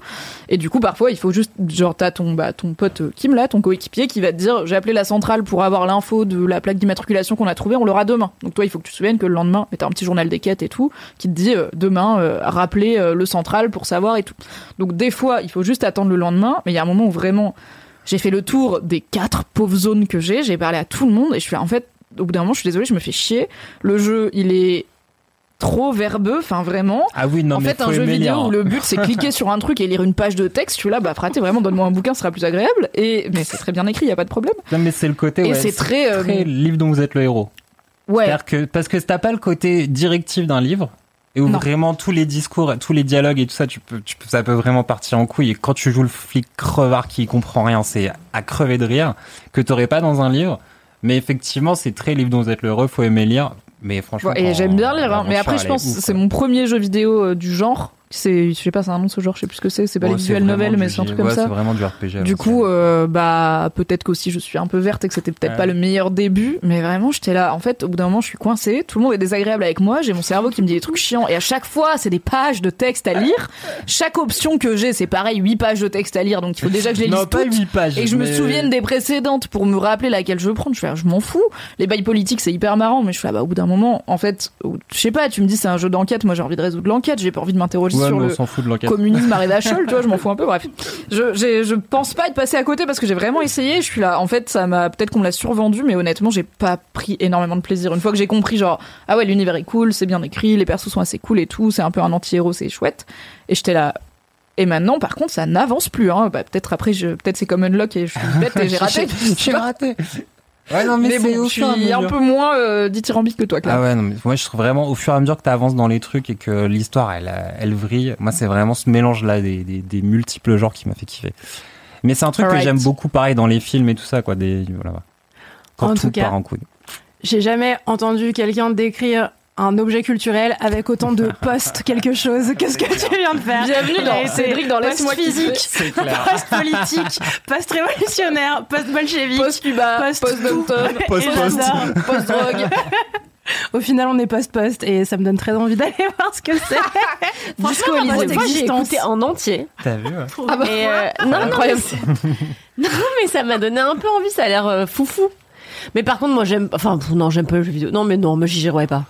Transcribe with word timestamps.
Et 0.49 0.57
du 0.57 0.71
coup, 0.71 0.81
parfois, 0.81 1.11
il 1.11 1.17
faut 1.17 1.33
juste, 1.33 1.53
genre, 1.69 1.95
t'as 1.95 2.11
ton, 2.11 2.35
bah, 2.35 2.53
ton 2.53 2.75
pote 2.75 3.01
euh, 3.01 3.13
Kim 3.15 3.35
là, 3.35 3.49
ton 3.49 3.61
coéquipier, 3.61 4.07
qui 4.07 4.21
va 4.21 4.33
te 4.33 4.37
dire, 4.39 4.67
j'ai 4.67 4.77
appelé 4.77 4.93
la 4.93 5.05
centrale 5.05 5.45
pour 5.45 5.63
avoir 5.63 5.87
l'info 5.87 6.25
de 6.25 6.45
la 6.45 6.61
plaque 6.61 6.79
d'immatriculation 6.79 7.37
qu'on 7.37 7.47
a 7.47 7.55
trouvée, 7.55 7.77
on 7.77 7.85
l'aura 7.85 8.05
demain. 8.05 8.31
Donc 8.43 8.54
toi, 8.55 8.65
il 8.65 8.71
faut 8.71 8.79
que 8.79 8.85
tu 8.85 8.93
te 8.93 8.97
souviennes 8.97 9.19
que 9.19 9.27
le 9.27 9.35
lendemain, 9.35 9.67
mais 9.71 9.79
t'as 9.79 9.87
un 9.87 9.91
petit 9.91 10.05
journal 10.05 10.29
des 10.29 10.39
quêtes 10.39 10.63
et 10.63 10.69
tout, 10.69 10.91
qui 11.19 11.29
te 11.29 11.35
dit, 11.35 11.55
euh, 11.55 11.69
demain, 11.75 12.19
euh, 12.21 12.39
rappeler 12.43 12.99
euh, 12.99 13.15
le 13.15 13.27
central 13.27 13.71
pour 13.71 13.87
savoir 13.87 14.17
et 14.17 14.23
tout. 14.23 14.35
Donc 14.79 14.97
des 14.97 15.11
fois, 15.11 15.43
il 15.43 15.51
faut 15.51 15.63
juste 15.63 15.85
attendre 15.85 16.11
le 16.11 16.17
lendemain, 16.17 16.57
mais 16.65 16.73
il 16.73 16.75
y 16.75 16.79
a 16.79 16.83
un 16.83 16.87
moment 16.87 17.07
où 17.07 17.11
vraiment, 17.11 17.55
j'ai 18.07 18.19
fait 18.19 18.31
le 18.31 18.43
tour 18.43 18.81
des 18.81 19.01
quatre 19.01 19.45
pauvres 19.45 19.77
zones 19.77 20.07
que 20.07 20.21
j'ai, 20.21 20.43
j'ai 20.43 20.57
parlé 20.57 20.79
à 20.79 20.85
tout 20.85 21.07
le 21.07 21.13
monde, 21.13 21.35
et 21.35 21.41
je 21.41 21.45
suis 21.45 21.57
en 21.57 21.67
fait, 21.67 21.89
au 22.19 22.25
bout 22.25 22.33
d'un 22.33 22.41
moment, 22.41 22.53
je 22.55 22.61
suis 22.61 22.69
désolée, 22.69 22.85
je 22.87 22.95
me 22.95 23.01
fais 23.01 23.13
chier. 23.13 23.49
Le 23.83 23.99
jeu, 23.99 24.31
il 24.33 24.53
est 24.53 24.87
trop 25.59 25.93
verbeux, 25.93 26.39
enfin 26.39 26.63
vraiment. 26.63 27.07
Ah 27.15 27.27
oui, 27.27 27.43
non 27.45 27.57
en 27.57 27.61
mais 27.61 27.71
fait, 27.75 27.81
un 27.83 27.93
jeu 27.93 28.03
vidéo 28.03 28.35
lire. 28.35 28.47
où 28.47 28.51
le 28.51 28.65
but 28.65 28.83
c'est 28.83 28.97
cliquer 28.97 29.31
sur 29.31 29.49
un 29.51 29.59
truc 29.59 29.81
et 29.81 29.87
lire 29.87 30.03
une 30.03 30.13
page 30.13 30.35
de 30.35 30.47
texte, 30.49 30.77
je 30.77 30.81
suis 30.81 30.91
là, 30.91 31.01
bah 31.01 31.15
fraté, 31.15 31.41
vraiment, 31.41 31.61
donne-moi 31.61 31.87
un 31.87 31.91
bouquin, 31.91 32.13
ce 32.13 32.21
sera 32.21 32.31
plus 32.31 32.45
agréable. 32.45 32.91
Et 32.95 33.31
mais 33.33 33.45
c'est 33.45 33.57
très 33.57 33.73
bien 33.73 33.87
écrit, 33.87 34.07
y 34.07 34.11
a 34.11 34.17
pas 34.17 34.25
de 34.25 34.29
problème. 34.31 34.55
Non 34.73 34.79
mais 34.79 34.91
c'est 34.91 35.09
le 35.09 35.15
côté 35.15 35.43
Et 35.43 35.53
ouais, 35.53 35.55
c'est 35.55 35.73
très, 35.73 36.13
euh, 36.13 36.23
livre 36.45 36.77
dont 36.77 36.89
vous 36.89 37.01
êtes 37.01 37.15
le 37.15 37.23
héros. 37.23 37.51
Ouais. 38.09 38.35
Que 38.47 38.65
parce 38.65 38.89
que 38.89 38.97
t'as 38.99 39.19
pas 39.19 39.33
le 39.33 39.39
côté 39.39 39.87
directif 39.87 40.47
d'un 40.47 40.61
livre 40.61 40.91
et 41.37 41.41
où 41.41 41.49
Non. 41.49 41.59
vraiment 41.59 41.95
tous 41.95 42.11
les 42.13 42.27
discours, 42.27 42.73
tous 42.79 42.93
les 42.93 43.03
dialogues 43.03 43.41
et 43.41 43.47
tout 43.47 43.55
ça, 43.55 43.67
tu 43.67 43.81
peux, 43.81 44.01
tu 44.01 44.15
peux, 44.17 44.29
ça 44.29 44.43
peut 44.43 44.53
vraiment 44.53 44.85
partir 44.85 45.19
en 45.19 45.27
couille. 45.27 45.51
Et 45.51 45.55
quand 45.55 45.75
tu 45.75 45.91
joues 45.91 46.03
le 46.03 46.09
flic 46.09 46.47
crevard 46.57 47.09
qui 47.09 47.27
comprend 47.27 47.65
rien, 47.65 47.83
c'est 47.83 48.13
à 48.33 48.43
crever 48.43 48.79
de 48.79 48.85
rire 48.87 49.15
que 49.53 49.61
t'aurais 49.61 49.87
pas 49.89 50.01
dans 50.01 50.21
un 50.21 50.29
livre. 50.29 50.61
Mais 51.03 51.17
effectivement, 51.17 51.75
c'est 51.75 51.93
très 51.93 52.15
livre 52.15 52.31
dont 52.31 52.41
vous 52.43 52.51
êtes 52.51 52.63
le 52.63 52.69
héros, 52.69 52.87
faut 52.89 53.03
aimer 53.03 53.27
lire. 53.27 53.55
Mais 53.83 54.01
franchement, 54.01 54.31
Ouais, 54.31 54.43
et 54.43 54.55
j'aime 54.55 54.77
bien 54.77 54.95
lire, 54.95 55.13
hein. 55.13 55.27
mais 55.29 55.37
après 55.37 55.59
je 55.59 55.67
pense 55.67 55.83
c'est 55.83 56.15
mon 56.15 56.29
premier 56.29 56.67
jeu 56.67 56.79
vidéo 56.79 57.23
euh, 57.23 57.35
du 57.35 57.53
genre 57.55 57.93
C'est, 58.11 58.51
je 58.51 58.55
sais 58.55 58.71
pas, 58.71 58.83
c'est 58.85 58.91
un 58.91 58.99
nom 58.99 59.07
de 59.07 59.11
ce 59.11 59.21
genre, 59.21 59.35
je 59.35 59.41
sais 59.41 59.47
plus 59.49 59.57
ce 59.57 59.61
que 59.61 59.69
c'est. 59.69 59.87
C'est 59.89 59.99
pas 59.99 60.07
les 60.07 60.13
Ouais, 60.13 60.19
visual 60.19 60.43
vraiment 60.45 60.57
novels, 60.59 60.77
mais 60.79 60.89
c'est 60.89 61.01
un 61.01 61.05
truc 61.05 61.17
comme 61.17 61.27
ouais, 61.27 61.35
ça. 61.35 61.43
C'est 61.45 61.49
vraiment 61.49 61.75
du 61.75 61.85
RPG. 61.85 62.23
Du 62.23 62.37
coup, 62.37 62.65
euh, 62.65 63.07
bah 63.09 63.71
peut-être 63.75 64.05
qu'aussi 64.05 64.31
je 64.31 64.39
suis 64.39 64.57
un 64.57 64.67
peu 64.69 64.79
verte 64.79 65.05
et 65.05 65.09
que 65.09 65.15
c'était 65.15 65.33
peut-être 65.33 65.53
Ouais. 65.53 65.57
pas 65.59 65.67
le 65.67 65.75
meilleur 65.75 66.11
début, 66.13 66.59
mais 66.63 66.81
vraiment 66.81 67.11
j'étais 67.11 67.35
là. 67.35 67.53
En 67.55 67.59
fait, 67.59 67.83
au 67.83 67.89
bout 67.89 67.97
d'un 67.97 68.05
moment, 68.05 68.21
je 68.21 68.29
suis 68.29 68.39
coincée. 68.39 68.85
Tout 68.87 68.99
le 68.99 69.05
monde 69.05 69.15
est 69.15 69.19
désagréable 69.19 69.65
avec 69.65 69.81
moi. 69.81 70.01
J'ai 70.03 70.13
mon 70.13 70.23
cerveau 70.23 70.51
qui 70.51 70.63
me 70.63 70.67
dit 70.67 70.75
des 70.75 70.81
trucs 70.81 70.97
chiants 70.97 71.27
et 71.27 71.35
à 71.35 71.41
chaque 71.41 71.65
fois, 71.65 71.97
c'est 71.97 72.11
des 72.11 72.21
pages 72.21 72.63
de 72.63 72.71
texte 72.71 73.09
à 73.09 73.15
lire. 73.15 73.51
Chaque 73.87 74.17
option 74.19 74.59
que 74.59 74.77
j'ai, 74.77 74.93
c'est 74.93 75.07
pareil, 75.09 75.39
8 75.39 75.57
pages 75.57 75.81
de 75.81 75.89
texte 75.89 76.17
à 76.17 76.23
lire. 76.23 76.41
Donc 76.41 76.57
il 76.59 76.63
faut 76.63 76.69
déjà 76.71 76.91
que 76.91 76.97
je 76.97 77.01
les 77.01 77.09
lise 77.09 77.17
non, 77.17 77.27
pas 77.27 77.43
toutes. 77.45 77.55
8 77.57 77.67
pages. 77.67 77.99
Et 77.99 78.05
que 78.05 78.11
je 78.11 78.17
me 78.17 78.27
souvienne 78.27 78.71
des 78.71 78.81
précédentes 78.81 79.49
pour 79.49 79.67
me 79.67 79.77
rappeler 79.77 80.09
laquelle 80.11 80.39
je 80.39 80.47
veux 80.47 80.55
prendre. 80.55 80.75
Je 80.77 80.81
fais, 80.81 80.89
ah, 80.89 80.95
je 80.95 81.05
m'en 81.05 81.19
fous. 81.21 81.43
Les 81.81 81.87
bails 81.89 82.03
politiques, 82.03 82.41
c'est 82.41 82.53
hyper 82.53 82.77
marrant, 82.77 83.03
mais 83.03 83.13
je 83.13 83.19
fais, 83.19 83.29
ah, 83.29 83.33
bah, 83.33 83.43
au 83.43 83.47
bout 83.47 83.55
d'un 83.55 83.67
moment, 83.67 84.05
en 84.07 84.19
fait, 84.19 84.53
je 84.93 84.99
sais 84.99 85.11
pas, 85.11 85.29
tu 85.29 85.43
me 85.43 85.47
dis, 85.47 85.57
c'est 85.57 85.69
un 85.69 85.79
jeu 85.79 85.91
d'enquête. 85.91 86.23
Moi, 86.25 86.35
j'ai 86.37 86.43
envie 86.43 86.57
de 86.57 86.63
résoudre 86.63 86.89
l'enquête. 86.89 87.19
J'ai 87.19 87.33
pas 87.33 87.41
envie 87.41 87.53
de 87.53 87.59
m'interroger 87.59 87.97
sur 88.07 88.17
on 88.17 88.21
le 88.21 88.31
s'en 88.31 88.47
fout 88.47 88.65
de 88.65 88.87
communisme 88.87 89.33
à 89.33 89.39
Redachol, 89.39 89.85
tu 89.87 89.93
vois, 89.93 90.03
je 90.03 90.09
m'en 90.09 90.19
fous 90.19 90.31
un 90.31 90.37
peu, 90.37 90.47
bref. 90.47 90.67
Je, 91.11 91.35
je 91.35 91.75
pense 91.75 92.15
pas 92.15 92.29
être 92.29 92.35
passé 92.35 92.57
à 92.57 92.63
côté 92.63 92.87
parce 92.87 93.01
que 93.01 93.07
j'ai 93.07 93.15
vraiment 93.15 93.43
essayé, 93.43 93.77
je 93.77 93.83
suis 93.83 94.01
là, 94.01 94.21
en 94.21 94.27
fait, 94.27 94.49
ça 94.49 94.67
m'a, 94.67 94.91
peut-être 94.91 95.11
qu'on 95.11 95.21
me 95.21 95.25
l'a 95.25 95.33
survendu, 95.33 95.83
mais 95.83 95.95
honnêtement, 95.97 96.31
j'ai 96.31 96.43
pas 96.43 96.79
pris 96.93 97.17
énormément 97.21 97.57
de 97.57 97.61
plaisir. 97.61 97.95
Une 97.95 98.01
fois 98.01 98.13
que 98.13 98.19
j'ai 98.19 98.27
compris, 98.27 98.57
genre, 98.57 98.79
ah 99.09 99.17
ouais, 99.17 99.25
l'univers 99.25 99.57
est 99.57 99.65
cool, 99.65 99.93
c'est 99.93 100.07
bien 100.07 100.23
écrit, 100.23 100.57
les 100.57 100.65
persos 100.65 100.89
sont 100.89 101.01
assez 101.01 101.19
cool 101.19 101.39
et 101.39 101.47
tout, 101.47 101.71
c'est 101.71 101.83
un 101.83 101.91
peu 101.91 102.01
un 102.01 102.13
anti-héros, 102.13 102.53
c'est 102.53 102.69
chouette. 102.69 103.07
Et 103.49 103.55
j'étais 103.55 103.75
là, 103.75 103.95
et 104.57 104.67
maintenant, 104.67 104.99
par 104.99 105.15
contre, 105.15 105.33
ça 105.33 105.47
n'avance 105.47 105.89
plus, 105.89 106.11
hein. 106.11 106.29
Bah, 106.33 106.45
peut-être 106.45 106.73
après, 106.73 106.93
je, 106.93 107.09
peut-être 107.09 107.37
c'est 107.37 107.47
comme 107.47 107.65
Unlock 107.65 107.97
et 107.97 108.07
je 108.07 108.13
suis 108.19 108.29
bête 108.41 108.57
et 108.57 108.69
j'ai 108.69 108.77
raté. 108.77 109.07
J'ai 109.37 109.53
raté. 109.53 109.97
Ouais, 110.71 110.85
non, 110.85 110.97
mais, 110.97 111.09
Mais 111.09 111.19
bon, 111.19 111.39
au 111.41 111.45
je 111.45 111.53
suis 111.53 111.93
un 111.93 112.05
peu 112.05 112.19
moins 112.19 112.57
euh, 112.57 112.89
dithyrambique 112.89 113.37
que 113.37 113.45
toi, 113.45 113.61
Claire. 113.61 113.77
Ah 113.77 113.83
ouais, 113.83 113.95
non, 113.95 114.03
mais 114.03 114.15
moi 114.25 114.35
je 114.35 114.45
trouve 114.45 114.61
vraiment 114.61 114.89
au 114.89 114.95
fur 114.95 115.13
et 115.13 115.17
à 115.17 115.21
mesure 115.21 115.37
que 115.37 115.43
tu 115.43 115.51
avances 115.51 115.75
dans 115.75 115.89
les 115.89 116.01
trucs 116.01 116.31
et 116.31 116.37
que 116.37 116.65
l'histoire 116.65 117.13
elle, 117.13 117.33
elle 117.59 117.75
vrille, 117.75 118.17
moi 118.19 118.33
c'est 118.33 118.47
vraiment 118.47 118.73
ce 118.75 118.89
mélange 118.89 119.23
là 119.25 119.41
des, 119.43 119.63
des, 119.63 119.83
des 119.83 120.03
multiples 120.03 120.57
genres 120.57 120.73
qui 120.73 120.89
m'a 120.89 120.95
fait 120.95 121.05
kiffer. 121.07 121.35
Mais 122.03 122.15
c'est 122.15 122.25
un 122.25 122.31
truc 122.31 122.49
que 122.49 122.61
j'aime 122.61 122.81
beaucoup 122.81 123.09
pareil 123.09 123.35
dans 123.35 123.47
les 123.47 123.61
films 123.61 123.89
et 123.91 123.95
tout 123.95 124.05
ça 124.05 124.23
quoi, 124.23 124.35
des 124.35 124.65
voilà. 124.75 125.03
Quand 125.77 125.91
En 125.91 125.95
tout 125.95 126.03
tout 126.03 126.11
cas, 126.11 126.23
part 126.23 126.35
en 126.35 126.43
couille. 126.43 126.61
J'ai 127.23 127.41
jamais 127.41 127.77
entendu 127.87 128.33
quelqu'un 128.33 128.71
décrire 128.71 129.33
un 129.57 129.79
objet 129.79 130.03
culturel 130.03 130.57
avec 130.61 130.91
autant 130.91 131.13
de 131.13 131.31
post 131.41 131.83
quelque 131.85 132.13
chose 132.13 132.55
que 132.59 132.69
ce 132.71 132.77
que 132.77 132.85
tu 132.87 133.17
viens 133.17 133.35
de 133.35 133.41
faire. 133.41 133.65
Bienvenue 133.65 134.05
dans 134.05 134.27
Cédric 134.27 134.67
dans 134.67 134.81
Laisse-moi 134.81 135.15
post-physique, 135.15 135.57
C'est 135.57 135.91
clair. 135.93 136.25
post-politique, 136.29 137.21
post-révolutionnaire, 137.47 138.65
post-bolchevique. 138.69 139.41
Post-Cuba, 139.41 140.01
Post- 140.09 140.21
post-Downton, 140.23 140.91
Et 141.01 141.05
Post-post. 141.05 141.61
j'adore. 141.61 142.05
post-drogue. 142.05 142.69
Au 143.75 143.81
final, 143.81 144.09
on 144.09 144.19
est 144.19 144.27
post-post 144.27 144.83
et 144.85 145.05
ça 145.05 145.19
me 145.19 145.25
donne 145.25 145.37
très 145.37 145.53
envie 145.53 145.77
d'aller 145.77 145.93
voir 146.19 146.35
ce 146.35 146.41
que 146.43 146.53
c'est. 146.57 146.79
Disco 147.59 147.93
j'ai 148.49 148.65
écouté 148.65 149.01
en 149.03 149.21
entier. 149.23 149.69
T'as 149.85 149.97
vu 149.97 150.07
ouais. 150.07 150.25
Ah 150.49 150.57
bah, 150.57 150.65
Et 150.67 150.87
euh, 150.89 151.09
non, 151.27 151.47
non, 151.47 151.59
mais 151.61 151.75
non, 152.79 152.89
mais 153.23 153.29
ça 153.29 153.43
m'a 153.45 153.59
donné 153.59 153.81
un 153.81 153.97
peu 153.97 154.09
envie. 154.09 154.31
Ça 154.31 154.45
a 154.45 154.49
l'air 154.49 154.67
euh, 154.67 154.87
foufou. 154.87 155.29
Mais 155.95 156.03
par 156.03 156.19
contre, 156.19 156.33
moi, 156.33 156.45
j'aime. 156.45 156.71
Enfin, 156.73 156.99
non, 157.13 157.29
j'aime 157.29 157.47
pas 157.47 157.57
le 157.57 157.63
jeu 157.65 157.71
vidéo. 157.73 157.91
Non, 157.91 158.05
mais 158.05 158.17
non, 158.17 158.35
moi, 158.37 158.47
j'y 158.47 158.63
jouerais 158.67 158.87
pas. 158.87 159.05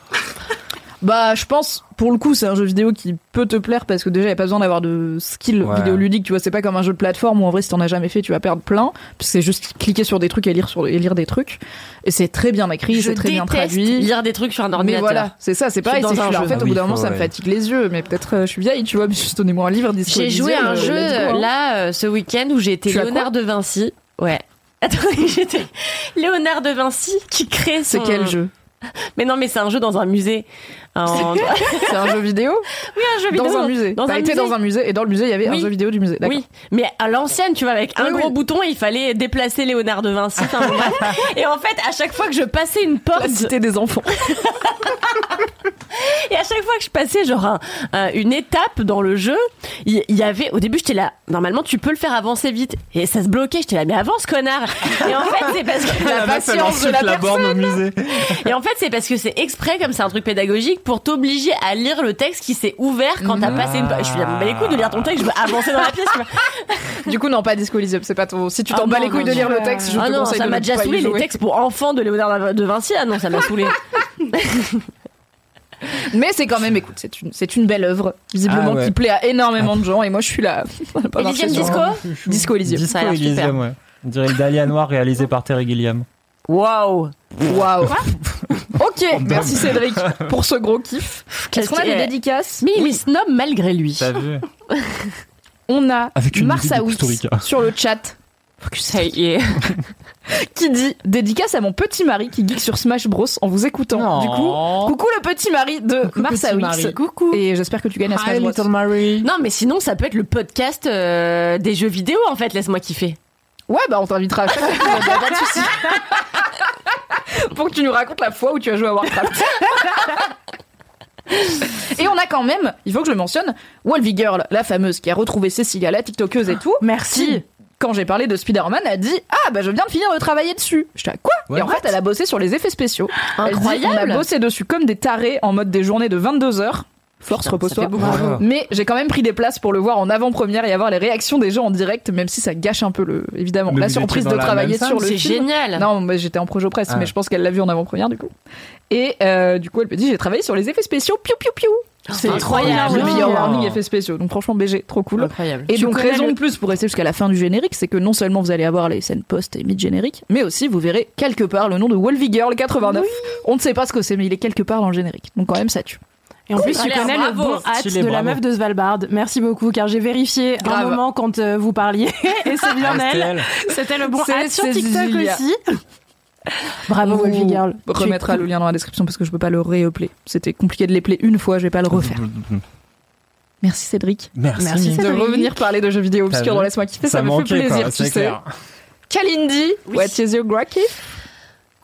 Bah, 1.05 1.35
je 1.35 1.45
pense, 1.45 1.85
pour 1.99 2.11
le 2.13 2.19
coup, 2.19 2.35
c'est 2.35 2.47
un 2.47 2.55
jeu 2.55 2.65
vidéo 2.65 2.93
qui 2.93 3.15
peut 3.33 3.45
te 3.47 3.57
plaire 3.57 3.85
parce 3.85 4.03
que 4.03 4.09
déjà, 4.09 4.25
il 4.25 4.29
n'y 4.29 4.33
a 4.33 4.37
pas 4.37 4.45
besoin 4.45 4.61
d'avoir 4.61 4.81
de 4.81 5.19
skill 5.21 5.63
Ouais. 5.63 5.77
vidéoludique, 5.77 6.25
tu 6.25 6.33
vois. 6.33 6.39
C'est 6.41 6.51
pas 6.51 6.63
comme 6.63 6.77
un 6.77 6.83
jeu 6.83 6.93
de 6.93 6.99
plateforme 6.99 7.43
où 7.43 7.45
en 7.47 7.51
vrai, 7.51 7.61
si 7.63 7.69
t'en 7.69 7.81
as 7.81 7.87
jamais 7.89 8.09
fait, 8.09 8.23
tu 8.23 8.33
vas 8.33 8.41
perdre 8.41 8.63
plein. 8.63 8.91
Parce 9.19 9.29
que 9.29 9.33
c'est 9.33 9.43
juste 9.43 9.75
cliquer 9.79 10.03
sur 10.03 10.19
des 10.19 10.29
trucs 10.31 10.47
et 10.47 10.55
lire, 10.55 10.69
sur, 10.69 10.87
et 10.89 10.99
lire 10.99 11.15
des 11.15 11.27
trucs. 11.27 11.59
Et 12.05 12.11
c'est 12.11 12.29
très 12.29 12.53
bien 12.53 12.71
écrit, 12.71 13.03
c'est 13.03 13.15
très 13.15 13.31
bien 13.31 13.45
traduit. 13.47 13.99
lire 14.01 14.23
des 14.23 14.33
trucs 14.33 14.53
sur 14.55 14.65
un 14.65 14.69
Mais 14.69 14.75
ordinateur. 14.77 15.01
voilà, 15.03 15.37
c'est 15.39 15.55
ça, 15.55 15.69
c'est 15.71 15.83
pareil. 15.83 16.03
dans 16.03 16.19
un 16.19 16.33
jeu. 16.33 16.39
En 16.39 16.47
fait, 16.47 16.57
Ah 16.59 16.63
au 16.63 16.67
bout 16.67 16.75
d'un 16.75 16.83
moment, 16.83 16.97
ça 16.97 17.11
me 17.11 17.17
fatigue 17.17 17.47
les 17.47 17.69
yeux. 17.71 17.89
Mais 17.91 18.03
peut-être, 18.03 18.35
euh, 18.35 18.41
je 18.47 18.53
suis 18.53 18.63
vieille, 18.63 18.83
tu 18.85 18.97
vois. 18.97 19.07
Mais 19.07 19.15
juste 19.15 19.37
donnez-moi 19.37 19.69
un 19.69 19.71
livre, 19.71 19.93
J'ai 20.07 20.31
joué 20.31 20.55
à 20.55 20.71
un 20.71 20.73
euh, 20.73 20.77
jeu 20.77 20.97
hein. 20.97 21.33
là 21.39 21.77
euh, 21.77 21.93
ce 21.93 22.07
week-end 22.07 22.49
où 22.51 22.59
j'ai 22.59 22.73
été 22.73 22.91
Léonard 22.93 23.31
de 23.31 23.41
Vinci. 23.41 23.93
Ouais. 24.19 24.39
Attendez, 24.81 25.29
j'étais 25.29 25.67
Léonard 26.17 26.63
de 26.63 26.71
Vinci 26.71 27.13
qui 27.31 27.47
crée 27.47 27.85
son. 27.85 27.85
C'est 27.85 28.03
quel 28.03 28.27
jeu? 28.27 28.49
Mais 29.17 29.25
non, 29.25 29.37
mais 29.39 29.49
c'est 29.49 29.61
un 29.61 29.71
jeu 29.71 29.81
dans 29.81 29.97
un 29.99 30.05
musée. 30.05 30.45
C'est 30.97 31.01
un 31.97 32.07
jeu 32.07 32.21
vidéo 32.21 32.53
Oui, 32.97 33.03
un 33.17 33.21
jeu 33.21 33.31
vidéo. 33.31 33.45
Dans 33.45 33.57
un 33.59 33.67
musée. 33.67 33.93
Dans 33.95 34.07
T'as 34.07 34.15
un 34.15 34.17
été 34.19 34.33
musée. 34.35 34.47
dans 34.49 34.53
un 34.55 34.59
musée 34.59 34.89
et 34.89 34.93
dans 34.93 35.03
le 35.03 35.09
musée, 35.09 35.25
il 35.25 35.31
y 35.31 35.33
avait 35.35 35.49
un 35.49 35.59
jeu 35.59 35.69
vidéo 35.69 35.91
du 35.91 35.99
musée. 35.99 36.17
D'accord. 36.21 36.37
Oui, 36.37 36.47
mais 36.71 36.85
à 36.99 37.09
l'ancienne, 37.09 37.53
tu 37.55 37.65
vois, 37.65 37.73
avec 37.73 37.99
un 37.99 38.07
Oui, 38.07 38.13
gros 38.21 38.29
oui. 38.29 38.33
bouton, 38.35 38.61
il 38.63 38.77
fallait 38.77 39.13
déplacer 39.15 39.65
Léonard 39.65 40.03
de 40.03 40.11
Vinci. 40.11 40.43
et 41.37 41.47
en 41.47 41.59
fait, 41.59 41.77
à 41.89 41.93
chaque 41.93 42.13
fois 42.13 42.27
que 42.29 42.33
je 42.35 42.45
passais 42.45 42.83
une 42.85 43.01
porte, 43.01 43.23
La 43.23 43.29
cité 43.29 43.59
des 43.61 43.77
enfants. 43.77 44.03
et 46.31 46.37
à 46.37 46.43
chaque 46.45 46.63
fois 46.63 46.75
que 46.79 46.85
je 46.85 46.91
passais 46.91 47.25
genre 47.25 47.45
un- 47.45 47.59
un- 47.93 48.11
une 48.13 48.33
étape 48.33 48.81
dans 48.81 49.01
le 49.01 49.17
jeu, 49.17 49.37
il 49.87 50.03
y, 50.09 50.23
avait, 50.23 50.51
au 50.53 50.61
début, 50.61 50.79
j'étais 50.79 50.95
là. 50.95 51.13
Normalement, 51.29 51.63
tu 51.63 51.79
peux 51.79 51.91
le 51.91 51.97
faire 51.97 52.13
avancer 52.13 52.51
vite, 52.53 52.77
et 52.95 53.07
ça 53.07 53.23
se 53.23 53.29
bloquait. 53.29 53.59
J'étais 53.59 53.77
là, 53.77 53.85
mais 53.85 53.95
avance, 53.95 54.27
connard. 54.27 54.65
Et 55.09 55.15
en 55.15 55.23
fait, 55.23 55.45
c'est 55.55 55.65
parce 55.65 55.85
que 55.85 56.05
La 56.05 56.21
elle 56.23 56.27
patience 56.27 56.83
de 56.83 56.91
la 56.91 57.03
la 57.03 57.17
borne 57.17 57.45
au 57.45 57.55
musée. 57.55 57.91
Et 58.47 58.53
en 58.53 58.61
fait, 58.63 58.71
c'est 58.77 58.91
parce 58.91 59.09
que 59.09 59.17
c'est 59.17 59.35
exprès, 59.39 59.79
comme 59.79 59.93
c'est 59.93 60.03
un 60.03 60.09
truc 60.09 60.25
pédagogique, 60.25 60.83
pour 60.85 61.03
t'obliger 61.03 61.51
à 61.67 61.75
lire 61.75 62.03
le 62.03 62.13
texte 62.15 62.45
qui 62.45 62.53
s'est 62.55 62.75
ouvert 62.79 63.15
quand 63.27 63.41
t'as 63.41 63.51
passé 63.51 63.79
une. 63.79 63.89
pa- 63.89 63.99
Je 64.03 64.05
suis 64.05 64.19
là, 64.19 64.27
bah 64.39 64.45
les 64.45 64.55
couilles 64.55 64.69
de 64.69 64.77
lire 64.77 64.91
ton 64.91 65.03
texte, 65.03 65.21
je 65.21 65.25
veux 65.25 65.33
avancer 65.43 65.73
dans 65.73 65.81
la 65.81 65.91
pièce. 65.91 66.07
Du 67.07 67.19
coup, 67.19 67.29
non, 67.29 67.43
pas 67.43 67.55
Disco 67.57 67.79
Elysium, 67.79 68.03
c'est 68.03 68.15
pas 68.15 68.27
ton. 68.27 68.49
Si 68.49 68.65
tu 68.65 68.73
t'en 68.73 68.85
Ah 68.85 68.87
bats 68.87 68.99
non, 68.99 69.05
les 69.05 69.11
couilles 69.11 69.25
non, 69.25 69.31
de 69.31 69.33
lire 69.37 69.49
le 69.51 69.59
texte, 69.65 69.91
je 69.93 69.99
ah 69.99 70.07
te 70.07 70.13
non, 70.13 70.21
conseille 70.21 70.39
ça 70.39 70.47
m'a 70.47 70.61
déjà 70.61 70.77
saoulé 70.79 71.01
les 71.03 71.13
textes 71.13 71.39
pour 71.39 71.55
enfants 71.57 71.93
de 71.93 72.01
Léonard 72.03 72.55
de 72.55 72.65
Vinci. 72.65 72.95
Ah 72.99 73.05
non, 73.05 73.19
ça 73.19 73.29
m'a 73.31 73.41
saoulé. 73.43 73.67
Mais 76.15 76.29
c'est 76.33 76.47
quand 76.47 76.61
même, 76.61 76.77
écoute, 76.77 76.95
c'est 76.97 77.21
une, 77.21 77.33
c'est 77.33 77.57
une 77.57 77.67
belle 77.67 77.85
œuvre, 77.85 78.15
visiblement, 78.33 78.71
Ah 78.73 78.75
ouais. 78.77 78.85
qui 78.87 78.91
plaît 78.93 79.11
à 79.11 79.25
énormément 79.27 79.77
de 79.77 79.85
gens, 79.85 80.03
et 80.03 80.09
moi 80.09 80.21
je 80.23 80.29
suis 80.29 80.41
là. 80.43 80.65
Elysium 81.19 81.51
Disco 81.51 81.79
Disco 82.27 82.57
Elysium. 82.57 82.81
Disco 82.81 82.93
Ça 82.93 83.01
a 83.01 83.03
l'air 83.05 83.13
super. 83.13 83.27
Elysium, 83.27 83.61
ouais. 83.61 83.73
On 84.07 84.09
dirait 84.09 84.29
le 84.29 84.35
Dahlia 84.35 84.65
Noir 84.67 84.89
réalisé 84.89 85.27
par 85.27 85.45
Terry 85.45 85.67
Gilliam. 85.67 86.05
Waouh. 86.49 87.11
Waouh. 87.55 87.87
Ok, 88.97 89.21
merci 89.29 89.57
Cédric 89.57 89.95
pour 90.29 90.45
ce 90.45 90.55
gros 90.57 90.79
kiff. 90.79 91.25
Est-ce 91.57 91.69
qu'on 91.69 91.77
a 91.77 91.85
des 91.85 91.97
dédicaces 91.97 92.63
Mais 92.65 92.73
il 92.77 92.87
est 92.87 92.93
snob 92.93 93.17
malgré 93.29 93.73
lui. 93.75 93.97
T'as 93.99 94.13
vu 94.13 94.39
On 95.69 95.89
a 95.91 96.11
Avec 96.15 96.37
une 96.37 96.47
Marsa 96.47 96.81
musique 96.83 97.01
de 97.01 97.07
Wix 97.07 97.21
Costa 97.23 97.29
Rica. 97.37 97.41
sur 97.47 97.61
le 97.61 97.73
chat 97.75 98.17
Ça 98.75 99.03
y 99.03 99.25
est. 99.33 99.39
qui 100.55 100.69
dit 100.71 100.95
dédicace 101.05 101.55
à 101.55 101.61
mon 101.61 101.73
petit 101.73 102.05
mari 102.05 102.29
qui 102.31 102.47
geek 102.47 102.61
sur 102.61 102.77
Smash 102.79 103.07
Bros 103.07 103.27
en 103.41 103.49
vous 103.49 103.67
écoutant. 103.67 103.99
Non. 103.99 104.21
Du 104.21 104.29
coup, 104.29 104.93
coucou 104.93 105.07
le 105.17 105.23
petit 105.23 105.51
mari 105.51 105.81
de 105.81 106.03
Marsa 106.17 106.49
petit 106.49 106.57
Wix. 106.57 106.63
mari. 106.63 106.95
Coucou. 106.95 107.33
Et 107.35 107.57
j'espère 107.57 107.81
que 107.83 107.89
tu 107.89 107.99
gagnes 107.99 108.13
à 108.13 108.19
Smash 108.19 108.37
Hi, 108.37 108.41
Bros. 108.41 108.49
little 108.51 108.69
Mary. 108.69 109.23
Non, 109.23 109.35
mais 109.41 109.51
sinon, 109.51 109.81
ça 109.81 109.97
peut 109.97 110.05
être 110.07 110.15
le 110.15 110.25
podcast 110.25 110.87
euh, 110.87 111.57
des 111.59 111.75
jeux 111.75 111.89
vidéo, 111.89 112.19
en 112.31 112.37
fait. 112.37 112.53
Laisse-moi 112.53 112.81
kiffer. 112.81 113.17
Ouais, 113.67 113.79
bah 113.89 113.99
on 114.01 114.07
t'invitera 114.07 114.43
à 114.43 114.49
chaque 114.49 114.63
a 114.63 115.19
pas 115.19 115.31
de 115.31 115.37
souci. 115.37 115.61
Pour 117.57 117.69
que 117.69 117.75
tu 117.75 117.83
nous 117.83 117.93
racontes 117.93 118.21
la 118.21 118.31
fois 118.31 118.53
où 118.53 118.59
tu 118.59 118.71
as 118.71 118.77
joué 118.77 118.89
à 118.89 118.95
Warcraft. 118.95 119.43
Et 121.99 122.07
on 122.07 122.17
a 122.19 122.27
quand 122.29 122.43
même, 122.43 122.75
il 122.85 122.93
faut 122.93 123.01
que 123.01 123.07
je 123.07 123.11
le 123.13 123.17
mentionne, 123.17 123.55
Wolvie 123.85 124.15
Girl, 124.17 124.45
la 124.51 124.63
fameuse 124.63 125.01
qui 125.01 125.11
a 125.11 125.15
retrouvé 125.15 125.49
Cécilia, 125.49 125.91
la 125.91 126.03
TikTokeuse 126.03 126.51
et 126.51 126.57
tout. 126.57 126.75
Merci. 126.83 127.27
qui, 127.27 127.43
quand 127.79 127.95
j'ai 127.95 128.05
parlé 128.05 128.27
de 128.27 128.37
Spider-Man, 128.37 128.83
a 128.85 128.97
dit 128.99 129.21
Ah, 129.31 129.51
bah 129.51 129.63
je 129.63 129.71
viens 129.71 129.85
de 129.87 129.91
finir 129.91 130.13
de 130.13 130.19
travailler 130.19 130.53
dessus. 130.55 130.87
Je 130.95 131.09
à 131.11 131.15
quoi? 131.17 131.33
Ouais, 131.49 131.59
Et 131.59 131.63
en 131.63 131.67
what 131.67 131.77
fait, 131.77 131.89
elle 131.89 131.95
a 131.95 132.01
bossé 132.03 132.27
sur 132.27 132.39
les 132.39 132.55
effets 132.55 132.69
spéciaux. 132.71 133.09
Elle 133.39 133.45
dit, 133.47 133.51
Incroyable. 133.57 133.87
on 134.09 134.13
a 134.13 134.17
bossé 134.17 134.39
dessus 134.39 134.65
comme 134.67 134.85
des 134.85 134.97
tarés 134.97 135.39
en 135.43 135.53
mode 135.55 135.71
des 135.71 135.83
journées 135.83 136.11
de 136.11 136.17
22 136.17 136.61
heures. 136.61 136.85
Force, 137.25 137.49
repose-toi. 137.49 137.89
Mais 138.41 138.67
j'ai 138.71 138.85
quand 138.85 138.95
même 138.95 139.09
pris 139.09 139.23
des 139.23 139.33
places 139.33 139.59
pour 139.59 139.73
le 139.73 139.79
voir 139.79 139.99
en 139.99 140.11
avant-première 140.11 140.65
et 140.65 140.73
avoir 140.73 140.91
les 140.91 140.99
réactions 140.99 141.39
des 141.39 141.51
gens 141.51 141.65
en 141.65 141.71
direct, 141.71 142.11
même 142.11 142.29
si 142.29 142.41
ça 142.41 142.55
gâche 142.55 142.83
un 142.83 142.93
peu 142.93 143.03
le, 143.05 143.25
évidemment, 143.35 143.73
Mais 143.73 143.81
la 143.81 143.89
surprise 143.89 144.25
de 144.25 144.37
travailler 144.37 144.77
sur 144.79 145.01
le 145.01 145.07
C'est 145.07 145.17
film. 145.17 145.35
génial. 145.49 145.81
Non, 145.81 146.01
moi 146.01 146.17
j'étais 146.17 146.39
en 146.39 146.47
projet 146.47 146.69
presse, 146.69 146.89
Ah. 146.93 146.97
mais 146.99 147.07
je 147.07 147.13
pense 147.13 147.29
qu'elle 147.29 147.43
l'a 147.43 147.51
vu 147.51 147.61
en 147.61 147.69
avant-première 147.69 148.09
du 148.09 148.17
coup. 148.19 148.29
Et 148.91 149.15
euh, 149.23 149.59
du 149.59 149.71
coup, 149.71 149.81
elle 149.81 149.89
me 149.91 149.97
dit 149.97 150.09
j'ai 150.09 150.19
travaillé 150.19 150.43
sur 150.43 150.55
les 150.55 150.69
effets 150.69 150.83
spéciaux, 150.83 151.17
piou 151.23 151.35
piou 151.39 151.51
piou. 151.55 151.71
C'est 152.11 152.29
incroyable. 152.29 152.97
Le 152.99 153.25
Oh. 153.25 153.31
warning 153.31 153.67
effets 153.67 153.81
spéciaux. 153.81 154.19
Donc 154.19 154.29
franchement, 154.29 154.55
BG, 154.55 154.85
trop 154.87 155.03
cool. 155.03 155.23
Incroyable. 155.25 155.65
Et 155.71 155.77
Tu 155.77 155.85
donc 155.85 155.99
raison 155.99 156.27
le- 156.27 156.33
de 156.33 156.37
plus 156.37 156.59
pour 156.59 156.69
rester 156.69 156.87
jusqu'à 156.87 157.03
la 157.05 157.15
fin 157.15 157.31
du 157.31 157.37
générique, 157.37 157.75
c'est 157.75 157.89
que 157.89 157.97
non 157.97 158.13
seulement 158.13 158.43
vous 158.43 158.51
allez 158.51 158.65
avoir 158.65 158.91
les 158.91 159.01
scènes 159.01 159.23
post 159.23 159.57
et 159.57 159.65
mid-générique, 159.65 160.23
mais 160.29 160.43
aussi 160.43 160.69
vous 160.69 160.79
verrez 160.81 161.09
quelque 161.17 161.45
part 161.45 161.71
le 161.71 161.79
nom 161.79 161.89
de 161.89 161.95
Wolvie 161.97 162.31
Girl 162.31 162.55
89. 162.55 163.07
On 163.47 163.55
ne 163.55 163.61
sait 163.61 163.73
pas 163.73 163.87
ce 163.87 163.95
que 163.95 164.03
c'est, 164.03 164.19
mais 164.19 164.27
il 164.27 164.33
est 164.35 164.37
quelque 164.37 164.63
part 164.63 164.83
dans 164.83 164.89
le 164.89 164.93
générique. 164.95 165.31
Donc 165.35 165.47
quand 165.47 165.57
même 165.57 165.71
ça 165.71 165.83
tue. 165.83 165.99
Et 166.49 166.55
en 166.55 166.59
plus, 166.59 166.73
tu 166.73 166.91
connais 166.91 167.17
le 167.17 167.33
bon 167.33 167.59
hâte 167.65 167.87
de 167.87 168.07
la 168.07 168.23
meuf 168.23 168.41
de 168.41 168.53
Svalbard. 168.53 168.99
Merci 169.11 169.41
beaucoup, 169.41 169.71
car 169.71 169.89
j'ai 169.89 170.01
vérifié 170.01 170.59
Grave. 170.63 170.87
un 170.87 170.91
moment 170.91 171.13
quand 171.13 171.39
euh, 171.39 171.57
vous 171.57 171.73
parliez, 171.73 172.09
et 172.45 172.57
c'est 172.57 172.75
bien 172.75 172.93
Ah, 172.99 172.99
c'était 173.01 173.19
elle. 173.19 173.43
C'était 173.71 173.99
le 173.99 174.09
bon 174.09 174.21
hâte 174.29 174.51
sur 174.51 174.65
TikTok 174.65 174.93
Cécilia. 174.93 175.35
aussi. 175.35 175.55
Bravo, 176.91 177.17
Wolfie 177.17 177.49
Girl. 177.49 177.75
Remettra 177.87 178.35
cool. 178.35 178.43
le 178.43 178.49
lien 178.49 178.59
dans 178.59 178.67
la 178.67 178.73
description 178.73 179.07
parce 179.07 179.17
que 179.17 179.25
je 179.25 179.31
peux 179.31 179.39
pas 179.39 179.49
le 179.49 179.63
réappeler. 179.63 180.11
C'était 180.27 180.53
compliqué 180.53 180.87
de 180.87 180.93
les 180.93 181.01
player 181.01 181.25
une 181.25 181.39
fois, 181.39 181.57
je 181.59 181.63
vais 181.63 181.71
pas 181.71 181.81
le 181.81 181.89
refaire. 181.89 182.19
Merci 183.63 183.87
Cédric. 183.87 184.31
Merci. 184.37 184.65
Merci, 184.65 184.97
De 184.99 185.07
revenir 185.09 185.55
parler 185.55 185.81
de 185.81 185.89
jeux 185.89 186.03
vidéo 186.03 186.27
obscurs 186.27 186.55
dans 186.55 186.61
Laisse-moi 186.61 186.85
kiffer, 186.85 187.07
ça, 187.07 187.19
Ça 187.19 187.23
me 187.23 187.31
fait 187.39 187.45
plaisir, 187.45 187.81
quoi, 187.81 187.91
tu 187.91 188.05
sais. 188.05 188.11
clair. 188.11 188.43
Kalindi, 189.09 189.73
what 189.95 190.05
is 190.19 190.35
your 190.35 190.45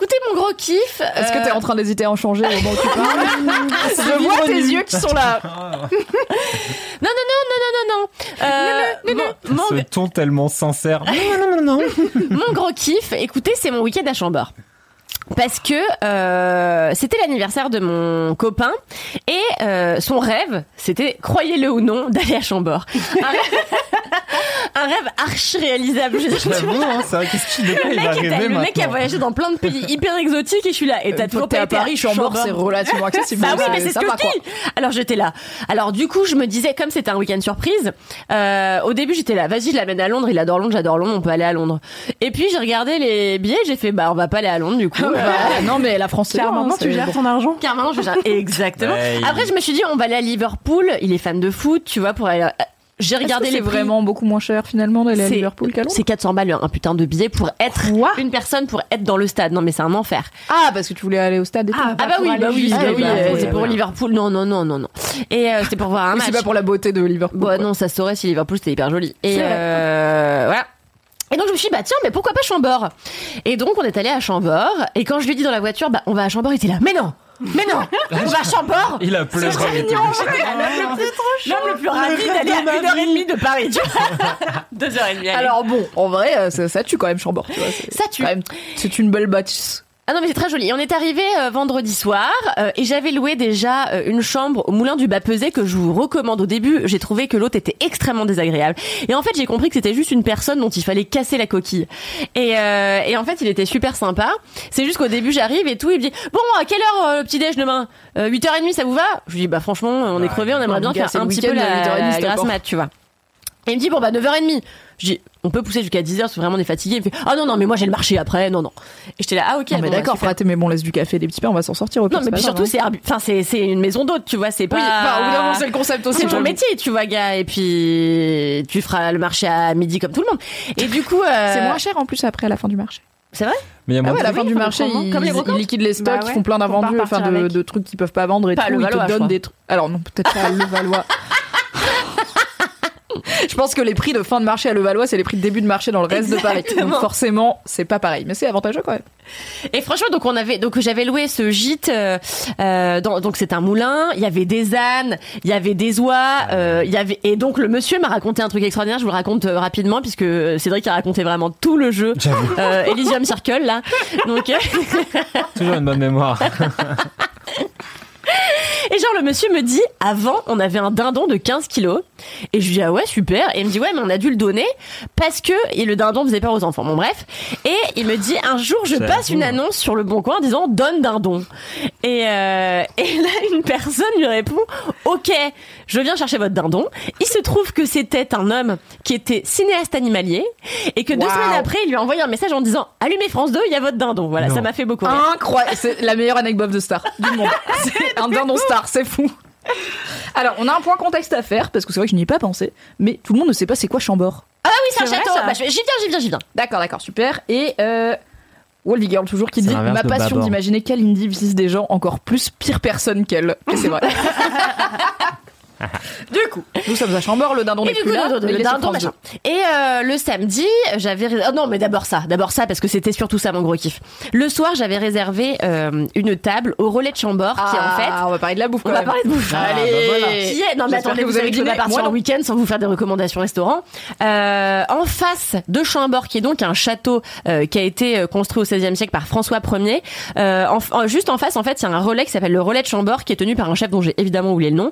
Écoutez, 0.01 0.17
mon 0.29 0.41
gros 0.41 0.53
kiff. 0.57 1.01
Est-ce 1.15 1.33
que 1.33 1.39
euh, 1.39 1.45
t'es 1.45 1.51
en 1.51 1.61
train 1.61 1.75
d'hésiter 1.75 2.05
à 2.05 2.11
en 2.11 2.17
changer 2.17 2.45
au 2.47 2.51
moment 2.51 2.71
où 2.71 2.77
tu 2.77 2.89
parles 2.99 3.27
Je 3.97 4.23
vois 4.23 4.47
tes 4.47 4.53
yeux 4.55 4.83
qui 4.83 4.97
sont 4.97 5.13
là. 5.13 5.41
Non, 7.03 7.09
non, 7.17 7.25
non, 7.31 7.43
non, 7.51 7.57
non, 7.65 7.73
non, 7.89 8.01
non. 8.03 8.09
Euh, 8.43 9.15
mon- 9.15 9.69
Ce 9.69 9.75
mon, 9.75 9.83
ton 9.85 10.09
tellement 10.09 10.49
sincère. 10.49 11.03
Non, 11.05 11.13
non, 11.39 11.63
non, 11.63 11.79
non. 11.79 11.83
mon 12.31 12.53
gros 12.53 12.73
kiff, 12.75 13.13
écoutez, 13.15 13.53
c'est 13.57 13.71
mon 13.71 13.81
week-end 13.81 14.07
à 14.07 14.13
Chambord. 14.13 14.53
Parce 15.37 15.61
que 15.61 15.75
euh, 16.05 16.91
c'était 16.95 17.17
l'anniversaire 17.23 17.71
de 17.71 17.79
mon 17.79 18.35
copain 18.35 18.73
et 19.29 19.39
euh, 19.63 20.01
son 20.01 20.19
rêve, 20.19 20.65
c'était, 20.77 21.17
croyez-le 21.23 21.71
ou 21.71 21.81
non, 21.81 22.09
d'aller 22.11 22.35
à 22.37 22.41
Chambord. 22.41 22.85
Un 23.23 23.29
rêve, 23.29 23.63
un 24.75 24.85
rêve 24.87 25.09
archi 25.25 25.59
réalisable. 25.59 26.19
Je 26.21 26.31
J'avoue, 26.51 26.83
hein, 26.83 27.01
vrai, 27.11 27.27
qu'est-ce 27.31 27.57
qu'il 27.57 27.67
le 27.67 27.73
mec, 27.75 28.49
le 28.51 28.59
mec 28.59 28.79
a 28.79 28.89
voyagé 28.89 29.19
dans 29.19 29.33
plein 29.33 29.51
de 29.53 29.57
pays 29.59 29.85
hyper 29.89 30.17
exotiques 30.17 30.67
et 30.67 30.71
je 30.71 30.77
suis 30.77 30.87
là. 30.87 31.05
Et 31.07 31.15
t'as 31.15 31.29
toujours 31.29 31.49
pas 31.49 31.61
à 31.61 31.65
été 31.65 31.77
Paris, 31.77 31.97
Chambord, 31.97 32.37
c'est 32.37 32.51
relativement 32.51 33.07
accessible. 33.07 33.43
Bah 33.43 33.49
oui, 33.57 33.65
Ça- 33.65 33.71
mais 33.73 33.81
c'est 33.81 33.89
ce 33.89 33.95
ça 33.95 34.01
que 34.01 34.07
va, 34.07 34.17
je 34.19 34.23
quoi. 34.23 34.33
dis. 34.35 34.51
Alors 34.77 34.91
j'étais 34.91 35.17
là. 35.17 35.33
Alors 35.69 35.93
du 35.93 36.09
coup, 36.09 36.25
je 36.27 36.35
me 36.35 36.47
disais, 36.47 36.75
comme 36.75 36.91
c'était 36.91 37.11
un 37.11 37.17
week-end 37.17 37.41
surprise, 37.41 37.93
euh, 38.33 38.81
au 38.83 38.93
début 38.95 39.15
j'étais 39.15 39.35
là, 39.35 39.47
vas-y, 39.49 39.71
je 39.71 39.77
l'amène 39.77 40.01
à 40.01 40.09
Londres, 40.09 40.29
il 40.29 40.39
adore 40.39 40.59
Londres, 40.59 40.73
j'adore 40.73 40.99
Londres, 40.99 41.15
on 41.17 41.21
peut 41.21 41.31
aller 41.31 41.45
à 41.45 41.53
Londres. 41.53 41.79
Et 42.21 42.31
puis 42.31 42.47
j'ai 42.51 42.59
regardé 42.59 42.99
les 42.99 43.39
billets, 43.39 43.59
j'ai 43.67 43.77
fait, 43.77 43.93
bah 43.93 44.09
on 44.11 44.15
va 44.15 44.29
pas 44.29 44.39
aller 44.39 44.49
à 44.49 44.59
Londres 44.59 44.79
du 44.79 44.89
coup. 44.89 45.03
Bah, 45.21 45.33
Euh, 45.59 45.63
non, 45.67 45.79
mais 45.79 45.99
la 45.99 46.09
France, 46.09 46.29
c'est 46.31 46.39
Clairement, 46.39 46.67
bien, 46.67 46.77
tu 46.81 46.93
gères 46.93 47.13
ton 47.13 47.25
argent. 47.25 47.57
Car 47.61 47.75
maintenant 47.77 47.93
je 47.93 48.03
gère- 48.03 48.17
exactement. 48.25 48.93
Ouais, 48.93 49.19
il- 49.21 49.25
Après 49.25 49.47
je 49.47 49.53
me 49.55 49.61
suis 49.61 49.73
dit, 49.73 49.83
on 49.93 49.97
va 49.97 50.05
aller 50.05 50.15
à 50.15 50.21
Liverpool. 50.21 50.87
Il 51.03 51.13
est 51.13 51.19
fan 51.19 51.41
de 51.41 51.51
foot, 51.51 51.83
tu 51.85 52.01
vois, 52.01 52.13
pour 52.15 52.27
aller. 52.29 52.43
à- 52.43 52.55
J'ai 52.99 53.17
que 53.17 53.23
regardé 53.23 53.47
c'est 53.47 53.53
les 53.53 53.61
prix. 53.63 53.71
vraiment 53.71 54.03
beaucoup 54.03 54.27
moins 54.27 54.41
cher 54.41 54.67
finalement 54.67 55.05
d'aller 55.07 55.23
à 55.23 55.29
C'est- 55.29 55.37
Liverpool 55.37 55.73
qu'à 55.73 55.81
Londres 55.83 55.91
C'est 55.97 56.03
400 56.03 56.35
balles 56.35 56.55
un 56.61 56.69
putain 56.69 56.95
de 56.95 57.07
billet 57.07 57.31
pour 57.31 57.51
être 57.59 57.91
Quoi 57.95 58.11
une 58.19 58.31
personne 58.31 58.67
pour 58.67 58.83
être 58.91 59.03
dans 59.03 59.17
le 59.17 59.27
stade. 59.27 59.53
Non 59.53 59.63
mais 59.63 59.73
c'est 59.73 59.83
un 59.83 59.95
enfer. 59.95 60.25
Ah, 60.51 60.71
parce 60.75 60.87
que 60.89 60.93
tu 60.93 61.03
voulais 61.03 61.19
aller 61.19 61.39
au 61.39 61.47
stade 61.47 61.71
et 61.71 61.73
tout. 61.73 61.79
Ah, 61.83 61.95
Ah 61.99 62.07
bah 62.07 62.17
oui, 62.21 62.29
bah 62.39 62.49
oui, 62.53 62.69
bah 62.71 62.77
Ah 62.79 62.85
oui, 62.95 63.03
bah, 63.03 63.09
euh, 63.09 63.37
c'est 63.39 63.47
pour. 63.49 63.65
Liverpool. 63.65 64.13
Non 64.13 64.29
non 64.29 64.45
non 64.45 64.67
non 64.67 64.79
non. 64.79 64.89
Et 65.31 65.49
euh, 65.51 65.63
c'était 65.65 65.77
pour 65.77 65.89
voir 65.89 66.09
un 66.11 66.17
match. 66.17 66.27
c'est 66.27 66.33
pas 66.33 66.43
pour 66.43 66.53
la 66.53 66.61
beauté 66.61 66.93
de 66.93 67.03
Liverpool. 67.03 67.39
Bon, 67.41 67.47
quoi. 67.47 67.57
non, 67.57 67.73
ça 67.73 67.89
saurait 67.89 68.17
si 68.17 68.27
Liverpool 68.27 68.59
c'était 68.59 68.73
hyper 68.73 68.91
joli. 68.91 69.17
Et 69.23 69.39
euh, 69.41 70.43
voilà. 70.47 70.67
Et 71.33 71.37
donc 71.37 71.47
je 71.47 71.53
me 71.53 71.57
suis 71.57 71.69
dit 71.69 71.73
bah 71.73 71.83
tiens 71.85 71.97
mais 72.03 72.11
pourquoi 72.11 72.33
pas 72.33 72.43
Chambord? 72.43 72.89
Et 73.45 73.57
donc 73.57 73.79
on 73.79 73.83
est 73.83 73.97
allé 73.97 74.09
à 74.09 74.21
Chambord 74.21 74.75
et 74.95 75.05
quand 75.05 75.21
je 75.21 75.27
lui 75.27 75.33
ai 75.33 75.37
dit 75.37 75.43
dans 75.45 75.51
la 75.53 75.61
voiture 75.61 75.89
bah 75.91 76.03
on 76.07 76.13
va 76.15 76.25
à 76.25 76.29
Chambord 76.29 76.53
il 76.53 76.57
était 76.57 76.67
là 76.69 76.79
mais 76.81 76.93
non 76.93 77.13
mais 77.41 77.65
non 77.73 77.81
on 78.11 78.27
va 78.29 78.41
à 78.41 78.45
Chambord 78.45 78.99
Il 79.01 79.17
a 79.17 79.25
pleuré. 79.25 79.51
C'est 79.51 79.59
trop 79.59 79.71
mignon 79.73 80.01
L'homme 81.47 81.59
le 81.69 81.75
plus 81.79 81.89
rapide 81.89 82.27
d'aller 82.27 82.53
à 82.53 82.61
une 82.77 82.87
heure 82.87 82.97
et 82.99 83.07
demie 83.07 83.25
de 83.27 83.35
Paris 83.35 83.71
tu 83.71 83.81
vois 83.81 84.37
deux 84.73 84.99
heures 84.99 85.07
et 85.07 85.15
demie 85.15 85.29
allez. 85.29 85.47
Alors 85.47 85.65
bon, 85.65 85.89
en 85.97 86.09
vrai, 86.09 86.37
euh, 86.37 86.51
ça, 86.51 86.69
ça 86.69 86.85
tue 86.85 86.99
quand 86.99 87.07
même 87.07 87.19
Chambord. 87.19 87.47
Tu 87.47 87.59
vois, 87.59 87.69
Ça 87.91 88.05
tue. 88.11 88.25
C'est 88.77 88.99
une 88.99 89.11
belle 89.11 89.27
bâtisse. 89.27 89.85
Ah 90.11 90.13
non 90.13 90.21
mais 90.23 90.27
c'est 90.27 90.35
très 90.35 90.51
joli. 90.51 90.67
Et 90.69 90.73
on 90.73 90.77
est 90.77 90.91
arrivé 90.91 91.23
euh, 91.39 91.51
vendredi 91.51 91.95
soir 91.95 92.33
euh, 92.59 92.73
et 92.75 92.85
j'avais 92.85 93.13
loué 93.13 93.37
déjà 93.37 93.91
euh, 93.91 94.03
une 94.07 94.23
chambre 94.23 94.65
au 94.69 94.73
Moulin 94.73 94.97
du 94.97 95.07
Bas 95.07 95.21
Pesé 95.21 95.53
que 95.53 95.65
je 95.65 95.77
vous 95.77 95.95
recommande. 95.95 96.41
Au 96.41 96.47
début, 96.47 96.81
j'ai 96.87 96.99
trouvé 96.99 97.29
que 97.29 97.37
l'hôte 97.37 97.55
était 97.55 97.77
extrêmement 97.79 98.25
désagréable. 98.27 98.75
Et 99.09 99.15
en 99.15 99.23
fait, 99.23 99.31
j'ai 99.37 99.47
compris 99.47 99.69
que 99.69 99.75
c'était 99.75 99.95
juste 99.95 100.11
une 100.11 100.25
personne 100.25 100.59
dont 100.59 100.69
il 100.69 100.83
fallait 100.83 101.05
casser 101.05 101.39
la 101.39 101.47
coquille. 101.47 101.87
Et, 102.35 102.59
euh, 102.59 103.03
et 103.07 103.17
en 103.17 103.25
fait, 103.25 103.41
il 103.41 103.47
était 103.47 103.67
super 103.67 103.95
sympa. 103.95 104.33
C'est 104.73 104.85
juste 104.85 104.97
qu'au 104.99 105.07
début, 105.07 105.31
j'arrive 105.31 105.69
et 105.69 105.79
tout, 105.79 105.93
il 105.93 105.99
me 105.99 106.03
dit 106.03 106.13
"Bon, 106.33 106.41
à 106.61 106.65
quelle 106.65 106.81
heure 106.81 107.07
euh, 107.11 107.19
le 107.19 107.25
petit 107.25 107.39
déj 107.39 107.55
demain 107.55 107.87
euh, 108.19 108.29
8h30, 108.29 108.73
ça 108.73 108.83
vous 108.83 108.95
va? 108.95 109.03
Je 109.29 109.35
lui 109.35 109.43
dis 109.43 109.47
"Bah 109.49 109.61
franchement, 109.61 109.91
on 109.91 110.19
est 110.19 110.23
Ouais. 110.23 110.29
crevé, 110.29 110.55
on 110.57 110.61
aimerait 110.61 110.81
bien 110.81 110.93
faire 110.93 111.09
un 111.23 111.27
petit 111.29 111.41
peu 111.41 111.53
la, 111.53 111.85
8h30, 111.85 112.11
la 112.15 112.21
grasse 112.21 112.43
mat, 112.45 112.59
tu 112.59 112.75
vois." 112.75 112.89
Et 113.67 113.73
il 113.73 113.77
me 113.77 113.81
dit 113.81 113.91
bon 113.91 114.01
bah 114.01 114.11
9h30. 114.11 114.63
Je 114.99 115.07
dis 115.07 115.21
on 115.45 115.51
peut 115.51 115.63
pousser 115.63 115.81
jusqu'à 115.81 116.03
10h 116.03 116.29
si 116.29 116.39
vraiment 116.41 116.57
on 116.57 116.59
est 116.59 116.65
fatigué. 116.65 116.97
Il 116.97 116.99
me 116.99 117.05
fait 117.05 117.13
ah 117.27 117.35
non 117.37 117.47
non 117.47 117.57
mais 117.57 117.67
moi 117.67 117.77
j'ai 117.77 117.87
le 117.87 117.91
marché 117.91 118.19
après 118.19 118.51
non 118.51 118.63
non. 118.63 118.73
Et 119.19 119.23
j'étais 119.23 119.35
là 119.37 119.45
ah 119.49 119.59
ok 119.59 119.71
Non, 119.71 119.77
mais 119.79 119.83
bon, 119.85 119.91
bah, 119.91 119.97
d'accord, 119.97 120.19
fraté, 120.19 120.45
mais 120.45 120.57
bon, 120.57 120.69
laisse 120.69 120.83
du 120.83 120.93
café, 120.93 121.19
des 121.19 121.27
petits 121.27 121.41
pains, 121.41 121.49
on 121.51 121.55
va 121.55 121.63
s'en 121.63 121.75
sortir 121.75 122.03
au 122.03 122.09
pire, 122.09 122.19
Non, 122.21 122.25
mais 122.25 122.31
puis 122.33 122.43
surtout, 122.43 122.63
hein. 122.63 122.67
c'est, 122.67 122.79
arbi- 122.79 123.01
enfin, 123.05 123.19
c'est, 123.19 123.43
c'est 123.43 123.59
une 123.61 123.81
maison 123.81 124.05
d'hôte, 124.05 124.25
tu 124.27 124.37
vois, 124.37 124.51
c'est 124.51 124.69
pas. 124.69 124.77
Oui, 124.77 124.83
bah, 124.83 125.53
c'est 125.59 125.67
le 125.67 125.73
concept 125.73 126.07
aussi. 126.07 126.21
C'est 126.23 126.27
ton 126.27 126.41
métier, 126.41 126.77
tu 126.77 126.91
vois, 126.91 127.07
gars. 127.07 127.37
Et 127.37 127.45
puis, 127.45 128.65
tu 128.69 128.83
feras 128.83 129.13
le 129.13 129.19
marché 129.19 129.47
à 129.47 129.75
midi 129.75 129.99
comme 129.99 130.13
tout 130.13 130.21
le 130.23 130.27
monde. 130.31 130.41
Et 130.77 130.87
du 130.87 131.03
coup, 131.03 131.23
euh, 131.23 131.53
C'est 131.55 131.63
moins 131.63 131.79
cher 131.79 131.97
en 131.97 132.05
plus 132.07 132.23
après 132.25 132.47
à 132.47 132.49
la 132.51 132.57
fin 132.57 132.69
du 132.69 132.77
marché. 132.77 133.01
C'est 133.33 133.45
vrai? 133.45 133.55
Mais 133.87 133.95
il 133.95 133.97
y 133.97 133.99
a 133.99 134.01
Ah 134.01 134.03
moins 134.03 134.13
ouais, 134.15 134.21
à 134.21 134.25
la 134.25 134.33
fin 134.33 134.43
oui, 134.43 134.49
du 134.49 134.55
marché, 134.55 134.85
ils, 134.87 135.11
Comme 135.13 135.23
les 135.23 135.29
ils 135.31 135.33
brocantes 135.33 135.57
liquident 135.59 135.83
les 135.85 135.95
stocks, 135.95 136.07
Bah 136.07 136.19
ils 136.23 136.27
ouais, 136.27 136.35
font 136.35 136.43
plein 136.43 136.59
d'invendus, 136.59 136.99
enfin 137.01 137.21
de, 137.21 137.63
trucs 137.63 137.85
qu'ils 137.85 137.97
peuvent 137.97 138.13
pas 138.13 138.27
vendre 138.27 138.51
et 138.51 138.57
Pas 138.57 138.65
tout. 138.65 138.73
le 138.73 138.81
Ils 138.81 138.83
Valois, 138.83 139.05
te 139.07 139.13
je 139.13 139.19
donnent 139.19 139.29
des 139.29 139.41
trucs. 139.41 139.55
Alors 139.69 139.89
non, 139.89 140.01
peut-être 140.01 140.33
pas 140.35 140.49
le 140.51 140.65
Valois. 140.67 141.05
Je 143.49 143.55
pense 143.55 143.75
que 143.75 143.81
les 143.83 143.95
prix 143.95 144.13
de 144.13 144.23
fin 144.23 144.41
de 144.41 144.45
marché 144.45 144.69
à 144.69 144.73
Levallois, 144.75 145.07
c'est 145.07 145.17
les 145.17 145.25
prix 145.25 145.37
de 145.37 145.43
début 145.43 145.61
de 145.61 145.67
marché 145.67 145.91
dans 145.93 146.01
le 146.03 146.07
reste 146.07 146.31
de 146.31 146.37
Paris. 146.37 146.65
Donc 146.79 146.95
forcément, 146.95 147.61
c'est 147.65 147.85
pas 147.85 147.99
pareil. 147.99 148.25
Mais 148.27 148.35
c'est 148.35 148.47
avantageux 148.47 148.83
quand 148.85 148.93
même. 148.93 149.03
Et 149.73 149.81
franchement, 149.81 150.09
donc 150.11 150.25
on 150.25 150.35
avait, 150.37 150.59
donc 150.59 150.79
j'avais 150.81 151.05
loué 151.05 151.29
ce 151.29 151.51
gîte. 151.51 151.89
euh, 151.89 152.19
euh, 152.61 153.01
dans- 153.01 153.21
donc 153.21 153.37
c'est 153.37 153.53
un 153.53 153.61
moulin. 153.61 154.09
Il 154.15 154.21
y 154.21 154.27
avait 154.27 154.45
des 154.45 154.75
ânes, 154.75 155.19
il 155.45 155.51
y 155.51 155.53
avait 155.53 155.75
des 155.75 156.01
oies, 156.01 156.39
euh, 156.53 156.83
il 156.85 156.91
y 156.91 156.97
avait. 156.97 157.19
Et 157.25 157.37
donc 157.37 157.59
le 157.59 157.69
monsieur 157.69 157.99
m'a 158.01 158.09
raconté 158.09 158.43
un 158.43 158.49
truc 158.49 158.63
extraordinaire. 158.63 158.99
Je 158.99 159.05
vous 159.05 159.11
le 159.11 159.17
raconte 159.17 159.45
euh, 159.45 159.59
rapidement 159.59 160.01
puisque 160.01 160.25
Cédric 160.59 160.87
a 160.87 160.93
raconté 160.95 161.23
vraiment 161.23 161.51
tout 161.51 161.77
le 161.77 161.91
jeu. 161.91 162.15
J'avoue. 162.19 162.55
Euh, 162.59 162.85
Elysium 162.85 163.25
Circle 163.25 163.63
là. 163.65 163.83
Donc. 164.27 164.51
euh, 164.51 164.55
Toujours 165.57 165.75
une 165.75 165.85
bonne 165.85 165.99
mémoire. 165.99 166.39
Et 168.93 168.99
genre 168.99 169.13
le 169.17 169.23
monsieur 169.23 169.53
me 169.53 169.63
dit 169.63 169.83
avant 170.01 170.43
on 170.47 170.59
avait 170.59 170.79
un 170.79 170.91
dindon 170.91 171.27
de 171.27 171.37
15 171.37 171.69
kilos. 171.69 172.03
Et 172.53 172.61
je 172.61 172.67
lui 172.69 172.75
dis 172.75 172.83
ah 172.83 172.93
ouais 172.93 173.07
super. 173.07 173.55
Et 173.55 173.61
il 173.61 173.67
me 173.67 173.71
dit 173.71 173.79
ouais 173.79 173.93
mais 173.95 174.01
on 174.03 174.11
a 174.11 174.19
dû 174.19 174.31
le 174.31 174.37
donner 174.37 174.67
parce 175.17 175.41
que 175.41 175.53
et 175.73 175.85
le 175.85 175.97
dindon 175.97 176.25
faisait 176.25 176.41
peur 176.41 176.53
aux 176.53 176.65
enfants. 176.65 176.85
Bon 176.85 176.97
bref. 176.97 177.25
Et 177.65 177.77
il 177.97 178.07
me 178.07 178.17
dit 178.17 178.37
un 178.43 178.57
jour 178.59 178.79
je 178.85 178.97
passe 178.97 179.31
une 179.31 179.43
annonce 179.43 179.77
sur 179.77 179.95
le 179.95 180.03
bon 180.03 180.23
coin 180.23 180.39
en 180.39 180.41
disant 180.41 180.67
donne 180.69 181.03
dindon. 181.03 181.45
Et 182.03 182.27
euh, 182.27 182.83
et 182.97 183.15
là 183.19 183.29
une 183.53 183.63
personne 183.63 184.05
lui 184.17 184.27
répond 184.27 184.61
ok 185.05 185.31
je 185.91 186.01
viens 186.01 186.17
chercher 186.17 186.39
votre 186.39 186.55
dindon 186.55 186.89
il 187.21 187.27
se 187.27 187.39
trouve 187.39 187.73
que 187.73 187.85
c'était 187.85 188.35
un 188.35 188.51
homme 188.51 188.77
qui 189.05 189.15
était 189.15 189.43
cinéaste 189.45 189.95
animalier 189.95 190.45
et 190.97 191.05
que 191.05 191.13
deux 191.13 191.29
semaines 191.29 191.59
après 191.59 191.79
il 191.85 191.89
lui 191.91 191.97
a 191.97 192.01
envoyé 192.03 192.23
un 192.23 192.27
message 192.29 192.53
en 192.53 192.61
disant 192.61 192.89
allumez 193.01 193.29
France 193.29 193.53
2 193.53 193.61
il 193.67 193.73
y 193.73 193.77
a 193.77 193.81
votre 193.81 193.99
dindon 193.99 194.29
voilà 194.29 194.49
Non. 194.49 194.55
ça 194.55 194.61
m'a 194.61 194.73
fait 194.73 194.85
beaucoup 194.85 195.05
rire. 195.05 195.21
Incroyable. 195.35 195.77
C'est 195.77 196.01
la 196.01 196.15
meilleure 196.17 196.37
anecdote 196.37 196.71
de 196.71 196.81
star 196.81 197.05
du 197.19 197.31
monde. 197.37 197.49
C'est 197.85 198.19
un 198.19 198.29
dindon 198.29 198.57
star, 198.57 198.87
c'est 198.89 199.05
fou. 199.05 199.31
Alors, 200.35 200.55
on 200.59 200.67
a 200.69 200.77
un 200.77 200.81
point 200.81 200.97
contexte 200.97 201.33
à 201.33 201.43
faire, 201.43 201.71
parce 201.71 201.85
que 201.85 201.93
c'est 201.93 202.01
vrai 202.01 202.07
que 202.07 202.11
je 202.13 202.17
n'y 202.17 202.23
ai 202.23 202.27
pas 202.27 202.39
pensé, 202.39 202.73
mais 202.99 203.21
tout 203.23 203.33
le 203.35 203.39
monde 203.39 203.49
ne 203.49 203.53
sait 203.53 203.67
pas 203.67 203.75
c'est 203.75 203.89
quoi 203.89 204.01
Chambord. 204.01 204.45
ah 204.65 204.69
oui 204.69 204.89
c'est 204.97 205.03
un 205.03 205.07
château 205.07 205.31
ça 205.35 205.43
Bah, 205.45 205.53
j'y 205.53 205.63
viens 205.65 205.71
j'y 206.03 206.09
viens 206.09 206.19
j'y 206.19 206.29
viens 206.29 206.39
D'accord, 206.55 206.79
d'accord, 206.81 207.01
super. 207.01 207.41
Et 207.49 207.75
euh, 207.81 208.15
Wally 208.85 209.09
Girl 209.11 209.27
toujours 209.27 209.51
qui 209.51 209.61
dit 209.63 209.75
ma 209.75 210.03
passion 210.03 210.39
d'imaginer 210.39 210.81
qu'Alindy 210.83 211.29
vise 211.29 211.55
des 211.55 211.69
gens 211.69 211.87
encore 211.91 212.21
plus 212.21 212.51
pires 212.51 212.81
personnes 212.81 213.27
qu'elle. 213.27 213.57
Et 213.73 213.77
c'est 213.77 213.89
vrai. 213.89 214.01
du 216.33 216.39
coup, 216.53 216.63
nous 216.89 216.97
sommes 216.97 217.15
à 217.15 217.21
Chambord, 217.21 217.55
le 217.55 217.65
dindon 217.65 217.85
n'est 217.85 217.93
plus 217.95 218.05
coup, 218.05 218.11
là. 218.11 218.29
le 218.29 218.49
est 218.51 218.55
sur 218.63 218.73
dindon, 218.73 218.93
machin. 218.93 219.13
Et 219.45 219.49
euh, 219.51 220.03
le 220.03 220.19
samedi, 220.19 220.67
j'avais 220.97 221.29
oh 221.49 221.53
non, 221.55 221.67
mais 221.67 221.79
d'abord 221.79 222.07
ça, 222.07 222.23
d'abord 222.29 222.53
ça 222.53 222.67
parce 222.67 222.81
que 222.81 222.89
c'était 222.89 223.13
surtout 223.13 223.39
ça 223.39 223.53
mon 223.53 223.63
gros 223.63 223.75
kiff. 223.75 224.01
Le 224.33 224.49
soir, 224.49 224.73
j'avais 224.75 224.99
réservé 224.99 225.57
euh, 225.63 226.07
une 226.15 226.37
table 226.37 226.75
au 226.79 226.91
relais 226.91 227.13
de 227.13 227.17
Chambord 227.17 227.55
qui 227.55 227.61
en 227.63 227.97
fait 227.97 228.09
Ah, 228.11 228.25
on 228.27 228.31
va 228.31 228.39
parler 228.39 228.55
de 228.57 228.61
la 228.61 228.69
bouffe 228.69 228.83
on 228.85 228.89
quand 228.89 228.95
va 228.95 228.99
même. 229.01 229.07
parler 229.07 229.23
de 229.25 229.29
bouffe. 229.31 229.53
Ah, 229.55 229.77
Allez. 229.77 229.91
bah 229.91 229.97
voilà. 230.19 230.27
Qui 230.39 230.61
est 230.61 230.77
Non 230.77 230.87
mais 230.91 230.97
attendez, 230.99 231.25
vous 231.25 231.31
vous 231.33 231.39
avez 231.39 231.51
dîné. 231.51 231.71
pas 231.71 231.77
partir 231.77 232.05
en 232.05 232.09
week-end 232.11 232.39
sans 232.43 232.57
vous 232.57 232.67
faire 232.67 232.79
des 232.79 232.87
recommandations 232.87 233.41
restaurants. 233.41 233.83
Euh, 234.23 234.83
en 234.89 235.05
face 235.07 235.57
de 235.69 235.83
Chambord, 235.83 236.29
qui 236.29 236.39
est 236.39 236.43
donc 236.43 236.63
un 236.63 236.75
château 236.75 237.23
euh, 237.49 237.67
qui 237.67 237.79
a 237.79 237.83
été 237.83 238.19
euh, 238.19 238.27
construit 238.27 238.63
au 238.63 238.65
XVIe 238.67 238.97
siècle 238.97 239.13
par 239.13 239.27
François 239.27 239.61
Ier. 239.73 240.03
Euh, 240.37 240.67
en- 240.67 240.79
en- 240.91 241.07
juste 241.07 241.29
en 241.31 241.39
face, 241.39 241.57
en 241.57 241.63
fait, 241.63 241.81
il 241.81 241.89
y 241.89 241.93
a 241.93 241.95
un 241.97 242.01
relais 242.01 242.25
qui 242.25 242.31
s'appelle 242.31 242.53
le 242.53 242.61
relais 242.61 242.83
de 242.83 242.87
Chambord, 242.87 243.25
qui 243.25 243.33
est 243.33 243.37
tenu 243.37 243.57
par 243.57 243.71
un 243.71 243.75
chef 243.75 243.91
dont 243.91 244.03
j'ai 244.03 244.15
évidemment 244.21 244.53
oublié 244.53 244.71
le 244.71 244.77
nom. 244.77 244.91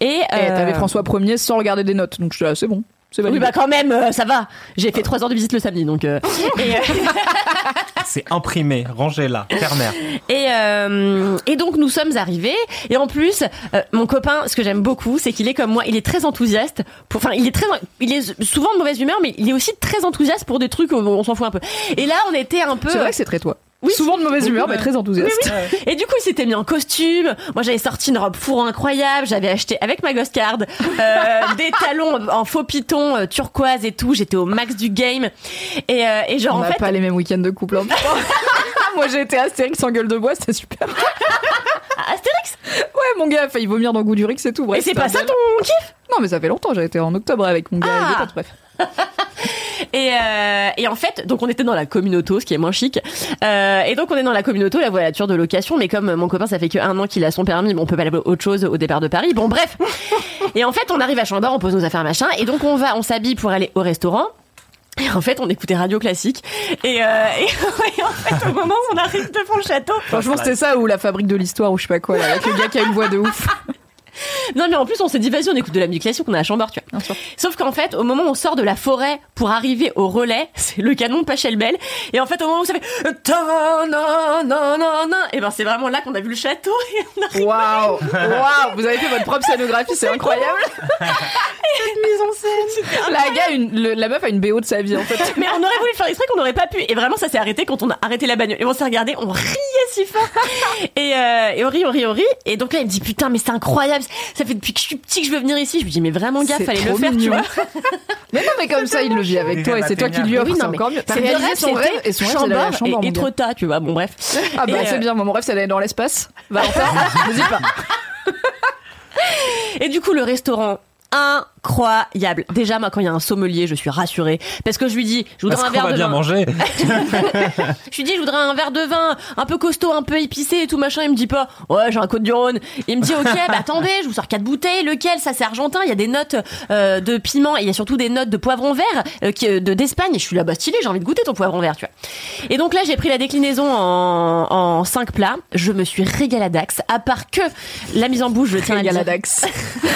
Et 0.00 0.20
Et 0.32 0.50
euh, 0.50 0.56
t'avais 0.56 0.74
François 0.74 1.02
1er 1.02 1.36
sans 1.36 1.56
regarder 1.58 1.84
des 1.84 1.94
notes, 1.94 2.20
donc 2.20 2.32
je 2.32 2.36
suis 2.36 2.44
là, 2.44 2.54
c'est 2.54 2.66
bon. 2.68 2.82
C'est 3.12 3.24
Oui, 3.24 3.40
bah 3.40 3.50
quand 3.52 3.66
même, 3.66 3.90
euh, 3.90 4.12
ça 4.12 4.24
va. 4.24 4.46
J'ai 4.76 4.92
fait 4.92 5.02
trois 5.02 5.20
heures 5.24 5.28
de 5.28 5.34
visite 5.34 5.52
le 5.52 5.58
samedi, 5.58 5.84
donc. 5.84 6.04
euh, 6.04 6.20
et, 6.58 6.76
euh, 6.76 6.78
C'est 8.06 8.24
imprimé, 8.30 8.84
rangé 8.96 9.26
là, 9.26 9.46
terre-mère. 9.48 9.92
et, 10.28 10.46
euh, 10.50 11.36
et 11.46 11.56
donc 11.56 11.76
nous 11.76 11.88
sommes 11.88 12.16
arrivés. 12.16 12.54
Et 12.88 12.96
en 12.96 13.08
plus, 13.08 13.42
euh, 13.74 13.82
mon 13.92 14.06
copain, 14.06 14.42
ce 14.46 14.54
que 14.54 14.62
j'aime 14.62 14.80
beaucoup, 14.80 15.18
c'est 15.18 15.32
qu'il 15.32 15.48
est 15.48 15.54
comme 15.54 15.72
moi. 15.72 15.82
Il 15.86 15.96
est 15.96 16.06
très 16.06 16.24
enthousiaste. 16.24 16.82
Pour, 17.08 17.18
enfin, 17.20 17.32
il 17.34 17.46
est 17.48 17.52
très, 17.54 17.66
il 18.00 18.12
est 18.12 18.40
souvent 18.42 18.72
de 18.74 18.78
mauvaise 18.78 19.00
humeur, 19.00 19.16
mais 19.22 19.34
il 19.38 19.48
est 19.48 19.52
aussi 19.52 19.72
très 19.80 20.04
enthousiaste 20.04 20.44
pour 20.44 20.58
des 20.60 20.68
trucs 20.68 20.92
où 20.92 20.96
on 20.96 21.22
s'en 21.24 21.34
fout 21.34 21.46
un 21.46 21.50
peu. 21.50 21.60
Et 21.96 22.06
là, 22.06 22.14
on 22.30 22.34
était 22.34 22.62
un 22.62 22.76
peu. 22.76 22.90
C'est 22.90 22.98
vrai 22.98 23.10
que 23.10 23.16
c'est 23.16 23.24
très 23.24 23.40
toi. 23.40 23.56
Oui, 23.82 23.92
Souvent 23.94 24.18
de 24.18 24.22
mauvaise 24.22 24.46
humeur, 24.46 24.68
mais 24.68 24.76
très 24.76 24.94
enthousiaste. 24.94 25.50
Et 25.86 25.96
du 25.96 26.04
coup, 26.04 26.12
il 26.18 26.22
s'était 26.22 26.44
mis 26.44 26.54
en 26.54 26.64
costume. 26.64 27.34
Moi, 27.54 27.62
j'avais 27.62 27.78
sorti 27.78 28.10
une 28.10 28.18
robe 28.18 28.36
fourre 28.36 28.66
incroyable. 28.66 29.26
J'avais 29.26 29.48
acheté 29.48 29.78
avec 29.80 30.02
ma 30.02 30.12
ghost 30.12 30.34
card 30.34 30.58
euh, 30.60 31.40
des 31.56 31.70
talons 31.80 32.28
en 32.28 32.44
faux 32.44 32.62
piton 32.64 33.16
euh, 33.16 33.26
turquoise 33.26 33.86
et 33.86 33.92
tout. 33.92 34.12
J'étais 34.12 34.36
au 34.36 34.44
max 34.44 34.76
du 34.76 34.90
game. 34.90 35.30
Et, 35.88 36.06
euh, 36.06 36.20
et 36.28 36.38
genre 36.38 36.56
On 36.56 36.60
en 36.60 36.64
fait, 36.64 36.78
pas 36.78 36.90
les 36.90 37.00
mêmes 37.00 37.14
week-ends 37.14 37.38
de 37.38 37.48
couple. 37.50 37.78
hein. 37.78 37.86
Moi 38.96 39.08
j'ai 39.08 39.22
été 39.22 39.38
Astérix 39.38 39.82
en 39.82 39.90
gueule 39.90 40.08
de 40.08 40.18
bois, 40.18 40.34
c'était 40.34 40.52
super. 40.52 40.86
Astérix? 42.12 42.58
Ouais, 42.94 43.18
mon 43.18 43.28
gars 43.28 43.44
a 43.44 43.48
failli 43.48 43.66
vomir 43.66 43.92
dans 43.92 44.02
goût 44.02 44.14
du 44.16 44.24
Rix 44.26 44.44
et 44.44 44.52
tout. 44.52 44.66
Bref, 44.66 44.80
Et 44.80 44.82
c'est 44.82 44.94
pas 44.94 45.08
ça 45.08 45.20
ton 45.20 45.32
kiff? 45.62 45.94
Non, 46.10 46.16
mais 46.20 46.28
ça 46.28 46.40
fait 46.40 46.48
longtemps, 46.48 46.74
j'ai 46.74 46.84
été 46.84 46.98
en 47.00 47.14
octobre 47.14 47.46
avec 47.46 47.70
mon 47.72 47.78
gars 47.78 47.86
et 47.86 47.90
Ah. 47.90 48.08
des 48.10 48.16
potes, 48.26 48.34
bref. 48.34 48.46
Et, 49.92 50.12
euh, 50.12 50.68
et 50.76 50.86
en 50.86 50.94
fait, 50.94 51.26
donc 51.26 51.42
on 51.42 51.48
était 51.48 51.64
dans 51.64 51.74
la 51.74 51.84
communauté, 51.86 52.38
ce 52.38 52.46
qui 52.46 52.54
est 52.54 52.58
moins 52.58 52.70
chic. 52.70 53.00
Euh, 53.42 53.82
et 53.82 53.96
donc 53.96 54.10
on 54.12 54.16
est 54.16 54.22
dans 54.22 54.32
la 54.32 54.42
communauté, 54.44 54.78
la 54.78 54.90
voiture 54.90 55.26
de 55.26 55.34
location. 55.34 55.78
Mais 55.78 55.88
comme 55.88 56.14
mon 56.14 56.28
copain, 56.28 56.46
ça 56.46 56.58
fait 56.60 56.68
que 56.68 56.78
un 56.78 56.96
an 56.98 57.06
qu'il 57.06 57.24
a 57.24 57.30
son 57.32 57.44
permis, 57.44 57.74
bon, 57.74 57.82
on 57.82 57.86
peut 57.86 57.96
pas 57.96 58.02
aller 58.02 58.16
autre 58.24 58.42
chose 58.42 58.64
au 58.64 58.76
départ 58.76 59.00
de 59.00 59.08
Paris. 59.08 59.32
Bon, 59.34 59.48
bref. 59.48 59.76
Et 60.54 60.64
en 60.64 60.72
fait, 60.72 60.90
on 60.92 61.00
arrive 61.00 61.18
à 61.18 61.24
Chambord, 61.24 61.52
on 61.54 61.58
pose 61.58 61.74
nos 61.74 61.84
affaires, 61.84 62.04
machin. 62.04 62.26
Et 62.38 62.44
donc 62.44 62.62
on 62.62 62.76
va, 62.76 62.96
on 62.96 63.02
s'habille 63.02 63.34
pour 63.34 63.50
aller 63.50 63.72
au 63.74 63.80
restaurant. 63.80 64.26
Et 65.00 65.10
en 65.10 65.20
fait, 65.20 65.40
on 65.40 65.48
écoutait 65.48 65.76
Radio 65.76 65.98
Classique. 65.98 66.44
Et, 66.84 67.02
euh, 67.02 67.26
et, 67.40 67.44
et 67.98 68.02
en 68.02 68.08
fait, 68.10 68.48
au 68.48 68.52
moment 68.52 68.74
où 68.74 68.94
on 68.94 68.96
arrive 68.98 69.30
devant 69.32 69.56
le 69.56 69.62
château, 69.62 69.94
Franchement, 70.06 70.36
c'était 70.36 70.56
ça 70.56 70.76
ou 70.76 70.86
la 70.86 70.98
fabrique 70.98 71.26
de 71.26 71.36
l'histoire 71.36 71.72
ou 71.72 71.78
je 71.78 71.82
sais 71.82 71.88
pas 71.88 72.00
quoi, 72.00 72.18
là, 72.18 72.32
avec 72.32 72.46
le 72.46 72.52
gars 72.52 72.68
qui 72.68 72.78
a 72.78 72.82
une 72.82 72.92
voix 72.92 73.08
de 73.08 73.18
ouf. 73.18 73.46
Non, 74.56 74.66
mais 74.68 74.76
en 74.76 74.86
plus, 74.86 75.00
on 75.00 75.08
s'est 75.08 75.18
dit, 75.18 75.30
vas-y, 75.30 75.48
on 75.50 75.56
écoute 75.56 75.72
de 75.74 75.80
la 75.80 75.86
musique 75.86 76.02
classique, 76.02 76.24
on 76.28 76.34
est 76.34 76.38
à 76.38 76.42
Chambord, 76.42 76.70
tu 76.70 76.80
vois. 76.92 77.00
Sauf 77.36 77.56
qu'en 77.56 77.72
fait, 77.72 77.94
au 77.94 78.02
moment 78.02 78.24
où 78.24 78.28
on 78.28 78.34
sort 78.34 78.56
de 78.56 78.62
la 78.62 78.76
forêt 78.76 79.20
pour 79.34 79.50
arriver 79.50 79.92
au 79.96 80.08
relais, 80.08 80.48
c'est 80.54 80.82
le 80.82 80.94
canon 80.94 81.20
de 81.20 81.24
Pachelbel. 81.24 81.76
Et 82.12 82.20
en 82.20 82.26
fait, 82.26 82.40
au 82.42 82.46
moment 82.46 82.60
où 82.60 82.64
ça 82.64 82.74
fait, 82.74 82.82
et 85.32 85.40
ben, 85.40 85.50
c'est 85.50 85.64
vraiment 85.64 85.88
là 85.88 86.00
qu'on 86.02 86.14
a 86.14 86.20
vu 86.20 86.28
le 86.30 86.34
château 86.36 86.70
et 86.98 87.04
on 87.16 87.22
arrive. 87.24 87.46
Waouh 87.46 87.98
Waouh 88.12 88.76
Vous 88.76 88.86
avez 88.86 88.98
fait 88.98 89.08
votre 89.08 89.24
propre 89.24 89.44
scénographie, 89.46 89.94
c'est 89.94 90.08
incroyable 90.08 90.58
mise 92.02 92.20
en 92.20 92.32
scène. 92.32 93.12
La, 93.12 93.30
gars, 93.34 93.50
une- 93.52 93.82
le- 93.82 93.94
la 93.94 94.08
meuf 94.08 94.22
a 94.22 94.28
une 94.28 94.40
BO 94.40 94.60
de 94.60 94.64
sa 94.64 94.82
vie, 94.82 94.96
en 94.96 95.02
fait. 95.02 95.34
Mais 95.36 95.46
on 95.48 95.58
aurait 95.62 95.78
voulu 95.78 95.92
faire 95.94 96.06
exprès 96.06 96.26
qu'on 96.28 96.36
n'aurait 96.36 96.52
pas 96.52 96.66
pu. 96.66 96.82
Et 96.88 96.94
vraiment, 96.94 97.16
ça 97.16 97.28
s'est 97.28 97.38
arrêté 97.38 97.64
quand 97.64 97.82
on 97.82 97.90
a 97.90 97.98
arrêté 98.02 98.26
la 98.26 98.36
bagnole. 98.36 98.58
Et 98.60 98.64
on 98.64 98.72
s'est 98.74 98.84
regardé, 98.84 99.14
on 99.18 99.28
riait 99.30 99.46
si 99.92 100.04
fort. 100.04 100.22
Et, 100.96 101.14
euh, 101.14 101.50
et 101.56 101.64
on 101.64 101.68
rit, 101.68 101.84
on 101.86 101.90
rit, 101.90 102.06
on 102.06 102.12
rit. 102.12 102.24
Et 102.46 102.56
donc 102.56 102.72
là, 102.72 102.80
il 102.80 102.86
me 102.86 102.90
dit, 102.90 103.00
putain, 103.00 103.28
mais 103.28 103.38
c'est 103.38 103.50
incroyable. 103.50 103.99
Ça 104.34 104.44
fait 104.44 104.54
depuis 104.54 104.72
que 104.72 104.80
je 104.80 104.84
suis 104.84 104.96
petit 104.96 105.20
que 105.22 105.26
je 105.26 105.32
veux 105.32 105.40
venir 105.40 105.58
ici. 105.58 105.80
Je 105.80 105.84
lui 105.84 105.90
dis, 105.90 106.00
mais 106.00 106.10
vraiment, 106.10 106.42
gaffe, 106.44 106.64
fallait 106.64 106.80
le 106.80 106.86
trop 106.88 106.96
faire, 106.96 107.12
tu 107.16 107.28
vois. 107.28 107.42
Mais 108.32 108.42
non, 108.42 108.52
mais 108.60 108.68
comme 108.68 108.86
ça, 108.86 109.02
il 109.02 109.12
le 109.12 109.22
vit 109.22 109.38
avec 109.38 109.64
toi 109.64 109.80
et 109.80 109.82
c'est 109.82 109.96
toi 109.96 110.08
qui 110.08 110.20
lui 110.20 110.38
offre, 110.38 110.46
Oui, 110.46 110.52
non, 110.52 110.58
c'est 110.60 110.68
mais 110.68 110.76
encore 110.76 110.90
mieux. 110.92 111.02
C'est 111.04 111.14
réalisé 111.14 111.40
vrai, 111.40 111.56
son 111.56 111.72
rêve 111.72 112.00
et 112.04 112.12
son 112.12 112.24
rêve, 112.44 112.76
et 112.86 112.90
gars. 112.92 112.98
Étretat, 113.02 113.54
tu 113.54 113.66
vois. 113.66 113.80
Bon, 113.80 113.92
bref. 113.92 114.12
Ah 114.56 114.66
bah 114.66 114.82
Et, 114.82 114.86
c'est 114.86 114.94
euh, 114.94 114.98
bien, 114.98 115.14
moi 115.14 115.24
mon 115.24 115.32
rêve 115.32 115.42
c'est 115.42 115.52
d'aller 115.52 115.66
dans 115.66 115.80
l'espace. 115.80 116.30
Valentin, 116.48 116.86
n'hésite 117.26 117.48
pas. 117.48 117.58
Et 119.80 119.88
du 119.88 120.00
coup, 120.00 120.12
le 120.12 120.22
restaurant 120.22 120.78
incroyable. 121.64 122.44
Déjà, 122.52 122.78
moi, 122.78 122.90
quand 122.90 123.00
il 123.00 123.04
y 123.04 123.08
a 123.08 123.12
un 123.12 123.20
sommelier, 123.20 123.66
je 123.66 123.74
suis 123.74 123.90
rassurée 123.90 124.38
parce 124.64 124.78
que 124.78 124.88
je 124.88 124.94
lui 124.94 125.04
dis, 125.04 125.26
je 125.38 125.46
voudrais 125.46 125.56
Parce 125.56 125.68
un 125.68 125.70
qu'on 125.70 125.74
verre 125.74 125.84
va 125.86 125.92
de 125.92 125.96
bien 125.96 126.06
vin. 126.08 126.12
manger. 126.12 126.46
Je 127.90 127.96
lui 127.96 128.04
dis, 128.04 128.14
je 128.14 128.18
voudrais 128.20 128.36
un 128.36 128.54
verre 128.54 128.70
de 128.70 128.80
vin, 128.80 129.16
un 129.36 129.46
peu 129.46 129.58
costaud, 129.58 129.92
un 129.92 130.02
peu 130.02 130.20
épicé 130.20 130.62
et 130.62 130.66
tout 130.66 130.76
machin. 130.78 131.02
Il 131.02 131.10
me 131.10 131.16
dit 131.16 131.26
pas, 131.26 131.48
ouais, 131.68 131.90
j'ai 131.90 131.98
un 131.98 132.06
côte 132.06 132.22
du 132.22 132.32
Rhône. 132.32 132.58
Il 132.88 132.98
me 132.98 133.02
dit, 133.02 133.12
ok, 133.14 133.24
bah 133.48 133.54
attendez, 133.58 133.90
je 134.02 134.08
vous 134.08 134.14
sors 134.14 134.28
quatre 134.28 134.42
bouteilles. 134.42 134.84
Lequel? 134.84 135.18
Ça, 135.18 135.32
c'est 135.32 135.44
argentin. 135.44 135.80
Il 135.84 135.88
y 135.88 135.92
a 135.92 135.96
des 135.96 136.06
notes 136.08 136.36
euh, 136.70 137.00
de 137.00 137.18
piment 137.18 137.56
et 137.56 137.62
il 137.62 137.66
y 137.66 137.70
a 137.70 137.72
surtout 137.74 137.96
des 137.96 138.08
notes 138.08 138.30
de 138.30 138.36
poivron 138.36 138.72
vert 138.72 138.84
euh, 139.24 139.32
qui, 139.32 139.48
euh, 139.48 139.60
de 139.60 139.74
d'Espagne. 139.74 140.14
Et 140.14 140.18
je 140.18 140.24
suis 140.24 140.36
là, 140.36 140.44
bah 140.44 140.54
stylé, 140.54 140.76
j'ai 140.82 140.88
envie 140.88 141.00
de 141.00 141.04
goûter 141.04 141.22
ton 141.24 141.34
poivron 141.34 141.60
vert, 141.60 141.76
tu 141.76 141.84
vois. 141.86 142.48
Et 142.50 142.56
donc 142.56 142.74
là, 142.74 142.80
j'ai 142.86 142.96
pris 142.96 143.08
la 143.08 143.18
déclinaison 143.18 143.66
en, 143.70 144.46
en 144.50 144.84
cinq 144.84 145.12
plats. 145.12 145.36
Je 145.54 145.72
me 145.72 145.84
suis 145.84 146.04
régaladax. 146.04 146.80
À 146.88 146.98
part 146.98 147.30
que 147.30 147.42
la 147.94 148.08
mise 148.08 148.22
en 148.22 148.30
bouche, 148.30 148.50
je 148.50 148.58
tiens 148.58 148.76
à 148.76 148.82
dire. 148.82 148.92
Régaladax. 148.92 149.44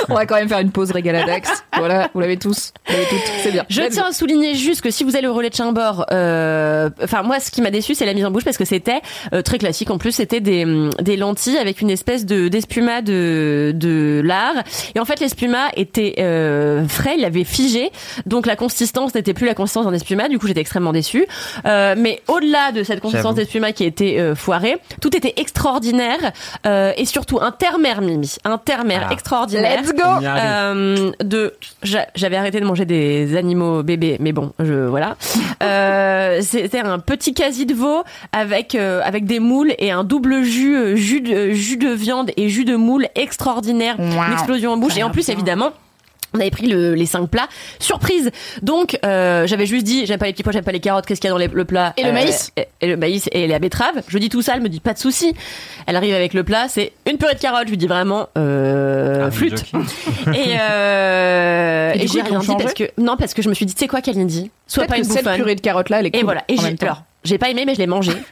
On 0.08 0.14
va 0.14 0.26
quand 0.26 0.36
même 0.36 0.48
faire 0.48 0.58
une 0.60 0.70
pause 0.72 0.90
Régaladax. 0.90 1.53
Voilà, 1.78 2.08
vous 2.14 2.20
l'avez 2.20 2.36
tous. 2.38 2.72
Vous 2.86 2.92
l'avez 2.92 3.06
toutes. 3.06 3.18
C'est 3.42 3.50
bien. 3.50 3.64
Je 3.68 3.82
tiens 3.90 4.06
à 4.08 4.12
souligner 4.12 4.54
juste 4.54 4.80
que 4.80 4.90
si 4.90 5.02
vous 5.02 5.16
allez 5.16 5.26
au 5.26 5.34
relais 5.34 5.50
de 5.50 5.54
Chambord, 5.56 6.06
euh, 6.12 6.88
enfin 7.02 7.22
moi 7.22 7.40
ce 7.40 7.50
qui 7.50 7.60
m'a 7.62 7.70
déçu 7.70 7.94
c'est 7.96 8.06
la 8.06 8.14
mise 8.14 8.24
en 8.24 8.30
bouche 8.30 8.44
parce 8.44 8.56
que 8.56 8.64
c'était 8.64 9.00
euh, 9.32 9.42
très 9.42 9.58
classique 9.58 9.90
en 9.90 9.98
plus 9.98 10.12
c'était 10.12 10.40
des, 10.40 10.64
hum, 10.64 10.90
des 11.00 11.16
lentilles 11.16 11.58
avec 11.58 11.80
une 11.80 11.90
espèce 11.90 12.24
de 12.26 12.46
d'espuma 12.48 13.02
de 13.02 13.72
de 13.74 14.22
lard 14.24 14.54
et 14.94 15.00
en 15.00 15.04
fait 15.04 15.18
l'espuma 15.20 15.68
était 15.76 16.14
euh, 16.20 16.86
frais 16.86 17.16
il 17.18 17.24
avait 17.24 17.44
figé 17.44 17.90
donc 18.24 18.46
la 18.46 18.54
consistance 18.56 19.14
n'était 19.14 19.34
plus 19.34 19.46
la 19.46 19.54
consistance 19.54 19.84
d'un 19.86 19.92
espuma 19.92 20.28
du 20.28 20.38
coup 20.38 20.46
j'étais 20.46 20.60
extrêmement 20.60 20.92
déçue 20.92 21.26
euh, 21.66 21.94
mais 21.98 22.22
au-delà 22.28 22.70
de 22.72 22.82
cette 22.84 23.00
consistance 23.00 23.24
J'avoue. 23.34 23.36
d'espuma 23.36 23.72
qui 23.72 23.84
était 23.84 24.18
euh, 24.20 24.34
foirée 24.36 24.76
tout 25.00 25.14
était 25.16 25.34
extraordinaire 25.36 26.32
euh, 26.66 26.92
et 26.96 27.04
surtout 27.04 27.40
un 27.40 27.50
terre-mer 27.50 28.00
Mimi 28.00 28.36
un 28.44 28.58
terre-mer 28.58 29.08
Ah. 29.10 29.12
extraordinaire 29.12 29.80
Let's 29.82 29.92
go 29.92 30.24
euh, 30.24 31.12
de 31.44 31.54
j'avais 32.14 32.36
arrêté 32.36 32.60
de 32.60 32.64
manger 32.64 32.84
des 32.84 33.36
animaux 33.36 33.82
bébés 33.82 34.16
mais 34.20 34.32
bon 34.32 34.52
je 34.58 34.86
voilà. 34.86 35.16
Euh, 35.62 36.40
c'était 36.42 36.80
un 36.80 36.98
petit 36.98 37.32
quasi 37.32 37.64
de 37.64 37.74
veau 37.74 38.02
avec 38.32 38.74
euh, 38.74 39.00
avec 39.04 39.24
des 39.24 39.38
moules 39.38 39.72
et 39.78 39.92
un 39.92 40.04
double 40.04 40.42
jus 40.42 40.76
euh, 40.76 40.96
jus 40.96 41.20
de 41.20 41.52
jus 41.52 41.76
de 41.76 41.88
viande 41.88 42.32
et 42.36 42.48
jus 42.48 42.64
de 42.64 42.76
moule 42.76 43.06
extraordinaire. 43.14 43.96
Une 43.98 44.32
explosion 44.32 44.72
en 44.72 44.76
bouche. 44.76 44.96
Et 44.96 45.02
en 45.02 45.10
plus 45.10 45.28
évidemment 45.28 45.72
on 46.34 46.40
avait 46.40 46.50
pris 46.50 46.66
le- 46.66 46.94
les 46.94 47.06
cinq 47.06 47.28
plats. 47.28 47.48
Surprise. 47.78 48.30
Donc, 48.62 48.98
euh, 49.04 49.46
j'avais 49.46 49.66
juste 49.66 49.84
dit, 49.84 50.04
j'aime 50.06 50.18
pas 50.18 50.26
les 50.26 50.32
petits 50.32 50.42
pois, 50.42 50.52
j'aime 50.52 50.64
pas 50.64 50.72
les 50.72 50.80
carottes. 50.80 51.06
Qu'est-ce 51.06 51.20
qu'il 51.20 51.28
y 51.28 51.30
a 51.30 51.34
dans 51.34 51.38
les- 51.38 51.48
le 51.48 51.64
plat? 51.64 51.94
Et 51.96 52.02
le 52.04 52.12
maïs? 52.12 52.52
et, 52.56 52.66
et 52.80 52.86
le 52.88 52.96
maïs 52.96 53.28
et 53.32 53.46
la 53.46 53.58
betterave. 53.58 54.02
Je 54.08 54.18
dis 54.18 54.28
tout 54.28 54.42
ça, 54.42 54.52
elle 54.54 54.60
me 54.62 54.68
dit 54.68 54.80
pas 54.80 54.92
de 54.94 54.98
souci. 54.98 55.34
Elle 55.86 55.96
arrive 55.96 56.14
avec 56.14 56.34
le 56.34 56.44
plat, 56.44 56.66
c'est 56.68 56.92
une 57.08 57.18
purée 57.18 57.34
de 57.34 57.38
carottes. 57.40 57.64
Je 57.66 57.70
lui 57.70 57.76
dis 57.76 57.86
vraiment 57.86 58.28
euh, 58.36 59.26
Ah, 59.26 59.30
flûte. 59.30 59.64
Et, 60.34 60.58
euh, 60.60 61.92
j'ai 62.06 62.22
rien 62.22 62.38
dit 62.40 62.46
parce 62.58 62.74
que 62.74 62.84
non 62.98 63.16
parce 63.16 63.34
que 63.34 63.42
je 63.42 63.48
me 63.48 63.54
suis 63.54 63.66
dit, 63.66 63.74
tu 63.74 63.80
sais 63.80 63.88
quoi, 63.88 64.00
Kalindi, 64.00 64.50
sois 64.66 64.82
Peut-être 64.84 64.90
pas 64.90 64.98
une 64.98 65.04
cette 65.04 65.24
bouffonne. 65.24 65.36
purée 65.36 65.54
de 65.54 65.60
carottes 65.60 65.88
là, 65.90 66.00
elle 66.00 66.06
est 66.06 66.10
cool. 66.10 66.20
Et 66.20 66.24
voilà. 66.24 66.44
Et 66.48 66.56
j'ai 66.56 66.76
alors, 66.80 67.04
j'ai 67.24 67.38
pas 67.38 67.50
aimé, 67.50 67.64
mais 67.66 67.74
je 67.74 67.78
l'ai 67.78 67.86
mangé. 67.86 68.12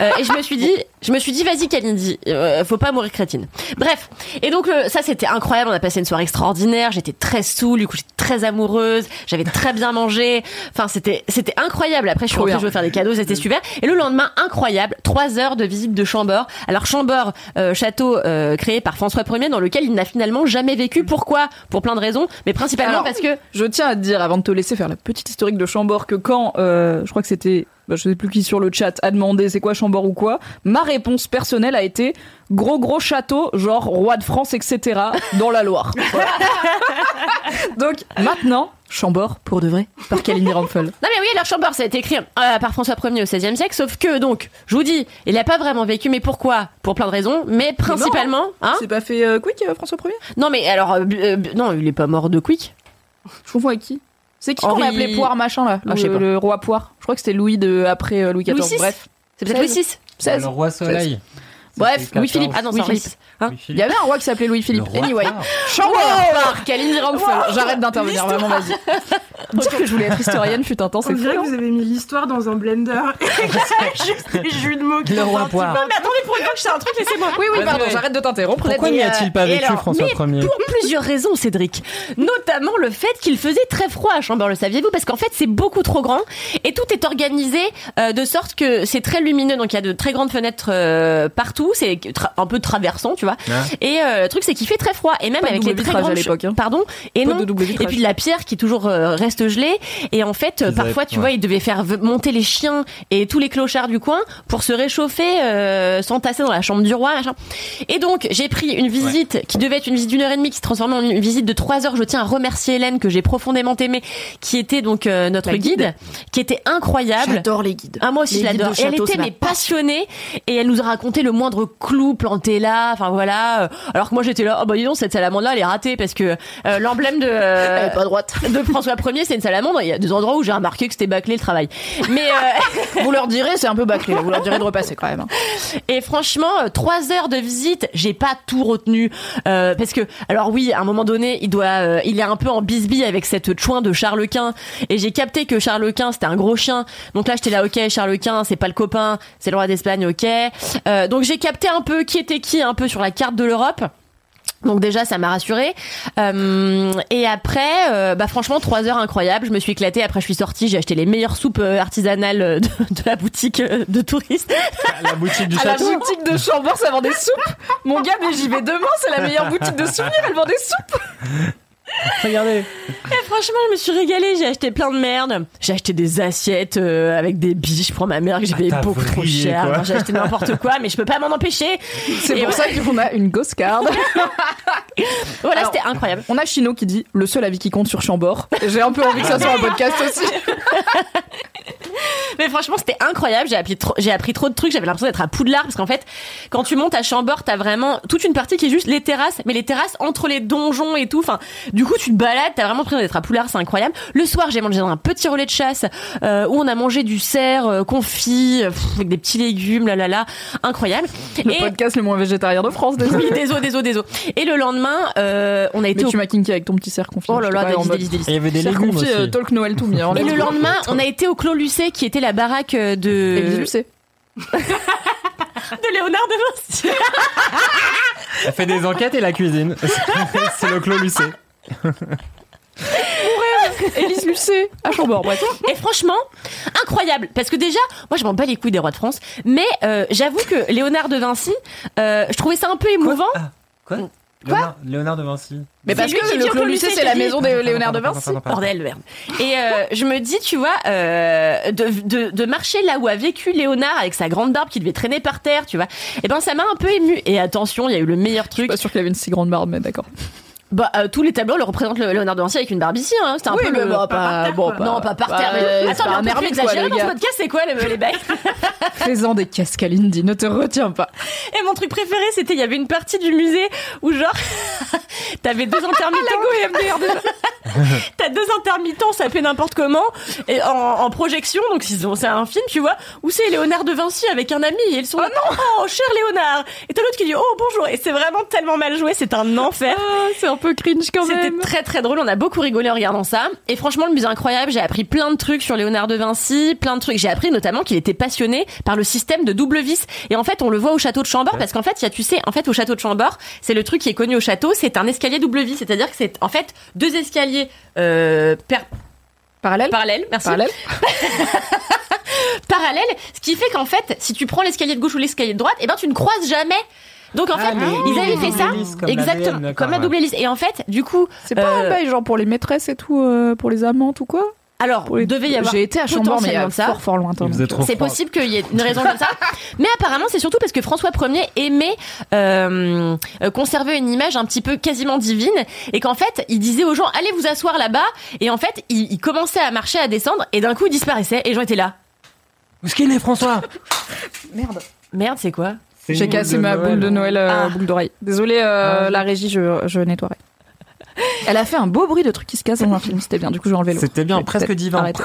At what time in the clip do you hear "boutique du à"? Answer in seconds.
165.14-165.64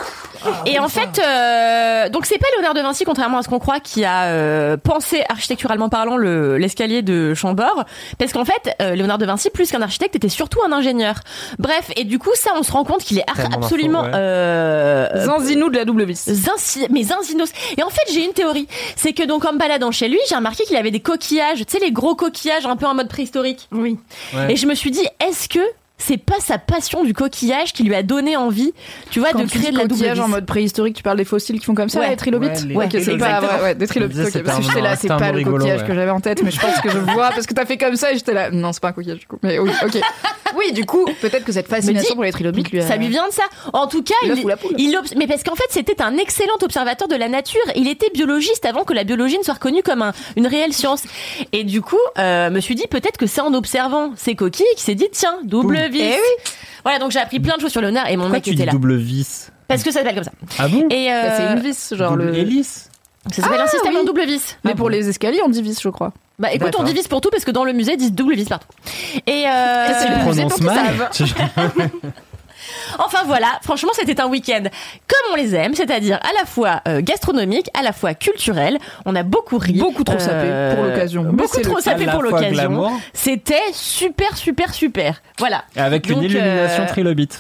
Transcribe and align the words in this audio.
Et 0.65 0.79
en 0.79 0.89
fait, 0.89 1.19
euh, 1.23 2.09
donc 2.09 2.25
c'est 2.25 2.37
pas 2.37 2.47
Léonard 2.55 2.73
de 2.73 2.81
Vinci, 2.81 3.05
contrairement 3.05 3.37
à 3.39 3.43
ce 3.43 3.49
qu'on 3.49 3.59
croit, 3.59 3.79
qui 3.79 4.03
a 4.05 4.23
euh, 4.25 4.77
pensé 4.77 5.23
architecturalement 5.29 5.89
parlant 5.89 6.17
le 6.17 6.57
l'escalier 6.57 7.01
de 7.01 7.33
Chambord, 7.33 7.85
parce 8.17 8.33
qu'en 8.33 8.45
fait, 8.45 8.75
euh, 8.81 8.95
Léonard 8.95 9.17
de 9.17 9.25
Vinci, 9.25 9.49
plus 9.49 9.71
qu'un 9.71 9.81
architecte, 9.81 10.15
était 10.15 10.29
surtout 10.29 10.59
un 10.67 10.71
ingénieur. 10.71 11.15
Bref, 11.59 11.91
et 11.95 12.03
du 12.03 12.19
coup, 12.19 12.31
ça, 12.35 12.51
on 12.57 12.63
se 12.63 12.71
rend 12.71 12.83
compte 12.83 13.03
qu'il 13.03 13.19
est 13.19 13.29
ar- 13.29 13.53
absolument 13.57 14.01
d'infos, 14.03 14.13
ouais. 14.15 14.19
euh, 14.21 15.25
Zanzinou 15.25 15.69
de 15.69 15.77
la 15.77 15.85
double 15.85 16.03
vis. 16.05 16.27
Zinci- 16.27 16.87
mais 16.89 17.03
zinzinos. 17.03 17.49
Et 17.77 17.83
en 17.83 17.89
fait, 17.89 18.11
j'ai 18.13 18.25
une 18.25 18.33
théorie. 18.33 18.67
C'est 18.95 19.13
que 19.13 19.23
donc, 19.23 19.45
en 19.45 19.53
me 19.53 19.57
baladant 19.57 19.91
chez 19.91 20.07
lui, 20.09 20.19
j'ai 20.29 20.35
remarqué 20.35 20.63
qu'il 20.63 20.75
avait 20.75 20.91
des 20.91 20.99
coquillages, 20.99 21.59
tu 21.59 21.65
sais, 21.67 21.79
les 21.79 21.91
gros 21.91 22.15
coquillages 22.15 22.65
un 22.65 22.75
peu 22.75 22.85
en 22.85 22.93
mode 22.95 23.07
préhistorique. 23.09 23.67
Oui. 23.71 23.97
Ouais. 24.33 24.53
Et 24.53 24.55
je 24.55 24.65
me 24.67 24.75
suis 24.75 24.91
dit, 24.91 25.05
est-ce 25.25 25.47
que 25.49 25.59
c'est 26.05 26.17
pas 26.17 26.39
sa 26.39 26.57
passion 26.57 27.03
du 27.03 27.13
coquillage 27.13 27.73
qui 27.73 27.84
lui 27.84 27.95
a 27.95 28.03
donné 28.03 28.35
envie, 28.38 28.73
tu 29.09 29.19
vois, 29.19 29.30
Quand 29.31 29.39
de 29.43 29.49
créer 29.49 29.71
de 29.71 29.77
la 29.77 29.84
double 29.84 29.93
coquillage 29.95 30.19
en 30.19 30.27
mode 30.27 30.45
préhistorique, 30.45 30.95
tu 30.95 31.03
parles 31.03 31.17
des 31.17 31.25
fossiles 31.25 31.59
qui 31.59 31.65
font 31.65 31.75
comme 31.75 31.89
ça, 31.89 31.99
Ouais. 31.99 32.09
les 32.09 32.15
trilobites 32.15 32.65
Ouais, 32.73 32.88
c'est 32.91 33.17
pas 33.17 33.39
vrai, 33.39 33.61
ouais, 33.63 33.75
des 33.75 33.88
trilobites. 33.88 34.17
Je 34.17 34.21
me 34.21 34.25
disais, 34.27 34.39
ok, 34.39 34.45
parce 34.45 34.57
que 34.59 34.63
j'étais 34.65 34.81
là, 34.81 34.95
c'est 34.95 35.07
pas 35.07 35.31
le 35.31 35.38
rigolo, 35.38 35.57
coquillage 35.57 35.81
ouais. 35.81 35.88
que 35.88 35.93
j'avais 35.95 36.11
en 36.11 36.19
tête, 36.19 36.41
mais 36.43 36.51
je 36.51 36.59
pense 36.59 36.80
que 36.81 36.89
je 36.89 36.97
vois 36.97 37.30
parce 37.30 37.45
que 37.45 37.53
t'as 37.53 37.65
fait 37.65 37.77
comme 37.77 37.95
ça 37.95 38.11
et 38.11 38.15
j'étais 38.15 38.34
là. 38.34 38.51
Non, 38.51 38.73
c'est 38.73 38.81
pas 38.81 38.89
un 38.89 38.93
coquillage 38.93 39.19
du 39.19 39.27
coup. 39.27 39.38
Mais 39.43 39.59
oui, 39.59 39.69
ok. 39.85 39.99
Oui, 40.55 40.71
du 40.71 40.85
coup, 40.85 41.03
peut-être 41.19 41.45
que 41.45 41.51
cette 41.51 41.67
fascination 41.67 42.09
dis, 42.11 42.13
pour 42.15 42.23
les 42.23 42.31
trilobites 42.31 42.69
lui 42.71 42.80
a. 42.80 42.88
Ça 42.88 42.95
lui 42.95 43.07
vient 43.07 43.27
de 43.27 43.34
ça. 43.34 43.41
En 43.73 43.88
tout 43.88 44.03
cas, 44.03 44.13
il, 44.77 44.95
mais 45.17 45.25
parce 45.25 45.41
qu'en 45.41 45.55
fait, 45.55 45.63
c'était 45.71 45.99
un 45.99 46.15
excellent 46.17 46.57
observateur 46.61 47.07
de 47.07 47.15
la 47.15 47.27
nature. 47.27 47.59
Il 47.75 47.88
était 47.88 48.11
biologiste 48.13 48.63
avant 48.63 48.84
que 48.84 48.93
la 48.93 49.03
biologie 49.03 49.39
ne 49.39 49.43
soit 49.43 49.55
reconnue 49.55 49.81
comme 49.81 50.03
un- 50.03 50.13
une 50.35 50.45
réelle 50.45 50.71
science. 50.73 51.01
Et 51.53 51.63
du 51.63 51.81
coup, 51.81 51.97
euh, 52.19 52.51
me 52.51 52.59
suis 52.59 52.75
dit 52.75 52.85
peut-être 52.88 53.17
que 53.17 53.25
c'est 53.25 53.41
en 53.41 53.55
observant 53.55 54.11
ces 54.15 54.35
coquilles 54.35 54.65
qu'il 54.75 54.84
s'est 54.84 54.93
dit 54.93 55.07
tiens, 55.11 55.39
double 55.43 55.75
Boum. 55.75 55.91
Vis. 55.93 56.01
Eh 56.01 56.13
oui. 56.15 56.51
Voilà, 56.83 56.99
donc 56.99 57.11
j'ai 57.11 57.19
appris 57.19 57.39
plein 57.39 57.55
de 57.55 57.61
choses 57.61 57.71
sur 57.71 57.79
Léonard 57.81 58.09
et 58.09 58.17
mon 58.17 58.23
Pourquoi 58.23 58.37
mec 58.37 58.43
tu 58.43 58.49
était 58.49 58.59
dis 58.59 58.65
là. 58.65 58.71
double 58.73 58.95
vis 58.97 59.51
Parce 59.69 59.83
que 59.83 59.91
ça 59.91 59.99
s'appelle 59.99 60.15
comme 60.15 60.23
ça. 60.25 60.31
Ah 60.59 60.67
bon 60.67 60.85
Et 60.89 61.11
euh, 61.11 61.23
Bah, 61.29 61.33
c'est 61.37 61.53
une 61.53 61.59
vis, 61.59 61.93
genre 61.95 62.11
Double 62.11 62.23
le. 62.25 62.35
hélice 62.37 62.89
ça 63.31 63.41
s'appelle 63.41 63.61
un 63.61 63.63
Ah, 63.63 63.69
système 63.69 63.93
oui. 63.93 63.99
en 64.01 64.03
double 64.03 64.25
vis. 64.25 64.57
Mais 64.65 64.75
pour 64.75 64.89
les 64.89 65.07
escaliers, 65.07 65.39
on 65.45 65.49
dit 65.49 65.61
vis, 65.61 65.79
je 65.81 65.87
crois. 65.87 66.11
Bah 66.39 66.49
écoute, 66.51 66.63
on 66.67 66.71
D'accord. 66.71 66.83
divise 66.83 67.07
pour 67.07 67.21
tout 67.21 67.29
parce 67.31 67.45
que 67.45 67.51
dans 67.51 67.63
le 67.63 67.71
musée, 67.71 67.93
ils 67.93 67.97
disent 67.97 68.11
double 68.11 68.35
vis 68.35 68.43
partout. 68.49 68.67
Et 69.25 69.45
euh, 69.47 69.87
Qu'est-ce 69.87 70.05
qu'ils 70.07 70.19
prononcent 70.19 70.59
mal 70.61 71.09
Enfin 72.99 73.19
voilà, 73.25 73.59
franchement 73.63 73.91
c'était 73.93 74.19
un 74.21 74.27
week-end 74.27 74.63
comme 74.63 75.33
on 75.33 75.35
les 75.35 75.55
aime, 75.55 75.73
c'est-à-dire 75.75 76.17
à 76.17 76.33
la 76.39 76.45
fois 76.45 76.81
euh, 76.87 77.01
gastronomique, 77.01 77.67
à 77.73 77.81
la 77.81 77.93
fois 77.93 78.13
culturel. 78.13 78.77
On 79.05 79.15
a 79.15 79.23
beaucoup 79.23 79.57
ri, 79.57 79.73
Beaucoup 79.73 80.03
trop 80.03 80.19
sapé 80.19 80.47
pour 80.75 80.83
l'occasion. 80.85 81.23
Beaucoup 81.23 81.61
trop 81.61 81.79
sapé 81.79 82.05
pour 82.05 82.21
l'occasion. 82.23 82.91
C'était 83.13 83.61
super 83.73 84.37
super 84.37 84.73
super. 84.73 85.21
Voilà. 85.39 85.63
Avec 85.75 86.09
une 86.09 86.21
illumination 86.23 86.83
euh, 86.83 86.87
trilobite. 86.87 87.39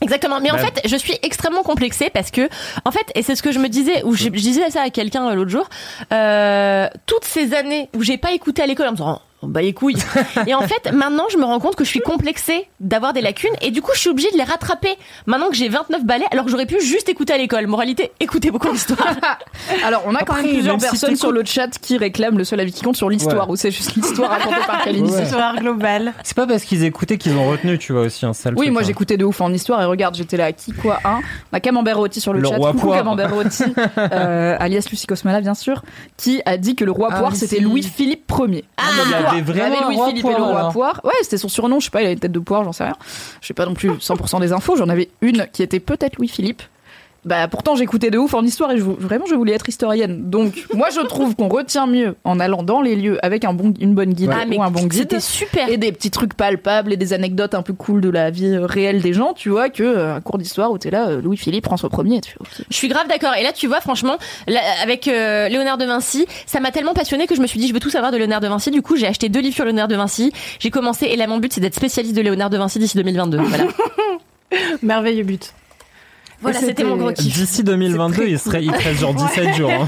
Exactement. 0.00 0.40
Mais 0.40 0.50
en 0.50 0.56
Bah, 0.56 0.62
fait, 0.62 0.82
je 0.88 0.96
suis 0.96 1.16
extrêmement 1.22 1.62
complexée 1.62 2.10
parce 2.12 2.30
que, 2.30 2.48
en 2.84 2.90
fait, 2.90 3.06
et 3.14 3.22
c'est 3.22 3.36
ce 3.36 3.42
que 3.42 3.52
je 3.52 3.58
me 3.58 3.68
disais, 3.68 4.02
ou 4.04 4.14
je, 4.14 4.24
je 4.24 4.28
disais 4.28 4.68
ça 4.70 4.82
à 4.82 4.90
quelqu'un 4.90 5.28
euh, 5.30 5.34
l'autre 5.34 5.50
jour, 5.50 5.68
euh, 6.12 6.88
toutes 7.06 7.24
ces 7.24 7.54
années 7.54 7.88
où 7.96 8.02
j'ai 8.02 8.18
pas 8.18 8.32
écouté 8.32 8.62
à 8.62 8.66
l'école 8.66 8.88
en 8.88 8.90
me 8.90 8.96
disant, 8.96 9.20
oh, 9.22 9.26
bah 9.48 9.62
les 9.62 9.72
couilles. 9.72 9.96
et 10.46 10.54
en 10.54 10.62
fait, 10.62 10.92
maintenant, 10.92 11.24
je 11.30 11.36
me 11.38 11.44
rends 11.44 11.58
compte 11.60 11.76
que 11.76 11.84
je 11.84 11.88
suis 11.90 12.00
complexée 12.00 12.66
d'avoir 12.80 13.12
des 13.12 13.20
lacunes 13.20 13.52
et 13.62 13.70
du 13.70 13.82
coup, 13.82 13.90
je 13.94 14.00
suis 14.00 14.10
obligée 14.10 14.30
de 14.32 14.36
les 14.36 14.44
rattraper. 14.44 14.94
Maintenant 15.26 15.48
que 15.48 15.54
j'ai 15.56 15.68
29 15.68 16.04
balais, 16.04 16.24
alors 16.30 16.44
que 16.44 16.50
j'aurais 16.50 16.66
pu 16.66 16.80
juste 16.80 17.08
écouter 17.08 17.32
à 17.32 17.38
l'école. 17.38 17.66
Moralité, 17.66 18.12
écoutez 18.20 18.50
beaucoup 18.50 18.70
d'histoire. 18.70 19.14
Alors, 19.84 20.02
on 20.06 20.14
a 20.14 20.22
quand 20.24 20.34
même 20.34 20.44
Après, 20.44 20.54
plusieurs 20.54 20.76
même 20.76 20.82
personnes 20.82 21.16
sur 21.16 21.32
le 21.32 21.44
chat 21.44 21.68
qui 21.80 21.96
réclament 21.98 22.38
le 22.38 22.44
seul 22.44 22.60
avis 22.60 22.72
qui 22.72 22.82
compte 22.82 22.96
sur 22.96 23.08
l'histoire, 23.10 23.46
Ouais. 23.48 23.52
ou 23.52 23.56
c'est 23.56 23.70
juste 23.70 23.94
l'histoire 23.94 24.30
racontée 24.30 24.56
par 24.66 24.82
Kalindi. 24.84 25.10
Ouais. 25.12 25.22
Histoire 25.24 25.56
globale. 25.56 26.12
C'est 26.22 26.36
pas 26.36 26.46
parce 26.46 26.64
qu'ils 26.64 26.84
écoutaient 26.84 27.18
qu'ils 27.18 27.36
ont 27.36 27.48
retenu, 27.48 27.78
tu 27.78 27.92
vois 27.92 28.02
aussi, 28.02 28.24
un 28.26 28.32
sale 28.32 28.54
Oui, 28.54 28.66
truc, 28.66 28.72
moi 28.72 28.82
hein. 28.82 28.84
j'écoutais 28.86 29.16
de 29.16 29.24
ouf 29.24 29.40
en 29.40 29.52
histoire 29.52 29.80
et 29.82 29.84
regarde, 29.84 30.14
j'étais 30.16 30.36
là, 30.36 30.52
qui 30.52 30.72
quoi 30.72 30.98
un 31.04 31.20
On 31.52 31.56
a 31.56 31.60
Camembert 31.60 31.96
Rôti 31.96 32.20
sur 32.20 32.32
le, 32.32 32.40
Le 32.40 32.48
chat, 32.48 32.56
roi 32.56 32.72
coucou. 32.72 32.90
Camembert 32.92 33.32
Rôti, 33.34 33.64
euh, 33.98 34.56
alias 34.60 34.86
Lucie 34.90 35.06
Cosmala 35.06 35.40
bien 35.40 35.54
sûr, 35.54 35.82
qui 36.16 36.40
a 36.46 36.56
dit 36.56 36.74
que 36.76 36.84
le 36.84 36.92
roi 36.92 37.08
Ah, 37.12 37.18
poire 37.20 37.34
c'était. 37.36 37.60
Louis-Philippe 37.60 38.30
Ier. 38.38 38.64
Ah, 38.76 38.82
avait 39.38 39.52
Il 39.52 39.60
avait 39.60 39.76
un 39.76 39.88
roi 39.88 40.06
Louis-Philippe 40.06 40.26
et 40.26 40.36
le 40.36 40.42
roi 40.42 40.70
poire. 40.70 41.00
Ouais, 41.04 41.12
c'était 41.22 41.38
son 41.38 41.48
surnom, 41.48 41.80
je 41.80 41.86
sais 41.86 41.90
pas, 41.90 42.02
il 42.02 42.06
avait 42.06 42.14
une 42.14 42.20
tête 42.20 42.32
de 42.32 42.38
poire, 42.38 42.64
j'en 42.64 42.72
sais 42.72 42.84
rien. 42.84 42.96
Je 43.40 43.46
sais 43.46 43.54
pas 43.54 43.66
non 43.66 43.74
plus 43.74 43.90
100% 43.90 44.40
des 44.40 44.52
infos, 44.52 44.76
j'en 44.76 44.88
avais 44.88 45.08
une 45.20 45.46
qui 45.52 45.62
était 45.62 45.80
peut-être 45.80 46.16
Louis-Philippe. 46.16 46.62
Bah 47.24 47.48
pourtant 47.48 47.76
j'écoutais 47.76 48.10
de 48.10 48.18
ouf 48.18 48.34
en 48.34 48.42
histoire 48.42 48.70
et 48.72 48.78
je, 48.78 48.82
vraiment 48.82 49.26
je 49.26 49.34
voulais 49.34 49.52
être 49.52 49.68
historienne. 49.68 50.30
Donc 50.30 50.66
moi 50.74 50.88
je 50.94 51.00
trouve 51.00 51.34
qu'on 51.36 51.48
retient 51.48 51.86
mieux 51.86 52.16
en 52.24 52.40
allant 52.40 52.62
dans 52.62 52.80
les 52.80 52.96
lieux 52.96 53.24
avec 53.24 53.44
un 53.44 53.54
bon, 53.54 53.72
une 53.80 53.94
bonne 53.94 54.12
guide 54.12 54.30
Ah, 54.32 54.44
ou 54.54 54.62
un 54.62 54.70
bon 54.70 54.86
guide 54.86 55.20
super. 55.20 55.68
et 55.68 55.76
des 55.76 55.92
petits 55.92 56.10
trucs 56.10 56.34
palpables 56.34 56.92
et 56.92 56.96
des 56.96 57.12
anecdotes 57.12 57.54
un 57.54 57.62
peu 57.62 57.72
cool 57.72 58.00
de 58.00 58.10
la 58.10 58.30
vie 58.30 58.46
euh, 58.46 58.66
réelle 58.66 59.00
des 59.00 59.12
gens, 59.12 59.32
tu 59.34 59.48
vois, 59.48 59.68
que 59.68 59.82
euh, 59.82 60.16
un 60.16 60.20
cours 60.20 60.38
d'histoire 60.38 60.70
où 60.70 60.78
t'es 60.78 60.90
là, 60.90 61.08
euh, 61.08 61.20
Louis-Philippe, 61.22 61.64
François 61.64 61.88
Ier, 62.04 62.20
tu. 62.20 62.34
Je 62.70 62.76
suis 62.76 62.88
grave 62.88 63.08
d'accord. 63.08 63.34
Et 63.38 63.42
là, 63.42 63.52
tu 63.52 63.66
vois, 63.66 63.80
franchement, 63.80 64.16
là, 64.46 64.60
avec 64.82 65.08
euh, 65.08 65.48
Léonard 65.48 65.78
de 65.78 65.84
Vinci, 65.84 66.26
ça 66.46 66.60
m'a 66.60 66.70
tellement 66.70 66.94
passionné 66.94 67.26
que 67.26 67.34
je 67.34 67.40
me 67.40 67.46
suis 67.46 67.58
dit, 67.58 67.68
je 67.68 67.74
veux 67.74 67.80
tout 67.80 67.90
savoir 67.90 68.12
de 68.12 68.16
Léonard 68.16 68.40
de 68.40 68.48
Vinci. 68.48 68.70
Du 68.70 68.82
coup, 68.82 68.96
j'ai 68.96 69.06
acheté 69.06 69.28
deux 69.28 69.40
livres 69.40 69.54
sur 69.54 69.64
Léonard 69.64 69.88
de 69.88 69.96
Vinci. 69.96 70.32
J'ai 70.58 70.70
commencé, 70.70 71.06
et 71.06 71.16
là, 71.16 71.26
mon 71.26 71.38
but, 71.38 71.52
c'est 71.52 71.60
d'être 71.60 71.74
spécialiste 71.74 72.16
de 72.16 72.20
Léonard 72.20 72.50
de 72.50 72.58
Vinci 72.58 72.78
d'ici 72.78 72.96
2022. 72.96 73.38
Voilà. 73.38 73.64
Merveilleux 74.82 75.24
but. 75.24 75.52
Voilà, 76.52 76.60
c'était 76.60 76.84
mon 76.84 76.96
gros 76.96 77.12
kiff. 77.12 77.34
D'ici 77.34 77.64
2022, 77.64 78.26
il 78.28 78.38
serait, 78.38 78.62
il 78.64 78.70
reste 78.70 79.00
genre 79.00 79.14
17 79.14 79.54
jours. 79.54 79.70
hein. 79.70 79.86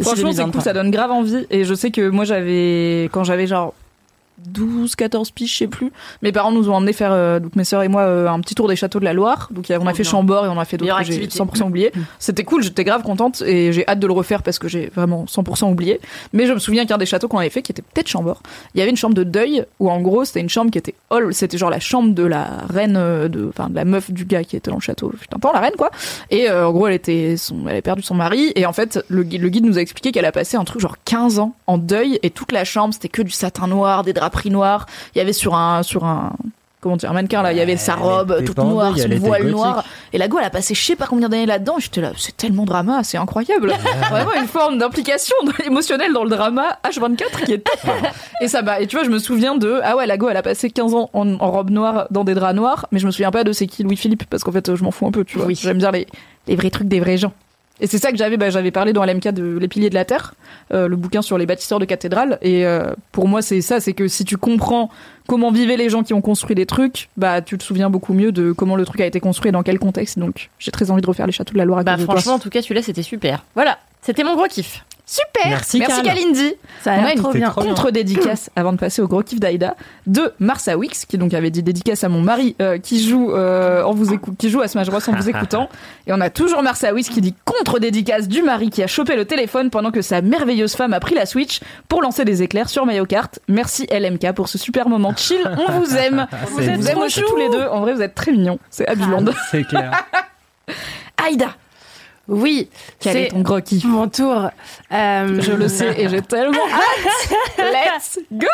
Franchement, 0.00 0.32
c'est 0.32 0.42
2023. 0.42 0.52
cool, 0.52 0.62
ça 0.62 0.72
donne 0.72 0.90
grave 0.90 1.10
envie. 1.10 1.46
Et 1.50 1.64
je 1.64 1.74
sais 1.74 1.90
que 1.90 2.08
moi, 2.08 2.24
j'avais, 2.24 3.08
quand 3.12 3.24
j'avais 3.24 3.46
genre 3.46 3.74
12, 4.44 4.94
14 4.96 5.30
piges, 5.30 5.52
je 5.52 5.56
sais 5.58 5.66
plus. 5.66 5.92
Mes 6.22 6.30
parents 6.32 6.52
nous 6.52 6.68
ont 6.68 6.74
emmené 6.74 6.92
faire, 6.92 7.12
euh, 7.12 7.40
donc 7.40 7.56
mes 7.56 7.64
sœurs 7.64 7.82
et 7.82 7.88
moi, 7.88 8.02
euh, 8.02 8.28
un 8.28 8.40
petit 8.40 8.54
tour 8.54 8.68
des 8.68 8.76
châteaux 8.76 9.00
de 9.00 9.04
la 9.04 9.12
Loire. 9.12 9.48
Donc 9.50 9.66
on 9.70 9.86
a 9.86 9.94
fait. 9.94 10.04
Chambord 10.04 10.46
et 10.46 10.48
on 10.48 10.58
a 10.60 10.64
fait 10.64 10.76
d'autres 10.76 10.96
que 10.98 11.04
j'ai 11.04 11.14
activité. 11.24 11.38
100% 11.38 11.66
oublié. 11.66 11.92
C'était 12.18 12.44
cool, 12.44 12.62
j'étais 12.62 12.84
grave 12.84 13.02
contente 13.02 13.42
et 13.42 13.72
j'ai 13.72 13.86
hâte 13.88 13.98
de 13.98 14.06
le 14.06 14.12
refaire 14.12 14.42
parce 14.42 14.58
que 14.58 14.68
j'ai 14.68 14.86
vraiment 14.94 15.24
100% 15.24 15.70
oublié. 15.70 16.00
Mais 16.32 16.46
je 16.46 16.52
me 16.52 16.58
souviens 16.58 16.86
qu'un 16.86 16.98
des 16.98 17.06
châteaux 17.06 17.28
qu'on 17.28 17.38
avait 17.38 17.50
fait, 17.50 17.62
qui 17.62 17.72
était 17.72 17.82
peut-être 17.82 18.08
Chambord, 18.08 18.42
il 18.74 18.78
y 18.78 18.82
avait 18.82 18.90
une 18.90 18.96
chambre 18.96 19.14
de 19.14 19.24
deuil 19.24 19.64
où 19.80 19.90
en 19.90 20.00
gros 20.00 20.24
c'était 20.24 20.40
une 20.40 20.48
chambre 20.48 20.70
qui 20.70 20.78
était 20.78 20.94
all, 21.10 21.32
c'était 21.34 21.58
genre 21.58 21.70
la 21.70 21.80
chambre 21.80 22.14
de 22.14 22.22
la 22.22 22.46
reine, 22.68 22.96
euh, 22.96 23.28
de, 23.28 23.48
enfin 23.48 23.68
de 23.70 23.74
la 23.74 23.84
meuf 23.84 24.10
du 24.10 24.24
gars 24.26 24.44
qui 24.44 24.56
était 24.56 24.70
dans 24.70 24.76
le 24.76 24.82
château, 24.82 25.12
temps 25.40 25.52
la 25.52 25.60
reine 25.60 25.74
quoi. 25.76 25.90
Et 26.30 26.48
euh, 26.50 26.68
en 26.68 26.72
gros 26.72 26.86
elle 26.86 26.94
était, 26.94 27.36
son, 27.36 27.62
elle 27.64 27.70
avait 27.72 27.82
perdu 27.82 28.02
son 28.02 28.14
mari 28.14 28.52
et 28.54 28.64
en 28.66 28.72
fait 28.72 29.04
le, 29.08 29.22
guide- 29.22 29.40
le 29.42 29.48
guide 29.48 29.64
nous 29.64 29.78
a 29.78 29.80
expliqué 29.80 30.12
qu'elle 30.12 30.24
a 30.24 30.32
passé 30.32 30.56
un 30.56 30.64
truc 30.64 30.80
genre 30.80 30.96
15 31.04 31.38
ans 31.40 31.54
en 31.66 31.78
deuil 31.78 32.18
et 32.22 32.30
toute 32.30 32.52
la 32.52 32.64
chambre 32.64 32.94
c'était 32.94 33.08
que 33.08 33.22
du 33.22 33.30
satin 33.32 33.66
noir, 33.66 34.04
des 34.04 34.12
draperies 34.26 34.50
noires. 34.50 34.86
Il 35.14 35.18
y 35.18 35.20
avait 35.20 35.32
sur 35.32 35.54
un, 35.54 35.82
sur 35.82 36.04
un 36.04 36.32
comment 36.80 36.96
dire, 36.96 37.10
un 37.10 37.14
mannequin 37.14 37.42
là, 37.42 37.52
il 37.52 37.58
y 37.58 37.60
avait 37.60 37.76
sa 37.76 37.94
robe 37.94 38.32
était 38.32 38.44
toute 38.44 38.58
noire, 38.58 38.96
son 38.96 39.06
était 39.06 39.16
voile 39.16 39.48
noir. 39.48 39.84
Et 40.12 40.18
la 40.18 40.28
go, 40.28 40.38
elle 40.38 40.46
a 40.46 40.50
passé 40.50 40.74
je 40.74 40.84
sais 40.84 40.96
pas 40.96 41.06
combien 41.06 41.28
d'années 41.28 41.46
là-dedans. 41.46 41.76
J'étais 41.78 42.00
là, 42.00 42.12
c'est 42.16 42.36
tellement 42.36 42.64
drama, 42.64 43.02
c'est 43.02 43.18
incroyable. 43.18 43.72
Vraiment 44.10 44.34
une 44.34 44.46
forme 44.46 44.78
d'implication 44.78 45.34
émotionnelle 45.64 46.12
dans 46.12 46.24
le 46.24 46.30
drama 46.30 46.78
H24 46.84 47.44
qui 47.44 47.52
est 47.54 47.58
top. 47.58 47.90
et 48.40 48.48
ça 48.48 48.62
m'a, 48.62 48.80
et 48.80 48.86
tu 48.86 48.96
vois, 48.96 49.04
je 49.04 49.10
me 49.10 49.18
souviens 49.18 49.56
de, 49.56 49.80
ah 49.82 49.96
ouais, 49.96 50.06
la 50.06 50.16
go, 50.16 50.28
elle 50.28 50.36
a 50.36 50.42
passé 50.42 50.70
15 50.70 50.94
ans 50.94 51.10
en, 51.12 51.40
en 51.40 51.50
robe 51.50 51.70
noire 51.70 52.06
dans 52.10 52.24
des 52.24 52.34
draps 52.34 52.54
noirs, 52.54 52.86
mais 52.92 52.98
je 52.98 53.06
me 53.06 53.10
souviens 53.10 53.30
pas 53.30 53.44
de 53.44 53.52
c'est 53.52 53.66
qui 53.66 53.82
Louis-Philippe 53.82 54.24
parce 54.30 54.44
qu'en 54.44 54.52
fait, 54.52 54.74
je 54.74 54.84
m'en 54.84 54.90
fous 54.90 55.06
un 55.06 55.12
peu, 55.12 55.24
tu 55.24 55.38
vois. 55.38 55.46
Oui. 55.46 55.58
J'aime 55.60 55.78
bien 55.78 55.90
les, 55.90 56.06
les 56.46 56.56
vrais 56.56 56.70
trucs 56.70 56.88
des 56.88 57.00
vrais 57.00 57.16
gens. 57.16 57.32
Et 57.80 57.86
c'est 57.86 57.98
ça 57.98 58.10
que 58.10 58.16
j'avais, 58.16 58.36
bah, 58.36 58.50
j'avais 58.50 58.70
parlé 58.70 58.92
dans 58.92 59.04
LMK 59.04 59.28
de 59.28 59.58
Les 59.58 59.68
Piliers 59.68 59.90
de 59.90 59.94
la 59.94 60.04
Terre, 60.04 60.34
euh, 60.72 60.88
le 60.88 60.96
bouquin 60.96 61.20
sur 61.22 61.36
les 61.36 61.46
bâtisseurs 61.46 61.78
de 61.78 61.84
cathédrales. 61.84 62.38
Et 62.40 62.64
euh, 62.64 62.92
pour 63.12 63.28
moi, 63.28 63.42
c'est 63.42 63.60
ça, 63.60 63.80
c'est 63.80 63.92
que 63.92 64.08
si 64.08 64.24
tu 64.24 64.36
comprends 64.36 64.90
comment 65.28 65.50
vivaient 65.50 65.76
les 65.76 65.90
gens 65.90 66.02
qui 66.02 66.14
ont 66.14 66.22
construit 66.22 66.54
des 66.54 66.66
trucs, 66.66 67.10
bah 67.16 67.42
tu 67.42 67.58
te 67.58 67.64
souviens 67.64 67.90
beaucoup 67.90 68.14
mieux 68.14 68.32
de 68.32 68.52
comment 68.52 68.76
le 68.76 68.86
truc 68.86 69.00
a 69.00 69.06
été 69.06 69.20
construit 69.20 69.50
et 69.50 69.52
dans 69.52 69.62
quel 69.62 69.78
contexte. 69.78 70.18
Donc 70.18 70.50
j'ai 70.58 70.70
très 70.70 70.90
envie 70.90 71.02
de 71.02 71.06
refaire 71.06 71.26
les 71.26 71.32
châteaux 71.32 71.52
de 71.52 71.58
la 71.58 71.64
Loire 71.64 71.80
à 71.80 71.84
Bah, 71.84 71.98
franchement, 71.98 72.34
en 72.34 72.38
tout 72.38 72.50
cas, 72.50 72.62
celui-là, 72.62 72.82
c'était 72.82 73.02
super. 73.02 73.44
Voilà. 73.54 73.78
C'était 74.00 74.24
mon 74.24 74.36
gros 74.36 74.46
kiff. 74.46 74.84
Super 75.08 75.46
Merci, 75.50 75.78
Merci. 75.78 76.02
Kalindi 76.02 76.54
Ça 76.82 76.94
a 76.94 76.96
On 76.96 76.98
a 76.98 77.02
l'air 77.02 77.12
une 77.12 77.22
trop 77.22 77.32
bien. 77.32 77.50
trop 77.50 77.60
bien. 77.60 77.70
contre-dédicace 77.70 78.50
avant 78.56 78.72
de 78.72 78.76
passer 78.78 79.00
au 79.00 79.06
gros 79.06 79.22
kiff 79.22 79.38
d'Aïda 79.38 79.76
de 80.08 80.32
Marsa 80.40 80.76
Wix 80.76 81.04
qui 81.06 81.16
donc 81.16 81.32
avait 81.32 81.50
dit 81.50 81.62
dédicace 81.62 82.02
à 82.02 82.08
mon 82.08 82.20
mari 82.22 82.56
euh, 82.60 82.78
qui 82.78 83.08
joue 83.08 83.30
euh, 83.32 83.84
en 83.84 83.92
vous 83.94 84.18
qui 84.36 84.50
joue 84.50 84.62
à 84.62 84.66
Smash 84.68 84.88
Bros 84.88 84.98
en 85.06 85.12
vous 85.12 85.28
écoutant 85.28 85.68
et 86.08 86.12
on 86.12 86.20
a 86.20 86.28
toujours 86.28 86.60
Marsa 86.64 86.92
Wix 86.92 87.08
qui 87.08 87.20
dit 87.20 87.34
contre-dédicace 87.44 88.26
du 88.26 88.42
mari 88.42 88.68
qui 88.70 88.82
a 88.82 88.88
chopé 88.88 89.14
le 89.14 89.24
téléphone 89.26 89.70
pendant 89.70 89.92
que 89.92 90.02
sa 90.02 90.22
merveilleuse 90.22 90.74
femme 90.74 90.92
a 90.92 90.98
pris 90.98 91.14
la 91.14 91.24
Switch 91.24 91.60
pour 91.88 92.02
lancer 92.02 92.24
des 92.24 92.42
éclairs 92.42 92.68
sur 92.68 92.84
Mario 92.84 93.06
Kart. 93.06 93.38
Merci 93.46 93.86
LMK 93.92 94.32
pour 94.32 94.48
ce 94.48 94.58
super 94.58 94.88
moment 94.88 95.14
chill, 95.16 95.38
on 95.68 95.78
vous 95.78 95.94
aime. 95.96 96.26
Vous 96.50 96.68
êtes 96.68 96.80
vous 96.80 96.88
aime 96.88 96.98
aussi 96.98 97.20
tous 97.20 97.36
les 97.36 97.48
deux. 97.48 97.62
En 97.62 97.80
vrai, 97.82 97.94
vous 97.94 98.02
êtes 98.02 98.16
très 98.16 98.32
mignons. 98.32 98.58
C'est 98.70 98.88
Abuland. 98.88 99.24
C'est 99.52 99.62
clair. 99.62 100.04
Aïda, 101.24 101.50
Oui, 102.28 102.68
quel 102.98 103.16
est 103.16 103.22
c'est 103.24 103.28
ton 103.28 103.40
gros 103.40 103.60
kiff 103.60 103.84
mon 103.84 104.08
tour. 104.08 104.50
Euh, 104.92 105.40
Je 105.40 105.52
le 105.52 105.68
sais 105.68 106.00
et 106.00 106.08
j'ai 106.08 106.22
tellement 106.22 106.66
hâte. 106.72 107.38
Let's 107.58 108.18
go. 108.32 108.46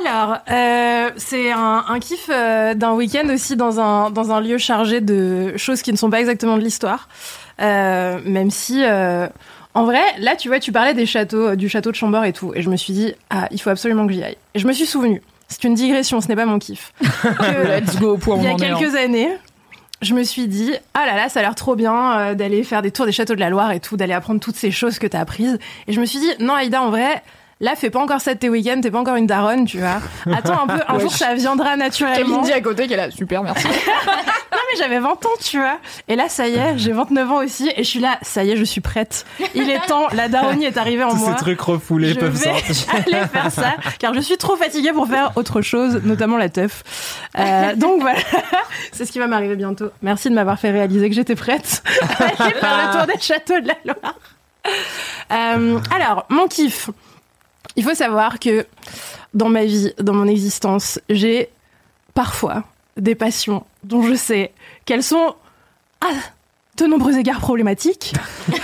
Alors, 0.00 0.38
euh, 0.50 1.10
c'est 1.16 1.52
un, 1.52 1.84
un 1.86 2.00
kiff 2.00 2.30
euh, 2.30 2.74
d'un 2.74 2.92
week-end 2.92 3.28
aussi 3.28 3.56
dans 3.56 3.78
un, 3.78 4.10
dans 4.10 4.32
un 4.32 4.40
lieu 4.40 4.58
chargé 4.58 5.00
de 5.00 5.54
choses 5.56 5.82
qui 5.82 5.92
ne 5.92 5.98
sont 5.98 6.08
pas 6.08 6.20
exactement 6.20 6.56
de 6.56 6.62
l'histoire. 6.62 7.08
Euh, 7.60 8.18
même 8.24 8.50
si, 8.50 8.82
en 9.74 9.84
vrai, 9.84 10.02
là, 10.18 10.36
tu 10.36 10.48
vois, 10.48 10.60
tu 10.60 10.72
parlais 10.72 10.94
des 10.94 11.06
châteaux, 11.06 11.56
du 11.56 11.68
château 11.68 11.90
de 11.90 11.96
Chambord 11.96 12.24
et 12.24 12.32
tout. 12.32 12.52
Et 12.54 12.62
je 12.62 12.70
me 12.70 12.76
suis 12.76 12.92
dit, 12.92 13.14
ah, 13.30 13.48
il 13.50 13.60
faut 13.60 13.70
absolument 13.70 14.06
que 14.06 14.12
j'y 14.12 14.22
aille. 14.22 14.36
Et 14.54 14.58
je 14.58 14.66
me 14.66 14.72
suis 14.72 14.86
souvenu, 14.86 15.20
c'est 15.48 15.64
une 15.64 15.74
digression, 15.74 16.20
ce 16.20 16.28
n'est 16.28 16.36
pas 16.36 16.46
mon 16.46 16.58
kiff. 16.58 16.92
que 17.00 17.66
Let's 17.66 17.98
go 17.98 18.18
il 18.36 18.42
y 18.42 18.46
a 18.46 18.50
hein. 18.52 18.56
quelques 18.56 18.94
années, 18.94 19.28
je 20.02 20.14
me 20.14 20.24
suis 20.24 20.48
dit, 20.48 20.72
ah 20.94 21.06
là 21.06 21.16
là, 21.16 21.28
ça 21.28 21.40
a 21.40 21.42
l'air 21.42 21.54
trop 21.54 21.76
bien 21.76 22.18
euh, 22.18 22.34
d'aller 22.34 22.64
faire 22.64 22.82
des 22.82 22.90
tours 22.90 23.06
des 23.06 23.12
châteaux 23.12 23.34
de 23.34 23.40
la 23.40 23.50
Loire 23.50 23.70
et 23.72 23.80
tout, 23.80 23.96
d'aller 23.96 24.12
apprendre 24.12 24.40
toutes 24.40 24.56
ces 24.56 24.70
choses 24.70 24.98
que 24.98 25.06
t'as 25.06 25.20
apprises. 25.20 25.58
Et 25.86 25.92
je 25.92 26.00
me 26.00 26.06
suis 26.06 26.18
dit, 26.18 26.30
non, 26.40 26.54
Aïda, 26.54 26.82
en 26.82 26.90
vrai, 26.90 27.22
là, 27.62 27.74
fais 27.76 27.88
pas 27.88 28.00
encore 28.00 28.20
ça 28.20 28.34
de 28.34 28.38
tes 28.38 28.50
week-ends, 28.50 28.80
t'es 28.82 28.90
pas 28.90 28.98
encore 28.98 29.16
une 29.16 29.26
daronne, 29.26 29.64
tu 29.64 29.78
vois. 29.78 30.00
Attends 30.36 30.64
un 30.64 30.66
peu, 30.66 30.82
un 30.86 30.98
jour, 30.98 31.12
ça 31.12 31.34
viendra 31.34 31.76
naturellement. 31.76 32.40
Kalindi 32.42 32.52
à 32.52 32.60
côté 32.60 32.92
est 32.92 32.96
là, 32.96 33.10
super, 33.10 33.42
merci. 33.42 33.66
Non, 34.52 34.58
mais 34.70 34.78
j'avais 34.78 34.98
20 34.98 35.08
ans, 35.10 35.30
tu 35.42 35.58
vois. 35.58 35.78
Et 36.08 36.14
là, 36.16 36.28
ça 36.28 36.46
y 36.46 36.56
est, 36.56 36.76
j'ai 36.76 36.92
29 36.92 37.30
ans 37.32 37.42
aussi, 37.42 37.72
et 37.74 37.82
je 37.82 37.88
suis 37.88 38.00
là, 38.00 38.18
ça 38.20 38.44
y 38.44 38.50
est, 38.50 38.56
je 38.56 38.64
suis 38.64 38.82
prête. 38.82 39.24
Il 39.54 39.70
est 39.70 39.80
temps, 39.86 40.08
la 40.12 40.28
daronie 40.28 40.66
est 40.66 40.76
arrivée 40.76 41.04
en 41.04 41.10
Tous 41.10 41.16
moi. 41.16 41.30
ces 41.30 41.36
trucs 41.36 41.60
refoulés 41.60 42.12
je 42.12 42.20
peuvent 42.20 42.32
vais 42.36 42.60
sortir. 42.60 42.94
aller 43.06 43.26
faire 43.28 43.50
ça, 43.50 43.74
car 43.98 44.12
je 44.12 44.20
suis 44.20 44.36
trop 44.36 44.56
fatiguée 44.56 44.92
pour 44.92 45.08
faire 45.08 45.32
autre 45.36 45.62
chose, 45.62 46.02
notamment 46.04 46.36
la 46.36 46.50
teuf. 46.50 46.82
Euh, 47.38 47.74
donc 47.76 48.02
voilà, 48.02 48.18
c'est 48.92 49.06
ce 49.06 49.12
qui 49.12 49.18
va 49.18 49.26
m'arriver 49.26 49.56
bientôt. 49.56 49.88
Merci 50.02 50.28
de 50.28 50.34
m'avoir 50.34 50.58
fait 50.58 50.70
réaliser 50.70 51.08
que 51.08 51.14
j'étais 51.14 51.34
prête 51.34 51.82
à 52.02 52.24
aller 52.24 52.52
faire 52.54 52.92
le 52.92 52.98
tour 52.98 53.14
des 53.14 53.20
châteaux 53.20 53.58
de 53.58 53.68
la 53.68 53.76
Loire. 53.86 54.14
Euh, 55.32 55.78
alors, 55.90 56.26
mon 56.28 56.46
kiff. 56.46 56.90
Il 57.76 57.84
faut 57.84 57.94
savoir 57.94 58.38
que 58.38 58.66
dans 59.34 59.48
ma 59.48 59.64
vie, 59.64 59.92
dans 59.98 60.14
mon 60.14 60.26
existence, 60.26 61.00
j'ai 61.08 61.48
parfois 62.14 62.64
des 62.96 63.14
passions 63.14 63.64
dont 63.84 64.02
je 64.02 64.14
sais 64.14 64.52
qu'elles 64.84 65.02
sont 65.02 65.34
à 66.00 66.08
de 66.78 66.86
nombreux 66.86 67.18
égards 67.18 67.40
problématiques. 67.40 68.14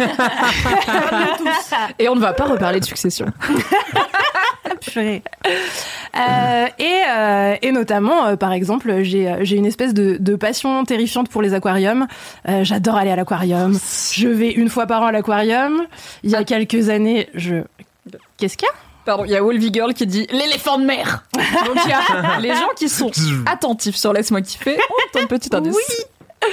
Et 1.99 2.09
on 2.09 2.17
ne 2.17 2.21
va 2.21 2.33
pas 2.33 2.47
reparler 2.47 2.81
de 2.81 2.85
succession. 2.85 3.27
Purée. 4.81 5.23
Euh, 6.17 6.67
et, 6.79 7.03
euh, 7.11 7.57
et 7.61 7.73
notamment, 7.73 8.27
euh, 8.27 8.37
par 8.37 8.53
exemple, 8.53 9.03
j'ai 9.03 9.57
une 9.57 9.67
espèce 9.67 9.93
de, 9.93 10.17
de 10.19 10.37
passion 10.37 10.85
terrifiante 10.85 11.29
pour 11.29 11.43
les 11.43 11.53
aquariums. 11.53 12.07
J'adore 12.63 12.97
aller 12.97 13.11
à 13.11 13.17
l'aquarium. 13.17 13.79
Je 14.13 14.29
vais 14.29 14.53
une 14.53 14.69
fois 14.69 14.87
par 14.87 15.03
an 15.03 15.07
à 15.07 15.13
l'aquarium. 15.13 15.83
Il 16.23 16.31
y 16.31 16.35
a 16.35 16.45
quelques 16.45 16.89
années, 16.89 17.29
je 17.35 17.63
Qu'est-ce 18.37 18.57
qu'il 18.57 18.67
y 18.67 18.71
a? 18.71 18.88
Pardon, 19.09 19.25
il 19.25 19.31
y 19.31 19.37
a 19.37 19.43
Wolvie 19.43 19.71
Girl 19.73 19.95
qui 19.95 20.07
dit 20.07 20.27
l'éléphant 20.31 20.79
de 20.79 20.85
mer. 20.85 21.25
Donc 21.33 21.79
il 21.83 21.89
y 21.89 21.95
a 21.95 22.39
les 22.41 22.51
gens 22.51 22.69
qui 22.77 22.91
sont 22.91 23.11
attentifs 23.47 23.97
sur 23.97 24.13
Laisse-moi 24.13 24.43
kiffer. 24.43 24.79
Oh, 24.91 25.19
un 25.19 25.25
petit 25.25 25.49
indice. 25.57 25.75
Oui. 25.75 26.51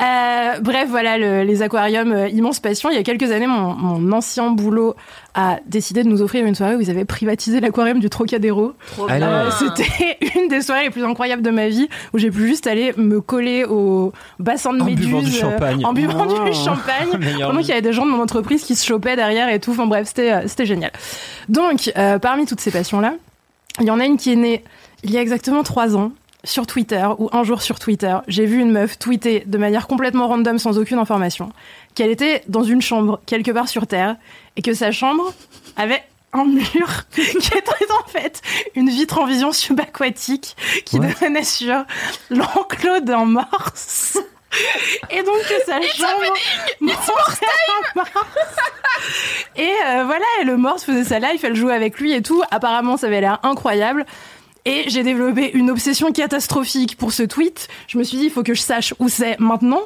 Euh, 0.00 0.60
bref, 0.60 0.88
voilà, 0.88 1.18
le- 1.18 1.42
les 1.42 1.62
aquariums, 1.62 2.12
euh, 2.12 2.28
immense 2.28 2.60
passion. 2.60 2.90
Il 2.90 2.94
y 2.96 2.98
a 2.98 3.02
quelques 3.02 3.30
années, 3.32 3.46
mon, 3.46 3.74
mon 3.74 4.12
ancien 4.16 4.50
boulot 4.50 4.94
a 5.34 5.58
décidé 5.66 6.02
de 6.04 6.08
nous 6.08 6.22
offrir 6.22 6.46
une 6.46 6.54
soirée 6.54 6.76
où 6.76 6.80
ils 6.80 6.90
avaient 6.90 7.04
privatisé 7.04 7.60
l'aquarium 7.60 7.98
du 7.98 8.08
Trocadéro. 8.08 8.72
Ah 9.08 9.12
Euh, 9.14 9.50
C'était 9.50 10.16
une 10.40 10.48
des 10.48 10.62
soirées 10.62 10.84
les 10.84 10.90
plus 10.90 11.04
incroyables 11.04 11.42
de 11.42 11.50
ma 11.50 11.68
vie 11.68 11.88
où 12.14 12.18
j'ai 12.18 12.30
pu 12.30 12.46
juste 12.46 12.66
aller 12.66 12.92
me 12.96 13.20
coller 13.20 13.64
au 13.64 14.12
bassin 14.38 14.72
de 14.72 14.80
En 14.80 14.84
méduses 14.86 15.06
buvant 15.06 15.20
du 15.22 15.28
euh, 15.28 15.40
champagne. 15.40 15.84
en 15.84 15.92
buvant 15.92 16.26
Oh. 16.28 16.44
du 16.48 16.52
champagne 16.54 17.08
Meilleure 17.18 17.48
pendant 17.50 17.60
qu'il 17.60 17.68
y 17.70 17.72
avait 17.72 17.82
des 17.82 17.92
gens 17.92 18.06
de 18.06 18.10
mon 18.10 18.22
entreprise 18.22 18.62
qui 18.64 18.76
se 18.76 18.86
chopaient 18.86 19.16
derrière 19.16 19.48
et 19.48 19.58
tout 19.60 19.72
enfin 19.72 19.86
bref 19.86 20.06
c'était 20.08 20.32
euh, 20.32 20.64
génial 20.64 20.92
donc 21.48 21.90
euh, 21.96 22.18
parmi 22.18 22.46
toutes 22.46 22.60
ces 22.60 22.70
passions 22.70 23.00
là 23.00 23.14
il 23.80 23.86
y 23.86 23.90
en 23.90 23.98
a 24.00 24.04
une 24.06 24.16
qui 24.16 24.32
est 24.32 24.36
née 24.36 24.62
il 25.04 25.10
y 25.10 25.18
a 25.18 25.20
exactement 25.22 25.62
trois 25.62 25.96
ans 25.96 26.12
sur 26.44 26.66
Twitter 26.66 27.06
ou 27.18 27.28
un 27.32 27.44
jour 27.44 27.62
sur 27.62 27.78
Twitter 27.78 28.16
j'ai 28.28 28.46
vu 28.46 28.60
une 28.60 28.70
meuf 28.70 28.98
tweeter 28.98 29.44
de 29.46 29.58
manière 29.58 29.86
complètement 29.86 30.28
random 30.28 30.58
sans 30.58 30.78
aucune 30.78 30.98
information 30.98 31.52
qu'elle 31.94 32.10
était 32.10 32.42
dans 32.48 32.62
une 32.62 32.80
chambre 32.80 33.20
quelque 33.26 33.50
part 33.50 33.68
sur 33.68 33.86
Terre 33.86 34.16
et 34.56 34.62
que 34.62 34.74
sa 34.74 34.92
chambre 34.92 35.32
avait 35.76 36.02
un 36.32 36.44
mur 36.44 37.08
qui 37.10 37.20
était 37.20 37.92
en 37.92 38.08
fait 38.08 38.40
une 38.74 38.88
vitre 38.88 39.18
en 39.18 39.26
vision 39.26 39.52
subaquatique 39.52 40.56
qui 40.84 40.98
What 40.98 41.08
donnait 41.20 41.44
sur 41.44 41.84
l'enclos 42.30 43.00
d'un 43.00 43.24
morse. 43.24 44.18
Et 45.10 45.22
donc 45.22 45.38
que 45.42 45.64
sa 45.64 45.80
chambre 45.80 46.34
un 46.84 48.02
morse. 48.02 48.10
Et 49.56 49.72
euh, 49.86 50.04
voilà, 50.04 50.24
et 50.40 50.44
le 50.44 50.56
morse 50.56 50.84
faisait 50.84 51.04
sa 51.04 51.18
life, 51.20 51.44
elle 51.44 51.54
jouait 51.54 51.74
avec 51.74 51.98
lui 52.00 52.12
et 52.12 52.22
tout. 52.22 52.42
Apparemment, 52.50 52.96
ça 52.96 53.06
avait 53.06 53.20
l'air 53.20 53.38
incroyable. 53.42 54.06
Et 54.66 54.84
j'ai 54.88 55.02
développé 55.02 55.50
une 55.54 55.70
obsession 55.70 56.12
catastrophique 56.12 56.96
pour 56.98 57.12
ce 57.12 57.22
tweet. 57.22 57.68
Je 57.86 57.96
me 57.96 58.04
suis 58.04 58.18
dit, 58.18 58.24
il 58.24 58.30
faut 58.30 58.42
que 58.42 58.52
je 58.52 58.60
sache 58.60 58.92
où 58.98 59.08
c'est 59.08 59.38
maintenant. 59.40 59.80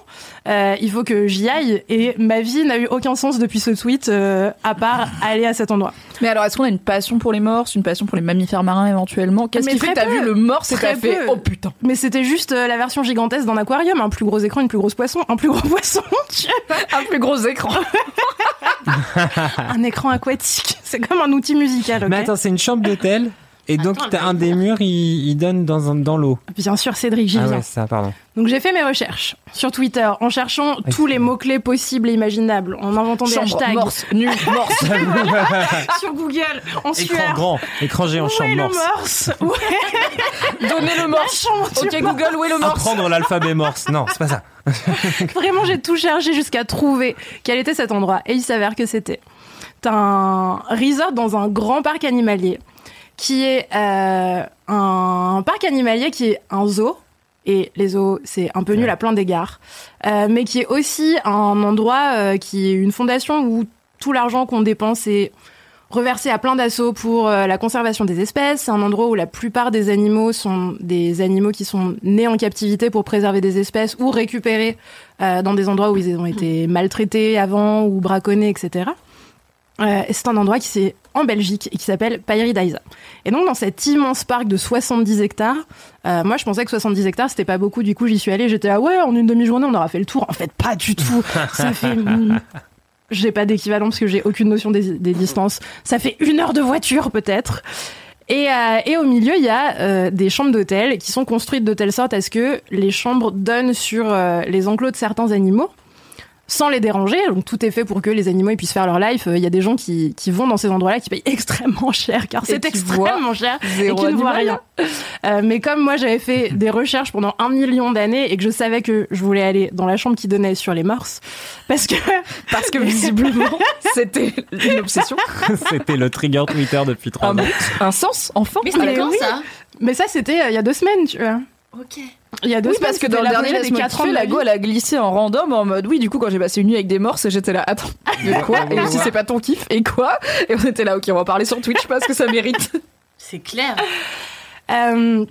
Euh, 0.48 0.74
il 0.80 0.90
faut 0.90 1.04
que 1.04 1.28
j'y 1.28 1.48
aille. 1.48 1.84
Et 1.88 2.14
ma 2.18 2.40
vie 2.40 2.64
n'a 2.64 2.78
eu 2.78 2.86
aucun 2.86 3.14
sens 3.14 3.38
depuis 3.38 3.60
ce 3.60 3.70
tweet, 3.70 4.08
euh, 4.08 4.50
à 4.64 4.74
part 4.74 5.08
aller 5.22 5.46
à 5.46 5.54
cet 5.54 5.70
endroit. 5.70 5.94
Mais 6.20 6.28
alors, 6.28 6.44
est-ce 6.44 6.56
qu'on 6.56 6.64
a 6.64 6.68
une 6.68 6.80
passion 6.80 7.18
pour 7.18 7.32
les 7.32 7.40
morses, 7.40 7.74
une 7.76 7.82
passion 7.84 8.06
pour 8.06 8.16
les 8.16 8.22
mammifères 8.22 8.64
marins 8.64 8.88
éventuellement? 8.88 9.46
Qu'est-ce 9.46 9.66
Mais 9.66 9.72
qui 9.72 9.78
fait 9.78 9.88
que 9.88 9.94
t'as 9.94 10.08
vu 10.08 10.24
le 10.24 10.34
morse 10.34 10.72
et 10.72 10.76
t'as 10.76 10.96
fait 10.96 11.20
oh 11.28 11.36
putain 11.36 11.72
Mais 11.82 11.94
c'était 11.94 12.24
juste 12.24 12.52
euh, 12.52 12.66
la 12.66 12.76
version 12.76 13.02
gigantesque 13.04 13.46
d'un 13.46 13.56
aquarium, 13.56 14.00
un 14.00 14.08
plus 14.08 14.24
gros 14.24 14.38
écran, 14.40 14.60
une 14.60 14.68
plus 14.68 14.78
grosse 14.78 14.94
poisson, 14.94 15.20
un 15.28 15.36
plus 15.36 15.48
gros 15.48 15.60
poisson, 15.68 16.02
Un 16.92 17.04
plus 17.04 17.20
gros 17.20 17.36
écran. 17.46 17.70
un 19.58 19.82
écran 19.84 20.10
aquatique. 20.10 20.78
C'est 20.82 21.00
comme 21.00 21.20
un 21.20 21.30
outil 21.32 21.54
musical. 21.54 22.06
Mais 22.08 22.18
attends, 22.18 22.36
c'est 22.36 22.48
une 22.48 22.58
chambre 22.58 22.82
d'hôtel. 22.82 23.30
Et 23.66 23.78
donc, 23.78 23.96
t'as 24.10 24.22
un 24.24 24.34
des 24.34 24.52
murs, 24.54 24.76
il, 24.80 25.26
il 25.28 25.36
donne 25.36 25.64
dans, 25.64 25.90
un- 25.90 25.94
dans 25.94 26.16
l'eau. 26.18 26.38
Bien 26.56 26.76
sûr, 26.76 26.96
Cédric, 26.96 27.28
j'y 27.28 27.38
Ah 27.38 27.46
viens. 27.46 27.56
ouais, 27.56 27.62
ça, 27.62 27.86
pardon. 27.86 28.12
Donc 28.36 28.48
j'ai 28.48 28.60
fait 28.60 28.72
mes 28.72 28.82
recherches 28.82 29.36
sur 29.52 29.70
Twitter 29.70 30.10
en 30.20 30.28
cherchant 30.28 30.76
tous 30.90 31.06
les 31.06 31.18
mots-clés 31.18 31.60
possibles 31.60 32.08
et 32.08 32.12
imaginables, 32.12 32.76
en 32.80 32.96
inventant 32.96 33.24
des 33.26 33.32
Chambre, 33.34 33.44
hashtags 33.46 33.74
morse, 33.74 34.04
nu, 34.12 34.26
morse. 34.52 34.74
sur 36.00 36.12
Google, 36.14 36.62
en 36.82 36.92
Écran 36.92 36.94
sueur. 36.94 37.34
grand, 37.34 37.60
écran 37.80 38.06
géant, 38.08 38.26
Où 38.26 38.28
chambre 38.28 38.50
est 38.50 38.54
le 38.56 38.62
morse. 38.64 38.76
morse? 38.96 39.30
Ouais, 39.40 39.48
Donnez 40.68 40.90
le 40.96 41.02
la 41.02 41.08
morse. 41.08 41.40
chambre 41.42 41.70
du 41.70 41.86
Ok 41.96 42.02
morse. 42.02 42.16
Google, 42.16 42.36
où 42.36 42.44
est 42.44 42.48
le 42.50 42.58
morse? 42.58 42.72
Apprendre 42.80 43.08
l'alphabet 43.08 43.54
morse. 43.54 43.88
Non, 43.88 44.04
c'est 44.08 44.18
pas 44.18 44.28
ça. 44.28 44.42
Vraiment, 45.34 45.64
j'ai 45.64 45.80
tout 45.80 45.96
cherché 45.96 46.32
jusqu'à 46.34 46.64
trouver 46.64 47.16
quel 47.44 47.58
était 47.58 47.74
cet 47.74 47.92
endroit. 47.92 48.20
Et 48.26 48.34
il 48.34 48.42
s'avère 48.42 48.74
que 48.74 48.84
c'était 48.86 49.20
un 49.86 50.60
resort 50.70 51.12
dans 51.12 51.36
un 51.36 51.48
grand 51.48 51.82
parc 51.82 52.04
animalier, 52.04 52.58
qui 53.16 53.44
est 53.44 53.68
euh, 53.74 54.42
un 54.68 55.42
parc 55.44 55.64
animalier 55.64 56.10
qui 56.10 56.26
est 56.26 56.40
un 56.50 56.66
zoo. 56.66 56.98
Et 57.46 57.72
les 57.76 57.88
zoos, 57.88 58.20
c'est 58.24 58.50
un 58.54 58.62
peu 58.62 58.72
nul 58.74 58.88
à 58.88 58.96
plein 58.96 59.12
d'égards. 59.12 59.60
Euh, 60.06 60.28
mais 60.30 60.44
qui 60.44 60.60
est 60.60 60.66
aussi 60.66 61.16
un 61.24 61.62
endroit 61.62 62.14
euh, 62.14 62.36
qui 62.38 62.70
est 62.70 62.72
une 62.72 62.92
fondation 62.92 63.42
où 63.44 63.64
tout 63.98 64.12
l'argent 64.12 64.46
qu'on 64.46 64.62
dépense 64.62 65.06
est 65.06 65.32
reversé 65.94 66.30
à 66.30 66.38
plein 66.38 66.56
d'assauts 66.56 66.92
pour 66.92 67.28
euh, 67.28 67.46
la 67.46 67.56
conservation 67.58 68.04
des 68.04 68.20
espèces. 68.20 68.62
C'est 68.62 68.70
un 68.70 68.82
endroit 68.82 69.08
où 69.08 69.14
la 69.14 69.26
plupart 69.26 69.70
des 69.70 69.90
animaux 69.90 70.32
sont 70.32 70.76
des 70.80 71.20
animaux 71.20 71.52
qui 71.52 71.64
sont 71.64 71.96
nés 72.02 72.26
en 72.26 72.36
captivité 72.36 72.90
pour 72.90 73.04
préserver 73.04 73.40
des 73.40 73.58
espèces 73.58 73.96
ou 73.98 74.10
récupérés 74.10 74.76
euh, 75.22 75.42
dans 75.42 75.54
des 75.54 75.68
endroits 75.68 75.92
où 75.92 75.96
ils 75.96 76.16
ont 76.16 76.26
été 76.26 76.66
maltraités 76.66 77.38
avant 77.38 77.84
ou 77.84 78.00
braconnés, 78.00 78.50
etc. 78.50 78.90
Euh, 79.80 80.02
c'est 80.10 80.28
un 80.28 80.36
endroit 80.36 80.58
qui 80.58 80.68
c'est 80.68 80.94
en 81.14 81.24
Belgique 81.24 81.68
et 81.72 81.76
qui 81.76 81.84
s'appelle 81.84 82.20
Pairidaisa. 82.20 82.80
Et 83.24 83.30
donc 83.30 83.44
dans 83.46 83.54
cet 83.54 83.86
immense 83.86 84.22
parc 84.24 84.46
de 84.46 84.56
70 84.56 85.20
hectares, 85.20 85.56
euh, 86.06 86.22
moi 86.22 86.36
je 86.36 86.44
pensais 86.44 86.64
que 86.64 86.70
70 86.70 87.06
hectares 87.06 87.30
c'était 87.30 87.44
pas 87.44 87.58
beaucoup, 87.58 87.82
du 87.82 87.94
coup 87.94 88.06
j'y 88.06 88.18
suis 88.18 88.30
allée, 88.30 88.48
j'étais 88.48 88.68
là 88.68 88.80
ouais 88.80 89.00
en 89.00 89.14
une 89.14 89.26
demi-journée 89.26 89.66
on 89.68 89.74
aura 89.74 89.88
fait 89.88 89.98
le 89.98 90.06
tour. 90.06 90.26
En 90.28 90.32
fait 90.32 90.52
pas 90.52 90.76
du 90.76 90.94
tout, 90.94 91.22
ça 91.54 91.72
fait 91.72 91.96
j'ai 93.10 93.32
pas 93.32 93.46
d'équivalent 93.46 93.86
parce 93.86 93.98
que 93.98 94.06
j'ai 94.06 94.22
aucune 94.22 94.48
notion 94.48 94.70
des, 94.70 94.98
des 94.98 95.12
distances. 95.12 95.60
Ça 95.82 95.98
fait 95.98 96.16
une 96.20 96.40
heure 96.40 96.52
de 96.52 96.60
voiture 96.60 97.10
peut-être. 97.10 97.62
Et, 98.28 98.48
euh, 98.48 98.78
et 98.86 98.96
au 98.96 99.04
milieu, 99.04 99.34
il 99.36 99.44
y 99.44 99.50
a 99.50 100.10
des 100.10 100.30
chambres 100.30 100.50
d'hôtel 100.50 100.96
qui 100.98 101.12
sont 101.12 101.26
construites 101.26 101.64
de 101.64 101.74
telle 101.74 101.92
sorte 101.92 102.14
à 102.14 102.22
ce 102.22 102.30
que 102.30 102.60
les 102.70 102.90
chambres 102.90 103.30
donnent 103.30 103.74
sur 103.74 104.06
les 104.48 104.68
enclos 104.68 104.92
de 104.92 104.96
certains 104.96 105.32
animaux 105.32 105.70
sans 106.46 106.68
les 106.68 106.80
déranger. 106.80 107.16
Donc 107.28 107.44
tout 107.44 107.64
est 107.64 107.70
fait 107.70 107.84
pour 107.84 108.02
que 108.02 108.10
les 108.10 108.28
animaux 108.28 108.50
ils 108.50 108.56
puissent 108.56 108.72
faire 108.72 108.86
leur 108.86 108.98
life. 108.98 109.26
Euh, 109.26 109.36
Il 109.36 109.42
y 109.42 109.46
a 109.46 109.50
des 109.50 109.60
gens 109.62 109.76
qui, 109.76 110.14
qui 110.16 110.30
vont 110.30 110.46
dans 110.46 110.56
ces 110.56 110.68
endroits-là 110.68 111.00
qui 111.00 111.10
payent 111.10 111.22
extrêmement 111.26 111.92
cher 111.92 112.28
car 112.28 112.44
c'est 112.46 112.64
extrêmement 112.64 113.34
cher 113.34 113.58
et 113.80 113.94
qui 113.94 114.04
ne 114.04 114.10
voient 114.12 114.32
rien. 114.32 114.60
Euh, 115.24 115.40
mais 115.42 115.60
comme 115.60 115.80
moi 115.80 115.96
j'avais 115.96 116.18
fait 116.18 116.48
des 116.52 116.70
recherches 116.70 117.12
pendant 117.12 117.34
un 117.38 117.48
million 117.48 117.92
d'années 117.92 118.32
et 118.32 118.36
que 118.36 118.42
je 118.42 118.50
savais 118.50 118.82
que 118.82 119.06
je 119.10 119.24
voulais 119.24 119.42
aller 119.42 119.70
dans 119.72 119.86
la 119.86 119.96
chambre 119.96 120.16
qui 120.16 120.28
donnait 120.28 120.54
sur 120.54 120.74
les 120.74 120.82
morses 120.82 121.20
parce 121.68 121.86
que 121.86 121.94
Parce 122.50 122.70
que 122.70 122.78
visiblement, 122.78 123.58
c'était 123.94 124.32
une 124.52 124.78
obsession. 124.80 125.16
C'était 125.68 125.96
le 125.96 126.10
trigger 126.10 126.44
Twitter 126.46 126.80
depuis 126.86 127.10
trois 127.10 127.28
Un, 127.30 127.38
ans. 127.38 127.44
un 127.80 127.90
sens, 127.92 128.30
enfin. 128.34 128.60
Mais 128.64 128.70
c'était 128.70 128.86
Mais 128.86 128.94
quand 128.94 129.08
oui. 129.10 129.16
ça? 129.18 129.42
Mais 129.80 129.94
ça 129.94 130.04
c'était 130.08 130.40
euh, 130.40 130.48
il 130.50 130.54
y 130.54 130.58
a 130.58 130.62
deux 130.62 130.72
semaines 130.72 131.06
tu 131.08 131.18
vois. 131.18 131.40
Ok. 131.80 131.98
Il 132.42 132.50
y 132.50 132.54
a 132.54 132.60
deux 132.60 132.70
Oui, 132.70 132.76
parce 132.80 132.98
que 132.98 133.06
dans 133.06 133.20
le 133.22 133.28
dernier 133.28 133.52
des 133.52 133.58
Laisse-moi 133.58 133.80
quatre 133.80 134.00
ans 134.00 134.04
kiffer, 134.04 134.08
de 134.10 134.14
ma 134.14 134.20
la 134.20 134.26
go, 134.26 134.40
elle 134.40 134.48
a 134.48 134.58
glissé 134.58 134.98
en 134.98 135.10
random 135.10 135.52
en 135.52 135.64
mode 135.64 135.86
oui, 135.86 135.98
du 135.98 136.10
coup, 136.10 136.18
quand 136.18 136.30
j'ai 136.30 136.38
passé 136.38 136.60
une 136.60 136.68
nuit 136.68 136.74
avec 136.74 136.86
des 136.86 136.98
morses, 136.98 137.28
j'étais 137.28 137.52
là, 137.52 137.64
attends, 137.66 137.88
mais 138.24 138.40
quoi 138.42 138.60
Et 138.70 138.86
si 138.88 138.98
c'est 138.98 139.10
pas 139.10 139.24
ton 139.24 139.38
kiff, 139.40 139.66
et 139.70 139.82
quoi 139.82 140.18
Et 140.48 140.54
on 140.54 140.64
était 140.64 140.84
là, 140.84 140.96
ok, 140.96 141.04
on 141.08 141.14
va 141.14 141.24
parler 141.24 141.44
sur 141.44 141.60
Twitch 141.60 141.86
parce 141.86 142.06
que 142.06 142.14
ça 142.14 142.26
mérite. 142.26 142.72
C'est 143.18 143.38
clair. 143.40 143.76
Euh, 144.70 145.24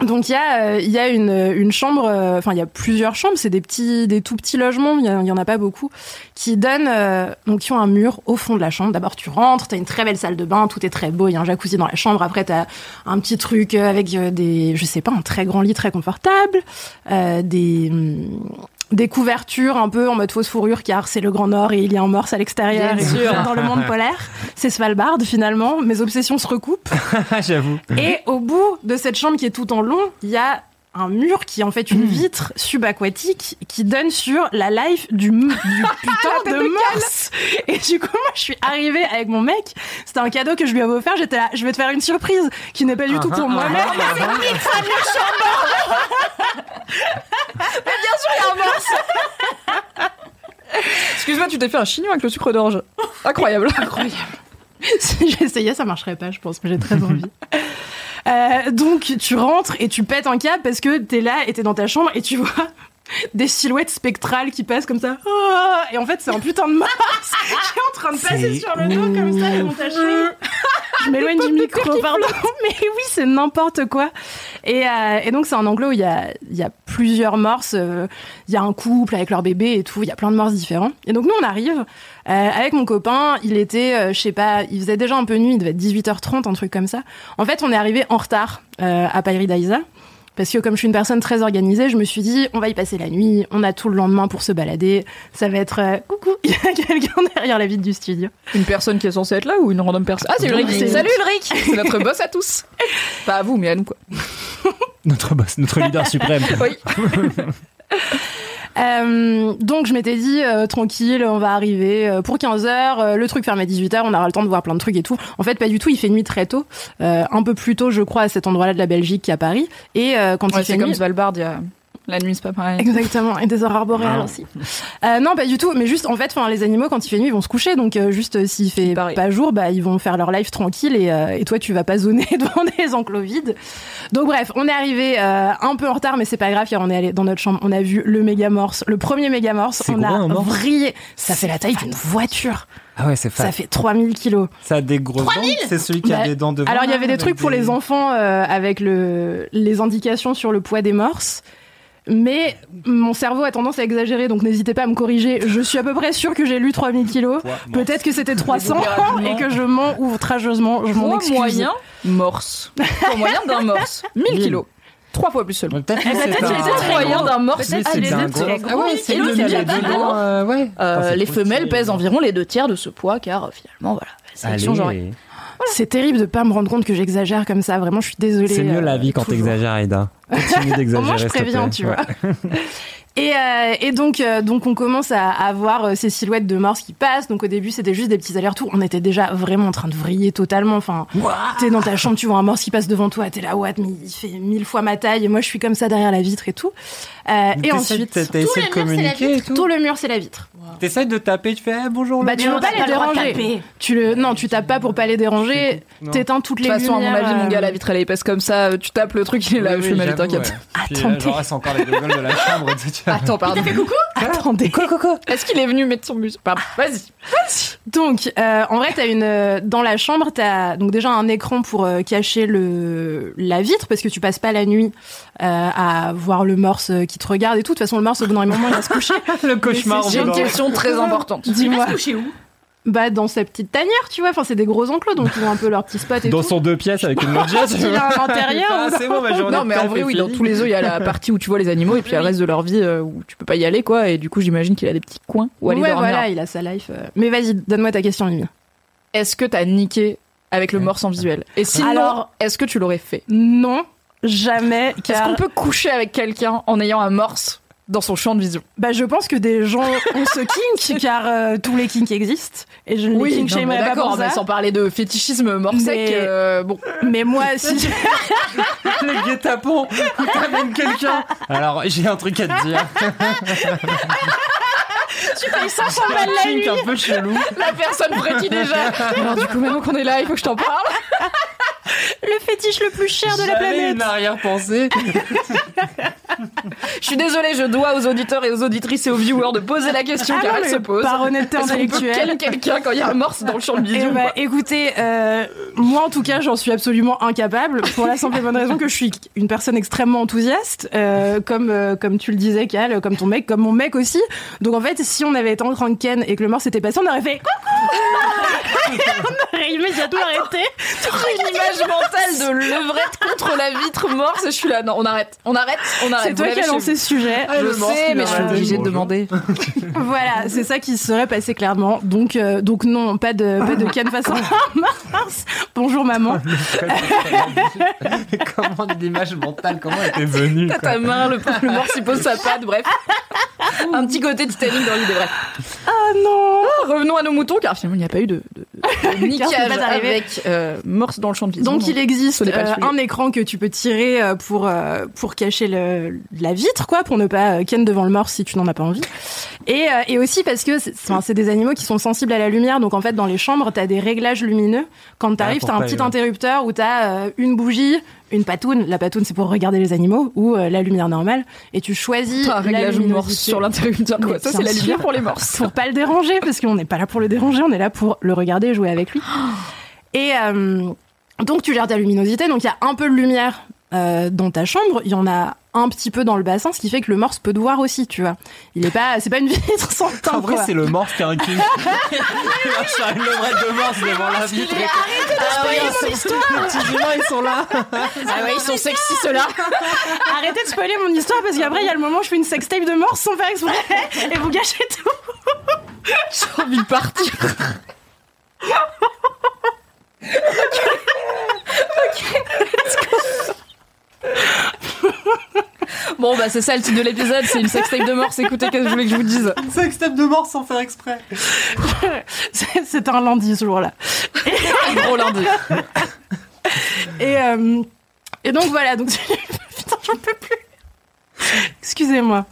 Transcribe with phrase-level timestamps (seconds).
[0.00, 2.60] donc il y a, euh, il y a une, une chambre, euh, enfin il y
[2.60, 5.56] a plusieurs chambres, c'est des petits, des tout petits logements, il y, en a pas
[5.56, 5.88] beaucoup,
[6.34, 8.92] qui donnent, euh, donc qui ont un mur au fond de la chambre.
[8.92, 11.32] D'abord tu rentres, t'as une très belle salle de bain, tout est très beau, il
[11.32, 12.22] y a un jacuzzi dans la chambre.
[12.22, 12.66] Après t'as
[13.06, 16.62] un petit truc euh, avec des, je sais pas, un très grand lit très confortable,
[17.08, 18.50] des hum,
[18.92, 21.92] des couvertures un peu en mode fausse fourrure car c'est le Grand Nord et il
[21.92, 22.96] y a un morse à l'extérieur
[23.44, 24.30] dans le monde polaire.
[24.54, 25.80] C'est Svalbard finalement.
[25.80, 26.88] Mes obsessions se recoupent.
[27.40, 27.78] J'avoue.
[27.98, 30.62] Et au bout de cette chambre qui est tout en long, il y a
[30.94, 35.30] un mur qui est en fait une vitre subaquatique qui donne sur la life du,
[35.30, 35.46] du
[36.00, 37.30] putain de morse.
[37.68, 39.74] Et du coup, moi, je suis arrivée avec mon mec.
[40.06, 41.16] C'était un cadeau que je lui avais offert.
[41.16, 43.64] J'étais là, je vais te faire une surprise qui n'est pas du tout pour moi.
[43.72, 43.80] Mais
[51.14, 52.82] Excuse-moi, tu t'es fait un chignon avec le sucre d'orge.
[53.24, 53.68] Incroyable.
[53.76, 54.14] incroyable.
[55.00, 57.22] si j'essayais, ça marcherait pas, je pense, mais j'ai très envie.
[58.26, 61.62] Euh, donc, tu rentres et tu pètes un câble parce que t'es là et t'es
[61.62, 62.68] dans ta chambre et tu vois
[63.34, 65.18] des silhouettes spectrales qui passent comme ça.
[65.26, 66.90] Ah Et en fait, c'est un putain de Mars
[67.48, 69.74] qui est en train de passer sur le dos comme ça chambre.
[71.04, 72.26] Je m'éloigne du micro, pardon.
[72.62, 74.10] Mais oui, c'est n'importe quoi.
[74.64, 77.36] Et, euh, et donc, c'est un enclos où il y a, il y a plusieurs
[77.36, 77.74] morses.
[77.76, 78.06] euh,
[78.48, 80.02] Il y a un couple avec leur bébé et tout.
[80.02, 80.92] Il y a plein de morses différents.
[81.06, 81.84] Et donc nous, on arrive
[82.28, 83.36] euh, avec mon copain.
[83.42, 85.52] Il était, je sais pas, il faisait déjà un peu nuit.
[85.54, 87.02] Il devait être 18h30, un truc comme ça.
[87.36, 89.80] En fait, on est arrivé en retard à Pairi-Daïsa.
[90.36, 92.68] Parce que comme je suis une personne très organisée, je me suis dit, on va
[92.68, 95.78] y passer la nuit, on a tout le lendemain pour se balader, ça va être...
[95.80, 98.28] euh, coucou, il y a quelqu'un derrière la vitre du studio.
[98.54, 100.28] Une personne qui est censée être là ou une random personne?
[100.30, 100.66] Ah, c'est Ulrich.
[100.70, 102.64] C'est Salut Ulrich C'est notre boss à tous.
[103.26, 103.96] Pas à vous, mais à nous, quoi.
[105.04, 106.42] Notre boss, notre leader suprême.
[106.60, 106.76] Oui.
[108.78, 113.44] Euh, donc je m'étais dit, euh, tranquille, on va arriver euh, pour 15h, le truc
[113.44, 115.16] ferme à 18h, on aura le temps de voir plein de trucs et tout.
[115.38, 116.66] En fait, pas du tout, il fait nuit très tôt,
[117.00, 119.68] euh, un peu plus tôt, je crois, à cet endroit-là de la Belgique qu'à Paris.
[119.94, 120.94] Et euh, quand Ouais, il fait c'est comme nuit...
[120.96, 121.60] Svalbard, il y a...
[122.06, 122.80] la nuit, c'est pas pareil.
[122.80, 124.44] Exactement, et des aurores boréales aussi.
[125.04, 127.18] Euh, non, pas du tout, mais juste en fait, enfin, les animaux quand il fait
[127.18, 129.14] nuit, ils vont se coucher, donc euh, juste euh, s'il fait Pareil.
[129.16, 131.82] pas jour, bah ils vont faire leur life tranquille et, euh, et toi tu vas
[131.84, 133.54] pas zoner devant des enclos vides.
[134.12, 136.82] Donc bref, on est arrivé euh, un peu en retard, mais c'est pas grave, car
[136.82, 139.54] on est allé dans notre chambre, on a vu le méga morse, le premier méga
[139.54, 142.66] morse, C'est on gros, a vrillé, ça fait la taille d'une voiture,
[142.98, 144.48] Ah ouais, c'est ça fait 3000 kilos.
[144.62, 145.40] Ça a des grosses dents.
[145.68, 146.70] C'est celui qui a Bah, des dents devant.
[146.70, 150.34] Alors il y avait des trucs pour des- les enfants euh, avec le, les indications
[150.34, 151.42] sur le poids des morses.
[152.06, 155.40] Mais mon cerveau a tendance à exagérer, donc n'hésitez pas à me corriger.
[155.46, 157.42] Je suis à peu près sûre que j'ai lu 3000 kilos.
[157.72, 158.76] Peut-être que c'était 300
[159.24, 160.84] et que je mens outrageusement.
[160.86, 161.34] Je m'en excuse.
[161.36, 161.72] moyen,
[162.04, 162.72] morse.
[163.16, 164.02] Moyen d'un morse.
[164.16, 164.64] 1000 kilos.
[165.12, 165.80] Trois fois plus seulement.
[165.80, 167.72] Peut-être que moyen d'un morse.
[167.72, 170.44] Ah, c'est les Ah dents, euh.
[170.44, 173.48] Euh, Putain, c'est les femelles pèsent environ les deux tiers de ce poids, car euh,
[173.52, 174.78] finalement, voilà, sélection Allez.
[174.80, 175.10] genrée.
[175.72, 177.78] C'est terrible de pas me rendre compte que j'exagère comme ça.
[177.78, 178.48] Vraiment, je suis désolée.
[178.48, 180.10] C'est mieux la vie quand t'exagères, Aïda.
[180.30, 181.02] Continue Au d'exagérer.
[181.04, 181.94] moins, je préviens, tu Ouais.
[182.22, 182.32] vois.
[183.16, 186.56] Et, euh, et donc, euh, donc, on commence à, à voir euh, ces silhouettes de
[186.56, 187.28] morse qui passent.
[187.28, 188.70] Donc, au début, c'était juste des petits allers-retours.
[188.72, 190.74] On était déjà vraiment en train de vriller totalement.
[190.74, 191.06] Enfin,
[191.60, 193.30] t'es dans ta chambre, tu vois un morse qui passe devant toi.
[193.30, 195.24] T'es là, what, mais il fait mille fois ma taille.
[195.24, 196.72] Et moi, je suis comme ça derrière la vitre et tout.
[197.30, 199.54] Euh, et ensuite, t'as- T'as essayé de communiquer et tout.
[199.54, 200.48] tout le mur, c'est la vitre.
[200.80, 202.24] T'essayes de taper, tu fais eh, bonjour.
[202.24, 203.62] Bah, tu veux pas les déranger.
[203.78, 205.84] Tu le, non, tu tapes pas pour pas les déranger.
[206.10, 207.98] T'éteins toutes De les toute façon, à mon lumières, avis, mon gars, la vitre elle
[207.98, 208.76] est épaisse comme ça.
[208.76, 209.76] Tu tapes le truc, il est là.
[209.76, 210.48] Je fais mal, j'avoue, t'inquiète.
[210.52, 210.82] ouais.
[210.86, 211.16] Puis, Attendez.
[211.16, 212.66] euh, genre, elle sent encore les gueules de la chambre.
[212.74, 213.14] tu sais, tu vois.
[213.14, 213.62] Attends, pardon.
[214.16, 214.70] Attendez.
[214.70, 217.00] Quoi, quoi, quoi Est-ce qu'il est venu mettre son bus Pardon, vas-y.
[217.86, 221.62] Donc, euh, en vrai, t'as une euh, dans la chambre, t'as donc déjà un écran
[221.62, 224.92] pour euh, cacher le la vitre parce que tu passes pas la nuit
[225.42, 227.72] euh, à voir le morse qui te regarde et tout.
[227.72, 229.14] De toute façon, le morse au bout d'un moment, il va se coucher.
[229.42, 230.08] Le cauchemar.
[230.10, 231.48] J'ai au une question très importante.
[231.48, 231.86] Dis-moi.
[231.86, 232.24] Couché où?
[232.86, 234.28] Bah, dans sa petite tanière, tu vois.
[234.30, 236.42] Enfin, c'est des gros enclos, donc ils ont un peu leur petit spot et Dans
[236.42, 236.48] tout.
[236.50, 237.66] son deux pièces avec une loggia.
[237.66, 237.98] tu vois.
[237.98, 239.56] a à l'intérieur Ah, C'est bon, ma journée.
[239.56, 241.38] Non, mais en vrai, oui, dans tous les zoos, il y a la partie où
[241.38, 243.00] tu vois les animaux et puis il y a le reste de leur vie euh,
[243.00, 244.08] où tu peux pas y aller, quoi.
[244.10, 246.10] Et du coup, j'imagine qu'il a des petits coins où aller ouais, dormir.
[246.10, 246.90] voilà, il a sa life.
[246.90, 247.06] euh.
[247.16, 248.44] Mais vas-y, donne-moi ta question, Mimi.
[249.14, 250.18] Est-ce que t'as niqué
[250.50, 253.84] avec le morse en visuel Et sinon, Alors- est-ce que tu l'aurais fait Non,
[254.22, 254.90] jamais.
[254.90, 258.40] Est-ce Car qu'on peut coucher avec quelqu'un en ayant un morse dans son champ de
[258.40, 259.82] vision bah, je pense que des gens
[260.14, 262.60] ont ce kink, car euh, tous les kinks existent.
[262.86, 264.30] Et je ne les kink non, mais shamerai pas pour ça.
[264.30, 266.78] sans parler de fétichisme morsec, Mais- euh, bon.
[267.02, 267.74] Mais moi, si.
[269.02, 269.86] Le guet-apens
[270.18, 271.24] où t'amènes quelqu'un.
[271.48, 272.86] Alors, j'ai un truc à te dire.
[275.40, 276.68] tu payes 500 Un balles la nuit.
[276.68, 277.36] un peu chelou.
[277.58, 278.88] La personne frétille déjà.
[279.16, 280.86] Alors du coup, maintenant qu'on est là, il faut que je t'en parle.
[282.22, 283.94] Le fétiche le plus cher de la J'avais planète.
[283.96, 284.88] une arrière-pensée.
[287.00, 289.92] Je suis désolée, je dois aux auditeurs et aux auditrices et aux viewers de poser
[289.92, 291.02] la question Ah car non, elle se pose.
[291.02, 292.36] Par honnêteté intellectuelle.
[292.38, 294.92] quelqu'un quand il y a un morse dans le champ de Eh vision bah, écoutez,
[294.98, 295.44] euh,
[295.76, 298.88] moi en tout cas, j'en suis absolument incapable pour la simple et bonne raison que
[298.88, 303.16] je suis une personne extrêmement enthousiaste, euh, comme euh, comme tu le disais, Cal, comme
[303.16, 304.20] ton mec, comme mon mec aussi.
[304.60, 306.60] Donc en fait, si on avait été en train de ken et que le mort
[306.60, 307.98] s'était passé, on aurait fait coucou,
[309.52, 310.58] on aurait immédiatement arrêté.
[311.36, 314.82] une image mentale de levrette contre la vitre morse et je suis là.
[314.82, 316.28] Non, on arrête, on arrête, on arrête.
[316.28, 317.46] C'est toi qui as lancé ce sujet.
[317.60, 319.28] Je sais, mais je suis obligée de demander.
[319.96, 322.00] Voilà, c'est ça qui se serait passé clairement.
[322.02, 324.34] Donc euh, donc non, pas de pas de ken façon
[324.74, 325.44] mince.
[325.74, 326.38] Bonjour maman.
[328.56, 332.20] comment l'image mentale, comment elle était venue T'as ta main, le, le morse il pose
[332.20, 332.82] sa patte, bref.
[333.92, 335.30] Un petit côté Titanic dans l'idée, bref.
[335.86, 335.90] Ah
[336.22, 336.62] non.
[336.94, 338.64] Revenons à nos moutons car finalement il n'y a pas eu de, de,
[339.12, 339.48] de niquage
[339.90, 341.63] avec euh, morse dans le champ de vision.
[341.64, 345.66] Donc il existe euh, un écran que tu peux tirer euh, pour euh, pour cacher
[345.66, 348.74] le, la vitre quoi, pour ne pas ken devant le mort si tu n'en as
[348.74, 349.00] pas envie.
[349.66, 352.48] Et euh, et aussi parce que c'est enfin, des animaux qui sont sensibles à la
[352.48, 354.86] lumière, donc en fait dans les chambres t'as des réglages lumineux.
[355.18, 357.96] Quand t'arrives pour t'as un petit interrupteur où t'as euh, une bougie,
[358.30, 358.84] une patoune.
[358.86, 361.44] La patoune c'est pour regarder les animaux ou euh, la lumière normale.
[361.72, 364.38] Et tu choisis T'as un la réglage morse sur l'interrupteur quoi.
[364.38, 365.56] Ça c'est la lumière pour les morses.
[365.56, 367.90] pour pas le déranger parce qu'on n'est pas là pour le déranger, on est là
[367.90, 369.20] pour le regarder et jouer avec lui.
[370.16, 370.92] Et euh,
[371.42, 374.50] donc tu gères ta luminosité, donc il y a un peu de lumière euh, dans
[374.50, 377.00] ta chambre, il y en a un petit peu dans le bassin, ce qui fait
[377.00, 378.36] que le morse peut te voir aussi, tu vois.
[378.74, 380.38] Il est pas, c'est pas une vitre sans teint.
[380.38, 381.52] En vrai, c'est le morse qui a un cul.
[382.12, 384.74] Il sur une levrette de morse devant la vitre.
[385.38, 386.40] Ah oui, mon histoire.
[386.50, 387.66] Les petits humains, ils sont là.
[388.26, 389.46] Ah ouais, ils sont sexy ceux-là.
[390.38, 392.36] Arrêtez de spoiler mon histoire parce qu'après il y a le moment où je fais
[392.36, 393.72] une sextape de morse sans faire exprès
[394.32, 395.10] et vous gâchez tout.
[396.32, 397.32] J'ai envie de partir.
[406.18, 408.38] Bon bah c'est ça le titre de l'épisode, c'est une sextape de morse.
[408.38, 410.78] Écoutez, qu'est-ce que je voulais que je vous dise C'est step de morse sans faire
[410.78, 411.18] exprès.
[412.52, 413.92] C'est- un lundi ce jour-là.
[414.94, 415.44] Gros lundi.
[417.20, 417.82] Et, euh,
[418.44, 419.08] et donc voilà, donc
[419.76, 420.56] putain j'en peux plus.
[421.82, 422.46] Excusez-moi.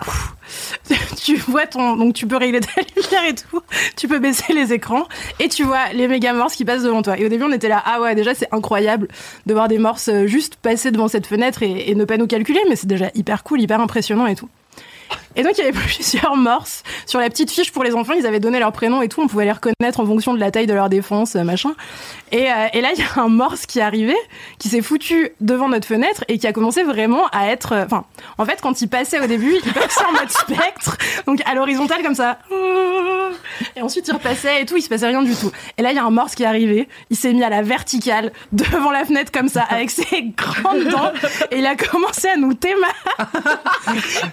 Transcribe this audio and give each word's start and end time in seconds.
Tu 1.22 1.36
vois 1.36 1.66
ton, 1.66 1.96
donc 1.96 2.14
tu 2.14 2.26
peux 2.26 2.36
régler 2.36 2.60
ta 2.60 2.80
lumière 2.80 3.24
et 3.28 3.34
tout, 3.34 3.60
tu 3.96 4.08
peux 4.08 4.18
baisser 4.18 4.52
les 4.52 4.72
écrans 4.72 5.06
et 5.38 5.48
tu 5.48 5.62
vois 5.64 5.92
les 5.92 6.08
méga 6.08 6.32
morses 6.32 6.56
qui 6.56 6.64
passent 6.64 6.82
devant 6.82 7.02
toi. 7.02 7.18
Et 7.18 7.26
au 7.26 7.28
début 7.28 7.44
on 7.44 7.52
était 7.52 7.68
là, 7.68 7.82
ah 7.84 8.00
ouais 8.00 8.14
déjà 8.14 8.34
c'est 8.34 8.48
incroyable 8.52 9.06
de 9.46 9.54
voir 9.54 9.68
des 9.68 9.78
morses 9.78 10.08
euh, 10.08 10.26
juste 10.26 10.56
passer 10.56 10.90
devant 10.90 11.08
cette 11.08 11.26
fenêtre 11.26 11.62
et, 11.62 11.90
et 11.90 11.94
ne 11.94 12.04
pas 12.04 12.16
nous 12.16 12.26
calculer, 12.26 12.60
mais 12.68 12.76
c'est 12.76 12.86
déjà 12.86 13.10
hyper 13.14 13.44
cool, 13.44 13.60
hyper 13.60 13.80
impressionnant 13.80 14.26
et 14.26 14.34
tout. 14.34 14.48
Et 15.36 15.42
donc 15.42 15.52
il 15.58 15.64
y 15.64 15.68
avait 15.68 15.72
plusieurs 15.86 16.36
morses 16.36 16.82
sur 17.06 17.20
la 17.20 17.28
petite 17.28 17.50
fiche 17.50 17.72
pour 17.72 17.84
les 17.84 17.94
enfants, 17.94 18.12
ils 18.14 18.26
avaient 18.26 18.40
donné 18.40 18.58
leur 18.58 18.72
prénom 18.72 19.02
et 19.02 19.08
tout, 19.08 19.20
on 19.22 19.28
pouvait 19.28 19.44
les 19.44 19.52
reconnaître 19.52 20.00
en 20.00 20.06
fonction 20.06 20.34
de 20.34 20.40
la 20.40 20.50
taille 20.50 20.66
de 20.66 20.74
leur 20.74 20.88
défense, 20.88 21.36
euh, 21.36 21.44
machin. 21.44 21.74
Et, 22.32 22.50
euh, 22.50 22.66
et 22.72 22.80
là 22.80 22.90
il 22.94 23.00
y 23.00 23.02
a 23.02 23.22
un 23.22 23.28
morse 23.28 23.66
qui 23.66 23.78
est 23.78 23.82
arrivé, 23.82 24.14
qui 24.58 24.68
s'est 24.68 24.82
foutu 24.82 25.30
devant 25.40 25.68
notre 25.68 25.86
fenêtre 25.86 26.24
et 26.28 26.38
qui 26.38 26.46
a 26.46 26.52
commencé 26.52 26.82
vraiment 26.82 27.26
à 27.32 27.48
être, 27.48 27.72
euh, 27.72 27.84
enfin, 27.84 28.04
en 28.38 28.44
fait 28.44 28.60
quand 28.60 28.80
il 28.80 28.88
passait 28.88 29.20
au 29.20 29.26
début, 29.26 29.54
il 29.64 29.72
passait 29.72 30.04
en 30.04 30.12
mode 30.12 30.30
spectre, 30.30 30.96
donc 31.26 31.40
à 31.46 31.54
l'horizontale 31.54 32.02
comme 32.02 32.14
ça. 32.14 32.38
Et 33.76 33.82
ensuite 33.82 34.08
il 34.08 34.12
repassait 34.12 34.62
et 34.62 34.66
tout, 34.66 34.76
il 34.76 34.82
se 34.82 34.88
passait 34.88 35.06
rien 35.06 35.22
du 35.22 35.34
tout. 35.34 35.50
Et 35.78 35.82
là 35.82 35.90
il 35.90 35.96
y 35.96 35.98
a 35.98 36.04
un 36.04 36.10
morse 36.10 36.34
qui 36.34 36.42
est 36.42 36.46
arrivé, 36.46 36.88
il 37.10 37.16
s'est 37.16 37.32
mis 37.32 37.44
à 37.44 37.50
la 37.50 37.62
verticale 37.62 38.32
devant 38.52 38.90
la 38.90 39.04
fenêtre 39.04 39.30
comme 39.32 39.48
ça 39.48 39.62
avec 39.62 39.90
ses 39.90 40.22
grandes 40.36 40.84
dents 40.84 41.12
et 41.50 41.58
il 41.58 41.66
a 41.66 41.76
commencé 41.76 42.28
à 42.28 42.36
nous 42.36 42.54
témar. 42.54 42.90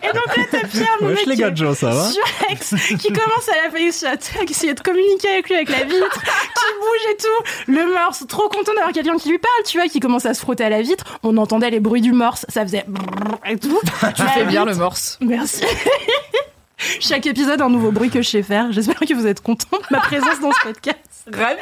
Et 0.04 0.14
donc 0.14 0.36
là 0.36 0.44
Pierre, 0.68 0.98
Wesh 1.02 1.20
mec, 1.20 1.26
les 1.26 1.36
gars, 1.36 1.54
Joe, 1.54 1.78
ça 1.78 1.90
va 1.90 2.10
Surex, 2.10 2.76
qui 3.00 3.08
commence 3.08 3.50
à 3.50 3.64
la 3.64 3.72
FaceChat, 3.72 4.18
qui 4.46 4.52
essayer 4.54 4.74
de 4.74 4.80
communiquer 4.82 5.30
avec 5.30 5.48
lui 5.48 5.56
avec 5.56 5.70
la 5.70 5.84
vitre, 5.84 6.22
qui 6.22 6.74
bouge 6.80 7.12
et 7.12 7.18
tout. 7.18 7.72
Le 7.72 7.94
morse, 7.94 8.26
trop 8.28 8.50
content 8.50 8.74
d'avoir 8.74 8.92
quelqu'un 8.92 9.18
qui 9.18 9.30
lui 9.30 9.40
parle, 9.40 9.64
tu 9.66 9.78
vois, 9.78 9.88
qui 9.88 10.00
commence 10.00 10.26
à 10.26 10.34
se 10.34 10.40
frotter 10.42 10.64
à 10.64 10.70
la 10.70 10.82
vitre. 10.82 11.20
On 11.24 11.38
entendait 11.38 11.70
les 11.70 11.80
bruits 11.80 12.02
du 12.02 12.12
morse, 12.14 12.46
ça 12.50 12.64
faisait 12.64 12.86
et 13.46 13.58
tout. 13.58 13.80
Tu 14.16 14.24
fais 14.24 14.46
bien 14.46 14.66
le 14.66 14.76
morse. 14.76 15.18
Merci. 15.22 15.64
Chaque 17.00 17.26
épisode, 17.26 17.62
un 17.62 17.70
nouveau 17.70 17.92
bruit 17.92 18.10
que 18.10 18.22
je 18.22 18.30
sais 18.30 18.44
faire. 18.44 18.72
J'espère 18.72 19.00
que 19.00 19.14
vous 19.14 19.28
êtes 19.28 19.42
contents 19.42 19.78
de 19.78 19.86
ma 19.96 20.00
présence 20.00 20.40
dans 20.40 20.52
ce 20.52 20.62
podcast. 20.62 21.28
Ravi. 21.32 21.60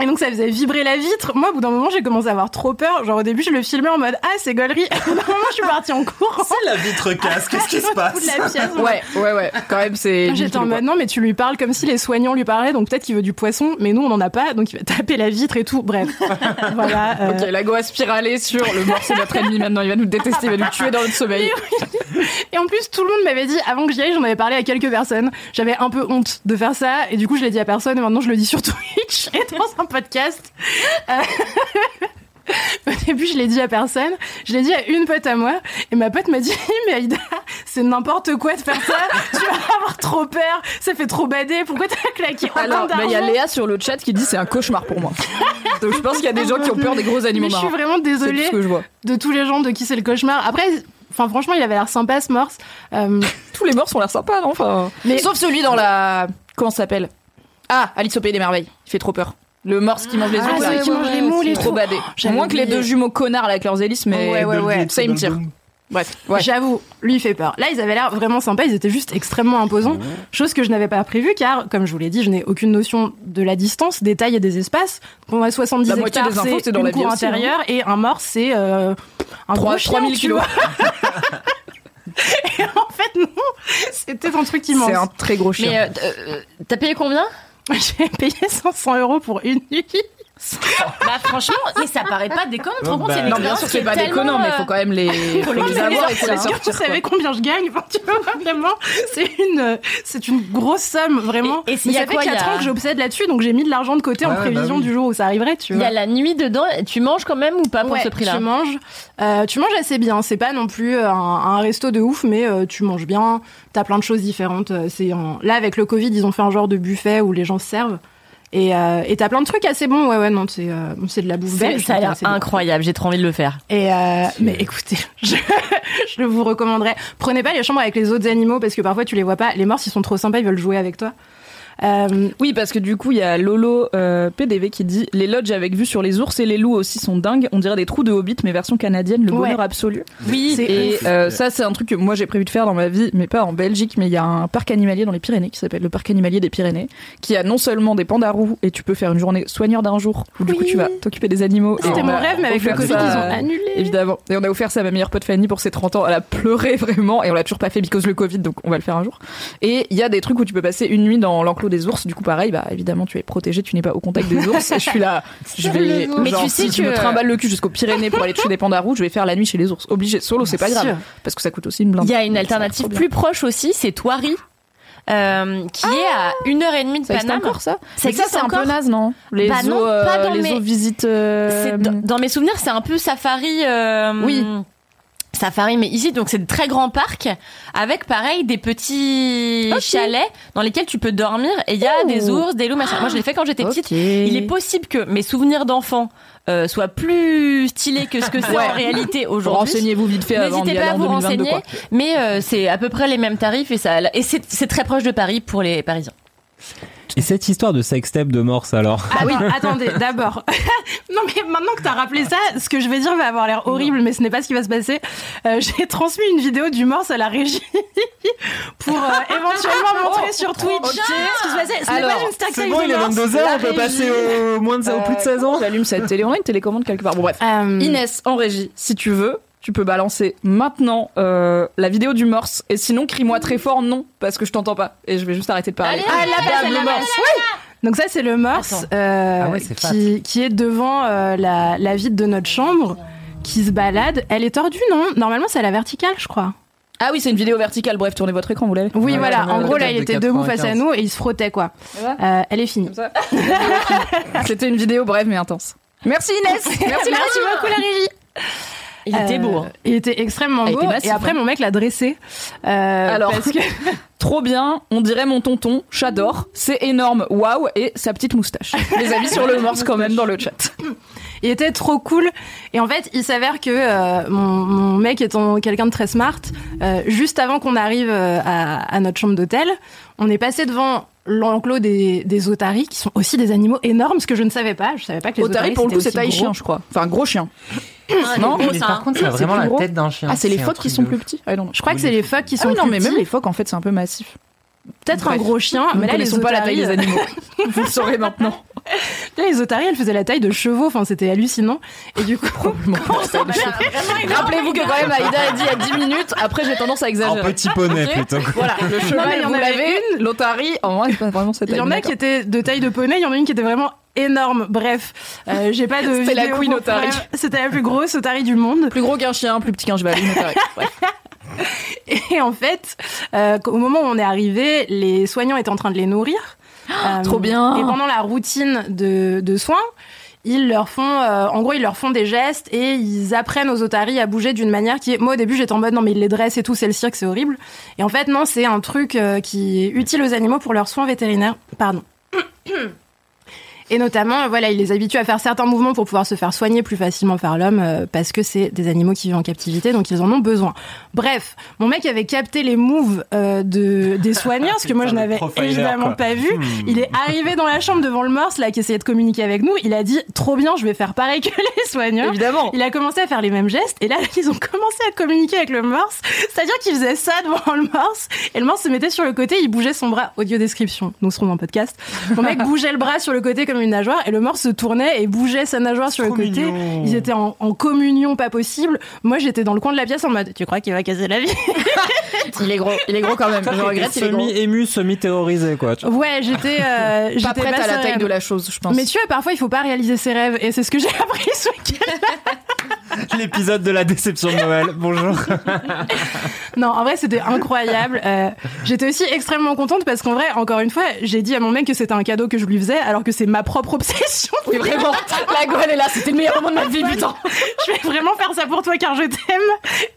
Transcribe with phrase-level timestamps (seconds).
[0.00, 1.32] Et donc ça faisait vibrer la vitre.
[1.36, 3.04] Moi, au bout d'un moment, j'ai commencé à avoir trop peur.
[3.04, 4.82] Genre au début, je le filmais en mode ah c'est gaulerie.
[4.82, 6.42] Et au bout d'un moment, je suis partie en courant.
[6.44, 8.70] C'est la vitre casse, qu'est-ce qui se passe de la pièce.
[8.76, 9.52] Ouais, ouais, ouais.
[9.68, 10.34] Quand même, c'est.
[10.34, 12.88] J'étais en mode non, mais tu lui parles comme si les soignants lui parlaient, donc
[12.90, 15.16] peut-être qu'il veut du poisson, mais nous on en a pas, donc il va taper
[15.16, 15.82] la vitre et tout.
[15.82, 16.08] Bref,
[16.74, 17.16] voilà.
[17.20, 18.84] euh, Ok, la go a spiralé sur le
[19.16, 21.50] notre ennemi maintenant, il va nous détester, il va nous tuer dans notre sommeil.
[22.52, 24.56] Et en plus, tout le monde m'avait dit, avant que j'y aille, j'en avais parlé
[24.56, 25.30] à quelques personnes.
[25.52, 27.96] J'avais un peu honte de faire ça, et du coup, je l'ai dit à personne,
[27.98, 30.52] et maintenant je le dis sur Twitch et dans un podcast.
[31.08, 31.22] Euh,
[32.86, 34.12] Au début, je l'ai dit à personne.
[34.44, 35.54] Je l'ai dit à une pote à moi,
[35.90, 36.52] et ma pote m'a dit,
[36.86, 37.16] mais Aïda,
[37.64, 38.96] c'est n'importe quoi de faire ça.
[39.32, 40.62] Tu vas avoir trop peur.
[40.80, 41.64] Ça fait trop bader.
[41.66, 44.36] Pourquoi t'as claqué Alors, bah, il y a Léa sur le chat qui dit c'est
[44.36, 45.12] un cauchemar pour moi.
[45.80, 47.50] Donc je pense qu'il y a des gens qui ont peur des gros animaux Mais
[47.52, 48.82] je suis vraiment tout désolée vois.
[49.04, 50.46] de tous les gens de qui c'est le cauchemar.
[50.46, 50.68] Après,
[51.10, 52.58] enfin franchement, il avait l'air sympa ce morse.
[52.92, 53.20] Euh,
[53.54, 54.90] Tous les morts ont l'air sympas, non enfin...
[55.06, 56.26] Mais- Sauf celui dans la...
[56.56, 57.08] Comment ça s'appelle?
[57.70, 58.68] Ah, Alice au Pays des Merveilles.
[58.86, 59.34] Il fait trop peur.
[59.64, 61.74] Le morse qui mange les Ah, autres, celui qui mange les moules et Trop tout.
[61.74, 61.96] badé.
[62.16, 64.86] j'avais Moins que les deux jumeaux connards là, avec leurs hélices, mais Ouais, ouais, ouais.
[64.90, 65.38] ça, il me tire.
[65.90, 66.40] Bref, ouais.
[66.40, 67.54] J'avoue, lui il fait peur.
[67.58, 69.96] Là, ils avaient l'air vraiment sympas, ils étaient juste extrêmement imposants,
[70.32, 72.72] chose que je n'avais pas prévue car, comme je vous l'ai dit, je n'ai aucune
[72.72, 75.00] notion de la distance, des tailles et des espaces.
[75.30, 77.58] On a 70 La moitié hectares, des infos, c'est une la cour aussi, hein.
[77.68, 78.94] et un morse, c'est euh,
[79.46, 80.42] un Trois- gros chien, 3000 tu kilos.
[82.58, 83.28] et en fait, non,
[83.92, 84.88] c'était un truc immense.
[84.88, 85.70] C'est un très gros chien.
[85.70, 87.24] Mais euh, euh, t'as payé combien?
[87.72, 89.86] J'ai payé 500 euros pour une nuit.
[91.06, 92.74] Bah franchement, mais ça paraît pas déconnant.
[92.78, 93.94] Tu te rends compte, bah, c'est une non, bien expérience sûr, qui c'est est pas
[93.94, 95.08] tellement, déconnant, mais il euh, faut quand même les,
[95.42, 96.72] faut les avoir et faut les sortir.
[96.72, 98.74] Vous savez combien je gagne Enfin, tu vois, vraiment,
[99.12, 101.62] c'est une, c'est une grosse somme, vraiment.
[101.66, 102.64] Et- et s'il Mais y a ça fait quoi, il y 4 a- ans que
[102.64, 104.82] j'obsède là-dessus, donc j'ai mis de l'argent de côté en Ouais, bah prévision oui.
[104.82, 105.88] du jour où ça arriverait, tu Il y vois.
[105.88, 106.64] a la nuit dedans.
[106.86, 108.78] Tu manges quand même ou pas pour Ouais, ce prix-là Tu manges,
[109.20, 110.22] euh, tu manges assez bien.
[110.22, 113.40] C'est pas non plus un, un resto de ouf, mais euh, tu manges bien.
[113.72, 114.70] T'as plein de choses différentes.
[114.70, 115.10] Euh, C'est
[115.42, 117.66] là avec le Covid, ils ont fait un genre de buffet où les gens se
[117.66, 117.98] servent.
[118.52, 120.08] Et euh, et t'as plein de trucs assez bons.
[120.08, 121.84] Ouais ouais non, c'est euh, c'est de la bouffe C'est- belge.
[121.84, 122.84] Ça a l'air incroyable.
[122.84, 123.58] J'ai trop envie de le faire.
[123.68, 125.34] Et euh, mais écoutez, je,
[126.16, 129.16] je vous recommanderais, prenez pas les chambres avec les autres animaux parce que parfois tu
[129.16, 129.54] les vois pas.
[129.56, 131.12] Les morses ils sont trop sympas, ils veulent jouer avec toi.
[131.82, 135.26] Euh, Oui, parce que du coup, il y a Lolo euh, PDV qui dit Les
[135.26, 137.48] lodges avec vue sur les ours et les loups aussi sont dingues.
[137.52, 139.38] On dirait des trous de Hobbit, mais version canadienne, le Ouais.
[139.48, 140.04] bonheur absolu.
[140.28, 142.74] oui, c'est Et euh, ça, c'est un truc que moi j'ai prévu de faire dans
[142.74, 145.18] ma vie, mais pas en Belgique, mais il y a un parc animalier dans les
[145.20, 146.88] Pyrénées qui s'appelle le parc animalier des Pyrénées,
[147.20, 149.98] qui a non seulement des pandas roux et tu peux faire une journée soigneur d'un
[149.98, 151.78] jour où du coup tu vas t'occuper des animaux.
[151.82, 153.60] C'était on mon rêve, mais avec le Covid ils ont annulé.
[153.76, 154.18] Évidemment.
[154.30, 156.06] Et on a offert ça à ma meilleure pote Fanny pour ses 30 ans.
[156.06, 158.70] Elle a pleuré vraiment et on l'a toujours pas fait because le Covid, donc on
[158.70, 159.18] va le faire un jour.
[159.62, 161.86] Et il y a des trucs où tu peux passer une nuit dans l'enclos des
[161.86, 162.06] ours.
[162.06, 164.70] Du coup, pareil, bah évidemment, tu es protégé, tu n'es pas au contact des ours.
[164.72, 165.22] Et je suis là,
[165.58, 166.08] je vais.
[166.18, 168.32] Mais genre, tu sais si je que- me trimballe le cul jusqu'aux Pyrénées pour aller
[168.34, 169.86] tuer des pandas roux, je vais faire la nuit chez les ours.
[169.88, 170.20] Obligé.
[170.20, 170.96] Solo, c'est pas grave.
[171.22, 172.06] Parce que ça coûte aussi une blinde.
[172.08, 174.34] Il y a une alternative plus proche aussi, c'est Thoiry.
[175.10, 177.06] euh, qui est à une heure et demie de.
[177.06, 177.36] Ça Paname.
[177.38, 179.12] encore ça Ça c'est un peu encore naze, non?
[179.32, 181.04] Les Bah non, zoos, euh, pas dans les mes- visites.
[181.04, 183.64] euh, C'est dans, dans mes souvenirs, c'est un peu safari.
[183.66, 184.42] euh, Oui.
[185.34, 187.28] Safari, mais ici, donc c'est de très grands parcs
[187.74, 192.08] avec pareil des petits chalets dans lesquels tu peux dormir et il y a Oh.
[192.08, 193.00] des ours, des loups, machin.
[193.00, 193.90] Moi, je l'ai fait quand j'étais petite.
[193.90, 196.08] Il est possible que mes souvenirs d'enfant
[196.48, 198.68] euh, soient plus stylés que ce que c'est Ouais.
[198.70, 199.58] en réalité aujourd'hui.
[199.72, 201.62] Renseignez-vous vite fait avant N'hésitez pas à vous 2022, renseigner, quoi.
[201.90, 205.02] mais euh, c'est à peu près les mêmes tarifs et ça et c'est très proche
[205.04, 206.12] de Paris pour les Parisiens.
[207.16, 210.44] Et cette histoire de sextape de morse alors Ah oui, attendez, d'abord.
[211.14, 213.66] non, mais maintenant que t'as rappelé ça, ce que je vais dire va avoir l'air
[213.66, 215.00] horrible, mais ce n'est pas ce qui va se passer.
[215.46, 217.62] Euh, J'ai transmis une vidéo du morse à la régie
[218.78, 221.84] pour euh, éventuellement montrer sur Twitch ce qui se passait.
[221.84, 224.10] Ce n'est Alors, pas une C'est bon, il est 22h, on peut passer
[224.56, 225.58] au moins de, au plus de 16 ans.
[225.60, 226.24] J'allume cette télé.
[226.24, 227.14] On a une télécommande quelque part.
[227.14, 227.38] Bon bref.
[227.42, 232.26] Euh, Inès en régie, si tu veux, tu peux balancer maintenant euh, la vidéo du
[232.26, 232.62] morse.
[232.68, 234.96] Et sinon, crie-moi très fort non, parce que je t'entends pas.
[235.06, 235.94] Et je vais juste arrêter de parler.
[235.94, 237.10] Allez, Ah, la Dame le morse.
[237.82, 241.96] Donc ça, c'est le morse euh, Ah ouais, qui, qui est devant euh, la, la
[241.96, 242.98] vitre de notre chambre,
[243.42, 244.26] qui se balade.
[244.28, 245.06] Elle est tordue, non?
[245.16, 246.52] Normalement, c'est à la verticale, je crois.
[247.00, 247.96] Ah oui, c'est une vidéo verticale.
[247.96, 248.90] Bref, tournez votre écran, vous l'avez.
[248.94, 249.46] Oui, Ouais, voilà.
[249.48, 250.78] En gros, là, il de était debout face à 95.
[250.78, 251.70] nous et il se frottait, quoi.
[252.02, 252.10] Ouais.
[252.22, 252.90] Euh, elle est finie.
[254.46, 255.74] C'était une vidéo brève mais intense.
[256.04, 256.64] Merci Inès.
[256.66, 258.08] Merci, Merci beaucoup, la régie.
[259.06, 259.58] Il était Euh, beau.
[259.58, 259.68] hein.
[259.84, 260.80] Il était extrêmement Ah, beau.
[260.80, 261.34] était et après, hein.
[261.34, 262.16] mon mec l'a dressé.
[262.66, 263.30] Euh, Alors.
[263.32, 263.58] parce que
[264.18, 268.72] Trop bien, on dirait mon tonton, j'adore, c'est énorme, waouh, et sa petite moustache.
[268.98, 270.72] Les avis sur le morse quand même dans le chat.
[271.44, 272.30] Il était trop cool.
[272.72, 276.40] Et en fait, il s'avère que euh, mon, mon mec étant quelqu'un de très smart,
[276.82, 279.68] euh, juste avant qu'on arrive euh, à, à notre chambre d'hôtel,
[280.18, 284.26] on est passé devant l'enclos des, des otaries, qui sont aussi des animaux énormes, ce
[284.26, 284.94] que je ne savais pas.
[284.96, 286.62] Je savais pas que les Otari otaries, pour le coup c'était c'est taille chien je
[286.62, 286.80] crois.
[286.90, 287.48] Enfin gros chien.
[288.10, 289.78] Ah, non, Mais par contre, ça a C'est vraiment plus la gros.
[289.78, 290.28] tête d'un chien.
[290.30, 291.70] Ah c'est les phoques qui sont plus petits I don't know.
[291.72, 293.24] Je crois que c'est les phoques qui Ah sont oui, non plus mais même les
[293.24, 294.36] phoques en fait c'est un peu massif.
[295.04, 297.18] Peut-être un gros chien, mais là, ne les connaissons pas la taille des animaux.
[297.70, 298.54] Vous le saurez maintenant.
[299.38, 300.86] Là, les otaries, elles faisaient la taille de chevaux.
[300.86, 301.80] Enfin, c'était hallucinant.
[302.18, 302.46] Et du coup,
[304.28, 307.02] Rappelez-vous que quand même Aïda a dit il y a 10 minutes, après j'ai tendance
[307.02, 307.40] à En exagérer.
[307.52, 308.38] petit poney plutôt.
[308.54, 311.30] Voilà, le Non, il cheval y en vous avait l'avez, l'otari, en vrai c'est pas
[311.30, 311.78] vraiment cette il taille.
[311.78, 313.52] y en a qui étaient de taille de poney, il y en a une qui
[313.52, 314.66] était vraiment énorme.
[314.68, 315.12] Bref,
[315.48, 317.10] euh, j'ai pas de C'était la Queen pour Otari.
[317.10, 318.88] faire- C'était la plus grosse otarie du monde.
[318.90, 320.34] plus gros qu'un chien, plus petit qu'un cheval, une.
[322.30, 322.96] Et en fait,
[323.34, 326.36] euh, au moment où on est arrivé, les soignants étaient en train de les nourrir.
[326.90, 327.76] Euh, trop bien.
[327.76, 329.82] Et pendant la routine de, de soins,
[330.44, 333.82] ils leur font, euh, en gros, ils leur font des gestes et ils apprennent aux
[333.82, 335.18] otaries à bouger d'une manière qui est.
[335.18, 336.92] Moi, au début, j'étais en mode non, mais ils les dressent et tout, c'est le
[336.92, 337.56] cirque, c'est horrible.
[337.98, 340.88] Et en fait, non, c'est un truc euh, qui est utile aux animaux pour leurs
[340.88, 341.56] soins vétérinaires.
[341.78, 342.02] Pardon.
[343.90, 346.82] Et notamment, voilà, il les habitue à faire certains mouvements pour pouvoir se faire soigner
[346.82, 350.10] plus facilement par l'homme, euh, parce que c'est des animaux qui vivent en captivité, donc
[350.10, 350.72] ils en ont besoin.
[351.12, 355.10] Bref, mon mec avait capté les moves euh, de, des soignants, ce que moi je
[355.14, 356.16] le n'avais évidemment quoi.
[356.16, 356.50] pas vu.
[356.56, 356.62] Hmm.
[356.86, 359.62] Il est arrivé dans la chambre devant le morse, là, qui essayait de communiquer avec
[359.62, 359.74] nous.
[359.82, 362.28] Il a dit, trop bien, je vais faire pareil que les soignants.
[362.28, 362.70] Évidemment.
[362.72, 365.58] Il a commencé à faire les mêmes gestes et là ils ont commencé à communiquer
[365.58, 366.20] avec le morse.
[366.54, 369.56] C'est-à-dire qu'il faisait ça devant le morse et le morse se mettait sur le côté,
[369.62, 370.32] il bougeait son bras.
[370.38, 371.96] Audio description, nous serons en podcast.
[372.34, 374.68] Mon mec bougeait le bras sur le côté comme une nageoire et le morse se
[374.68, 376.50] tournait et bougeait sa nageoire sur le côté.
[376.50, 377.02] mignon.
[377.04, 378.98] Ils étaient en, en communion pas possible.
[379.22, 381.28] Moi j'étais dans le coin de la pièce en mode tu crois qu'il va casser
[381.28, 381.48] la vie?
[382.60, 383.64] Il est gros, il est gros quand même.
[383.64, 384.40] Je regrette, il est gros.
[384.48, 385.96] Semi ému, semi terrorisé quoi.
[385.96, 386.14] tu vois.
[386.16, 388.94] Ouais, j'étais euh, j'étais Pas prête à la taille de la chose, je pense.
[388.94, 391.08] Mais tu vois, parfois il faut pas réaliser ses rêves et c'est ce que j'ai
[391.22, 392.12] appris ce week-end.
[393.38, 394.86] L'épisode de la déception de Noël.
[394.96, 395.36] Bonjour.
[396.76, 398.20] Non, en vrai, c'était incroyable.
[398.24, 398.50] Euh,
[398.84, 401.86] J'étais aussi extrêmement contente parce qu'en vrai, encore une fois, j'ai dit à mon mec
[401.86, 404.52] que c'était un cadeau que je lui faisais, alors que c'est ma propre obsession.
[404.66, 405.12] Oui, vraiment.
[405.52, 407.32] La gueule est là, c'était le meilleur moment de ma vie, putain.
[407.86, 409.60] je vais vraiment faire ça pour toi car je t'aime.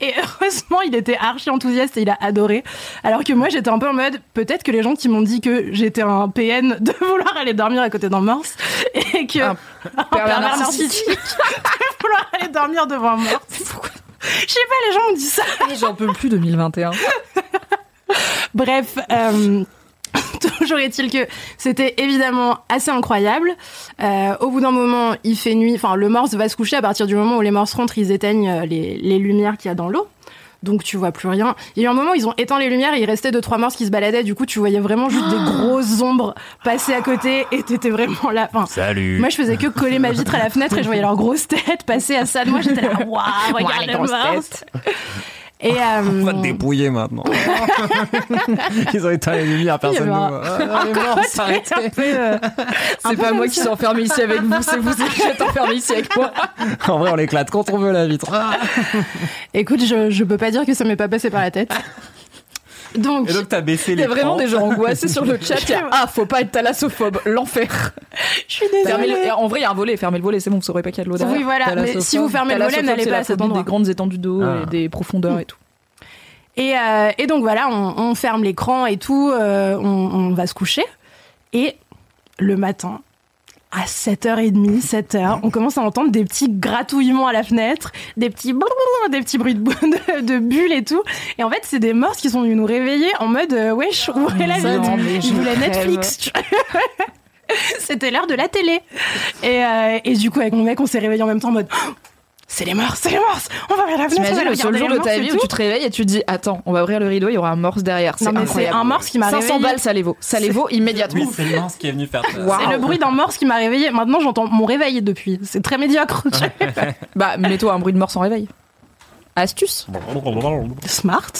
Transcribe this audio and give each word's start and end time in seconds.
Et 0.01 0.13
heureusement, 0.17 0.81
il 0.81 0.95
était 0.95 1.17
archi 1.21 1.51
enthousiaste 1.51 1.95
et 1.97 2.01
il 2.01 2.09
a 2.09 2.17
adoré. 2.21 2.63
Alors 3.03 3.23
que 3.23 3.33
moi, 3.33 3.49
j'étais 3.49 3.69
un 3.69 3.77
peu 3.77 3.89
en 3.89 3.93
mode, 3.93 4.19
peut-être 4.33 4.63
que 4.63 4.71
les 4.71 4.81
gens 4.81 4.95
qui 4.95 5.09
m'ont 5.09 5.21
dit 5.21 5.41
que 5.41 5.71
j'étais 5.73 6.01
un 6.01 6.27
PN 6.27 6.77
de 6.79 6.91
vouloir 7.05 7.37
aller 7.37 7.53
dormir 7.53 7.83
à 7.83 7.91
côté 7.91 8.09
d'un 8.09 8.21
morse 8.21 8.55
et 8.95 9.27
que 9.27 9.39
Un 9.39 9.55
un 9.95 10.03
pervers 10.05 10.39
pervers 10.39 10.57
narcissique. 10.57 11.03
narcissique 11.07 11.19
vouloir 12.01 12.29
aller 12.33 12.49
dormir 12.49 12.87
devant 12.87 13.11
un 13.11 13.17
morse. 13.17 13.75
Je 14.21 14.51
sais 14.51 14.59
pas, 14.67 14.75
les 14.87 14.93
gens 14.93 15.09
ont 15.09 15.13
dit 15.13 15.21
ça. 15.21 15.43
J'en 15.79 15.93
peux 15.93 16.11
plus 16.13 16.29
2021. 16.29 16.91
Bref, 18.53 18.97
euh, 19.11 19.63
toujours 20.59 20.79
est-il 20.79 21.11
que 21.11 21.27
c'était 21.57 21.95
évidemment 21.97 22.59
assez 22.69 22.89
incroyable. 22.89 23.51
Euh, 24.01 24.35
au 24.39 24.49
bout 24.49 24.61
d'un 24.61 24.71
moment, 24.71 25.15
il 25.23 25.37
fait 25.37 25.55
nuit. 25.55 25.75
Enfin, 25.75 25.95
le 25.95 26.09
morse 26.09 26.33
va 26.33 26.49
se 26.49 26.55
coucher 26.55 26.75
à 26.77 26.81
partir 26.81 27.07
du 27.07 27.15
moment 27.15 27.37
où 27.37 27.41
les 27.41 27.51
morses 27.51 27.73
rentrent, 27.73 27.97
ils 27.97 28.11
éteignent 28.11 28.49
euh, 28.49 28.65
les, 28.65 28.97
les 28.97 29.19
lumières 29.19 29.57
qu'il 29.57 29.69
y 29.69 29.71
a 29.71 29.75
dans 29.75 29.89
l'eau. 29.89 30.07
Donc 30.67 30.83
tu 30.83 30.97
vois 30.97 31.11
plus 31.11 31.29
rien. 31.29 31.55
Il 31.75 31.81
y 31.81 31.85
a 31.85 31.89
eu 31.89 31.91
un 31.91 31.95
moment 31.95 32.11
où 32.11 32.15
ils 32.15 32.27
ont 32.27 32.33
éteint 32.37 32.59
les 32.59 32.69
lumières 32.69 32.93
et 32.93 33.01
il 33.01 33.05
restait 33.05 33.31
deux 33.31 33.41
trois 33.41 33.57
morses 33.57 33.75
qui 33.75 33.85
se 33.85 33.91
baladaient. 33.91 34.23
Du 34.23 34.35
coup, 34.35 34.45
tu 34.45 34.59
voyais 34.59 34.79
vraiment 34.79 35.09
juste 35.09 35.29
des 35.29 35.37
grosses 35.45 36.01
ombres 36.01 36.35
passer 36.63 36.93
à 36.93 37.01
côté 37.01 37.47
et 37.51 37.63
t'étais 37.63 37.89
vraiment 37.89 38.29
là. 38.31 38.49
Enfin, 38.53 38.65
Salut. 38.65 39.19
moi, 39.19 39.29
je 39.29 39.37
faisais 39.37 39.57
que 39.57 39.67
coller 39.67 39.99
ma 39.99 40.11
vitre 40.11 40.35
à 40.35 40.39
la 40.39 40.49
fenêtre 40.49 40.77
et 40.77 40.81
je 40.83 40.87
voyais 40.87 41.01
leurs 41.01 41.15
grosses 41.15 41.47
têtes 41.47 41.83
passer 41.85 42.15
à 42.15 42.25
ça 42.25 42.43
de 42.43 42.51
moi. 42.51 42.61
J'étais 42.61 42.81
là, 42.81 42.99
waouh, 43.07 43.23
regarde 43.53 43.85
les 43.87 43.93
grosses. 43.93 44.65
Et 45.59 45.71
euh, 45.71 46.01
On 46.21 46.23
va 46.25 46.33
te 46.33 46.41
dépouiller 46.41 46.89
maintenant. 46.89 47.23
Ils 48.93 49.05
ont 49.05 49.09
éteint 49.09 49.33
les 49.35 49.45
lumières, 49.45 49.79
personne 49.79 50.07
ne 50.07 50.13
voit. 50.13 50.41
Ah, 51.39 51.49
euh, 51.99 52.37
C'est 52.99 53.17
pas 53.17 53.31
moi 53.31 53.47
qui 53.47 53.59
suis 53.59 53.67
enfermé 53.67 54.01
ici 54.03 54.21
avec 54.21 54.41
vous, 54.41 54.53
c'est 54.61 54.77
vous 54.77 54.93
qui 54.93 55.21
êtes 55.21 55.41
enfermé 55.41 55.75
ici 55.75 55.93
avec 55.93 56.15
moi. 56.15 56.31
En 56.87 56.99
vrai, 56.99 57.11
on 57.11 57.15
l'éclate 57.15 57.49
quand 57.49 57.69
on 57.71 57.77
veut 57.77 57.91
la 57.91 58.07
vitre. 58.07 58.31
Écoute, 59.53 59.81
je, 59.85 60.09
je 60.09 60.23
peux 60.23 60.37
pas 60.37 60.51
dire 60.51 60.65
que 60.65 60.73
ça 60.73 60.83
m'est 60.83 60.95
pas 60.95 61.07
passé 61.07 61.29
par 61.29 61.41
la 61.41 61.51
tête. 61.51 61.71
Donc, 62.95 63.29
Et 63.29 63.33
donc 63.33 63.49
t'as 63.49 63.61
baissé 63.61 63.93
Il 63.93 63.99
y 63.99 64.03
a 64.03 64.07
vraiment 64.07 64.35
des 64.37 64.47
gens 64.47 64.61
angoissés 64.63 65.07
sur 65.07 65.25
le 65.25 65.37
chat. 65.41 65.55
Il 65.63 65.69
y 65.69 65.73
a, 65.73 65.87
ah, 65.91 66.07
faut 66.07 66.25
pas 66.25 66.41
être 66.41 66.51
thalassophobe, 66.51 67.19
l'enfer. 67.25 67.93
je 68.47 68.53
suis 68.53 68.65
désolée. 68.71 69.07
le- 69.25 69.31
En 69.33 69.47
vrai, 69.47 69.59
il 69.59 69.63
y 69.63 69.65
a 69.65 69.71
un 69.71 69.73
volet, 69.73 69.97
fermez 69.97 70.17
le 70.19 70.23
volet, 70.23 70.39
c'est 70.39 70.49
bon, 70.49 70.57
vous 70.57 70.61
saurez 70.61 70.81
pas 70.83 70.91
qu'il 70.91 70.99
y 70.99 71.01
a 71.01 71.05
de 71.05 71.09
l'eau 71.09 71.17
derrière. 71.17 71.35
Oui, 71.37 71.43
voilà, 71.43 71.75
mais 71.75 71.99
si 72.01 72.17
vous 72.17 72.29
fermez 72.29 72.55
le 72.55 72.63
volet, 72.63 72.81
n'allez 72.81 73.05
pas 73.05 73.17
à 73.17 73.23
cet 73.23 73.41
endroit. 73.41 73.59
des 73.61 73.65
grandes 73.65 73.87
étendues 73.89 74.17
d'eau 74.17 74.41
Ah. 74.43 74.63
et 74.63 74.65
des 74.67 74.89
profondeurs 74.89 75.39
et 75.39 75.45
tout. 75.45 75.57
Et, 76.55 76.75
euh, 76.77 77.11
et 77.19 77.27
donc 77.27 77.41
voilà, 77.43 77.67
on, 77.69 77.93
on 77.97 78.15
ferme 78.15 78.43
l'écran 78.43 78.85
et 78.87 78.97
tout, 78.97 79.29
euh, 79.31 79.75
on, 79.77 79.85
on 79.85 80.33
va 80.33 80.47
se 80.47 80.55
coucher. 80.55 80.83
Et 81.53 81.75
le 82.39 82.55
matin, 82.57 83.01
à 83.71 83.85
7h30, 83.85 84.81
7h, 84.81 85.39
on 85.43 85.49
commence 85.49 85.77
à 85.77 85.81
entendre 85.81 86.09
des 86.09 86.23
petits 86.23 86.49
gratouillements 86.49 87.27
à 87.27 87.33
la 87.33 87.43
fenêtre, 87.43 87.91
des 88.15 88.29
petits 88.29 88.53
des 89.11 89.19
petits 89.21 89.37
bruits 89.37 89.55
de, 89.55 89.59
bou- 89.59 89.71
de, 89.81 90.21
de 90.21 90.39
bulles 90.39 90.71
et 90.71 90.83
tout. 90.83 91.01
Et 91.37 91.43
en 91.43 91.49
fait, 91.49 91.59
c'est 91.63 91.79
des 91.79 91.93
morses 91.93 92.17
qui 92.17 92.29
sont 92.29 92.41
venus 92.41 92.55
nous 92.55 92.65
réveiller 92.65 93.09
en 93.19 93.27
mode 93.27 93.53
euh, 93.53 93.71
wesh, 93.73 94.09
ouvrez 94.09 94.47
la 94.47 94.55
mais 94.55 94.61
je 94.61 95.33
rêve. 95.33 95.59
Netflix. 95.59 96.31
C'était 97.79 98.11
l'heure 98.11 98.27
de 98.27 98.33
la 98.35 98.47
télé. 98.49 98.81
Et, 99.43 99.63
euh, 99.63 99.99
et 100.03 100.13
du 100.15 100.29
coup, 100.31 100.39
avec 100.41 100.53
mon 100.53 100.63
mec, 100.63 100.79
on 100.79 100.85
s'est 100.85 100.99
réveillé 100.99 101.23
en 101.23 101.27
même 101.27 101.39
temps 101.39 101.49
en 101.49 101.53
mode 101.53 101.67
Oh, 101.71 101.91
c'est 102.49 102.63
les 102.63 102.73
morses, 102.73 102.99
c'est 103.01 103.09
les 103.09 103.19
morses. 103.19 103.49
On 103.69 103.75
va 103.75 103.85
vers 103.85 103.97
la 103.97 104.09
fenêtre. 104.09 104.29
T'imagines 104.29 104.49
le 104.49 104.55
seul 104.55 104.77
jour 104.77 104.89
de 104.89 104.97
ta 104.97 105.19
vie 105.19 105.31
où 105.31 105.37
tu 105.37 105.47
te 105.47 105.55
réveilles 105.55 105.83
et 105.83 105.89
tu 105.89 106.03
te 106.03 106.07
dis 106.07 106.23
Attends, 106.27 106.61
on 106.65 106.71
va 106.71 106.83
ouvrir 106.83 106.99
le 106.99 107.07
rideau, 107.07 107.27
il 107.27 107.33
y 107.33 107.37
aura 107.37 107.51
un 107.51 107.57
morse 107.57 107.83
derrière. 107.83 108.15
C'est 108.17 108.27
un 108.27 108.83
morse 108.83 109.07
qui 109.07 109.19
m'a 109.19 109.29
500 109.29 109.39
réveillé. 109.39 109.61
balles, 109.61 109.79
ça 109.79 109.93
les 109.93 110.01
vaut. 110.01 110.17
Ça 110.21 110.39
les 110.39 110.49
vaut 110.49 110.69
immédiatement. 110.69 111.25
Oui, 111.25 111.29
c'est 111.35 111.43
le 111.43 111.77
qui 111.77 111.87
est 111.87 111.91
venu 111.91 112.07
faire 112.07 112.23
ça. 112.23 112.59
C'est 112.59 112.71
le 112.71 112.77
bruit 112.79 112.97
d'un 112.97 113.11
morse 113.11 113.37
qui 113.37 113.45
m'a 113.45 113.57
réveillé. 113.57 113.91
Maintenant, 113.91 114.19
j'entends 114.21 114.47
mon 114.47 114.65
réveil 114.65 115.01
depuis. 115.01 115.39
C'est 115.43 115.61
très 115.61 115.77
médiocre. 115.77 116.23
Bah, 117.15 117.37
mets-toi 117.37 117.73
un 117.73 117.79
bruit 117.79 117.93
de 117.93 117.97
morse 117.97 118.15
en 118.15 118.21
réveil. 118.21 118.47
Astuce. 119.35 119.87
Smart. 120.85 121.31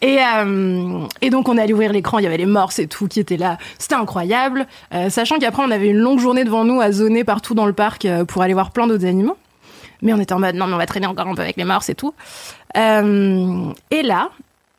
Et, 0.00 0.18
euh, 0.18 1.06
et 1.22 1.30
donc, 1.30 1.48
on 1.48 1.56
est 1.56 1.62
allé 1.62 1.72
ouvrir 1.72 1.92
l'écran. 1.92 2.18
Il 2.18 2.24
y 2.24 2.26
avait 2.26 2.36
les 2.36 2.46
morses 2.46 2.78
et 2.78 2.86
tout 2.86 3.08
qui 3.08 3.20
étaient 3.20 3.36
là. 3.36 3.58
C'était 3.78 3.94
incroyable. 3.94 4.66
Euh, 4.94 5.08
sachant 5.10 5.38
qu'après, 5.38 5.62
on 5.62 5.70
avait 5.70 5.88
une 5.88 5.98
longue 5.98 6.20
journée 6.20 6.44
devant 6.44 6.64
nous 6.64 6.80
à 6.80 6.92
zoner 6.92 7.24
partout 7.24 7.54
dans 7.54 7.66
le 7.66 7.72
parc 7.72 8.04
euh, 8.04 8.24
pour 8.24 8.42
aller 8.42 8.54
voir 8.54 8.70
plein 8.70 8.86
d'autres 8.86 9.06
animaux. 9.06 9.36
Mais 10.02 10.12
on 10.12 10.20
était 10.20 10.32
en 10.32 10.38
mode, 10.38 10.54
non, 10.54 10.66
mais 10.66 10.74
on 10.74 10.78
va 10.78 10.86
traîner 10.86 11.06
encore 11.06 11.26
un 11.26 11.34
peu 11.34 11.42
avec 11.42 11.56
les 11.56 11.64
morses 11.64 11.88
et 11.88 11.94
tout. 11.94 12.14
Euh, 12.76 13.72
et 13.90 14.02
là, 14.02 14.30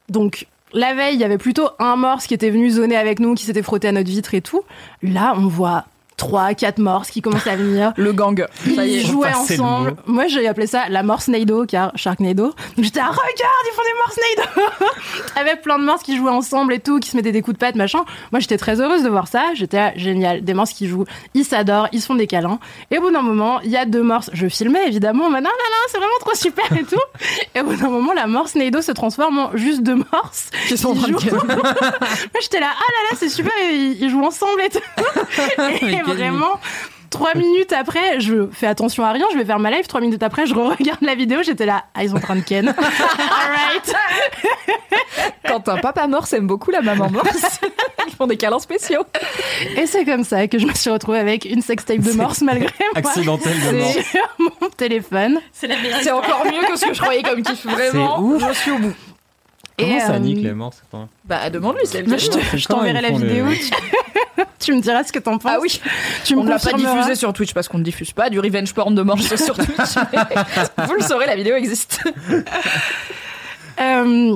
donc, 0.10 0.48
la 0.74 0.94
veille, 0.94 1.16
il 1.16 1.20
y 1.20 1.24
avait 1.24 1.38
plutôt 1.38 1.70
un 1.80 1.96
morse 1.96 2.28
qui 2.28 2.34
était 2.34 2.50
venu 2.50 2.70
zoner 2.70 2.96
avec 2.96 3.20
nous, 3.20 3.36
qui 3.36 3.46
s'était 3.46 3.64
frotté 3.64 3.88
à 3.88 3.92
notre 3.92 4.10
vitre 4.10 4.34
et 4.34 4.42
tout. 4.42 4.64
Là, 5.02 5.34
on 5.36 5.48
voit 5.48 5.86
trois, 6.20 6.54
quatre 6.54 6.78
morses 6.78 7.10
qui 7.10 7.22
commencent 7.22 7.48
à 7.48 7.56
venir. 7.56 7.94
Le 7.98 8.14
gang. 8.14 8.46
Ça 8.76 8.86
y 8.86 8.96
est. 8.96 9.02
Ils 9.02 9.08
jouaient 9.08 9.34
ensemble. 9.34 9.96
Moi, 10.06 10.28
j'ai 10.28 10.48
appelé 10.48 10.68
ça 10.68 10.88
la 10.90 11.02
Morsenado, 11.02 11.66
car 11.66 11.92
Sharknado. 11.96 12.44
Donc 12.44 12.54
j'étais, 12.78 13.00
ah, 13.00 13.10
regarde, 13.10 13.66
ils 13.66 13.74
font 13.74 13.82
des 13.82 14.46
Morsenado 14.46 14.92
Avec 15.36 15.62
plein 15.62 15.80
de 15.80 15.86
morses 15.86 16.04
qui 16.04 16.16
jouaient 16.18 16.30
ensemble 16.30 16.74
et 16.74 16.80
tout, 16.80 17.00
qui 17.00 17.10
se 17.10 17.18
mettaient 17.18 17.32
des 17.32 17.42
coups 17.42 17.56
de 17.56 17.60
patte, 17.60 17.76
machin. 17.76 18.04
Moi, 18.32 18.40
j'étais 18.40 18.58
très 18.58 18.80
heureuse 18.82 19.02
de 19.02 19.10
voir 19.10 19.28
ça. 19.28 19.46
J'étais 19.56 19.78
là, 19.78 19.94
génial. 19.96 20.44
Des 20.44 20.54
morses 20.54 20.74
qui 20.74 20.88
jouent, 20.88 21.06
ils 21.34 21.46
s'adorent, 21.46 21.88
ils 21.94 22.02
se 22.02 22.06
font 22.06 22.16
des 22.16 22.28
câlins. 22.28 22.60
Et 22.92 22.98
au 22.98 23.02
bout 23.02 23.12
d'un 23.12 23.22
moment, 23.22 23.62
il 23.62 23.72
y 23.72 23.78
a 23.78 23.86
deux 23.86 24.04
morses. 24.04 24.30
Je 24.34 24.48
filmais, 24.48 24.86
évidemment. 24.88 25.26
On 25.26 25.30
m'a 25.30 25.40
dit, 25.40 25.46
non, 25.46 25.52
non, 25.52 25.66
non, 25.72 25.88
c'est 25.90 25.98
vraiment 25.98 26.20
trop 26.20 26.36
super 26.36 26.72
et 26.74 26.84
tout. 26.84 27.00
Et 27.56 27.62
au 27.62 27.64
bout 27.64 27.76
d'un 27.76 27.90
moment, 27.90 28.14
la 28.14 28.28
Morsenado 28.28 28.82
se 28.82 28.92
transforme 28.92 29.40
en 29.40 29.52
juste 29.56 29.82
deux 29.84 29.96
morses. 30.12 30.50
Qui 30.68 30.78
sont 30.78 30.90
en 30.90 30.96
train 30.96 31.08
de 31.08 31.18
jouent. 31.18 31.30
Moi, 31.30 32.42
j'étais 32.42 32.60
là, 32.60 32.72
ah 32.72 32.92
là 32.92 33.10
là, 33.12 33.18
c'est 33.18 33.30
super, 33.30 33.54
ils, 33.72 33.98
ils 34.02 34.10
jouent 34.10 34.26
ensemble 34.26 34.62
et 34.62 34.70
tout. 34.70 35.86
et 35.88 36.02
vraiment, 36.14 36.60
trois 37.10 37.36
minutes 37.36 37.74
après, 37.74 38.20
je 38.20 38.48
fais 38.52 38.68
attention 38.68 39.04
à 39.04 39.12
rien, 39.12 39.26
je 39.32 39.38
vais 39.38 39.46
faire 39.46 39.60
ma 39.60 39.72
live. 39.72 39.88
Trois 39.88 40.02
minutes 40.02 40.24
après, 40.24 40.46
je 40.46 40.54
regarde 40.54 41.02
la 41.02 41.16
vidéo, 41.16 41.44
j'étais 41.44 41.66
là, 41.66 41.86
ah, 41.94 42.04
ils 42.04 42.10
sont 42.10 42.18
en 42.18 42.22
train 42.22 42.36
de 42.36 42.42
ken. 42.42 42.68
Alright. 42.78 43.96
Quand 45.48 45.68
un 45.70 45.78
papa 45.78 46.08
morse 46.08 46.34
aime 46.34 46.48
beaucoup 46.48 46.72
la 46.72 46.82
maman 46.82 47.10
morse, 47.10 47.60
ils 48.08 48.14
font 48.16 48.28
des 48.28 48.38
câlins 48.38 48.60
spéciaux. 48.60 49.04
Et 49.78 49.86
c'est 49.88 50.06
comme 50.06 50.24
ça 50.24 50.48
que 50.48 50.60
je 50.60 50.68
me 50.68 50.74
suis 50.74 50.90
retrouvée 50.90 51.20
avec 51.20 51.46
une 51.46 51.62
sextape 51.62 52.00
de 52.00 52.12
morse 52.14 52.42
malgré 52.42 52.72
moi. 52.80 52.92
Accidentel 52.96 53.54
de 53.60 53.78
mort. 53.78 53.92
Sur 53.92 54.30
mon 54.40 54.70
téléphone. 54.70 55.40
C'est 55.52 55.68
la 55.68 55.78
meilleure. 55.78 56.00
C'est 56.02 56.12
encore 56.12 56.46
mieux 56.46 56.68
que 56.68 56.78
ce 56.78 56.86
que 56.86 56.94
je 56.94 57.02
croyais 57.02 57.24
comme 57.24 57.42
kiff. 57.42 57.66
Vraiment, 57.66 58.20
ouf. 58.20 58.44
je 58.48 58.54
suis 58.54 58.72
au 58.72 58.78
bout. 58.78 58.94
Comment 59.80 59.96
Et, 59.96 60.00
ça 60.00 60.14
euh, 60.14 60.20
nique 60.20 60.44
les 60.44 60.54
morts 60.54 60.74
c'est 60.74 60.90
pas... 60.90 61.08
Bah, 61.26 61.50
demande-lui, 61.50 61.84
c'est 61.86 62.06
Moi, 62.06 62.18
je 62.18 62.28
te- 62.30 62.58
je 62.58 62.68
t'enverrai 62.68 63.02
la 63.02 63.12
vidéo. 63.12 63.48
Tu, 63.50 64.44
tu 64.60 64.74
me 64.74 64.82
diras 64.82 65.04
ce 65.04 65.12
que 65.12 65.20
t'en 65.20 65.38
penses. 65.38 65.52
Ah 65.56 65.60
oui, 65.62 65.80
tu 66.26 66.36
me 66.36 66.42
on 66.42 66.44
ne 66.44 66.50
l'a 66.50 66.60
pas 66.60 66.74
diffusé 66.74 67.16
sur 67.16 67.32
Twitch 67.34 67.54
parce 67.54 67.68
qu'on 67.68 67.78
ne 67.80 67.84
diffuse 67.84 68.12
pas 68.12 68.30
du 68.30 68.40
revenge 68.40 68.74
porn 68.74 68.94
de 68.94 69.02
morse 69.02 69.36
sur 69.36 69.56
Twitch. 69.56 69.70
vous 70.88 70.94
le 70.94 71.02
saurez, 71.02 71.26
la 71.26 71.36
vidéo 71.36 71.56
existe. 71.56 72.02
Euh, 73.80 74.36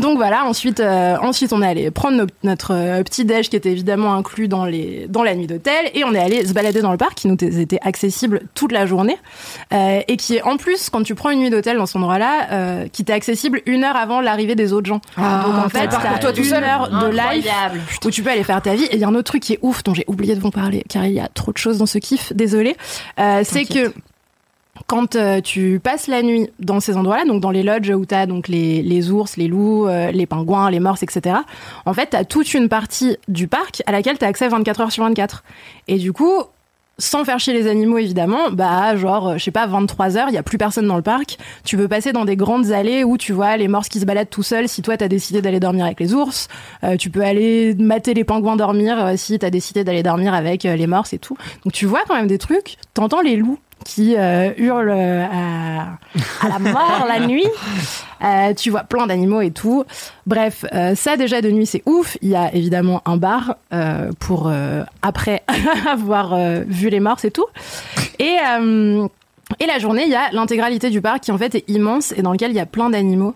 donc 0.00 0.16
voilà, 0.16 0.44
ensuite, 0.44 0.80
euh, 0.80 1.16
ensuite 1.22 1.52
on 1.52 1.62
est 1.62 1.66
allé 1.66 1.90
prendre 1.90 2.16
nos- 2.16 2.26
notre 2.42 2.72
euh, 2.74 3.02
petit 3.02 3.24
déj 3.24 3.48
qui 3.48 3.56
était 3.56 3.70
évidemment 3.70 4.14
inclus 4.14 4.48
dans, 4.48 4.64
les, 4.64 5.06
dans 5.08 5.22
la 5.22 5.34
nuit 5.34 5.46
d'hôtel 5.46 5.90
et 5.94 6.04
on 6.04 6.12
est 6.14 6.18
allé 6.18 6.44
se 6.46 6.52
balader 6.52 6.82
dans 6.82 6.90
le 6.92 6.96
parc 6.98 7.14
qui 7.14 7.28
nous 7.28 7.36
était 7.40 7.78
accessible 7.82 8.42
toute 8.54 8.72
la 8.72 8.86
journée 8.86 9.16
euh, 9.72 10.00
et 10.08 10.16
qui 10.16 10.36
est 10.36 10.42
en 10.42 10.56
plus 10.56 10.90
quand 10.90 11.02
tu 11.02 11.14
prends 11.14 11.30
une 11.30 11.38
nuit 11.40 11.50
d'hôtel 11.50 11.76
dans 11.76 11.86
cet 11.86 11.96
endroit-là, 11.96 12.48
euh, 12.52 12.88
qui 12.92 13.04
t'est 13.04 13.12
accessible 13.12 13.62
une 13.66 13.84
heure 13.84 13.96
avant 13.96 14.20
l'arrivée 14.20 14.54
des 14.54 14.72
autres 14.72 14.86
gens. 14.86 15.00
Ah, 15.16 15.44
donc 15.46 15.54
en 15.66 15.68
fait, 15.68 15.88
t'as- 15.88 16.18
toi 16.18 16.32
une 16.36 16.52
heure 16.54 16.88
de 16.90 17.06
live 17.10 17.44
où 18.04 18.10
tu 18.10 18.22
peux 18.22 18.30
aller 18.30 18.44
faire 18.44 18.60
ta 18.62 18.74
vie. 18.74 18.84
Et 18.84 18.94
il 18.94 19.00
y 19.00 19.04
a 19.04 19.08
un 19.08 19.14
autre 19.14 19.30
truc 19.30 19.42
qui 19.42 19.52
est 19.54 19.58
ouf 19.62 19.82
dont 19.84 19.94
j'ai 19.94 20.04
oublié 20.08 20.34
de 20.34 20.40
vous 20.40 20.50
parler 20.50 20.84
car 20.88 21.06
il 21.06 21.12
y 21.12 21.20
a 21.20 21.28
trop 21.28 21.52
de 21.52 21.58
choses 21.58 21.78
dans 21.78 21.86
ce 21.86 21.98
kiff. 21.98 22.32
Désolé. 22.34 22.76
Euh, 23.20 23.42
c'est 23.44 23.64
que 23.64 23.92
quand 24.86 25.16
euh, 25.16 25.40
tu 25.40 25.80
passes 25.82 26.06
la 26.08 26.22
nuit 26.22 26.50
dans 26.58 26.80
ces 26.80 26.96
endroits-là, 26.96 27.24
donc 27.24 27.40
dans 27.40 27.50
les 27.50 27.62
lodges 27.62 27.90
où 27.90 28.04
tu 28.04 28.14
as 28.14 28.26
donc 28.26 28.48
les, 28.48 28.82
les 28.82 29.10
ours, 29.10 29.36
les 29.36 29.48
loups, 29.48 29.86
euh, 29.86 30.10
les 30.10 30.26
pingouins, 30.26 30.70
les 30.70 30.80
morses, 30.80 31.02
etc., 31.02 31.36
en 31.86 31.94
fait, 31.94 32.10
tu 32.10 32.16
as 32.16 32.24
toute 32.24 32.54
une 32.54 32.68
partie 32.68 33.16
du 33.28 33.48
parc 33.48 33.82
à 33.86 33.92
laquelle 33.92 34.18
tu 34.18 34.24
as 34.24 34.28
accès 34.28 34.48
24 34.48 34.80
heures 34.80 34.92
sur 34.92 35.04
24. 35.04 35.44
Et 35.88 35.98
du 35.98 36.12
coup, 36.12 36.44
sans 36.98 37.24
faire 37.24 37.40
chier 37.40 37.52
les 37.52 37.66
animaux 37.66 37.98
évidemment, 37.98 38.50
bah 38.52 38.96
genre 38.96 39.28
euh, 39.28 39.38
je 39.38 39.44
sais 39.44 39.50
pas 39.50 39.66
23 39.66 40.16
heures, 40.16 40.28
il 40.28 40.34
y 40.34 40.38
a 40.38 40.42
plus 40.42 40.58
personne 40.58 40.86
dans 40.86 40.96
le 40.96 41.02
parc. 41.02 41.38
Tu 41.64 41.76
peux 41.76 41.88
passer 41.88 42.12
dans 42.12 42.24
des 42.24 42.36
grandes 42.36 42.70
allées 42.70 43.04
où 43.04 43.18
tu 43.18 43.32
vois 43.32 43.56
les 43.56 43.68
morses 43.68 43.88
qui 43.88 44.00
se 44.00 44.04
baladent 44.04 44.30
tout 44.30 44.42
seuls 44.42 44.68
si 44.68 44.82
toi 44.82 44.96
t'as 44.96 45.08
décidé 45.08 45.42
d'aller 45.42 45.60
dormir 45.60 45.84
avec 45.84 46.00
les 46.00 46.14
ours. 46.14 46.48
Euh, 46.84 46.96
tu 46.96 47.10
peux 47.10 47.22
aller 47.22 47.74
mater 47.74 48.14
les 48.14 48.24
pingouins 48.24 48.56
dormir 48.56 49.04
euh, 49.04 49.14
si 49.16 49.38
t'as 49.38 49.50
décidé 49.50 49.82
d'aller 49.82 50.02
dormir 50.02 50.34
avec 50.34 50.64
euh, 50.64 50.76
les 50.76 50.86
morses 50.86 51.12
et 51.12 51.18
tout. 51.18 51.36
Donc 51.64 51.72
tu 51.72 51.86
vois 51.86 52.02
quand 52.06 52.14
même 52.14 52.28
des 52.28 52.38
trucs. 52.38 52.76
T'entends 52.94 53.22
les 53.22 53.36
loups 53.36 53.58
qui 53.84 54.16
euh, 54.16 54.50
hurlent 54.56 54.90
euh, 54.90 55.24
à, 55.24 55.98
à 56.44 56.48
la 56.48 56.58
mort 56.58 57.06
la 57.06 57.20
nuit. 57.26 57.46
Euh, 58.22 58.54
tu 58.54 58.70
vois 58.70 58.82
plein 58.84 59.06
d'animaux 59.06 59.40
et 59.40 59.50
tout. 59.50 59.84
Bref, 60.26 60.64
euh, 60.72 60.94
ça 60.94 61.16
déjà 61.16 61.42
de 61.42 61.50
nuit 61.50 61.66
c'est 61.66 61.82
ouf. 61.86 62.16
Il 62.22 62.30
y 62.30 62.36
a 62.36 62.54
évidemment 62.54 63.02
un 63.04 63.16
bar 63.16 63.56
pour 64.18 64.50
après 65.02 65.42
avoir 65.90 66.36
vu 66.66 66.88
les 66.88 67.00
morses 67.00 67.24
et 67.24 67.30
tout. 67.30 67.46
Et 68.18 68.36
et 69.60 69.66
la 69.66 69.78
journée, 69.78 70.02
il 70.04 70.10
y 70.10 70.14
a 70.14 70.30
l'intégralité 70.32 70.90
du 70.90 71.00
parc 71.00 71.20
qui 71.24 71.32
en 71.32 71.38
fait 71.38 71.54
est 71.54 71.64
immense 71.68 72.12
et 72.16 72.22
dans 72.22 72.32
lequel 72.32 72.50
il 72.50 72.56
y 72.56 72.60
a 72.60 72.66
plein 72.66 72.90
d'animaux, 72.90 73.34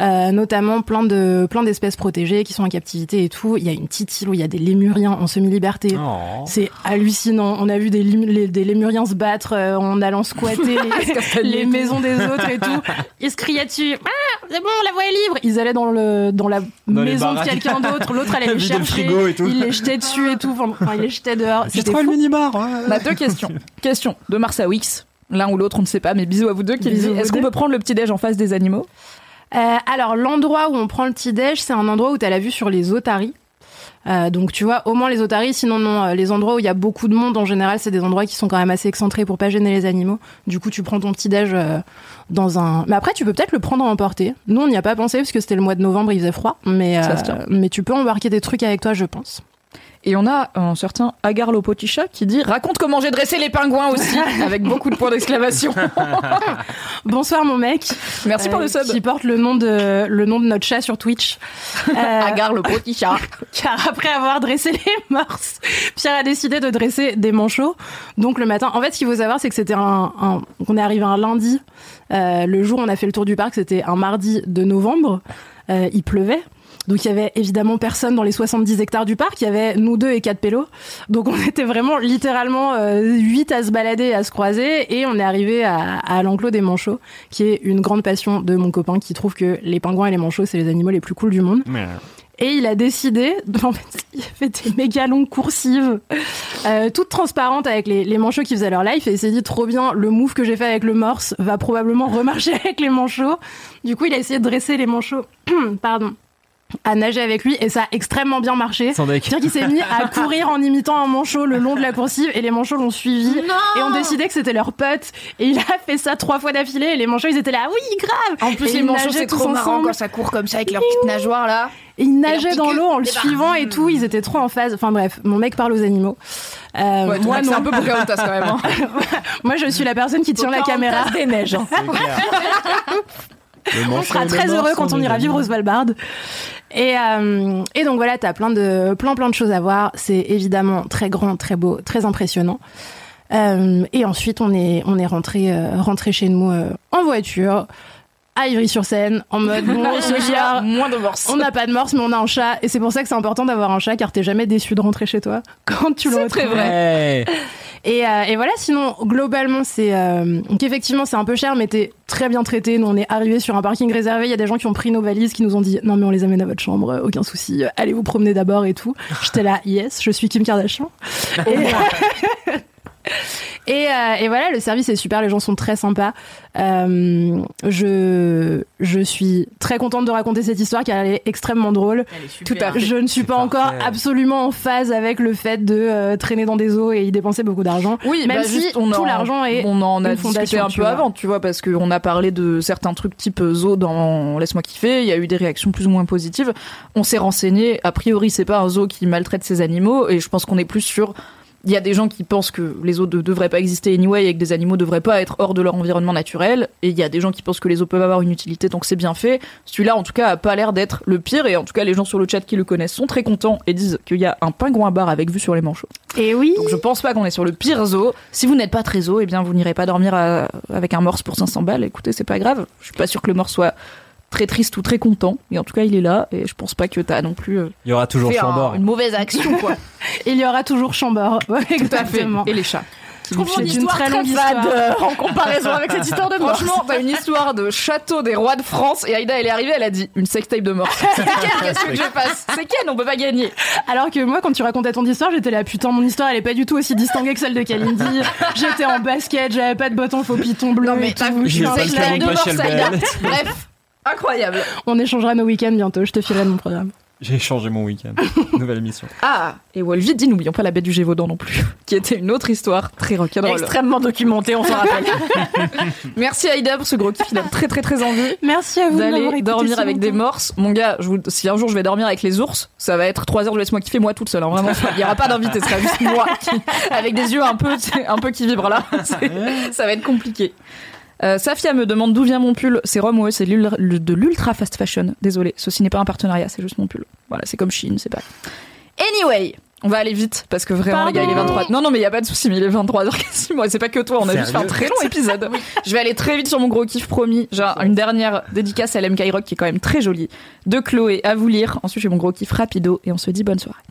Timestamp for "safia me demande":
281.38-282.12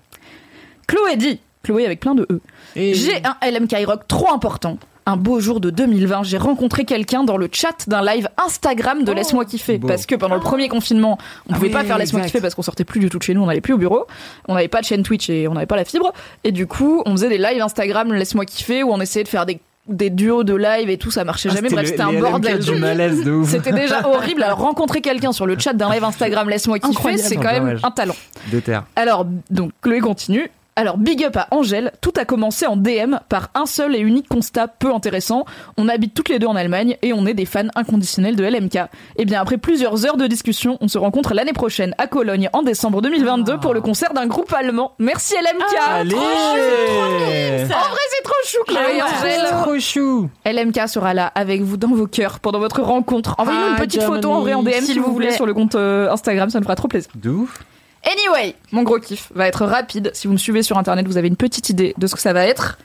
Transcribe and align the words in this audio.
Chloé 0.88 1.16
dit, 1.16 1.40
Chloé 1.64 1.86
avec 1.86 2.02
plein 2.02 2.16
de 2.16 2.28
E. 2.30 2.42
J'ai 2.76 3.22
un 3.24 3.50
LMK 3.50 3.76
Rock 3.86 4.08
trop 4.08 4.32
important. 4.34 4.78
Un 5.08 5.16
beau 5.16 5.40
jour 5.40 5.62
de 5.62 5.70
2020, 5.70 6.24
j'ai 6.24 6.38
rencontré 6.38 6.84
quelqu'un 6.84 7.24
dans 7.24 7.38
le 7.38 7.48
chat 7.50 7.88
d'un 7.88 8.04
live 8.04 8.28
Instagram 8.46 9.06
de 9.06 9.12
Laisse-moi 9.14 9.46
kiffer. 9.46 9.80
Parce 9.80 10.06
que 10.06 10.16
pendant 10.16 10.36
le 10.36 10.42
premier 10.42 10.68
confinement, 10.68 11.18
on 11.48 11.54
pouvait 11.54 11.70
pas 11.70 11.80
oui, 11.80 11.88
faire 11.88 11.98
Laisse-moi 11.98 12.24
kiffer 12.24 12.42
parce 12.42 12.56
qu'on 12.56 12.62
sortait 12.62 12.84
plus 12.84 13.00
du 13.00 13.08
tout 13.08 13.18
de 13.18 13.24
chez 13.24 13.34
nous, 13.34 13.42
on 13.42 13.46
n'allait 13.46 13.62
plus 13.62 13.72
au 13.72 13.78
bureau. 13.78 14.06
On 14.50 14.56
n'avait 14.56 14.68
pas 14.68 14.82
de 14.82 14.86
chaîne 14.86 15.04
Twitch 15.04 15.30
et 15.30 15.48
on 15.48 15.54
n'avait 15.54 15.66
pas 15.66 15.78
la 15.78 15.86
fibre. 15.86 16.12
Et 16.44 16.52
du 16.52 16.68
coup, 16.68 17.04
on 17.06 17.12
faisait 17.12 17.30
des 17.30 17.38
lives 17.38 17.62
Instagram 17.62 18.12
Laisse-moi 18.12 18.44
kiffer 18.44 18.84
où 18.84 18.92
on 18.92 19.00
essayait 19.00 19.24
de 19.24 19.30
faire 19.30 19.46
des, 19.46 19.62
des 19.88 20.10
duos 20.10 20.44
de 20.44 20.56
live 20.56 20.90
et 20.90 20.98
tout, 20.98 21.10
ça 21.10 21.24
marchait 21.24 21.52
jamais. 21.52 21.70
Bref, 21.70 21.88
c'était 21.88 22.02
un 22.02 22.12
bordel. 22.12 22.60
du 22.60 22.76
malaise 22.76 23.24
de 23.24 23.32
ouf. 23.32 23.50
C'était 23.50 23.72
déjà 23.72 24.06
horrible. 24.14 24.44
Alors, 24.44 24.60
rencontrer 24.60 25.00
quelqu'un 25.00 25.32
sur 25.32 25.46
le 25.46 25.58
chat 25.58 25.72
d'un 25.72 25.90
live 25.90 26.04
Instagram 26.04 26.50
Laisse-moi 26.50 26.80
kiffer, 26.80 27.18
c'est 27.18 27.38
quand 27.38 27.54
même 27.54 27.80
un 27.82 27.92
talent. 27.92 28.16
De 28.52 28.60
terre. 28.60 28.84
Alors, 28.98 29.26
donc, 29.50 29.72
Chloé 29.82 30.02
continue. 30.02 30.52
Alors, 30.80 31.00
big 31.00 31.24
up 31.24 31.36
à 31.36 31.48
Angèle. 31.50 31.92
Tout 32.02 32.14
a 32.18 32.26
commencé 32.26 32.68
en 32.68 32.78
DM 32.78 33.16
par 33.30 33.50
un 33.56 33.66
seul 33.66 33.96
et 33.96 34.00
unique 34.00 34.28
constat 34.30 34.68
peu 34.68 34.94
intéressant. 34.94 35.44
On 35.76 35.90
habite 35.90 36.14
toutes 36.14 36.30
les 36.30 36.38
deux 36.38 36.46
en 36.46 36.56
Allemagne 36.56 36.98
et 37.02 37.14
on 37.14 37.26
est 37.26 37.34
des 37.34 37.46
fans 37.46 37.66
inconditionnels 37.74 38.36
de 38.36 38.44
LMK. 38.44 38.78
Et 39.18 39.26
bien, 39.26 39.42
après 39.42 39.58
plusieurs 39.58 40.06
heures 40.06 40.18
de 40.18 40.28
discussion, 40.28 40.78
on 40.80 40.88
se 40.88 41.00
rencontre 41.00 41.34
l'année 41.34 41.52
prochaine 41.54 41.96
à 41.98 42.06
Cologne 42.06 42.48
en 42.54 42.62
décembre 42.62 43.02
2022 43.02 43.58
pour 43.58 43.74
le 43.74 43.82
concert 43.82 44.14
d'un 44.14 44.28
groupe 44.28 44.54
allemand. 44.54 44.92
Merci 45.00 45.34
LMK! 45.34 45.80
Allez 45.90 46.16
En 46.16 47.90
vrai, 47.90 48.02
c'est 48.12 48.24
trop 48.24 48.36
chou, 48.46 48.58
Chloé 48.68 48.98
et 48.98 49.02
Angèle. 49.02 49.48
Trop 49.64 49.80
chou 49.80 50.30
LMK 50.46 50.88
sera 50.88 51.16
là 51.16 51.32
avec 51.34 51.62
vous 51.64 51.78
dans 51.78 51.88
vos 51.90 52.06
cœurs 52.06 52.40
pendant 52.40 52.60
votre 52.60 52.84
rencontre. 52.84 53.34
Envoyez-nous 53.40 53.68
une 53.70 53.74
Ah, 53.78 53.82
petite 53.82 54.04
photo 54.04 54.30
en 54.32 54.42
vrai 54.42 54.54
en 54.54 54.62
DM 54.62 54.84
si 54.84 55.00
vous 55.00 55.06
vous 55.06 55.14
voulez 55.14 55.32
sur 55.32 55.48
le 55.48 55.56
compte 55.56 55.74
euh, 55.74 56.12
Instagram, 56.12 56.52
ça 56.52 56.60
nous 56.60 56.64
fera 56.66 56.76
trop 56.76 56.88
plaisir. 56.88 57.10
De 57.16 57.32
ouf 57.32 57.64
Anyway, 58.04 58.56
mon 58.72 58.84
gros 58.84 59.00
kiff 59.00 59.32
va 59.34 59.48
être 59.48 59.66
rapide. 59.66 60.12
Si 60.14 60.28
vous 60.28 60.34
me 60.34 60.38
suivez 60.38 60.64
sur 60.64 60.78
internet, 60.78 61.08
vous 61.08 61.18
avez 61.18 61.28
une 61.28 61.36
petite 61.36 61.70
idée 61.70 61.94
de 61.98 62.08
ce 62.08 62.16
que 62.16 62.22
ça 62.22 62.34
va 62.34 62.46
être. 62.46 62.78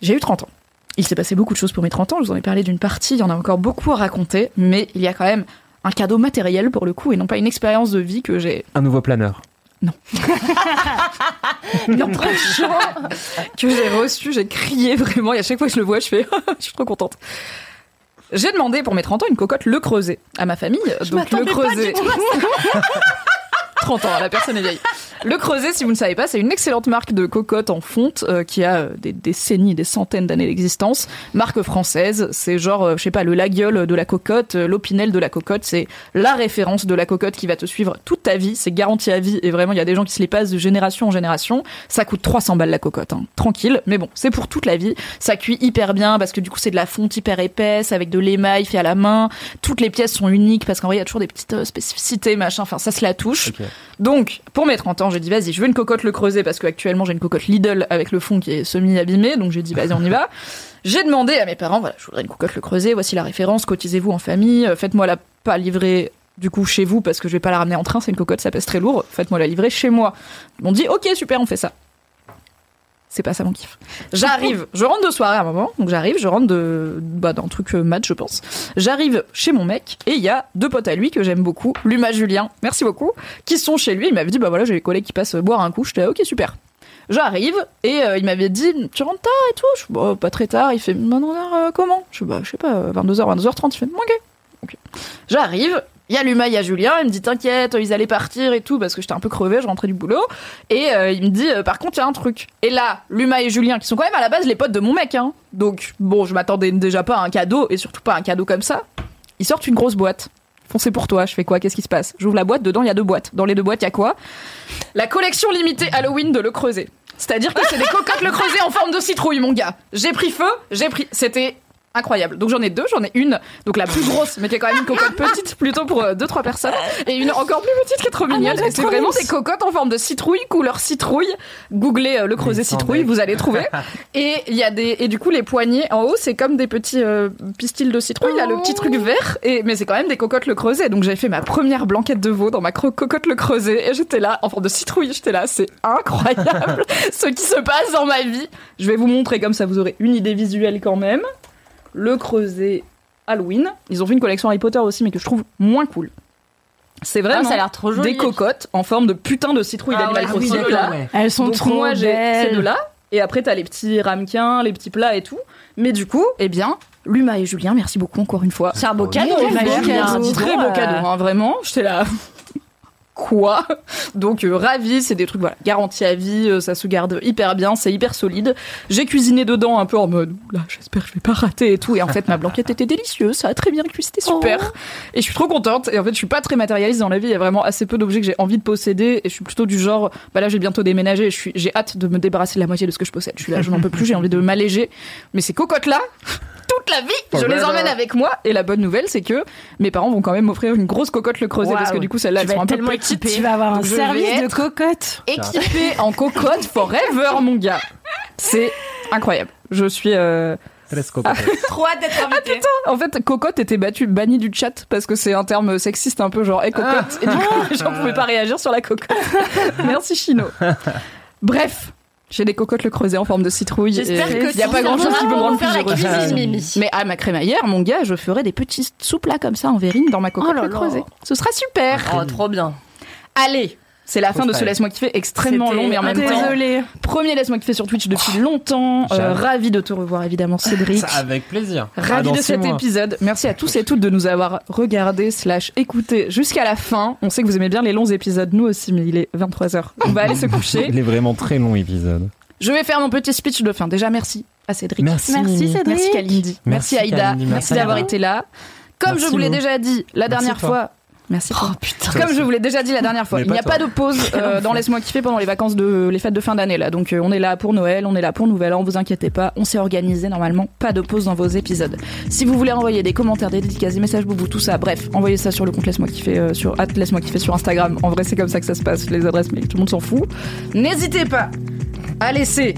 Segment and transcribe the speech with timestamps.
[0.00, 0.48] J'ai eu 30 ans.
[0.96, 2.16] Il s'est passé beaucoup de choses pour mes 30 ans.
[2.20, 3.14] Je vous en ai parlé d'une partie.
[3.14, 4.50] Il y en a encore beaucoup à raconter.
[4.56, 5.44] Mais il y a quand même
[5.84, 8.64] un cadeau matériel pour le coup et non pas une expérience de vie que j'ai
[8.74, 9.42] Un nouveau planeur.
[9.82, 9.92] non
[13.58, 16.08] que j'ai reçu, j'ai crié vraiment et à chaque fois que je le vois, je
[16.08, 16.26] fais
[16.58, 17.12] je suis trop contente.
[18.32, 20.80] J'ai demandé pour mes 30 ans une cocotte Le Creuset à ma famille.
[21.10, 21.94] Donc Le Creuset.
[23.76, 24.80] 30 ans, la personne est vieille.
[25.24, 28.24] Le Creuset, si vous ne savez pas, c'est une excellente marque de cocotte en fonte
[28.28, 31.08] euh, qui a euh, des décennies, des centaines d'années d'existence.
[31.34, 35.12] Marque française, c'est genre, euh, je sais pas, le laguiole de la cocotte, euh, l'opinel
[35.12, 38.36] de la cocotte, c'est la référence de la cocotte qui va te suivre toute ta
[38.36, 38.56] vie.
[38.56, 40.50] C'est garanti à vie et vraiment, il y a des gens qui se les passent
[40.50, 41.62] de génération en génération.
[41.88, 43.24] Ça coûte 300 balles la cocotte, hein.
[43.36, 43.82] tranquille.
[43.86, 44.94] Mais bon, c'est pour toute la vie.
[45.18, 48.10] Ça cuit hyper bien parce que du coup, c'est de la fonte hyper épaisse avec
[48.10, 49.28] de l'émail fait à la main.
[49.62, 51.64] Toutes les pièces sont uniques parce qu'en vrai, il y a toujours des petites euh,
[51.64, 52.62] spécificités, machin.
[52.62, 53.52] Enfin, ça se la touche.
[53.98, 56.58] Donc, pour mes 30 ans, j'ai dit vas-y, je veux une cocotte le creuset parce
[56.58, 59.92] qu'actuellement j'ai une cocotte Lidl avec le fond qui est semi-abîmé, donc j'ai dit vas-y,
[59.92, 60.28] on y va.
[60.84, 63.66] J'ai demandé à mes parents, voilà, je voudrais une cocotte le creuset, voici la référence,
[63.66, 67.32] cotisez-vous en famille, euh, faites-moi la pas livrer du coup chez vous parce que je
[67.32, 69.48] vais pas la ramener en train, c'est une cocotte, ça pèse très lourd, faites-moi la
[69.48, 70.12] livrer chez moi.
[70.60, 71.72] Ils m'ont dit ok, super, on fait ça.
[73.16, 73.78] C'est pas ça mon kiff.
[74.12, 77.48] J'arrive, je rentre de soirée à un moment, donc j'arrive, je rentre de, bah, d'un
[77.48, 78.42] truc euh, mat, je pense.
[78.76, 81.72] J'arrive chez mon mec et il y a deux potes à lui que j'aime beaucoup,
[81.86, 83.12] Luma Julien, merci beaucoup,
[83.46, 84.08] qui sont chez lui.
[84.08, 85.82] Il m'avait dit bah voilà, j'ai les collègues qui passent boire un coup.
[85.82, 86.56] J'étais là, ok super.
[87.08, 87.54] J'arrive
[87.84, 89.66] et euh, il m'avait dit tu rentres tard et tout?
[89.76, 90.74] Je suis bah, pas très tard.
[90.74, 92.04] Il fait maintenant euh, comment?
[92.10, 93.70] Je suis bah je sais pas 22h 22h30.
[93.72, 94.20] Il fait ok.
[94.62, 94.76] Ok.
[95.28, 95.82] J'arrive.
[96.08, 98.52] Il y a Luma, il y a Julien, il me dit t'inquiète, ils allaient partir
[98.52, 100.24] et tout parce que j'étais un peu crevé, je rentrais du boulot
[100.70, 102.46] et euh, il me dit euh, par contre il y a un truc.
[102.62, 104.80] Et là, Luma et Julien qui sont quand même à la base les potes de
[104.80, 105.32] mon mec hein.
[105.52, 108.44] Donc bon, je m'attendais déjà pas à un cadeau et surtout pas à un cadeau
[108.44, 108.84] comme ça.
[109.40, 110.28] Ils sortent une grosse boîte.
[110.68, 112.14] Font c'est pour toi, je fais quoi Qu'est-ce qui se passe?
[112.18, 113.30] J'ouvre la boîte, dedans il y a deux boîtes.
[113.34, 114.16] Dans les deux boîtes, il y a quoi?
[114.94, 116.88] La collection limitée Halloween de Le Creuset.
[117.18, 119.76] C'est-à-dire que c'est des cocottes Le Creuset en forme de citrouille, mon gars.
[119.92, 121.08] J'ai pris feu, j'ai pris.
[121.12, 121.56] C'était
[121.96, 122.36] incroyable.
[122.38, 124.68] Donc j'en ai deux, j'en ai une, donc la plus grosse, mais qui est quand
[124.68, 126.74] même une cocotte petite, plutôt pour euh, deux trois personnes,
[127.06, 128.58] et une encore plus petite qui est trop mignonne.
[128.58, 131.32] et c'est vraiment des cocottes en forme de citrouille, couleur citrouille.
[131.72, 133.66] Googlez euh, le creuset citrouille, vous allez trouver.
[134.14, 136.66] Et il y a des et du coup les poignées en haut, c'est comme des
[136.66, 139.38] petits euh, pistils de citrouille, là le petit truc vert.
[139.42, 140.88] Et mais c'est quand même des cocottes le creuset.
[140.88, 144.20] Donc j'ai fait ma première blanquette de veau dans ma cocotte le creuset, et j'étais
[144.20, 145.12] là en forme de citrouille.
[145.12, 148.48] J'étais là, c'est incroyable ce qui se passe dans ma vie.
[148.78, 151.22] Je vais vous montrer comme ça, vous aurez une idée visuelle quand même
[151.96, 152.84] le creuset
[153.26, 153.72] Halloween.
[153.90, 156.10] Ils ont fait une collection Harry Potter aussi, mais que je trouve moins cool.
[157.02, 158.12] C'est Ah, vraiment ça a l'air trop joli.
[158.12, 160.90] des cococottes en forme de putain de citrouille Ah d'animal ouais, oui, là.
[161.12, 162.76] Elles sont Donc trop moi j'ai ces deux-là.
[163.12, 165.38] Et après t'as les petits ramequins, les petits plats et tout.
[165.76, 168.72] Mais du coup, eh bien, Luma et Julien, merci beaucoup encore une fois.
[168.74, 171.16] C'est un beau cadeau, Très Luma et beau Julien, cadeau, dis Très beau cadeau, hein,
[171.16, 171.54] vraiment.
[171.62, 172.04] J'étais là.
[173.16, 173.66] Quoi
[174.14, 177.56] Donc euh, ravi, c'est des trucs voilà, garantis à vie, euh, ça se garde hyper
[177.56, 178.54] bien, c'est hyper solide.
[178.90, 181.78] J'ai cuisiné dedans un peu en mode là, j'espère que je vais pas rater et
[181.78, 184.72] tout et en fait ma blanquette était délicieuse, ça a très bien cuit, c'était super.
[185.14, 187.18] Et je suis trop contente et en fait je suis pas très matérialiste dans la
[187.18, 189.34] vie, il y a vraiment assez peu d'objets que j'ai envie de posséder et je
[189.34, 192.18] suis plutôt du genre bah là j'ai bientôt déménagé, je suis j'ai hâte de me
[192.18, 193.34] débarrasser de la moitié de ce que je possède.
[193.38, 194.90] Je suis là, je n'en peux plus, j'ai envie de m'alléger.
[195.32, 196.00] Mais ces cocottes là,
[196.68, 199.44] toute la vie, je les emmène avec moi et la bonne nouvelle c'est que
[199.78, 202.18] mes parents vont quand même m'offrir une grosse cocotte le creuset parce que du coup
[202.18, 203.12] celles-là Tu elles sont un être peu tellement petites.
[203.24, 203.36] équipée.
[203.36, 205.22] Tu vas avoir un service de cocotte.
[205.26, 207.80] équipé en cocotte forever mon gars.
[208.36, 208.72] C'est
[209.12, 209.50] incroyable.
[209.70, 210.56] Je suis euh,
[210.88, 211.26] Télescope.
[211.68, 212.60] Trop hâte d'être invitée.
[212.86, 216.30] en fait cocotte était battu banni du chat parce que c'est un terme sexiste un
[216.30, 219.08] peu genre hey, cocotte et du coup les gens pouvaient pas réagir sur la cocotte.
[219.84, 220.44] Merci Chino.
[221.42, 221.92] Bref,
[222.30, 223.92] j'ai des cocottes le creuset en forme de citrouille.
[223.92, 225.66] J'espère que il y a si pas grand chose va qui peut me rendre plus
[225.66, 225.94] heureuse.
[225.94, 226.72] cuisine, Mimi.
[226.76, 229.76] Mais à ma crémaillère, mon gars, je ferai des petits soupes là comme ça en
[229.78, 231.04] verrine dans ma cocotte Oh le creuset.
[231.22, 232.16] Ce sera super.
[232.18, 232.74] Oh, trop bien.
[233.34, 236.42] Allez, c'est la fin de ce laisse-moi kiffer extrêmement long, mais en même temps.
[236.42, 236.82] Désolée.
[237.02, 239.06] Premier laisse-moi kiffer sur Twitch depuis longtemps.
[239.10, 240.98] Euh, ravi de te revoir évidemment, Cédric.
[241.00, 241.88] Ça, avec plaisir.
[241.96, 242.74] Ah, Ravi de cet mois.
[242.74, 243.16] épisode.
[243.20, 247.16] Merci à tous et toutes de nous avoir regardés slash écoutés jusqu'à la fin.
[247.20, 249.82] On sait que vous aimez bien les longs épisodes, nous aussi, mais il est 23h.
[250.04, 250.86] On va aller se coucher.
[250.88, 252.28] Il est vraiment très long épisode.
[252.60, 253.88] Je vais faire mon petit speech de fin.
[253.88, 255.04] Déjà, merci à Cédric.
[255.04, 255.32] Merci.
[255.32, 255.86] Merci Cédric.
[255.86, 256.58] Merci Kalindi.
[256.64, 257.16] Merci, Merci Aïda.
[257.16, 258.44] Kalindi, Merci, merci d'avoir été là.
[258.98, 260.68] Comme Merci je vous l'ai déjà dit la dernière toi.
[260.68, 260.90] fois.
[261.28, 261.52] Merci.
[261.60, 262.12] Oh putain.
[262.12, 264.18] Comme je vous l'ai déjà dit la dernière fois, il n'y a pas de pause
[264.34, 266.90] euh, dans Laisse-moi kiffer pendant les vacances de les fêtes de fin d'année là.
[266.90, 269.30] Donc euh, on est là pour Noël, on est là pour Nouvel An, vous inquiétez
[269.30, 271.96] pas, on s'est organisé normalement, pas de pause dans vos épisodes.
[272.30, 275.36] Si vous voulez envoyer des commentaires, des dédicaces, des messages boubou, tout ça, bref, envoyez
[275.36, 277.98] ça sur le compte Laisse-moi kiffer euh, sur at Laisse-moi kiffer sur Instagram.
[278.02, 279.90] En vrai, c'est comme ça que ça se passe, les adresses, mais tout le monde
[279.90, 280.28] s'en fout.
[280.74, 281.50] N'hésitez pas
[282.20, 282.74] à laisser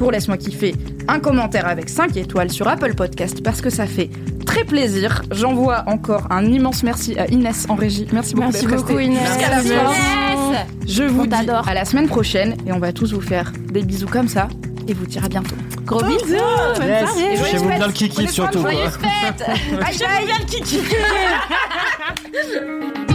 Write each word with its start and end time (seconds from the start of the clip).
pour 0.00 0.10
Laisse-moi 0.12 0.38
kiffer 0.38 0.74
un 1.08 1.20
commentaire 1.20 1.66
avec 1.68 1.90
5 1.90 2.16
étoiles 2.16 2.50
sur 2.50 2.66
Apple 2.66 2.94
Podcast 2.94 3.42
parce 3.44 3.60
que 3.60 3.68
ça 3.68 3.84
fait 3.86 4.08
très 4.46 4.64
plaisir. 4.64 5.20
J'envoie 5.30 5.84
encore 5.86 6.26
un 6.30 6.44
immense 6.46 6.82
merci 6.82 7.18
à 7.18 7.26
Inès 7.28 7.66
en 7.68 7.74
régie. 7.74 8.06
Merci 8.10 8.34
beaucoup 8.34 8.48
Merci 8.50 8.66
beaucoup 8.66 8.98
Inès. 8.98 9.28
jusqu'à 9.28 9.50
la 9.50 9.60
fin. 9.60 9.92
Je 10.88 11.02
vous 11.02 11.22
On 11.24 11.26
dis 11.26 11.50
à 11.50 11.74
la 11.74 11.84
semaine 11.84 12.08
prochaine 12.08 12.56
et 12.66 12.72
on 12.72 12.78
va 12.78 12.94
tous 12.94 13.12
vous 13.12 13.20
faire 13.20 13.52
des 13.70 13.82
bisous 13.82 14.08
comme 14.08 14.28
ça 14.28 14.48
et 14.88 14.94
vous 14.94 15.04
dire 15.06 15.22
à 15.22 15.28
bientôt. 15.28 15.54
Gros 15.84 16.02
bisous. 16.02 16.18
Bonne 16.78 16.86
Yes. 16.88 17.10
soirée. 17.10 17.36
Touchez-vous 17.36 17.68
bien 17.68 17.86
le 17.86 17.92
kiki 17.92 18.26
surtout. 18.28 18.62
quoi. 18.62 18.70
Joyeuses 18.72 18.92
fêtes. 18.94 19.46
Bye 19.46 19.80
bye. 19.80 20.24
bien 20.26 20.38
le 20.38 20.44
kiki. 20.46 20.78